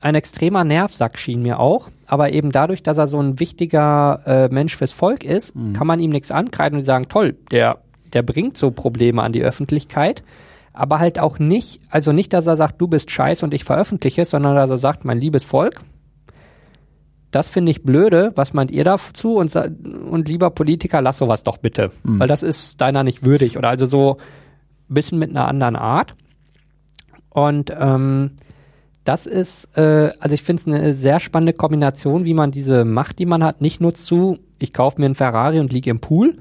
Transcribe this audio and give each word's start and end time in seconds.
ein 0.00 0.14
extremer 0.14 0.64
Nervsack, 0.64 1.18
schien 1.18 1.42
mir 1.42 1.60
auch. 1.60 1.90
Aber 2.06 2.32
eben 2.32 2.52
dadurch, 2.52 2.82
dass 2.82 2.98
er 2.98 3.06
so 3.06 3.20
ein 3.20 3.40
wichtiger 3.40 4.20
äh, 4.26 4.48
Mensch 4.52 4.76
fürs 4.76 4.92
Volk 4.92 5.24
ist, 5.24 5.54
kann 5.72 5.86
man 5.86 5.98
ihm 5.98 6.10
nichts 6.10 6.30
ankreiden 6.30 6.78
und 6.78 6.84
sagen, 6.84 7.08
toll, 7.08 7.36
der, 7.50 7.78
der 8.12 8.22
bringt 8.22 8.58
so 8.58 8.70
Probleme 8.70 9.22
an 9.22 9.32
die 9.32 9.42
Öffentlichkeit. 9.42 10.22
Aber 10.72 10.98
halt 10.98 11.18
auch 11.18 11.38
nicht, 11.38 11.80
also 11.90 12.12
nicht, 12.12 12.32
dass 12.32 12.46
er 12.46 12.56
sagt, 12.56 12.80
du 12.80 12.88
bist 12.88 13.10
scheiß 13.10 13.42
und 13.42 13.52
ich 13.52 13.64
veröffentliche 13.64 14.22
es, 14.22 14.30
sondern 14.30 14.56
dass 14.56 14.70
er 14.70 14.78
sagt, 14.78 15.04
mein 15.04 15.20
liebes 15.20 15.44
Volk, 15.44 15.80
das 17.30 17.48
finde 17.48 17.70
ich 17.70 17.82
blöde. 17.82 18.32
Was 18.36 18.52
meint 18.52 18.70
ihr 18.70 18.84
dazu? 18.84 19.36
Und, 19.36 19.54
und 19.56 20.28
lieber 20.28 20.50
Politiker, 20.50 21.00
lass 21.00 21.18
sowas 21.18 21.42
doch 21.42 21.56
bitte. 21.56 21.90
Weil 22.18 22.28
das 22.28 22.42
ist 22.42 22.80
deiner 22.80 23.04
nicht 23.04 23.24
würdig. 23.24 23.56
Oder 23.58 23.70
also 23.70 23.86
so 23.86 24.18
ein 24.88 24.94
bisschen 24.94 25.18
mit 25.18 25.30
einer 25.30 25.48
anderen 25.48 25.76
Art. 25.76 26.14
Und 27.30 27.74
ähm, 27.78 28.32
das 29.04 29.26
ist, 29.26 29.76
äh, 29.76 30.12
also 30.20 30.34
ich 30.34 30.42
finde 30.42 30.62
es 30.62 30.66
eine 30.66 30.94
sehr 30.94 31.20
spannende 31.20 31.54
Kombination, 31.54 32.24
wie 32.24 32.34
man 32.34 32.50
diese 32.50 32.84
Macht, 32.84 33.18
die 33.18 33.26
man 33.26 33.42
hat, 33.42 33.60
nicht 33.60 33.80
nur 33.80 33.94
zu, 33.94 34.38
ich 34.58 34.72
kaufe 34.72 35.00
mir 35.00 35.06
einen 35.06 35.14
Ferrari 35.14 35.58
und 35.58 35.72
liege 35.72 35.90
im 35.90 36.00
Pool, 36.00 36.36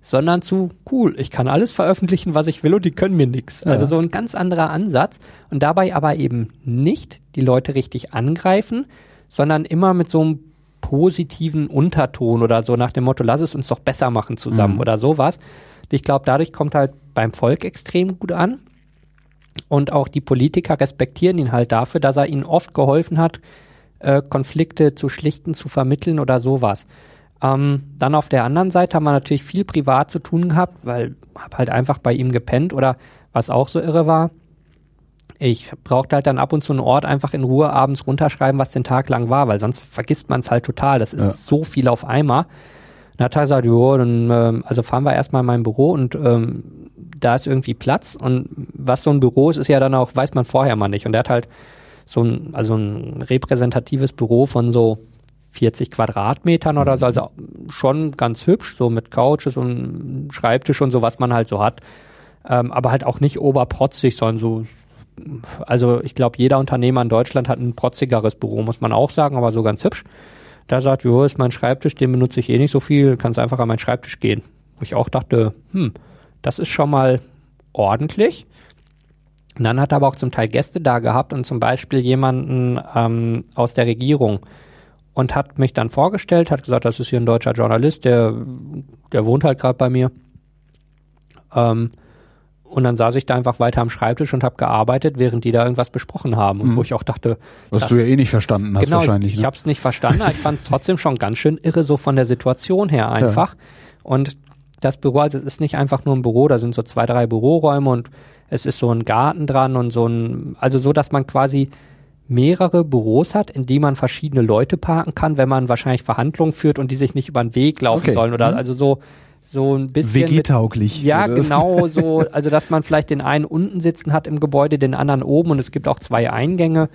sondern 0.00 0.42
zu, 0.42 0.70
cool, 0.90 1.14
ich 1.18 1.30
kann 1.30 1.48
alles 1.48 1.72
veröffentlichen, 1.72 2.34
was 2.34 2.46
ich 2.46 2.62
will 2.62 2.74
und 2.74 2.84
die 2.84 2.90
können 2.90 3.16
mir 3.16 3.26
nichts. 3.26 3.62
Also 3.64 3.86
so 3.86 3.98
ein 3.98 4.10
ganz 4.10 4.34
anderer 4.34 4.70
Ansatz 4.70 5.18
und 5.50 5.62
dabei 5.62 5.94
aber 5.94 6.16
eben 6.16 6.52
nicht 6.64 7.20
die 7.34 7.40
Leute 7.40 7.74
richtig 7.74 8.14
angreifen, 8.14 8.86
sondern 9.28 9.64
immer 9.64 9.94
mit 9.94 10.10
so 10.10 10.20
einem 10.20 10.38
positiven 10.80 11.66
Unterton 11.66 12.42
oder 12.42 12.62
so 12.62 12.76
nach 12.76 12.92
dem 12.92 13.04
Motto, 13.04 13.24
lass 13.24 13.40
es 13.40 13.54
uns 13.54 13.66
doch 13.66 13.80
besser 13.80 14.10
machen 14.10 14.36
zusammen 14.36 14.78
oder 14.78 14.98
sowas. 14.98 15.40
Ich 15.90 16.02
glaube, 16.02 16.24
dadurch 16.24 16.52
kommt 16.52 16.74
halt 16.74 16.92
beim 17.14 17.32
Volk 17.32 17.64
extrem 17.64 18.18
gut 18.18 18.32
an. 18.32 18.60
Und 19.68 19.90
auch 19.90 20.06
die 20.08 20.20
Politiker 20.20 20.78
respektieren 20.78 21.38
ihn 21.38 21.50
halt 21.50 21.72
dafür, 21.72 21.98
dass 21.98 22.16
er 22.16 22.26
ihnen 22.26 22.44
oft 22.44 22.74
geholfen 22.74 23.18
hat, 23.18 23.40
äh, 24.00 24.22
Konflikte 24.22 24.94
zu 24.94 25.08
schlichten, 25.08 25.54
zu 25.54 25.68
vermitteln 25.68 26.20
oder 26.20 26.40
sowas. 26.40 26.86
Ähm, 27.42 27.82
dann 27.98 28.14
auf 28.14 28.28
der 28.28 28.44
anderen 28.44 28.70
Seite 28.70 28.96
haben 28.96 29.04
wir 29.04 29.12
natürlich 29.12 29.42
viel 29.42 29.64
privat 29.64 30.10
zu 30.10 30.18
tun 30.18 30.48
gehabt, 30.50 30.78
weil 30.84 31.16
hab 31.34 31.58
halt 31.58 31.70
einfach 31.70 31.98
bei 31.98 32.12
ihm 32.12 32.32
gepennt 32.32 32.72
oder 32.72 32.96
was 33.32 33.50
auch 33.50 33.68
so 33.68 33.80
irre 33.80 34.06
war. 34.06 34.30
Ich 35.38 35.70
brauchte 35.84 36.16
halt 36.16 36.26
dann 36.26 36.38
ab 36.38 36.54
und 36.54 36.64
zu 36.64 36.72
einen 36.72 36.80
Ort 36.80 37.04
einfach 37.04 37.34
in 37.34 37.44
Ruhe 37.44 37.68
abends 37.70 38.06
runterschreiben, 38.06 38.58
was 38.58 38.70
den 38.70 38.84
Tag 38.84 39.10
lang 39.10 39.28
war, 39.28 39.48
weil 39.48 39.60
sonst 39.60 39.78
vergisst 39.78 40.30
man 40.30 40.40
es 40.40 40.50
halt 40.50 40.64
total. 40.64 40.98
Das 40.98 41.12
ist 41.12 41.20
Ja. 41.22 41.32
so 41.32 41.62
viel 41.64 41.88
auf 41.88 42.06
einmal. 42.06 42.46
Dann 43.18 43.26
hat 43.26 43.36
er 43.36 43.42
gesagt, 43.42 43.66
jo, 43.66 43.98
dann, 43.98 44.30
ähm, 44.30 44.64
also 44.66 44.82
fahren 44.82 45.04
wir 45.04 45.12
erstmal 45.12 45.40
in 45.40 45.46
mein 45.46 45.62
Büro 45.62 45.90
und 45.92 46.14
ähm, 46.14 46.64
da 47.18 47.34
ist 47.34 47.46
irgendwie 47.46 47.74
Platz. 47.74 48.16
Und 48.18 48.48
was 48.72 49.02
so 49.02 49.10
ein 49.10 49.20
Büro 49.20 49.50
ist, 49.50 49.58
ist 49.58 49.68
ja 49.68 49.78
dann 49.80 49.94
auch, 49.94 50.10
weiß 50.14 50.32
man 50.34 50.46
vorher 50.46 50.76
mal 50.76 50.88
nicht. 50.88 51.04
Und 51.06 51.12
er 51.14 51.20
hat 51.20 51.30
halt 51.30 51.48
so 52.06 52.22
ein, 52.22 52.50
also 52.54 52.74
ein 52.76 53.20
repräsentatives 53.22 54.12
Büro 54.12 54.46
von 54.46 54.70
so 54.70 54.98
40 55.56 55.90
Quadratmetern 55.90 56.78
oder 56.78 56.96
so, 56.96 57.06
also 57.06 57.30
schon 57.68 58.12
ganz 58.12 58.46
hübsch, 58.46 58.76
so 58.76 58.90
mit 58.90 59.10
Couches 59.10 59.56
und 59.56 60.28
Schreibtisch 60.32 60.80
und 60.82 60.90
so, 60.90 61.02
was 61.02 61.18
man 61.18 61.32
halt 61.32 61.48
so 61.48 61.62
hat. 61.62 61.80
Ähm, 62.48 62.72
aber 62.72 62.90
halt 62.90 63.04
auch 63.04 63.20
nicht 63.20 63.40
oberprotzig, 63.40 64.16
sondern 64.16 64.38
so, 64.38 64.66
also 65.66 66.02
ich 66.02 66.14
glaube, 66.14 66.38
jeder 66.38 66.58
Unternehmer 66.58 67.02
in 67.02 67.08
Deutschland 67.08 67.48
hat 67.48 67.58
ein 67.58 67.74
protzigeres 67.74 68.34
Büro, 68.34 68.62
muss 68.62 68.80
man 68.80 68.92
auch 68.92 69.10
sagen, 69.10 69.36
aber 69.36 69.52
so 69.52 69.62
ganz 69.62 69.82
hübsch. 69.82 70.04
Da 70.68 70.80
sagt, 70.80 71.04
jo, 71.04 71.24
ist 71.24 71.38
mein 71.38 71.52
Schreibtisch, 71.52 71.94
den 71.94 72.12
benutze 72.12 72.40
ich 72.40 72.50
eh 72.50 72.58
nicht 72.58 72.72
so 72.72 72.80
viel, 72.80 73.16
kannst 73.16 73.38
einfach 73.38 73.58
an 73.58 73.68
meinen 73.68 73.78
Schreibtisch 73.78 74.20
gehen. 74.20 74.42
Wo 74.76 74.82
ich 74.82 74.94
auch 74.94 75.08
dachte, 75.08 75.54
hm, 75.72 75.92
das 76.42 76.58
ist 76.58 76.68
schon 76.68 76.90
mal 76.90 77.20
ordentlich. 77.72 78.46
Und 79.56 79.64
dann 79.64 79.80
hat 79.80 79.92
er 79.92 79.96
aber 79.96 80.08
auch 80.08 80.16
zum 80.16 80.30
Teil 80.30 80.48
Gäste 80.48 80.80
da 80.80 80.98
gehabt 80.98 81.32
und 81.32 81.46
zum 81.46 81.60
Beispiel 81.60 82.00
jemanden 82.00 82.78
ähm, 82.94 83.44
aus 83.54 83.74
der 83.74 83.86
Regierung 83.86 84.40
und 85.16 85.34
hat 85.34 85.58
mich 85.58 85.72
dann 85.72 85.88
vorgestellt, 85.88 86.50
hat 86.50 86.62
gesagt, 86.62 86.84
das 86.84 87.00
ist 87.00 87.08
hier 87.08 87.18
ein 87.18 87.24
deutscher 87.24 87.52
Journalist, 87.52 88.04
der, 88.04 88.34
der 89.12 89.24
wohnt 89.24 89.44
halt 89.44 89.58
gerade 89.58 89.78
bei 89.78 89.88
mir. 89.88 90.10
Ähm, 91.54 91.90
und 92.64 92.84
dann 92.84 92.96
saß 92.96 93.16
ich 93.16 93.24
da 93.24 93.34
einfach 93.34 93.58
weiter 93.58 93.80
am 93.80 93.88
Schreibtisch 93.88 94.34
und 94.34 94.44
habe 94.44 94.56
gearbeitet, 94.56 95.18
während 95.18 95.44
die 95.44 95.52
da 95.52 95.62
irgendwas 95.62 95.88
besprochen 95.88 96.36
haben. 96.36 96.60
Und 96.60 96.76
wo 96.76 96.82
ich 96.82 96.92
auch 96.92 97.02
dachte, 97.02 97.38
Was 97.70 97.82
das- 97.82 97.90
du 97.90 97.96
ja 97.96 98.04
eh 98.04 98.14
nicht 98.16 98.28
verstanden 98.28 98.76
hast 98.76 98.84
genau, 98.84 98.98
wahrscheinlich. 98.98 99.32
ich 99.32 99.40
ne? 99.40 99.46
habe 99.46 99.56
es 99.56 99.64
nicht 99.64 99.80
verstanden, 99.80 100.20
aber 100.20 100.32
ich 100.32 100.36
fand 100.36 100.58
es 100.58 100.64
trotzdem 100.66 100.98
schon 100.98 101.14
ganz 101.14 101.38
schön 101.38 101.56
irre, 101.62 101.82
so 101.82 101.96
von 101.96 102.14
der 102.14 102.26
Situation 102.26 102.90
her 102.90 103.10
einfach. 103.10 103.56
Und 104.02 104.36
das 104.80 104.98
Büro, 104.98 105.20
also 105.20 105.38
es 105.38 105.44
ist 105.44 105.62
nicht 105.62 105.78
einfach 105.78 106.04
nur 106.04 106.14
ein 106.14 106.20
Büro, 106.20 106.46
da 106.46 106.58
sind 106.58 106.74
so 106.74 106.82
zwei, 106.82 107.06
drei 107.06 107.26
Büroräume 107.26 107.88
und 107.88 108.10
es 108.50 108.66
ist 108.66 108.78
so 108.78 108.92
ein 108.92 109.06
Garten 109.06 109.46
dran 109.46 109.76
und 109.76 109.92
so 109.92 110.06
ein, 110.06 110.56
also 110.60 110.78
so, 110.78 110.92
dass 110.92 111.10
man 111.10 111.26
quasi 111.26 111.70
mehrere 112.28 112.84
Büros 112.84 113.34
hat, 113.34 113.50
in 113.50 113.62
die 113.62 113.78
man 113.78 113.96
verschiedene 113.96 114.42
Leute 114.42 114.76
parken 114.76 115.14
kann, 115.14 115.36
wenn 115.36 115.48
man 115.48 115.68
wahrscheinlich 115.68 116.02
Verhandlungen 116.02 116.52
führt 116.52 116.78
und 116.78 116.90
die 116.90 116.96
sich 116.96 117.14
nicht 117.14 117.28
über 117.28 117.42
den 117.42 117.54
Weg 117.54 117.80
laufen 117.80 118.02
Okay. 118.02 118.12
sollen 118.12 118.32
oder 118.34 118.50
Mhm. 118.52 118.56
also 118.56 118.72
so 118.72 118.98
so 119.48 119.76
ein 119.76 119.86
bisschen 119.86 120.22
WG-tauglich. 120.28 121.04
ja, 121.04 121.28
genau 121.28 121.86
so. 121.86 122.24
Also, 122.32 122.50
dass 122.50 122.68
man 122.68 122.82
vielleicht 122.82 123.10
den 123.10 123.20
einen 123.20 123.44
unten 123.44 123.78
sitzen 123.80 124.12
hat 124.12 124.26
im 124.26 124.40
Gebäude, 124.40 124.76
den 124.76 124.92
anderen 124.92 125.22
oben 125.22 125.52
und 125.52 125.60
es 125.60 125.70
gibt 125.70 125.86
auch 125.86 126.00
zwei 126.00 126.32
Eingänge. 126.32 126.88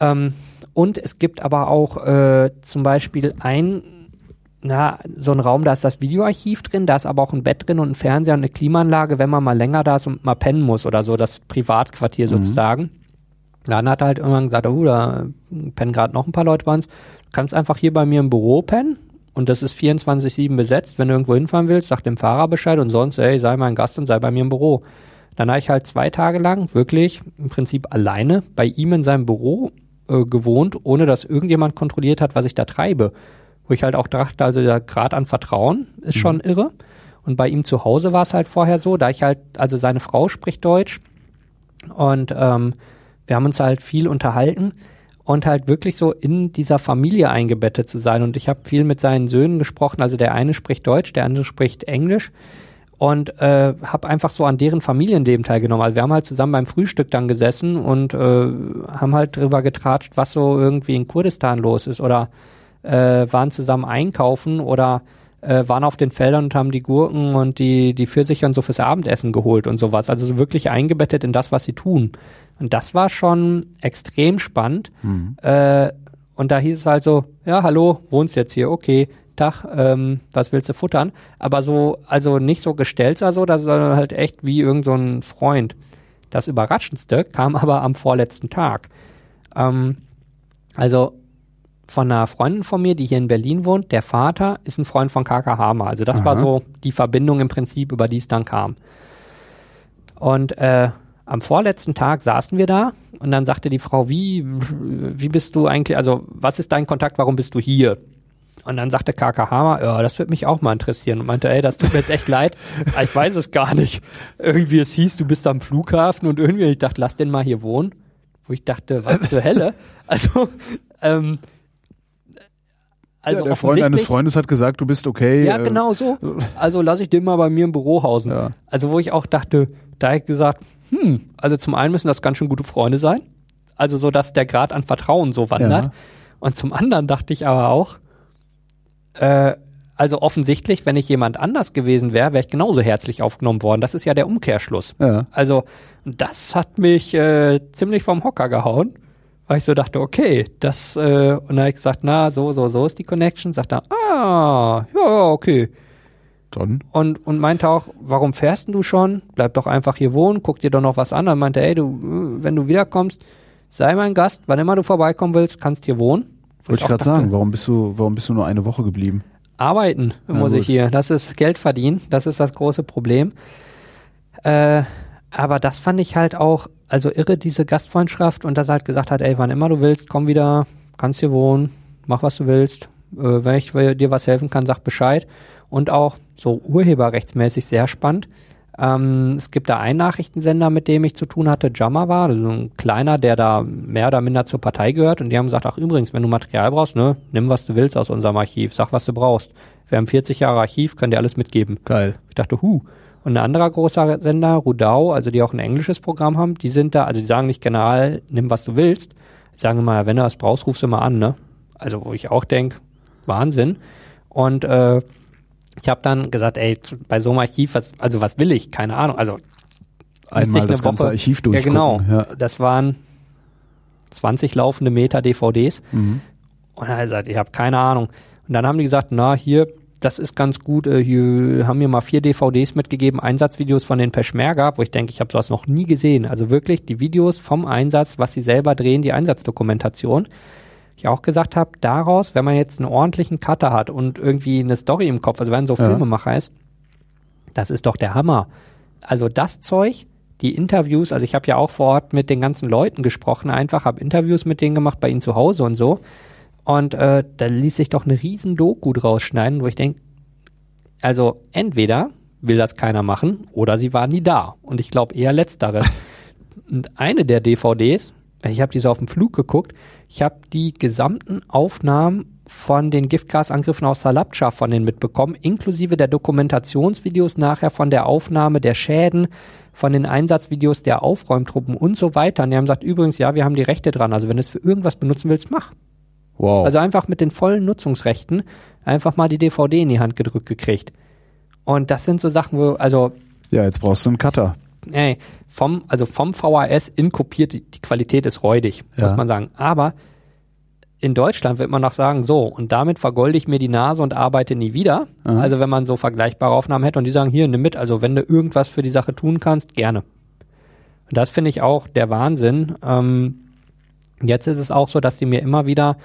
Ähm, 0.00 0.32
und 0.74 0.98
es 0.98 1.20
gibt 1.20 1.40
aber 1.42 1.68
auch 1.68 2.04
äh, 2.04 2.50
zum 2.62 2.82
Beispiel 2.82 3.32
ein, 3.38 3.82
na, 4.60 4.98
so 5.18 5.30
ein 5.30 5.38
Raum, 5.40 5.62
da 5.62 5.72
ist 5.72 5.84
das 5.84 6.00
Videoarchiv 6.00 6.62
drin, 6.62 6.84
da 6.84 6.96
ist 6.96 7.06
aber 7.06 7.22
auch 7.22 7.32
ein 7.32 7.44
Bett 7.44 7.68
drin 7.68 7.78
und 7.78 7.90
ein 7.92 7.94
Fernseher 7.94 8.34
und 8.34 8.40
eine 8.40 8.48
Klimaanlage, 8.48 9.18
wenn 9.20 9.30
man 9.30 9.44
mal 9.44 9.56
länger 9.56 9.84
da 9.84 9.96
ist 9.96 10.08
und 10.08 10.24
mal 10.24 10.34
pennen 10.34 10.62
muss 10.62 10.84
oder 10.84 11.04
so, 11.04 11.16
das 11.16 11.38
Privatquartier 11.38 12.26
sozusagen. 12.26 12.90
Dann 13.66 13.88
hat 13.88 14.00
er 14.00 14.08
halt 14.08 14.18
irgendwann 14.18 14.46
gesagt, 14.46 14.66
oh, 14.66 14.84
da 14.84 15.26
pennen 15.74 15.92
gerade 15.92 16.14
noch 16.14 16.26
ein 16.26 16.32
paar 16.32 16.44
Leute 16.44 16.64
bei 16.64 16.74
uns. 16.74 16.86
Du 16.86 16.92
kannst 17.32 17.54
einfach 17.54 17.76
hier 17.76 17.92
bei 17.92 18.06
mir 18.06 18.20
im 18.20 18.30
Büro 18.30 18.62
pennen 18.62 18.98
und 19.34 19.48
das 19.48 19.62
ist 19.62 19.76
24-7 19.76 20.56
besetzt. 20.56 20.98
Wenn 20.98 21.08
du 21.08 21.14
irgendwo 21.14 21.34
hinfahren 21.34 21.68
willst, 21.68 21.88
sag 21.88 22.02
dem 22.02 22.16
Fahrer 22.16 22.48
Bescheid 22.48 22.78
und 22.78 22.90
sonst, 22.90 23.18
ey, 23.18 23.38
sei 23.40 23.56
mein 23.56 23.74
Gast 23.74 23.98
und 23.98 24.06
sei 24.06 24.18
bei 24.18 24.30
mir 24.30 24.42
im 24.42 24.48
Büro. 24.48 24.82
Dann 25.34 25.50
habe 25.50 25.58
ich 25.58 25.68
halt 25.68 25.86
zwei 25.86 26.10
Tage 26.10 26.38
lang 26.38 26.72
wirklich 26.74 27.20
im 27.38 27.50
Prinzip 27.50 27.92
alleine 27.92 28.42
bei 28.54 28.64
ihm 28.64 28.92
in 28.92 29.02
seinem 29.02 29.26
Büro 29.26 29.72
äh, 30.08 30.24
gewohnt, 30.24 30.78
ohne 30.84 31.04
dass 31.04 31.24
irgendjemand 31.24 31.74
kontrolliert 31.74 32.20
hat, 32.20 32.34
was 32.34 32.46
ich 32.46 32.54
da 32.54 32.64
treibe. 32.64 33.12
Wo 33.68 33.74
ich 33.74 33.82
halt 33.82 33.96
auch 33.96 34.06
dachte, 34.06 34.44
also 34.44 34.62
der 34.62 34.80
Grad 34.80 35.12
an 35.12 35.26
Vertrauen 35.26 35.88
ist 36.02 36.18
schon 36.18 36.40
irre. 36.40 36.70
Und 37.24 37.36
bei 37.36 37.48
ihm 37.48 37.64
zu 37.64 37.84
Hause 37.84 38.12
war 38.12 38.22
es 38.22 38.32
halt 38.32 38.46
vorher 38.46 38.78
so, 38.78 38.96
da 38.96 39.10
ich 39.10 39.24
halt, 39.24 39.38
also 39.58 39.76
seine 39.76 39.98
Frau 39.98 40.28
spricht 40.28 40.64
Deutsch 40.64 41.00
und 41.94 42.32
ähm, 42.34 42.74
wir 43.26 43.36
haben 43.36 43.46
uns 43.46 43.60
halt 43.60 43.82
viel 43.82 44.08
unterhalten 44.08 44.72
und 45.24 45.44
halt 45.44 45.68
wirklich 45.68 45.96
so 45.96 46.12
in 46.12 46.52
dieser 46.52 46.78
Familie 46.78 47.30
eingebettet 47.30 47.90
zu 47.90 47.98
sein. 47.98 48.22
Und 48.22 48.36
ich 48.36 48.48
habe 48.48 48.60
viel 48.62 48.84
mit 48.84 49.00
seinen 49.00 49.26
Söhnen 49.28 49.58
gesprochen. 49.58 50.00
Also 50.00 50.16
der 50.16 50.34
eine 50.34 50.54
spricht 50.54 50.86
Deutsch, 50.86 51.12
der 51.12 51.24
andere 51.24 51.44
spricht 51.44 51.84
Englisch 51.84 52.30
und 52.98 53.40
äh, 53.40 53.74
habe 53.82 54.08
einfach 54.08 54.30
so 54.30 54.44
an 54.44 54.56
deren 54.56 54.80
Familienleben 54.80 55.44
teilgenommen. 55.44 55.84
Also 55.84 55.96
wir 55.96 56.02
haben 56.02 56.12
halt 56.12 56.26
zusammen 56.26 56.52
beim 56.52 56.66
Frühstück 56.66 57.10
dann 57.10 57.28
gesessen 57.28 57.76
und 57.76 58.14
äh, 58.14 58.18
haben 58.18 59.14
halt 59.14 59.36
drüber 59.36 59.62
getratscht, 59.62 60.12
was 60.14 60.32
so 60.32 60.58
irgendwie 60.58 60.94
in 60.94 61.08
Kurdistan 61.08 61.58
los 61.58 61.86
ist 61.86 62.00
oder 62.00 62.30
äh, 62.82 63.26
waren 63.30 63.50
zusammen 63.50 63.84
einkaufen 63.84 64.60
oder 64.60 65.02
äh, 65.42 65.64
waren 65.66 65.84
auf 65.84 65.96
den 65.96 66.10
Feldern 66.10 66.44
und 66.44 66.54
haben 66.54 66.70
die 66.70 66.80
Gurken 66.80 67.34
und 67.34 67.58
die, 67.58 67.94
die 67.94 68.06
Pfirsiche 68.06 68.46
und 68.46 68.54
so 68.54 68.62
fürs 68.62 68.80
Abendessen 68.80 69.32
geholt 69.32 69.66
und 69.66 69.78
sowas. 69.78 70.08
Also 70.08 70.24
so 70.24 70.38
wirklich 70.38 70.70
eingebettet 70.70 71.24
in 71.24 71.32
das, 71.32 71.52
was 71.52 71.64
sie 71.64 71.74
tun. 71.74 72.12
Und 72.58 72.72
das 72.72 72.94
war 72.94 73.08
schon 73.08 73.66
extrem 73.80 74.38
spannend. 74.38 74.90
Äh, 75.42 75.92
und 76.34 76.50
da 76.50 76.58
hieß 76.58 76.78
es 76.78 76.86
halt 76.86 77.02
so, 77.02 77.24
ja, 77.44 77.62
hallo, 77.62 78.00
wohnst 78.10 78.36
jetzt 78.36 78.52
hier, 78.52 78.70
okay, 78.70 79.08
Tag, 79.36 79.66
ähm, 79.70 80.20
was 80.32 80.50
willst 80.52 80.68
du 80.68 80.74
futtern? 80.74 81.12
Aber 81.38 81.62
so, 81.62 81.98
also 82.06 82.38
nicht 82.38 82.62
so 82.62 82.74
gestellt 82.74 83.20
oder 83.22 83.32
so, 83.32 83.44
das 83.44 83.62
sondern 83.62 83.96
halt 83.96 84.12
echt 84.12 84.44
wie 84.44 84.60
irgend 84.60 84.86
so 84.86 84.94
ein 84.94 85.22
Freund. 85.22 85.76
Das 86.30 86.48
Überraschendste 86.48 87.24
kam 87.24 87.54
aber 87.56 87.82
am 87.82 87.94
vorletzten 87.94 88.50
Tag. 88.50 88.88
Ähm, 89.54 89.98
also 90.74 91.12
von 91.88 92.10
einer 92.10 92.26
Freundin 92.26 92.64
von 92.64 92.82
mir, 92.82 92.96
die 92.96 93.06
hier 93.06 93.18
in 93.18 93.28
Berlin 93.28 93.64
wohnt, 93.64 93.92
der 93.92 94.02
Vater 94.02 94.58
ist 94.64 94.78
ein 94.78 94.84
Freund 94.84 95.12
von 95.12 95.22
Kaka 95.22 95.56
Hama. 95.56 95.86
Also 95.86 96.04
das 96.04 96.24
war 96.24 96.32
Aha. 96.32 96.40
so 96.40 96.62
die 96.82 96.92
Verbindung 96.92 97.40
im 97.40 97.48
Prinzip, 97.48 97.92
über 97.92 98.08
die 98.08 98.16
es 98.16 98.26
dann 98.26 98.44
kam. 98.44 98.74
Und 100.18 100.58
äh, 100.58 100.90
am 101.26 101.40
vorletzten 101.40 101.94
Tag 101.94 102.22
saßen 102.22 102.56
wir 102.56 102.66
da 102.66 102.92
und 103.18 103.30
dann 103.30 103.44
sagte 103.44 103.68
die 103.68 103.78
Frau, 103.78 104.08
wie, 104.08 104.44
wie 104.46 105.28
bist 105.28 105.56
du 105.56 105.66
eigentlich, 105.66 105.96
also 105.96 106.24
was 106.28 106.58
ist 106.58 106.72
dein 106.72 106.86
Kontakt, 106.86 107.18
warum 107.18 107.36
bist 107.36 107.54
du 107.54 107.60
hier? 107.60 107.98
Und 108.64 108.76
dann 108.78 108.90
sagte 108.90 109.12
Kaka 109.12 109.50
Hama, 109.50 109.80
ja, 109.82 110.02
das 110.02 110.18
würde 110.18 110.30
mich 110.30 110.46
auch 110.46 110.60
mal 110.60 110.72
interessieren. 110.72 111.20
Und 111.20 111.26
meinte, 111.26 111.48
ey, 111.48 111.62
das 111.62 111.78
tut 111.78 111.92
mir 111.92 111.98
jetzt 111.98 112.10
echt 112.10 112.26
leid, 112.26 112.56
ich 113.02 113.14
weiß 113.14 113.36
es 113.36 113.50
gar 113.50 113.74
nicht. 113.74 114.02
Irgendwie, 114.38 114.80
es 114.80 114.92
hieß, 114.92 115.18
du 115.18 115.24
bist 115.24 115.46
am 115.46 115.60
Flughafen 115.60 116.28
und 116.28 116.38
irgendwie, 116.38 116.64
ich 116.64 116.78
dachte, 116.78 117.00
lass 117.00 117.16
den 117.16 117.30
mal 117.30 117.44
hier 117.44 117.62
wohnen. 117.62 117.94
Wo 118.46 118.52
ich 118.52 118.64
dachte, 118.64 119.04
was 119.04 119.28
zur 119.28 119.44
Hölle? 119.44 119.74
Also, 120.08 120.48
ähm, 121.02 121.40
also 123.20 123.40
ja, 123.40 123.46
der 123.46 123.56
Freund 123.56 123.82
eines 123.82 124.04
Freundes 124.04 124.36
hat 124.36 124.46
gesagt, 124.46 124.80
du 124.80 124.86
bist 124.86 125.08
okay. 125.08 125.44
ja, 125.44 125.58
äh, 125.58 125.64
genau 125.64 125.94
so. 125.94 126.16
Also 126.54 126.80
lass 126.80 127.00
ich 127.00 127.10
den 127.10 127.24
mal 127.24 127.34
bei 127.34 127.50
mir 127.50 127.64
im 127.64 127.72
Büro 127.72 128.04
hausen. 128.04 128.30
Ja. 128.30 128.50
Also 128.68 128.92
wo 128.92 129.00
ich 129.00 129.10
auch 129.10 129.26
dachte, 129.26 129.66
da 129.98 130.10
hab 130.10 130.18
ich 130.18 130.24
gesagt, 130.26 130.62
hm, 130.90 131.30
also 131.36 131.56
zum 131.56 131.74
einen 131.74 131.92
müssen 131.92 132.08
das 132.08 132.22
ganz 132.22 132.38
schön 132.38 132.48
gute 132.48 132.64
Freunde 132.64 132.98
sein. 132.98 133.22
Also 133.76 133.96
so, 133.96 134.10
dass 134.10 134.32
der 134.32 134.46
Grad 134.46 134.72
an 134.72 134.82
Vertrauen 134.82 135.32
so 135.32 135.50
wandert. 135.50 135.86
Ja. 135.86 135.92
Und 136.40 136.56
zum 136.56 136.72
anderen 136.72 137.06
dachte 137.06 137.32
ich 137.32 137.46
aber 137.46 137.68
auch, 137.68 137.98
äh, 139.14 139.54
also 139.96 140.20
offensichtlich, 140.20 140.84
wenn 140.84 140.96
ich 140.96 141.08
jemand 141.08 141.38
anders 141.38 141.72
gewesen 141.72 142.12
wäre, 142.12 142.32
wäre 142.32 142.44
ich 142.44 142.50
genauso 142.50 142.82
herzlich 142.82 143.22
aufgenommen 143.22 143.62
worden. 143.62 143.80
Das 143.80 143.94
ist 143.94 144.04
ja 144.04 144.14
der 144.14 144.26
Umkehrschluss. 144.26 144.94
Ja. 144.98 145.26
Also 145.30 145.64
das 146.04 146.54
hat 146.54 146.78
mich 146.78 147.14
äh, 147.14 147.60
ziemlich 147.72 148.02
vom 148.02 148.22
Hocker 148.22 148.48
gehauen, 148.48 148.94
weil 149.46 149.58
ich 149.58 149.64
so 149.64 149.74
dachte, 149.74 150.00
okay, 150.00 150.44
das 150.60 150.96
äh, 150.96 151.32
und 151.34 151.48
dann 151.50 151.60
habe 151.60 151.68
ich 151.70 151.76
gesagt, 151.76 152.00
na 152.02 152.30
so 152.30 152.52
so 152.52 152.68
so 152.68 152.84
ist 152.84 152.98
die 152.98 153.04
Connection. 153.04 153.54
Sagt 153.54 153.72
er, 153.72 153.82
ah 153.90 154.86
ja 154.94 155.00
ja 155.00 155.22
okay 155.30 155.70
Dann. 156.56 156.82
und 156.92 157.26
und 157.26 157.38
meinte 157.38 157.68
auch, 157.68 157.84
warum 158.00 158.32
fährst 158.32 158.68
du 158.68 158.82
schon? 158.82 159.22
Bleib 159.34 159.54
doch 159.54 159.66
einfach 159.66 159.96
hier 159.96 160.12
wohnen, 160.12 160.42
guck 160.42 160.60
dir 160.60 160.70
doch 160.70 160.80
noch 160.80 160.96
was 160.96 161.12
an. 161.12 161.26
Dann 161.26 161.38
meinte, 161.38 161.60
ey 161.60 161.74
du, 161.74 161.98
wenn 162.40 162.56
du 162.56 162.66
wiederkommst, 162.66 163.20
sei 163.68 163.94
mein 163.94 164.14
Gast, 164.14 164.42
wann 164.46 164.58
immer 164.58 164.74
du 164.76 164.82
vorbeikommen 164.82 165.34
willst, 165.34 165.60
kannst 165.60 165.84
hier 165.84 165.98
wohnen. 165.98 166.26
Wo 166.64 166.70
Wollte 166.70 166.82
ich 166.82 166.88
gerade 166.88 167.04
sagen, 167.04 167.30
warum 167.30 167.50
bist 167.50 167.68
du, 167.68 167.94
warum 167.96 168.14
bist 168.14 168.28
du 168.28 168.34
nur 168.34 168.46
eine 168.46 168.64
Woche 168.64 168.82
geblieben? 168.82 169.22
Arbeiten 169.56 170.12
muss 170.26 170.52
gut. 170.52 170.60
ich 170.60 170.66
hier. 170.66 170.90
Das 170.90 171.10
ist 171.10 171.36
Geld 171.36 171.58
verdienen. 171.58 172.00
Das 172.10 172.26
ist 172.26 172.40
das 172.40 172.52
große 172.52 172.82
Problem. 172.82 173.32
Äh, 174.42 174.82
aber 175.30 175.58
das 175.58 175.78
fand 175.78 176.00
ich 176.00 176.16
halt 176.16 176.34
auch, 176.34 176.68
also 176.88 177.10
irre, 177.10 177.38
diese 177.38 177.64
Gastfreundschaft 177.64 178.44
und 178.44 178.58
dass 178.58 178.68
er 178.68 178.74
halt 178.74 178.84
gesagt 178.84 179.10
hat, 179.10 179.20
ey, 179.20 179.38
wann 179.38 179.50
immer 179.50 179.68
du 179.68 179.80
willst, 179.80 180.08
komm 180.08 180.26
wieder, 180.26 180.66
kannst 180.98 181.20
hier 181.20 181.30
wohnen, 181.30 181.70
mach 182.06 182.22
was 182.22 182.36
du 182.36 182.46
willst. 182.46 182.88
Äh, 183.14 183.44
wenn 183.44 183.56
ich 183.56 183.72
dir 183.72 184.10
was 184.10 184.26
helfen 184.26 184.50
kann, 184.50 184.66
sag 184.66 184.80
Bescheid. 184.84 185.26
Und 185.68 185.90
auch 185.90 186.16
so 186.36 186.60
urheberrechtsmäßig 186.64 187.66
sehr 187.66 187.86
spannend. 187.86 188.28
Ähm, 188.78 189.32
es 189.36 189.50
gibt 189.50 189.68
da 189.68 189.78
einen 189.78 189.98
Nachrichtensender, 189.98 190.70
mit 190.70 190.86
dem 190.88 191.04
ich 191.04 191.16
zu 191.16 191.26
tun 191.26 191.48
hatte, 191.48 191.70
Jammer 191.74 192.08
war, 192.08 192.28
also 192.28 192.48
ein 192.48 192.72
kleiner, 192.76 193.16
der 193.16 193.36
da 193.36 193.62
mehr 193.62 194.08
oder 194.08 194.20
minder 194.20 194.44
zur 194.44 194.60
Partei 194.60 194.92
gehört. 194.92 195.20
Und 195.20 195.30
die 195.30 195.38
haben 195.38 195.46
gesagt, 195.46 195.66
ach 195.66 195.78
übrigens, 195.78 196.12
wenn 196.12 196.22
du 196.22 196.28
Material 196.28 196.70
brauchst, 196.70 196.94
ne, 196.94 197.16
nimm 197.32 197.48
was 197.48 197.66
du 197.66 197.74
willst 197.74 197.96
aus 197.96 198.10
unserem 198.10 198.36
Archiv, 198.36 198.74
sag 198.74 198.92
was 198.92 199.06
du 199.06 199.12
brauchst. 199.12 199.52
Wir 199.88 199.98
haben 199.98 200.06
40 200.06 200.40
Jahre 200.40 200.60
Archiv, 200.60 200.96
können 200.96 201.12
dir 201.12 201.18
alles 201.18 201.36
mitgeben. 201.36 201.78
Geil. 201.84 202.16
Ich 202.28 202.34
dachte, 202.34 202.60
hu. 202.60 202.82
Und 203.24 203.36
ein 203.36 203.42
anderer 203.42 203.70
großer 203.70 204.20
Sender, 204.20 204.54
Rudau, 204.54 205.12
also 205.12 205.30
die 205.30 205.42
auch 205.42 205.52
ein 205.52 205.58
englisches 205.58 205.98
Programm 206.00 206.36
haben, 206.36 206.54
die 206.54 206.68
sind 206.68 206.94
da, 206.94 207.04
also 207.04 207.20
die 207.20 207.26
sagen 207.26 207.46
nicht 207.46 207.62
general, 207.62 208.22
nimm 208.28 208.50
was 208.50 208.64
du 208.64 208.76
willst. 208.76 209.14
Die 209.56 209.60
sagen 209.60 209.78
immer, 209.78 210.06
wenn 210.06 210.16
du 210.16 210.22
was 210.22 210.36
brauchst, 210.36 210.66
rufst 210.66 210.82
du 210.82 210.88
mal 210.88 210.98
an, 210.98 211.18
ne? 211.18 211.34
Also 211.78 212.04
wo 212.04 212.12
ich 212.12 212.30
auch 212.30 212.44
denk, 212.44 212.80
Wahnsinn. 213.26 213.78
Und 214.28 214.64
äh, 214.64 215.00
ich 215.80 215.88
habe 215.88 216.00
dann 216.02 216.30
gesagt, 216.30 216.56
ey, 216.58 216.78
bei 217.08 217.20
so 217.20 217.30
einem 217.30 217.40
Archiv, 217.40 217.74
was, 217.74 217.92
also 217.98 218.20
was 218.20 218.38
will 218.38 218.52
ich? 218.52 218.70
Keine 218.70 218.96
Ahnung. 218.96 219.16
Also 219.18 219.38
Einmal 220.30 220.66
das 220.66 220.78
eine 220.80 220.82
ganze 220.84 221.04
Woche- 221.04 221.08
Archiv 221.12 221.38
ja 221.38 221.42
durchgucken. 221.42 221.72
genau. 221.72 222.00
Ja. 222.08 222.26
Das 222.36 222.58
waren 222.60 222.96
20 224.10 224.54
laufende 224.54 224.90
Meter 224.90 225.22
DVDs. 225.22 225.82
Mhm. 225.92 226.20
Und 226.74 226.86
er 226.88 226.96
hat 226.96 227.02
gesagt, 227.04 227.28
ich 227.28 227.36
habe 227.36 227.50
keine 227.50 227.78
Ahnung. 227.78 228.08
Und 228.48 228.52
dann 228.54 228.66
haben 228.66 228.78
die 228.78 228.84
gesagt, 228.84 229.08
na 229.10 229.34
hier, 229.34 229.66
das 230.00 230.18
ist 230.18 230.34
ganz 230.36 230.60
gut. 230.60 230.86
Äh, 230.86 231.02
hier 231.02 231.66
haben 231.66 231.78
mir 231.78 231.88
mal 231.88 232.00
vier 232.00 232.20
DVDs 232.20 232.74
mitgegeben, 232.74 233.18
Einsatzvideos 233.20 233.84
von 233.84 233.98
den 233.98 234.10
Peschmerga, 234.12 234.76
wo 234.76 234.82
ich 234.82 234.90
denke, 234.90 235.10
ich 235.10 235.20
habe 235.20 235.32
sowas 235.32 235.50
noch 235.50 235.66
nie 235.66 235.84
gesehen. 235.84 236.26
Also 236.26 236.50
wirklich 236.50 236.84
die 236.84 237.00
Videos 237.00 237.38
vom 237.38 237.66
Einsatz, 237.66 238.18
was 238.18 238.32
sie 238.34 238.42
selber 238.42 238.74
drehen, 238.74 239.02
die 239.02 239.12
Einsatzdokumentation. 239.12 240.28
Ich 240.96 241.08
auch 241.08 241.22
gesagt 241.22 241.56
habe, 241.56 241.72
daraus, 241.80 242.34
wenn 242.34 242.44
man 242.44 242.56
jetzt 242.56 242.80
einen 242.80 242.88
ordentlichen 242.88 243.38
Cutter 243.38 243.72
hat 243.72 243.90
und 243.90 244.18
irgendwie 244.18 244.60
eine 244.60 244.76
Story 244.76 245.08
im 245.08 245.20
Kopf, 245.20 245.40
also 245.40 245.52
wenn 245.52 245.66
so 245.66 245.74
Ja. 245.74 245.84
Filmemacher 245.84 246.36
ist, 246.36 246.52
das 247.54 247.70
ist 247.70 247.86
doch 247.86 247.96
der 247.96 248.14
Hammer. 248.14 248.48
Also 249.02 249.28
das 249.28 249.60
Zeug, 249.60 250.06
die 250.40 250.54
Interviews, 250.54 251.12
also 251.12 251.24
ich 251.24 251.34
habe 251.34 251.46
ja 251.46 251.56
auch 251.56 251.70
vor 251.70 251.86
Ort 251.86 252.12
mit 252.12 252.30
den 252.30 252.40
ganzen 252.40 252.68
Leuten 252.68 253.02
gesprochen, 253.02 253.50
einfach 253.50 253.84
habe 253.84 254.00
Interviews 254.00 254.44
mit 254.44 254.60
denen 254.60 254.74
gemacht 254.74 255.00
bei 255.00 255.08
ihnen 255.08 255.20
zu 255.20 255.34
Hause 255.34 255.64
und 255.64 255.76
so. 255.76 256.00
Und 256.64 256.94
äh, 256.94 257.24
da 257.36 257.46
ließ 257.46 257.76
sich 257.76 257.90
doch 257.90 258.04
eine 258.04 258.20
riesen 258.22 258.56
Doku 258.56 258.92
draus 258.92 259.22
schneiden, 259.22 259.62
wo 259.62 259.66
ich 259.66 259.76
denke, 259.76 260.00
also 261.00 261.42
entweder 261.52 262.10
will 262.40 262.56
das 262.56 262.76
keiner 262.76 263.02
machen 263.02 263.46
oder 263.52 263.78
sie 263.78 263.92
waren 263.92 264.10
nie 264.10 264.22
da. 264.22 264.56
Und 264.62 264.80
ich 264.80 264.90
glaube 264.90 265.14
eher 265.14 265.32
letzteres. 265.32 265.86
und 266.70 266.98
eine 266.98 267.24
der 267.24 267.40
DVDs, 267.40 268.12
ich 268.44 268.60
habe 268.60 268.72
die 268.72 268.80
so 268.80 268.90
auf 268.90 268.98
dem 268.98 269.08
Flug 269.08 269.32
geguckt, 269.32 269.72
ich 270.08 270.22
habe 270.22 270.36
die 270.52 270.72
gesamten 270.72 271.40
Aufnahmen 271.48 272.38
von 272.46 272.90
den 272.90 273.08
Giftgasangriffen 273.08 273.86
aus 273.86 274.02
Salabcha 274.02 274.50
von 274.50 274.70
denen 274.70 274.84
mitbekommen, 274.84 275.34
inklusive 275.34 275.96
der 275.96 276.08
Dokumentationsvideos 276.08 277.38
nachher 277.38 277.70
von 277.70 277.90
der 277.90 278.06
Aufnahme 278.06 278.60
der 278.60 278.74
Schäden, 278.74 279.28
von 279.72 279.92
den 279.92 280.06
Einsatzvideos 280.06 280.82
der 280.82 281.02
Aufräumtruppen 281.02 281.76
und 281.76 281.96
so 281.98 282.14
weiter. 282.14 282.44
Und 282.44 282.50
die 282.50 282.56
haben 282.56 282.64
gesagt, 282.64 282.84
übrigens, 282.84 283.18
ja, 283.18 283.34
wir 283.34 283.44
haben 283.44 283.56
die 283.56 283.62
Rechte 283.62 283.90
dran. 283.90 284.12
Also 284.12 284.28
wenn 284.28 284.36
du 284.36 284.40
es 284.40 284.48
für 284.48 284.58
irgendwas 284.58 284.96
benutzen 284.96 285.28
willst, 285.28 285.50
mach. 285.50 285.72
Wow. 286.38 286.64
Also 286.64 286.78
einfach 286.78 287.08
mit 287.08 287.20
den 287.20 287.30
vollen 287.30 287.64
Nutzungsrechten 287.64 288.44
einfach 288.84 289.16
mal 289.16 289.28
die 289.28 289.38
DVD 289.38 289.82
in 289.82 289.88
die 289.88 290.00
Hand 290.00 290.16
gedrückt 290.16 290.46
gekriegt. 290.46 290.92
Und 291.64 291.90
das 291.90 292.04
sind 292.04 292.20
so 292.20 292.28
Sachen, 292.28 292.58
wo, 292.58 292.72
also, 292.74 293.12
ja, 293.50 293.64
jetzt 293.64 293.80
brauchst 293.80 294.06
du 294.06 294.10
einen 294.10 294.18
Cutter. 294.18 294.54
Ey, 294.92 295.18
vom, 295.46 295.84
also 295.88 296.06
vom 296.06 296.34
VHS 296.34 296.88
in 296.88 297.10
kopiert, 297.10 297.52
die, 297.52 297.60
die 297.62 297.80
Qualität 297.80 298.26
ist 298.26 298.42
räudig, 298.42 298.84
Ja. 298.96 299.04
muss 299.04 299.16
man 299.16 299.28
sagen. 299.28 299.50
Aber 299.56 299.94
in 300.98 301.12
Deutschland 301.14 301.58
wird 301.58 301.70
man 301.70 301.82
noch 301.82 301.92
sagen, 301.92 302.22
so, 302.22 302.42
und 302.44 302.72
damit 302.72 302.98
vergolde 302.98 303.36
ich 303.36 303.46
mir 303.46 303.58
die 303.58 303.68
Nase 303.68 304.02
und 304.02 304.14
arbeite 304.16 304.56
nie 304.56 304.72
wieder. 304.72 305.06
Aha. 305.24 305.40
Also 305.40 305.60
wenn 305.60 305.68
man 305.68 305.84
so 305.84 305.96
vergleichbare 305.96 306.54
Aufnahmen 306.54 306.84
hätte 306.84 306.98
und 306.98 307.04
die 307.04 307.10
sagen, 307.10 307.30
hier, 307.30 307.46
nimm 307.48 307.62
mit, 307.62 307.76
also 307.76 308.00
wenn 308.02 308.16
du 308.16 308.22
irgendwas 308.22 308.68
für 308.68 308.82
die 308.82 308.90
Sache 308.90 309.14
tun 309.14 309.38
kannst, 309.40 309.74
gerne. 309.74 310.00
Und 310.00 311.16
das 311.16 311.30
finde 311.30 311.50
ich 311.50 311.62
auch 311.62 311.86
der 311.86 312.08
Wahnsinn. 312.10 312.74
Ähm, 312.82 313.40
jetzt 314.22 314.46
ist 314.48 314.58
es 314.58 314.70
auch 314.70 314.88
so, 314.88 314.98
dass 315.00 315.18
die 315.18 315.26
mir 315.26 315.40
immer 315.40 315.66
wieder 315.66 315.96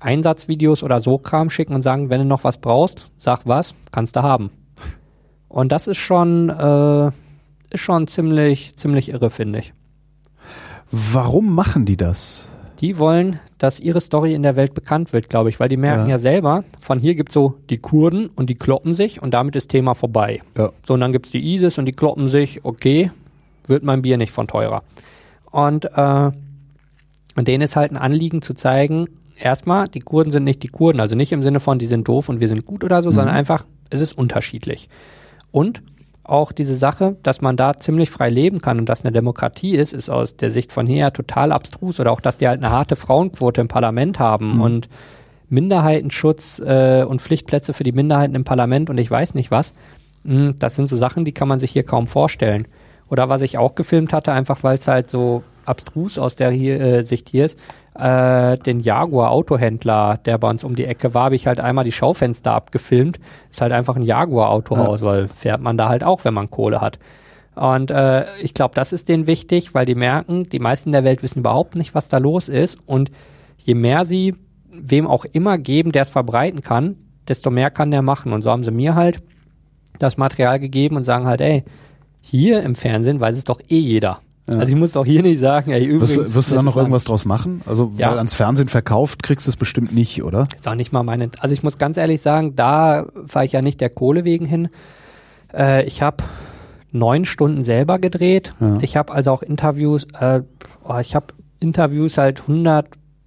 Einsatzvideos 0.00 0.82
oder 0.82 1.00
so 1.00 1.18
Kram 1.18 1.48
schicken 1.48 1.74
und 1.74 1.82
sagen, 1.82 2.10
wenn 2.10 2.20
du 2.20 2.26
noch 2.26 2.44
was 2.44 2.58
brauchst, 2.58 3.10
sag 3.16 3.46
was, 3.46 3.74
kannst 3.92 4.16
du 4.16 4.22
haben. 4.22 4.50
Und 5.48 5.70
das 5.70 5.86
ist 5.86 5.98
schon, 5.98 6.48
äh, 6.50 7.10
ist 7.72 7.80
schon 7.80 8.06
ziemlich, 8.06 8.76
ziemlich 8.76 9.10
irre, 9.10 9.30
finde 9.30 9.60
ich. 9.60 9.72
Warum 10.90 11.54
machen 11.54 11.84
die 11.84 11.96
das? 11.96 12.46
Die 12.80 12.98
wollen, 12.98 13.38
dass 13.58 13.80
ihre 13.80 14.00
Story 14.00 14.34
in 14.34 14.42
der 14.42 14.56
Welt 14.56 14.74
bekannt 14.74 15.12
wird, 15.12 15.28
glaube 15.28 15.48
ich, 15.48 15.60
weil 15.60 15.68
die 15.68 15.76
merken 15.76 16.08
Ja. 16.08 16.16
ja. 16.16 16.18
selber, 16.18 16.64
von 16.80 16.98
hier 16.98 17.14
gibt's 17.14 17.32
so 17.32 17.54
die 17.70 17.78
Kurden 17.78 18.28
und 18.34 18.50
die 18.50 18.56
kloppen 18.56 18.94
sich 18.94 19.22
und 19.22 19.32
damit 19.32 19.54
ist 19.56 19.68
Thema 19.68 19.94
vorbei. 19.94 20.42
Ja. 20.56 20.72
So, 20.84 20.94
und 20.94 21.00
dann 21.00 21.12
gibt's 21.12 21.30
die 21.30 21.54
ISIS 21.54 21.78
und 21.78 21.86
die 21.86 21.92
kloppen 21.92 22.28
sich, 22.28 22.64
okay, 22.64 23.10
wird 23.66 23.84
mein 23.84 24.02
Bier 24.02 24.18
nicht 24.18 24.32
von 24.32 24.48
teurer. 24.48 24.82
Und, 25.50 25.84
äh, 25.84 26.30
und 27.36 27.48
denen 27.48 27.62
ist 27.62 27.76
halt 27.76 27.92
ein 27.92 27.96
Anliegen 27.96 28.42
zu 28.42 28.52
zeigen, 28.52 29.06
erstmal, 29.38 29.86
die 29.86 30.00
Kurden 30.00 30.30
sind 30.30 30.44
nicht 30.44 30.62
die 30.62 30.68
Kurden, 30.68 31.00
also 31.00 31.14
nicht 31.14 31.32
im 31.32 31.42
Sinne 31.42 31.60
von, 31.60 31.78
die 31.78 31.86
sind 31.86 32.08
doof 32.08 32.28
und 32.28 32.40
wir 32.40 32.48
sind 32.48 32.66
gut 32.66 32.84
oder 32.84 33.02
so, 33.02 33.12
sondern 33.12 33.34
einfach, 33.34 33.64
es 33.90 34.00
ist 34.00 34.12
unterschiedlich. 34.12 34.88
Und 35.52 35.82
auch 36.24 36.52
diese 36.52 36.76
Sache, 36.76 37.16
dass 37.22 37.40
man 37.40 37.56
da 37.56 37.74
ziemlich 37.74 38.10
frei 38.10 38.28
leben 38.28 38.60
kann 38.60 38.78
und 38.78 38.88
dass 38.88 39.02
eine 39.04 39.12
Demokratie 39.12 39.74
ist, 39.76 39.92
ist 39.92 40.08
aus 40.08 40.36
der 40.36 40.50
Sicht 40.50 40.72
von 40.72 40.86
hier 40.86 41.12
total 41.12 41.52
abstrus. 41.52 41.98
Oder 41.98 42.12
auch, 42.12 42.20
dass 42.20 42.36
die 42.36 42.46
halt 42.46 42.62
eine 42.62 42.72
harte 42.72 42.96
Frauenquote 42.96 43.60
im 43.60 43.68
Parlament 43.68 44.18
haben 44.18 44.60
und 44.60 44.88
Minderheitenschutz 45.48 46.60
äh, 46.60 47.04
und 47.06 47.20
Pflichtplätze 47.20 47.72
für 47.72 47.84
die 47.84 47.92
Minderheiten 47.92 48.34
im 48.34 48.44
Parlament 48.44 48.88
und 48.88 48.98
ich 48.98 49.10
weiß 49.10 49.34
nicht 49.34 49.50
was. 49.50 49.74
Mm, 50.24 50.50
Das 50.58 50.76
sind 50.76 50.88
so 50.88 50.96
Sachen, 50.96 51.24
die 51.24 51.32
kann 51.32 51.48
man 51.48 51.60
sich 51.60 51.72
hier 51.72 51.84
kaum 51.84 52.06
vorstellen. 52.06 52.66
Oder 53.08 53.28
was 53.28 53.42
ich 53.42 53.58
auch 53.58 53.74
gefilmt 53.74 54.12
hatte, 54.12 54.32
einfach 54.32 54.62
weil 54.62 54.78
es 54.78 54.88
halt 54.88 55.10
so 55.10 55.42
abstrus 55.66 56.18
aus 56.18 56.36
der 56.36 56.50
hier, 56.50 56.80
äh, 56.80 57.02
Sicht 57.02 57.28
hier 57.28 57.44
ist, 57.44 57.58
äh, 57.94 58.56
den 58.58 58.80
Jaguar 58.80 59.30
Autohändler, 59.30 60.18
der 60.24 60.38
bei 60.38 60.48
uns 60.48 60.64
um 60.64 60.76
die 60.76 60.84
Ecke 60.84 61.14
war, 61.14 61.24
habe 61.24 61.36
ich 61.36 61.46
halt 61.46 61.60
einmal 61.60 61.84
die 61.84 61.92
Schaufenster 61.92 62.52
abgefilmt. 62.52 63.18
Ist 63.50 63.60
halt 63.60 63.72
einfach 63.72 63.96
ein 63.96 64.02
Jaguar 64.02 64.50
Autohaus, 64.50 65.02
weil 65.02 65.28
fährt 65.28 65.60
man 65.60 65.76
da 65.76 65.88
halt 65.88 66.04
auch, 66.04 66.24
wenn 66.24 66.34
man 66.34 66.50
Kohle 66.50 66.80
hat. 66.80 66.98
Und 67.54 67.90
äh, 67.90 68.24
ich 68.38 68.54
glaube, 68.54 68.74
das 68.74 68.92
ist 68.92 69.08
denen 69.08 69.26
wichtig, 69.26 69.74
weil 69.74 69.84
die 69.84 69.94
merken, 69.94 70.48
die 70.48 70.58
meisten 70.58 70.92
der 70.92 71.04
Welt 71.04 71.22
wissen 71.22 71.40
überhaupt 71.40 71.76
nicht, 71.76 71.94
was 71.94 72.08
da 72.08 72.16
los 72.16 72.48
ist. 72.48 72.78
Und 72.86 73.10
je 73.58 73.74
mehr 73.74 74.04
sie 74.04 74.34
wem 74.70 75.06
auch 75.06 75.26
immer 75.26 75.58
geben, 75.58 75.92
der 75.92 76.02
es 76.02 76.08
verbreiten 76.08 76.62
kann, 76.62 76.96
desto 77.28 77.50
mehr 77.50 77.70
kann 77.70 77.90
der 77.90 78.02
machen. 78.02 78.32
Und 78.32 78.42
so 78.42 78.50
haben 78.50 78.64
sie 78.64 78.70
mir 78.70 78.94
halt 78.94 79.22
das 79.98 80.16
Material 80.16 80.58
gegeben 80.58 80.96
und 80.96 81.04
sagen 81.04 81.26
halt, 81.26 81.42
ey, 81.42 81.62
hier 82.22 82.62
im 82.62 82.74
Fernsehen 82.74 83.20
weiß 83.20 83.36
es 83.36 83.44
doch 83.44 83.60
eh 83.68 83.78
jeder. 83.78 84.20
Ja. 84.48 84.56
Also 84.58 84.72
ich 84.72 84.76
muss 84.76 84.92
doch 84.92 85.06
hier 85.06 85.22
nicht 85.22 85.38
sagen, 85.38 85.70
ey, 85.70 85.84
übrigens. 85.84 86.16
Wirst, 86.16 86.30
du- 86.30 86.34
wirst 86.34 86.50
du 86.50 86.54
da 86.56 86.62
noch 86.62 86.76
irgendwas 86.76 87.04
draus 87.04 87.24
machen? 87.24 87.62
Also, 87.64 87.92
Ja. 87.96 88.10
weil 88.10 88.18
ans 88.18 88.34
Fernsehen 88.34 88.68
verkauft 88.68 89.22
kriegst 89.22 89.46
du 89.46 89.50
es 89.50 89.56
bestimmt 89.56 89.94
nicht, 89.94 90.22
oder? 90.24 90.48
Ist 90.56 90.66
auch 90.66 90.74
nicht 90.74 90.92
mal 90.92 91.02
meine. 91.04 91.30
Also 91.38 91.52
ich 91.52 91.62
muss 91.62 91.78
ganz 91.78 91.96
ehrlich 91.96 92.20
sagen, 92.22 92.56
da 92.56 93.06
fahre 93.26 93.44
ich 93.44 93.52
ja 93.52 93.62
nicht 93.62 93.80
der 93.80 93.90
Kohle 93.90 94.24
wegen 94.24 94.44
hin. 94.46 94.68
Äh, 95.54 95.84
ich 95.84 96.02
habe 96.02 96.24
neun 96.90 97.24
Stunden 97.24 97.62
selber 97.62 97.98
gedreht. 98.00 98.52
Ja. 98.60 98.78
Ich 98.80 98.96
habe 98.96 99.12
also 99.12 99.30
auch 99.30 99.42
Interviews, 99.42 100.06
äh, 100.18 100.40
oh, 100.84 100.98
ich 101.00 101.14
habe 101.14 101.26
Interviews 101.60 102.18
halt 102.18 102.42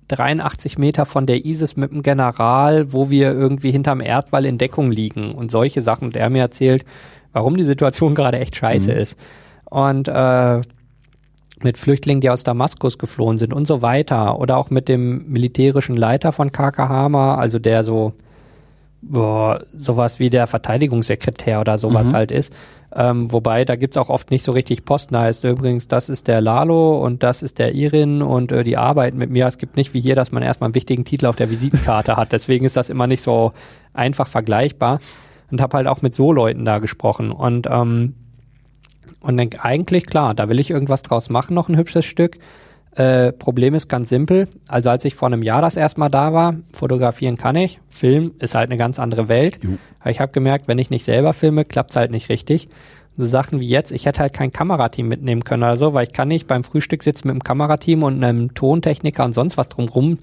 183 0.08 0.78
Meter 0.78 1.06
von 1.06 1.26
der 1.26 1.46
ISIS 1.46 1.78
mit 1.78 1.92
dem 1.92 2.04
General, 2.04 2.92
wo 2.94 3.10
wir 3.10 3.32
irgendwie 3.32 3.72
hinterm 3.72 4.02
Erdwall 4.02 4.46
in 4.46 4.58
Deckung 4.58 4.92
liegen 4.92 5.32
und 5.34 5.50
solche 5.50 5.82
Sachen. 5.82 6.12
Der 6.12 6.30
mir 6.30 6.42
erzählt, 6.42 6.84
warum 7.32 7.56
die 7.58 7.64
Situation 7.64 8.16
gerade 8.16 8.40
echt 8.40 8.56
scheiße 8.56 8.92
ist. 8.92 9.18
Und 9.70 10.08
äh, 10.08 10.62
mit 11.64 11.78
Flüchtlingen, 11.78 12.22
die 12.22 12.30
aus 12.30 12.44
Damaskus 12.44 12.98
geflohen 12.98 13.38
sind 13.38 13.54
und 13.54 13.66
so 13.66 13.82
weiter. 13.82 14.40
Oder 14.40 14.58
auch 14.58 14.70
mit 14.70 14.90
dem 14.90 15.30
militärischen 15.32 15.96
Leiter 15.96 16.32
von 16.32 16.52
KK 16.52 16.90
Hama, 16.90 17.36
also 17.36 17.60
der 17.60 17.84
so 17.84 18.14
boah, 19.02 19.64
sowas 19.78 20.20
wie 20.20 20.30
der 20.30 20.48
Verteidigungssekretär 20.48 21.60
oder 21.60 21.78
sowas 21.78 22.14
halt 22.14 22.32
ist. 22.32 22.54
Ähm, 22.94 23.32
wobei, 23.32 23.66
da 23.66 23.76
gibt's 23.76 23.98
auch 23.98 24.10
oft 24.10 24.32
nicht 24.32 24.46
so 24.46 24.52
richtig 24.52 24.86
Posten. 24.86 25.14
Da 25.14 25.22
heißt 25.22 25.44
übrigens, 25.44 25.88
das 25.88 26.10
ist 26.10 26.28
der 26.28 26.42
Lalo 26.42 27.04
und 27.04 27.24
das 27.24 27.44
ist 27.44 27.60
der 27.60 27.76
Irin 27.76 28.22
und 28.22 28.52
äh, 28.52 28.64
die 28.64 28.78
arbeiten 28.78 29.18
mit 29.18 29.30
mir. 29.30 29.48
Es 29.48 29.58
gibt 29.58 29.76
nicht 29.76 29.94
wie 29.94 30.00
hier, 30.00 30.16
dass 30.16 30.32
man 30.32 30.44
erstmal 30.44 30.70
einen 30.70 30.76
wichtigen 30.76 31.06
Titel 31.06 31.26
auf 31.26 31.36
der 31.36 31.50
Visitenkarte 31.50 32.16
hat. 32.16 32.32
Deswegen 32.32 32.66
ist 32.66 32.78
das 32.78 32.90
immer 32.90 33.08
nicht 33.08 33.22
so 33.22 33.52
einfach 33.94 34.28
vergleichbar. 34.28 35.00
Und 35.52 35.62
habe 35.62 35.78
halt 35.78 35.88
auch 35.88 36.02
mit 36.02 36.16
so 36.16 36.32
Leuten 36.34 36.66
da 36.66 36.80
gesprochen. 36.80 37.32
Und 37.32 37.68
ähm, 37.70 38.16
und 39.26 39.38
denk 39.38 39.66
eigentlich, 39.66 40.06
klar, 40.06 40.34
da 40.34 40.50
will 40.50 40.60
ich 40.60 40.70
irgendwas 40.70 41.02
draus 41.02 41.30
machen, 41.30 41.56
noch 41.56 41.68
ein 41.68 41.78
hübsches 41.78 42.06
Stück. 42.06 42.38
Äh, 42.96 43.34
Problem 43.34 43.74
ist 43.74 43.90
ganz 43.90 44.10
simpel. 44.10 44.48
Also 44.68 44.90
als 44.90 45.04
ich 45.04 45.16
vor 45.16 45.28
einem 45.28 45.44
Jahr 45.44 45.62
das 45.62 45.76
erstmal 45.76 46.10
da 46.10 46.32
war, 46.32 46.56
fotografieren 46.74 47.36
kann 47.36 47.56
ich. 47.56 47.80
Film 47.90 48.34
ist 48.40 48.56
halt 48.56 48.70
eine 48.70 48.78
ganz 48.78 49.00
andere 49.00 49.28
Welt. 49.28 49.60
Aber 50.00 50.12
ich 50.12 50.22
habe 50.22 50.32
gemerkt, 50.32 50.68
wenn 50.68 50.78
ich 50.78 50.90
nicht 50.90 51.04
selber 51.04 51.34
filme, 51.34 51.66
klappt's 51.66 51.96
halt 51.96 52.12
nicht 52.12 52.30
richtig. 52.30 52.70
So 53.18 53.26
Sachen 53.26 53.60
wie 53.60 53.68
jetzt, 53.68 53.92
ich 53.92 54.06
hätte 54.06 54.20
halt 54.20 54.34
kein 54.34 54.52
Kamerateam 54.52 55.08
mitnehmen 55.08 55.44
können 55.44 55.64
oder 55.64 55.78
so, 55.78 55.94
weil 55.94 56.06
ich 56.06 56.14
kann 56.14 56.28
nicht 56.28 56.48
beim 56.48 56.64
Frühstück 56.64 57.02
sitzen 57.02 57.28
mit 57.28 57.34
einem 57.34 57.44
Kamerateam 57.44 58.04
und 58.04 58.24
einem 58.24 58.54
Tontechniker 58.54 59.26
und 59.26 59.34
sonst 59.34 59.58
was 59.58 59.70
drumrum. 59.70 60.20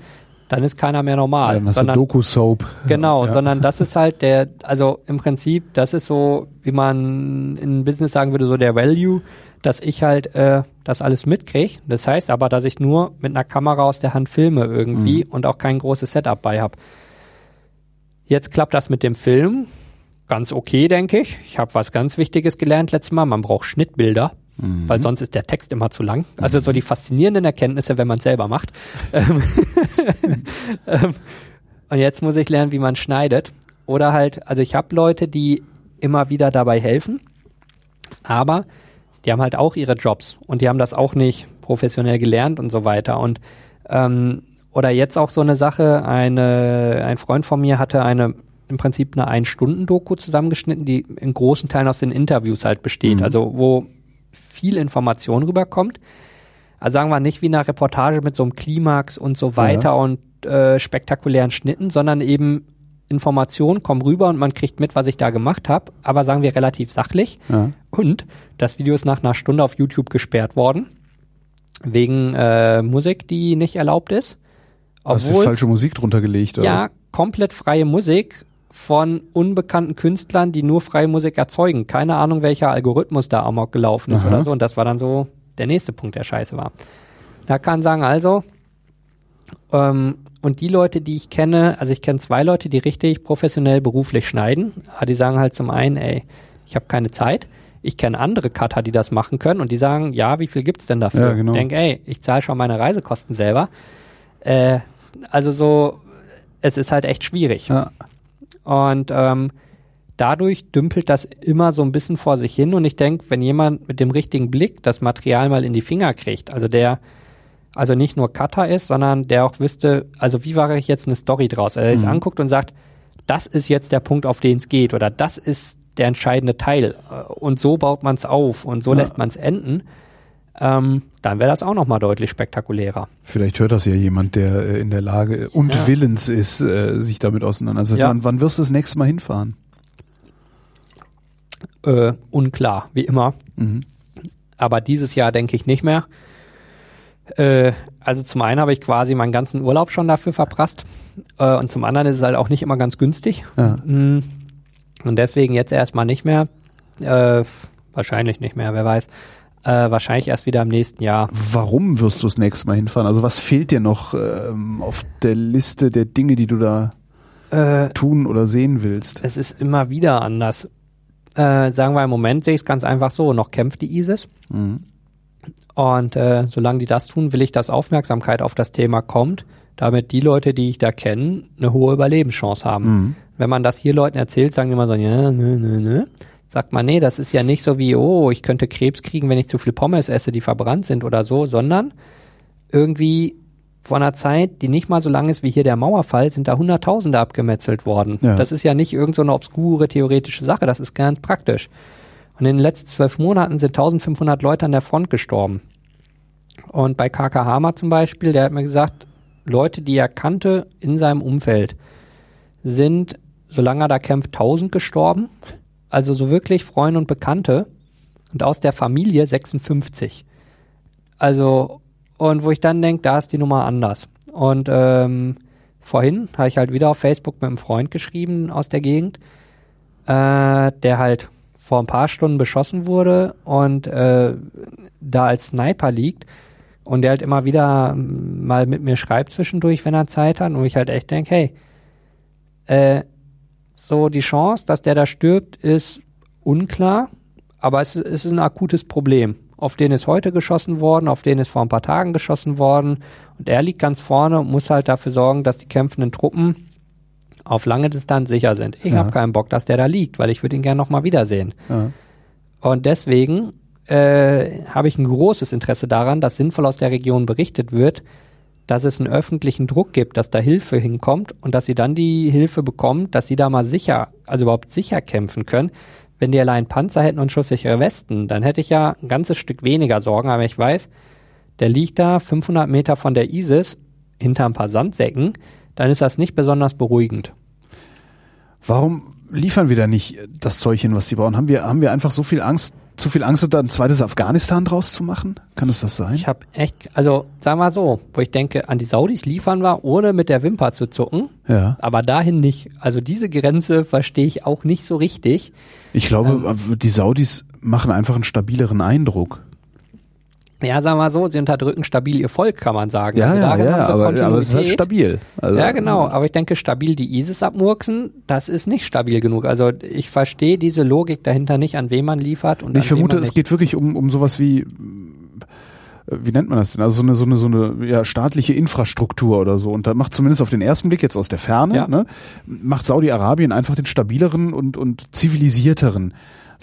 Dann 0.52 0.64
ist 0.64 0.76
keiner 0.76 1.02
mehr 1.02 1.16
normal. 1.16 1.54
Dann 1.54 1.68
hast 1.68 1.76
du 1.76 1.80
sondern, 1.80 1.94
Doku-Soap. 1.96 2.66
genau, 2.86 3.24
Ja. 3.24 3.32
sondern 3.32 3.62
das 3.62 3.80
ist 3.80 3.96
halt 3.96 4.20
der, 4.20 4.48
also 4.64 4.98
im 5.06 5.16
Prinzip, 5.16 5.72
das 5.72 5.94
ist 5.94 6.04
so, 6.04 6.46
wie 6.62 6.72
man 6.72 7.56
in 7.56 7.84
Business 7.84 8.12
sagen 8.12 8.32
würde, 8.32 8.44
so 8.44 8.58
der 8.58 8.74
Value, 8.74 9.22
dass 9.62 9.80
ich 9.80 10.02
halt 10.02 10.34
äh, 10.34 10.62
das 10.84 11.00
alles 11.00 11.24
mitkriege. 11.24 11.78
Das 11.88 12.06
heißt 12.06 12.28
aber, 12.28 12.50
dass 12.50 12.64
ich 12.66 12.78
nur 12.80 13.12
mit 13.18 13.32
einer 13.32 13.44
Kamera 13.44 13.82
aus 13.82 13.98
der 13.98 14.12
Hand 14.12 14.28
filme 14.28 14.66
irgendwie 14.66 15.24
und 15.24 15.46
auch 15.46 15.56
kein 15.56 15.78
großes 15.78 16.12
Setup 16.12 16.42
bei 16.42 16.60
habe. 16.60 16.76
Jetzt 18.26 18.50
klappt 18.50 18.74
das 18.74 18.90
mit 18.90 19.02
dem 19.02 19.14
Film 19.14 19.68
ganz 20.28 20.52
okay, 20.52 20.86
denke 20.88 21.20
ich. 21.20 21.38
Ich 21.46 21.58
habe 21.58 21.72
was 21.74 21.92
ganz 21.92 22.18
Wichtiges 22.18 22.58
gelernt 22.58 22.92
letztes 22.92 23.12
Mal. 23.12 23.24
Man 23.24 23.40
braucht 23.40 23.64
Schnittbilder, 23.64 24.32
weil 24.86 25.02
sonst 25.02 25.20
ist 25.20 25.34
der 25.34 25.42
Text 25.42 25.72
immer 25.72 25.90
zu 25.90 26.02
lang. 26.02 26.24
Also 26.40 26.60
so 26.60 26.72
die 26.72 26.82
faszinierenden 26.82 27.44
Erkenntnisse, 27.44 27.98
wenn 27.98 28.06
man 28.06 28.18
es 28.18 28.24
selber 28.24 28.48
macht. 28.48 28.72
Ähm, 29.12 29.42
ähm, 30.86 31.14
und 31.88 31.98
jetzt 31.98 32.22
muss 32.22 32.36
ich 32.36 32.48
lernen, 32.48 32.72
wie 32.72 32.78
man 32.78 32.96
schneidet. 32.96 33.52
Oder 33.86 34.12
halt, 34.12 34.46
also 34.46 34.62
ich 34.62 34.74
habe 34.74 34.94
Leute, 34.94 35.28
die 35.28 35.62
immer 36.00 36.30
wieder 36.30 36.50
dabei 36.50 36.80
helfen, 36.80 37.20
aber 38.22 38.64
die 39.24 39.32
haben 39.32 39.42
halt 39.42 39.56
auch 39.56 39.76
ihre 39.76 39.94
Jobs 39.94 40.38
und 40.46 40.62
die 40.62 40.68
haben 40.68 40.78
das 40.78 40.94
auch 40.94 41.14
nicht 41.14 41.46
professionell 41.60 42.18
gelernt 42.18 42.58
und 42.58 42.70
so 42.70 42.84
weiter. 42.84 43.20
Und 43.20 43.40
ähm, 43.88 44.42
oder 44.72 44.90
jetzt 44.90 45.18
auch 45.18 45.30
so 45.30 45.40
eine 45.40 45.56
Sache, 45.56 46.04
eine, 46.04 47.02
ein 47.04 47.18
Freund 47.18 47.44
von 47.44 47.60
mir 47.60 47.78
hatte 47.78 48.02
eine 48.04 48.34
im 48.68 48.78
Prinzip 48.78 49.16
eine 49.16 49.28
Ein-Stunden-Doku 49.28 50.16
zusammengeschnitten, 50.16 50.86
die 50.86 51.04
in 51.16 51.34
großen 51.34 51.68
Teilen 51.68 51.88
aus 51.88 51.98
den 51.98 52.10
Interviews 52.10 52.64
halt 52.64 52.82
besteht, 52.82 53.22
also 53.22 53.52
wo 53.54 53.86
viel 54.32 54.76
Information 54.76 55.42
rüberkommt. 55.42 56.00
Also 56.78 56.94
sagen 56.94 57.10
wir 57.10 57.20
nicht 57.20 57.42
wie 57.42 57.46
eine 57.46 57.66
Reportage 57.66 58.22
mit 58.22 58.34
so 58.34 58.42
einem 58.42 58.56
Klimax 58.56 59.16
und 59.16 59.38
so 59.38 59.56
weiter 59.56 59.96
und 59.96 60.18
äh, 60.44 60.80
spektakulären 60.80 61.50
Schnitten, 61.52 61.90
sondern 61.90 62.20
eben 62.20 62.66
Informationen 63.08 63.82
kommen 63.82 64.02
rüber 64.02 64.28
und 64.28 64.38
man 64.38 64.54
kriegt 64.54 64.80
mit, 64.80 64.96
was 64.96 65.06
ich 65.06 65.16
da 65.16 65.30
gemacht 65.30 65.68
habe, 65.68 65.92
aber 66.02 66.24
sagen 66.24 66.42
wir 66.42 66.56
relativ 66.56 66.90
sachlich. 66.90 67.38
Ja. 67.48 67.70
Und 67.90 68.26
das 68.58 68.78
Video 68.78 68.94
ist 68.94 69.04
nach 69.04 69.22
einer 69.22 69.34
Stunde 69.34 69.62
auf 69.62 69.78
YouTube 69.78 70.10
gesperrt 70.10 70.56
worden, 70.56 70.86
wegen 71.84 72.34
äh, 72.34 72.82
Musik, 72.82 73.28
die 73.28 73.54
nicht 73.54 73.76
erlaubt 73.76 74.10
ist. 74.10 74.38
Hast 75.04 75.28
du 75.28 75.30
Obwohl, 75.30 75.44
falsche 75.44 75.66
Musik 75.66 75.94
drunter 75.94 76.20
gelegt? 76.20 76.58
Oder? 76.58 76.66
ja, 76.66 76.90
komplett 77.12 77.52
freie 77.52 77.84
Musik 77.84 78.46
von 78.72 79.20
unbekannten 79.34 79.96
Künstlern, 79.96 80.50
die 80.50 80.62
nur 80.62 80.80
freie 80.80 81.06
Musik 81.06 81.36
erzeugen. 81.36 81.86
Keine 81.86 82.16
Ahnung, 82.16 82.40
welcher 82.40 82.70
Algorithmus 82.70 83.28
da 83.28 83.42
amok 83.44 83.70
gelaufen 83.70 84.12
ist 84.12 84.22
Aha. 84.22 84.28
oder 84.28 84.42
so. 84.42 84.50
Und 84.50 84.62
das 84.62 84.78
war 84.78 84.86
dann 84.86 84.98
so 84.98 85.28
der 85.58 85.66
nächste 85.66 85.92
Punkt, 85.92 86.16
der 86.16 86.24
scheiße 86.24 86.56
war. 86.56 86.72
Da 87.46 87.58
kann 87.58 87.82
sagen, 87.82 88.02
also, 88.02 88.42
ähm, 89.72 90.16
und 90.40 90.62
die 90.62 90.68
Leute, 90.68 91.02
die 91.02 91.16
ich 91.16 91.28
kenne, 91.28 91.76
also 91.80 91.92
ich 91.92 92.00
kenne 92.00 92.18
zwei 92.18 92.42
Leute, 92.42 92.70
die 92.70 92.78
richtig 92.78 93.22
professionell 93.24 93.82
beruflich 93.82 94.26
schneiden, 94.26 94.72
aber 94.96 95.04
die 95.04 95.14
sagen 95.14 95.38
halt 95.38 95.54
zum 95.54 95.70
einen, 95.70 95.98
ey, 95.98 96.24
ich 96.66 96.74
habe 96.74 96.86
keine 96.86 97.10
Zeit. 97.10 97.48
Ich 97.82 97.98
kenne 97.98 98.18
andere 98.18 98.48
Cutter, 98.48 98.80
die 98.80 98.92
das 98.92 99.10
machen 99.10 99.38
können 99.38 99.60
und 99.60 99.70
die 99.70 99.76
sagen, 99.76 100.14
ja, 100.14 100.38
wie 100.38 100.46
viel 100.46 100.62
gibt's 100.62 100.86
denn 100.86 101.00
dafür? 101.00 101.28
Ja, 101.28 101.32
genau. 101.34 101.52
Ich 101.52 101.58
denk, 101.58 101.72
ey, 101.72 102.00
ich 102.06 102.22
zahle 102.22 102.40
schon 102.40 102.56
meine 102.56 102.78
Reisekosten 102.78 103.34
selber. 103.34 103.68
Äh, 104.40 104.78
also 105.30 105.50
so, 105.50 106.00
es 106.62 106.78
ist 106.78 106.90
halt 106.90 107.04
echt 107.04 107.24
schwierig. 107.24 107.68
Ja. 107.68 107.90
Und 108.64 109.10
ähm, 109.12 109.50
dadurch 110.16 110.70
dümpelt 110.70 111.08
das 111.08 111.24
immer 111.24 111.72
so 111.72 111.82
ein 111.82 111.92
bisschen 111.92 112.16
vor 112.16 112.36
sich 112.38 112.54
hin. 112.54 112.74
Und 112.74 112.84
ich 112.84 112.96
denke, 112.96 113.24
wenn 113.28 113.42
jemand 113.42 113.88
mit 113.88 114.00
dem 114.00 114.10
richtigen 114.10 114.50
Blick 114.50 114.82
das 114.82 115.00
Material 115.00 115.48
mal 115.48 115.64
in 115.64 115.72
die 115.72 115.80
Finger 115.80 116.14
kriegt, 116.14 116.52
also 116.52 116.68
der 116.68 116.98
also 117.74 117.94
nicht 117.94 118.16
nur 118.16 118.32
Cutter 118.32 118.68
ist, 118.68 118.88
sondern 118.88 119.22
der 119.22 119.46
auch 119.46 119.58
wüsste, 119.58 120.06
also 120.18 120.44
wie 120.44 120.54
mache 120.54 120.76
ich 120.76 120.88
jetzt 120.88 121.06
eine 121.06 121.16
Story 121.16 121.48
draus? 121.48 121.76
Also 121.76 121.88
er 121.88 121.94
es 121.94 122.04
anguckt 122.04 122.38
und 122.38 122.48
sagt, 122.48 122.74
das 123.26 123.46
ist 123.46 123.68
jetzt 123.68 123.92
der 123.92 124.00
Punkt, 124.00 124.26
auf 124.26 124.40
den 124.40 124.58
es 124.58 124.68
geht 124.68 124.92
oder 124.92 125.08
das 125.10 125.38
ist 125.38 125.78
der 125.96 126.06
entscheidende 126.06 126.56
Teil 126.56 126.96
und 127.28 127.58
so 127.58 127.76
baut 127.78 128.02
man 128.02 128.16
es 128.16 128.26
auf 128.26 128.64
und 128.64 128.84
so 128.84 128.92
Ja. 128.92 129.00
lässt 129.00 129.16
man 129.18 129.28
es 129.28 129.36
enden, 129.36 129.84
ähm, 130.60 131.02
dann 131.22 131.38
wäre 131.38 131.50
das 131.50 131.62
auch 131.62 131.74
nochmal 131.74 131.98
deutlich 131.98 132.30
spektakulärer. 132.30 133.08
Vielleicht 133.22 133.58
hört 133.60 133.72
das 133.72 133.84
ja 133.84 133.94
jemand, 133.94 134.34
der 134.34 134.54
äh, 134.54 134.80
in 134.80 134.90
der 134.90 135.00
Lage 135.00 135.48
und 135.50 135.74
Ja. 135.74 135.86
willens 135.86 136.28
ist, 136.28 136.60
äh, 136.60 136.98
sich 136.98 137.18
damit 137.18 137.42
auseinanderzusetzen. 137.44 138.18
Ja. 138.18 138.24
Wann, 138.24 138.40
wirst 138.40 138.58
du 138.58 138.62
das 138.62 138.70
nächste 138.70 138.98
Mal 138.98 139.06
hinfahren? 139.06 139.56
Äh, 141.84 142.12
unklar, 142.30 142.88
wie 142.92 143.04
immer. 143.04 143.34
Mhm. 143.56 143.82
aber 144.56 144.80
dieses 144.80 145.14
Jahr 145.16 145.32
denke 145.32 145.56
ich 145.56 145.66
nicht 145.66 145.82
mehr. 145.82 146.04
Äh, 147.36 147.72
also 148.00 148.22
zum 148.22 148.42
einen 148.42 148.60
habe 148.60 148.72
ich 148.72 148.80
quasi 148.80 149.14
meinen 149.16 149.32
ganzen 149.32 149.62
Urlaub 149.62 149.90
schon 149.90 150.06
dafür 150.06 150.32
verprasst 150.32 150.84
äh, 151.38 151.56
und 151.56 151.72
zum 151.72 151.82
anderen 151.84 152.06
ist 152.06 152.16
es 152.18 152.22
halt 152.22 152.36
auch 152.36 152.48
nicht 152.48 152.62
immer 152.62 152.76
ganz 152.76 152.98
günstig. 152.98 153.44
Ja. 153.56 153.76
Mm. 153.84 154.22
Und 155.02 155.16
deswegen 155.16 155.54
jetzt 155.54 155.72
erstmal 155.72 156.04
nicht 156.04 156.24
mehr. 156.24 156.46
Wahrscheinlich 157.94 158.38
nicht 158.40 158.54
mehr, 158.54 158.72
wer 158.74 158.84
weiß. 158.84 159.08
Äh, 159.64 159.90
wahrscheinlich 159.90 160.28
erst 160.28 160.46
wieder 160.46 160.62
im 160.62 160.68
nächsten 160.68 161.02
Jahr. 161.02 161.28
Warum 161.52 162.00
wirst 162.00 162.22
du 162.22 162.26
das 162.26 162.36
nächste 162.38 162.66
Mal 162.66 162.74
hinfahren? 162.76 163.06
Also 163.06 163.22
was 163.22 163.38
fehlt 163.38 163.70
dir 163.70 163.80
noch 163.80 164.12
ähm, 164.14 164.82
auf 164.82 165.04
der 165.22 165.34
Liste 165.36 165.90
der 165.90 166.04
Dinge, 166.04 166.34
die 166.34 166.46
du 166.48 166.56
da 166.58 166.90
Äh, 167.50 167.90
tun 167.90 168.26
oder 168.26 168.46
sehen 168.46 168.82
willst? 168.82 169.20
es 169.24 169.36
ist 169.36 169.60
immer 169.60 169.88
wieder 169.90 170.22
anders. 170.22 170.68
Äh, 171.36 171.70
sagen 171.70 171.94
wir 171.94 172.02
im 172.04 172.10
Moment 172.10 172.44
sehe 172.44 172.54
ich 172.54 172.62
es 172.62 172.64
ganz 172.64 172.82
einfach 172.84 173.10
so. 173.10 173.32
Noch 173.32 173.50
kämpft 173.52 173.80
die 173.82 173.96
ISIS. 173.98 174.28
Mhm. 174.50 174.80
Und 175.74 176.16
äh, 176.16 176.46
solange 176.50 176.78
die 176.80 176.86
das 176.86 177.06
tun, 177.06 177.32
will 177.32 177.40
ich, 177.42 177.52
dass 177.52 177.70
Aufmerksamkeit 177.70 178.42
auf 178.42 178.54
das 178.54 178.72
Thema 178.72 179.00
kommt, 179.00 179.44
damit 179.76 180.12
die 180.12 180.20
Leute, 180.20 180.54
die 180.54 180.68
ich 180.68 180.78
da 180.78 180.92
kenne, 180.92 181.44
eine 181.56 181.72
hohe 181.72 181.94
Überlebenschance 181.94 182.64
haben. 182.64 182.84
Mhm. 182.84 183.16
Wenn 183.38 183.48
man 183.50 183.62
das 183.62 183.78
hier 183.78 183.94
Leuten 183.94 184.18
erzählt, 184.18 184.54
sagen 184.54 184.68
die 184.68 184.74
immer 184.74 184.86
so, 184.86 184.94
ja, 184.94 185.30
nö, 185.30 185.56
nö, 185.58 185.80
nö. 185.80 186.04
Sagt 186.52 186.74
man, 186.74 186.84
nee, 186.84 187.00
das 187.00 187.18
ist 187.18 187.32
ja 187.32 187.42
nicht 187.42 187.62
so 187.62 187.78
wie, 187.78 187.96
oh, 187.96 188.30
ich 188.30 188.42
könnte 188.42 188.68
Krebs 188.68 189.00
kriegen, 189.00 189.30
wenn 189.30 189.38
ich 189.38 189.48
zu 189.48 189.56
viel 189.56 189.72
Pommes 189.72 190.10
esse, 190.10 190.32
die 190.32 190.42
verbrannt 190.42 190.84
sind 190.84 191.02
oder 191.02 191.24
so, 191.24 191.46
sondern 191.46 191.94
irgendwie 192.70 193.36
vor 193.82 193.96
einer 193.96 194.12
Zeit, 194.12 194.60
die 194.60 194.68
nicht 194.68 194.90
mal 194.90 195.00
so 195.00 195.08
lang 195.08 195.30
ist 195.30 195.42
wie 195.42 195.50
hier 195.50 195.64
der 195.64 195.76
Mauerfall, 195.76 196.30
sind 196.30 196.48
da 196.48 196.58
Hunderttausende 196.58 197.18
abgemetzelt 197.18 197.86
worden. 197.86 198.18
Ja. 198.20 198.36
Das 198.36 198.52
ist 198.52 198.64
ja 198.64 198.74
nicht 198.74 198.92
irgend 198.92 199.14
so 199.14 199.22
eine 199.22 199.32
obskure 199.32 199.88
theoretische 199.88 200.44
Sache, 200.44 200.66
das 200.66 200.78
ist 200.78 200.92
ganz 200.92 201.20
praktisch. 201.20 201.70
Und 202.38 202.44
in 202.44 202.58
den 202.58 202.62
letzten 202.62 202.86
zwölf 202.86 203.18
Monaten 203.18 203.58
sind 203.58 203.70
1500 203.70 204.42
Leute 204.42 204.66
an 204.66 204.72
der 204.72 204.82
Front 204.82 205.08
gestorben. 205.08 205.62
Und 206.70 206.98
bei 206.98 207.08
KK 207.08 207.46
Hammer 207.46 207.76
zum 207.76 207.88
Beispiel, 207.88 208.34
der 208.34 208.44
hat 208.44 208.52
mir 208.52 208.62
gesagt, 208.62 209.06
Leute, 209.46 209.80
die 209.80 209.96
er 209.96 210.08
kannte 210.08 210.66
in 210.80 210.98
seinem 210.98 211.22
Umfeld, 211.22 211.76
sind, 212.62 213.18
solange 213.48 213.84
er 213.84 213.88
da 213.88 213.98
kämpft, 213.98 214.34
1000 214.34 214.70
gestorben. 214.70 215.30
Also 215.92 216.14
so 216.14 216.30
wirklich 216.30 216.64
Freunde 216.64 216.98
und 216.98 217.06
Bekannte. 217.06 217.66
Und 218.32 218.42
aus 218.42 218.60
der 218.60 218.72
Familie 218.72 219.26
56. 219.26 220.24
Also, 221.18 221.82
und 222.16 222.44
wo 222.44 222.50
ich 222.50 222.60
dann 222.60 222.80
denke, 222.80 223.02
da 223.02 223.18
ist 223.18 223.32
die 223.32 223.38
Nummer 223.38 223.66
anders. 223.66 224.08
Und 224.32 224.68
ähm, 224.70 225.34
vorhin 225.80 226.28
habe 226.38 226.48
ich 226.48 226.56
halt 226.56 226.72
wieder 226.72 226.88
auf 226.88 226.98
Facebook 226.98 227.34
mit 227.42 227.48
einem 227.48 227.58
Freund 227.58 227.90
geschrieben 227.90 228.50
aus 228.50 228.70
der 228.70 228.80
Gegend, 228.80 229.18
äh, 230.06 230.72
der 230.72 230.96
halt 230.96 231.28
vor 231.58 231.78
ein 231.78 231.86
paar 231.86 232.08
Stunden 232.08 232.38
beschossen 232.38 232.86
wurde 232.86 233.34
und 233.44 233.86
äh, 233.86 234.34
da 235.00 235.26
als 235.26 235.48
Sniper 235.48 235.92
liegt 235.92 236.26
und 236.84 237.02
der 237.02 237.10
halt 237.10 237.22
immer 237.22 237.44
wieder 237.44 237.94
mal 237.94 238.66
mit 238.66 238.82
mir 238.82 238.96
schreibt 238.96 239.32
zwischendurch, 239.32 239.84
wenn 239.84 239.94
er 239.94 240.06
Zeit 240.06 240.40
hat 240.40 240.52
und 240.52 240.64
ich 240.64 240.76
halt 240.76 240.88
echt 240.90 241.10
denke, 241.10 241.30
hey, 241.30 241.54
äh, 242.66 243.04
so 243.86 244.08
die 244.08 244.20
Chance, 244.20 244.64
dass 244.66 244.82
der 244.82 244.94
da 244.94 245.06
stirbt, 245.06 245.56
ist 245.56 246.00
unklar, 246.42 247.08
aber 247.58 247.80
es, 247.80 247.96
es 247.96 248.24
ist 248.24 248.32
ein 248.32 248.38
akutes 248.38 248.84
Problem. 248.84 249.36
Auf 249.56 249.76
den 249.76 249.92
ist 249.92 250.06
heute 250.06 250.32
geschossen 250.32 250.80
worden, 250.80 251.08
auf 251.08 251.22
den 251.22 251.38
ist 251.38 251.48
vor 251.48 251.62
ein 251.62 251.68
paar 251.68 251.82
Tagen 251.82 252.12
geschossen 252.12 252.58
worden 252.58 252.98
und 253.38 253.48
er 253.48 253.62
liegt 253.62 253.78
ganz 253.78 254.00
vorne 254.00 254.40
und 254.40 254.50
muss 254.50 254.70
halt 254.70 254.88
dafür 254.88 255.12
sorgen, 255.12 255.44
dass 255.44 255.58
die 255.58 255.66
kämpfenden 255.66 256.10
Truppen 256.12 256.68
auf 257.44 257.66
lange 257.66 257.90
Distanz 257.90 258.28
sicher 258.28 258.54
sind. 258.56 258.76
Ich 258.84 258.92
Ja. 258.92 258.98
habe 258.98 259.10
keinen 259.10 259.32
Bock, 259.32 259.48
dass 259.50 259.64
der 259.64 259.76
da 259.76 259.86
liegt, 259.86 260.18
weil 260.18 260.30
ich 260.30 260.42
würde 260.42 260.56
ihn 260.56 260.62
gerne 260.62 260.78
nochmal 260.78 261.02
wiedersehen. 261.04 261.54
Ja. 261.68 261.90
Und 262.60 262.86
deswegen 262.86 263.52
äh, 263.86 264.64
habe 264.66 264.86
ich 264.88 264.96
ein 264.96 265.04
großes 265.04 265.52
Interesse 265.52 265.88
daran, 265.88 266.20
dass 266.20 266.36
sinnvoll 266.36 266.66
aus 266.66 266.76
der 266.76 266.90
Region 266.92 267.26
berichtet 267.26 267.72
wird, 267.72 268.04
dass 268.72 268.84
es 268.84 268.98
einen 268.98 269.12
öffentlichen 269.12 269.66
Druck 269.66 269.92
gibt, 269.92 270.16
dass 270.16 270.30
da 270.30 270.38
Hilfe 270.38 270.78
hinkommt 270.78 271.34
und 271.42 271.54
dass 271.54 271.66
sie 271.66 271.74
dann 271.74 271.94
die 271.94 272.30
Hilfe 272.30 272.62
bekommt, 272.62 273.14
dass 273.14 273.26
sie 273.26 273.36
da 273.36 273.50
mal 273.50 273.66
sicher, 273.66 274.08
also 274.26 274.46
überhaupt 274.46 274.72
sicher 274.72 275.02
kämpfen 275.02 275.44
können. 275.44 275.70
Wenn 276.18 276.32
die 276.32 276.40
allein 276.40 276.64
Panzer 276.64 277.02
hätten 277.02 277.18
und 277.18 277.30
schusssichere 277.30 277.78
Westen, 277.80 278.28
dann 278.28 278.42
hätte 278.42 278.62
ich 278.62 278.70
ja 278.70 278.96
ein 279.02 279.08
ganzes 279.08 279.36
Stück 279.36 279.62
weniger 279.62 280.00
Sorgen, 280.00 280.30
aber 280.30 280.46
ich 280.46 280.56
weiß, 280.56 280.88
der 281.58 281.68
liegt 281.68 281.98
da 281.98 282.18
500 282.18 282.66
Meter 282.66 282.96
von 282.96 283.12
der 283.12 283.30
ISIS 283.34 283.76
hinter 284.18 284.46
ein 284.46 284.54
paar 284.54 284.70
Sandsäcken, 284.70 285.34
dann 285.74 285.90
ist 285.90 286.00
das 286.00 286.16
nicht 286.16 286.34
besonders 286.34 286.72
beruhigend. 286.72 287.34
Warum 288.66 289.16
liefern 289.30 289.68
wir 289.68 289.76
da 289.76 289.86
nicht 289.86 290.18
das 290.40 290.60
Zeug 290.60 290.80
hin, 290.80 290.94
was 290.94 291.08
sie 291.08 291.16
brauchen? 291.16 291.36
Haben 291.36 291.48
wir, 291.48 291.64
haben 291.64 291.82
wir 291.82 291.92
einfach 291.92 292.12
so 292.12 292.22
viel 292.22 292.40
Angst 292.40 292.74
zu 292.96 293.08
viel 293.08 293.22
Angst 293.22 293.42
hat, 293.42 293.54
da 293.54 293.60
ein 293.60 293.68
zweites 293.68 294.02
Afghanistan 294.02 294.64
draus 294.64 294.92
zu 294.92 295.02
machen? 295.02 295.36
Kann 295.54 295.68
es 295.68 295.80
das 295.80 295.96
sein? 295.96 296.14
Ich 296.14 296.26
habe 296.26 296.40
echt, 296.52 296.90
also 296.94 297.26
sagen 297.40 297.58
wir 297.58 297.64
mal 297.64 297.70
so, 297.70 298.00
wo 298.12 298.20
ich 298.20 298.30
denke, 298.30 298.68
an 298.68 298.78
die 298.78 298.84
Saudis 298.84 299.24
liefern 299.24 299.62
wir, 299.62 299.84
ohne 299.84 300.12
mit 300.12 300.28
der 300.28 300.42
Wimper 300.42 300.72
zu 300.72 300.86
zucken. 300.88 301.28
Ja. 301.48 301.76
Aber 301.80 302.02
dahin 302.02 302.40
nicht. 302.40 302.70
Also 302.78 303.00
diese 303.00 303.28
Grenze 303.28 303.84
verstehe 303.84 304.26
ich 304.26 304.46
auch 304.46 304.64
nicht 304.64 304.86
so 304.86 304.96
richtig. 304.96 305.52
Ich 305.92 306.06
glaube, 306.06 306.54
die 306.76 306.88
Saudis 306.88 307.44
machen 307.60 307.90
einfach 307.90 308.14
einen 308.14 308.24
stabileren 308.24 308.80
Eindruck. 308.80 309.40
Ja, 310.62 310.80
sagen 310.82 310.96
wir 310.98 311.04
mal 311.04 311.10
so, 311.10 311.26
sie 311.26 311.38
unterdrücken 311.38 311.84
stabil 311.84 312.20
ihr 312.20 312.28
Volk, 312.28 312.56
kann 312.56 312.74
man 312.74 312.90
sagen. 312.90 313.18
Ja, 313.18 313.30
also 313.30 313.40
ja, 313.40 313.56
ja, 313.58 313.86
aber, 313.88 314.06
aber 314.08 314.38
es 314.38 314.50
ist 314.50 314.54
halt 314.54 314.68
stabil. 314.68 315.18
Also, 315.40 315.58
Ja, 315.58 315.72
genau. 315.72 316.08
Aber 316.08 316.24
ich 316.24 316.32
denke, 316.32 316.56
stabil 316.56 316.94
die 316.94 317.18
ISIS 317.18 317.42
abmurksen, 317.42 318.10
das 318.26 318.48
ist 318.48 318.66
nicht 318.66 318.84
stabil 318.86 319.20
genug. 319.20 319.44
Also 319.44 319.70
ich 319.82 320.10
verstehe 320.10 320.58
diese 320.58 320.82
Logik 320.82 321.24
dahinter 321.24 321.58
nicht, 321.58 321.76
an 321.76 321.90
wen 321.90 322.04
man 322.04 322.18
liefert 322.18 322.62
und 322.62 322.76
Ich 322.76 322.86
vermute, 322.88 323.18
es 323.18 323.34
geht 323.34 323.50
wirklich 323.50 323.74
um, 323.76 323.96
um 323.96 324.10
sowas 324.10 324.38
wie, 324.38 324.66
wie 326.10 326.32
nennt 326.32 326.48
man 326.48 326.58
das 326.58 326.72
denn? 326.72 326.82
Also 326.82 326.96
so 326.96 327.02
eine, 327.02 327.14
so 327.14 327.24
eine, 327.24 327.36
so 327.36 327.46
eine 327.46 327.86
ja, 327.86 328.04
staatliche 328.04 328.52
Infrastruktur 328.52 329.38
oder 329.38 329.58
so. 329.58 329.70
Und 329.70 329.86
da 329.86 329.94
macht 329.94 330.12
zumindest 330.14 330.42
auf 330.42 330.50
den 330.50 330.60
ersten 330.60 330.88
Blick 330.88 331.02
jetzt 331.02 331.16
aus 331.16 331.28
der 331.28 331.38
Ferne, 331.38 331.76
Ja. 331.76 331.88
ne, 331.88 332.06
macht 332.46 332.84
Saudi-Arabien 332.84 333.52
einfach 333.52 333.76
den 333.76 333.86
stabileren 333.86 334.52
und, 334.52 334.76
und 334.76 335.14
zivilisierteren, 335.14 336.14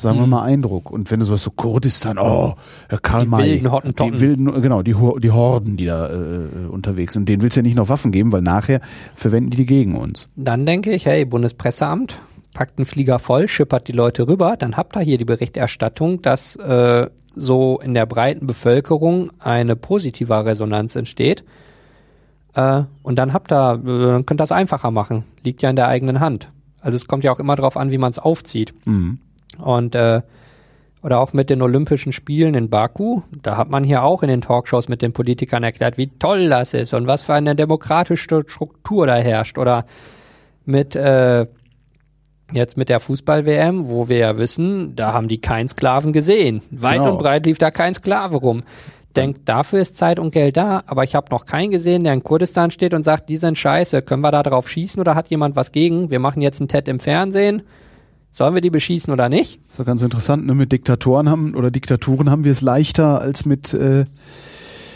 sagen 0.01 0.17
wir 0.19 0.25
Mhm. 0.25 0.29
mal, 0.31 0.43
Eindruck. 0.43 0.89
Und 0.91 1.09
wenn 1.11 1.19
du 1.19 1.25
so 1.25 1.35
so 1.35 1.51
Kurdistan, 1.51 2.17
oh, 2.19 2.53
Herr 2.87 2.99
Karl 2.99 3.23
Die 3.23 3.27
May, 3.29 3.49
wilden 3.51 3.71
Hottentotten. 3.71 4.13
die 4.13 4.19
wilden, 4.21 4.61
genau, 4.61 4.81
die, 4.81 4.95
die 5.21 5.31
Horden, 5.31 5.77
die 5.77 5.85
da 5.85 6.09
äh, 6.09 6.67
unterwegs 6.69 7.13
sind, 7.13 7.27
denen 7.29 7.41
willst 7.41 7.57
du 7.57 7.61
ja 7.61 7.63
nicht 7.63 7.75
noch 7.75 7.89
Waffen 7.89 8.11
geben, 8.11 8.31
weil 8.31 8.41
nachher 8.41 8.81
verwenden 9.15 9.49
die 9.51 9.57
die 9.57 9.65
gegen 9.65 9.95
uns. 9.95 10.27
Dann 10.35 10.65
denke 10.65 10.91
ich, 10.91 11.05
hey, 11.05 11.25
Bundespresseamt, 11.25 12.17
packt 12.53 12.77
einen 12.79 12.85
Flieger 12.85 13.19
voll, 13.19 13.47
schippert 13.47 13.87
die 13.87 13.91
Leute 13.93 14.27
rüber, 14.27 14.55
dann 14.57 14.75
habt 14.77 14.95
ihr 14.97 15.01
hier 15.01 15.17
die 15.17 15.25
Berichterstattung, 15.25 16.21
dass 16.21 16.55
äh, 16.55 17.07
so 17.35 17.79
in 17.83 17.93
der 17.93 18.05
breiten 18.05 18.47
Bevölkerung 18.47 19.31
eine 19.39 19.75
positive 19.75 20.45
Resonanz 20.45 20.95
entsteht. 20.95 21.43
Äh, 22.55 22.83
und 23.03 23.15
dann 23.19 23.33
habt 23.33 23.51
ihr, 23.53 23.73
äh, 23.75 23.85
dann 23.85 24.25
könnt 24.25 24.41
ihr 24.41 24.43
das 24.43 24.51
einfacher 24.51 24.91
machen. 24.91 25.23
Liegt 25.43 25.61
ja 25.61 25.69
in 25.69 25.75
der 25.75 25.87
eigenen 25.87 26.19
Hand. 26.19 26.51
Also 26.81 26.95
es 26.95 27.07
kommt 27.07 27.23
ja 27.23 27.31
auch 27.31 27.39
immer 27.39 27.55
darauf 27.55 27.77
an, 27.77 27.91
wie 27.91 27.97
man 27.97 28.11
es 28.11 28.19
aufzieht. 28.19 28.73
Mhm. 28.85 29.19
Und 29.61 29.95
äh, 29.95 30.21
oder 31.01 31.19
auch 31.19 31.31
mit 31.31 31.49
den 31.49 31.61
Olympischen 31.61 32.11
Spielen 32.11 32.55
in 32.55 32.69
Baku, 32.69 33.21
da 33.41 33.55
hat 33.55 33.69
man 33.69 33.85
hier 33.85 34.03
auch 34.03 34.21
in 34.21 34.27
den 34.29 34.41
Talkshows 34.41 34.89
mit 34.89 35.01
den 35.01 35.13
Politikern 35.13 35.63
erklärt, 35.63 35.97
wie 35.97 36.07
toll 36.07 36.49
das 36.49 36.73
ist 36.73 36.93
und 36.93 37.07
was 37.07 37.21
für 37.23 37.33
eine 37.33 37.55
demokratische 37.55 38.17
Struktur 38.17 39.07
da 39.07 39.15
herrscht. 39.15 39.57
Oder 39.57 39.85
mit 40.65 40.95
äh, 40.95 41.47
jetzt 42.51 42.77
mit 42.77 42.89
der 42.89 42.99
Fußball-WM, 42.99 43.89
wo 43.89 44.09
wir 44.09 44.17
ja 44.17 44.37
wissen, 44.37 44.95
da 44.95 45.13
haben 45.13 45.27
die 45.27 45.39
keinen 45.39 45.69
Sklaven 45.69 46.13
gesehen. 46.13 46.61
Weit 46.71 46.97
Genau. 46.99 47.11
und 47.11 47.19
breit 47.19 47.45
lief 47.45 47.57
da 47.59 47.71
kein 47.71 47.93
Sklave 47.93 48.37
rum. 48.37 48.63
Denkt, 49.15 49.47
dafür 49.49 49.81
ist 49.81 49.97
Zeit 49.97 50.19
und 50.19 50.31
Geld 50.31 50.57
da, 50.57 50.83
aber 50.85 51.03
ich 51.03 51.15
habe 51.15 51.27
noch 51.31 51.45
keinen 51.45 51.71
gesehen, 51.71 52.03
der 52.03 52.13
in 52.13 52.23
Kurdistan 52.23 52.71
steht 52.71 52.93
und 52.93 53.03
sagt, 53.03 53.29
die 53.29 53.37
sind 53.37 53.57
scheiße, 53.57 54.01
können 54.03 54.21
wir 54.21 54.31
da 54.31 54.43
drauf 54.43 54.69
schießen 54.69 54.99
oder 54.99 55.15
hat 55.15 55.29
jemand 55.29 55.55
was 55.55 55.71
gegen? 55.71 56.11
Wir 56.11 56.19
machen 56.19 56.41
jetzt 56.41 56.59
ein 56.59 56.67
TED 56.67 56.87
im 56.87 56.99
Fernsehen. 56.99 57.63
Sollen 58.31 58.53
wir 58.53 58.61
die 58.61 58.69
beschießen 58.69 59.11
oder 59.11 59.27
nicht? 59.29 59.59
ist 59.69 59.79
doch 59.79 59.85
ganz 59.85 60.01
interessant, 60.03 60.45
ne? 60.45 60.53
Mit 60.53 60.71
Diktatoren 60.71 61.29
haben 61.29 61.55
oder 61.55 61.71
Diktaturen 61.71 62.29
haben 62.29 62.43
wir 62.43 62.51
es 62.51 62.61
leichter 62.61 63.19
als 63.21 63.45
mit 63.45 63.73
äh, 63.73 64.05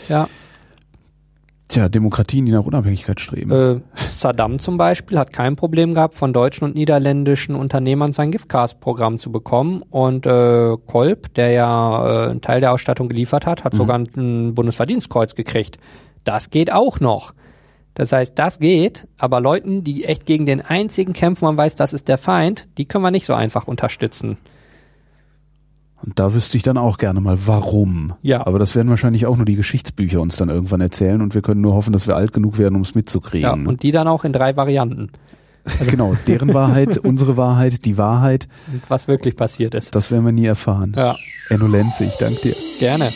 Ja. 0.08 0.28
tja, 1.68 1.88
Demokratien, 1.88 2.46
die 2.46 2.52
nach 2.52 2.64
Unabhängigkeit 2.64 3.20
streben. 3.20 3.50
Äh, 3.50 3.80
Saddam 3.96 4.60
zum 4.60 4.76
Beispiel 4.78 5.18
hat 5.18 5.32
kein 5.32 5.56
Problem 5.56 5.94
gehabt, 5.94 6.14
von 6.14 6.32
deutschen 6.32 6.64
und 6.64 6.74
niederländischen 6.76 7.54
Unternehmern 7.56 8.12
sein 8.12 8.30
Giftgas-Programm 8.30 9.18
zu 9.18 9.32
bekommen. 9.32 9.82
Und 9.90 10.26
äh, 10.26 10.76
Kolb, 10.86 11.34
der 11.34 11.50
ja 11.50 12.26
äh, 12.26 12.30
einen 12.30 12.40
Teil 12.40 12.60
der 12.60 12.72
Ausstattung 12.72 13.08
geliefert 13.08 13.46
hat, 13.46 13.64
hat 13.64 13.74
sogar 13.74 13.98
ein 13.98 14.54
Bundesverdienstkreuz 14.54 15.34
gekriegt. 15.34 15.78
Das 16.22 16.50
geht 16.50 16.72
auch 16.72 17.00
noch. 17.00 17.34
Das 17.94 18.12
heißt, 18.12 18.32
das 18.36 18.58
geht, 18.58 19.06
aber 19.18 19.40
Leuten, 19.40 19.84
die 19.84 20.04
echt 20.04 20.26
gegen 20.26 20.46
den 20.46 20.60
einzigen 20.60 21.12
kämpfen, 21.12 21.44
man 21.44 21.56
weiß, 21.56 21.76
das 21.76 21.92
ist 21.92 22.08
der 22.08 22.18
Feind, 22.18 22.66
die 22.76 22.86
können 22.86 23.04
wir 23.04 23.12
nicht 23.12 23.26
so 23.26 23.34
einfach 23.34 23.68
unterstützen. 23.68 24.36
Und 26.04 26.18
da 26.18 26.34
wüsste 26.34 26.56
ich 26.56 26.62
dann 26.62 26.76
auch 26.76 26.98
gerne 26.98 27.20
mal, 27.20 27.38
warum. 27.46 28.12
Ja. 28.20 28.46
Aber 28.46 28.58
das 28.58 28.76
werden 28.76 28.90
wahrscheinlich 28.90 29.24
auch 29.26 29.36
nur 29.36 29.46
die 29.46 29.54
Geschichtsbücher 29.54 30.20
uns 30.20 30.36
dann 30.36 30.50
irgendwann 30.50 30.82
erzählen 30.82 31.22
und 31.22 31.34
wir 31.34 31.40
können 31.40 31.62
nur 31.62 31.72
hoffen, 31.74 31.92
dass 31.92 32.06
wir 32.06 32.16
alt 32.16 32.32
genug 32.32 32.58
werden, 32.58 32.74
um 32.74 32.82
es 32.82 32.94
mitzukriegen. 32.94 33.64
Ja, 33.64 33.68
und 33.68 33.82
die 33.82 33.90
dann 33.90 34.06
auch 34.06 34.24
in 34.24 34.32
drei 34.32 34.56
Varianten, 34.56 35.10
genau, 35.88 36.14
deren 36.26 36.52
Wahrheit, 36.52 36.98
unsere 37.02 37.36
Wahrheit, 37.38 37.86
die 37.86 37.96
Wahrheit, 37.96 38.48
was 38.88 39.08
wirklich 39.08 39.36
passiert 39.36 39.74
ist. 39.74 39.94
das 39.94 40.10
werden 40.10 40.26
wir 40.26 40.32
nie 40.32 40.46
erfahren. 40.46 40.92
Ja, 40.94 41.16
Enno 41.48 41.68
Lenze, 41.68 42.04
ich 42.04 42.16
danke 42.18 42.40
dir. 42.40 42.54
gerne. 42.80 43.08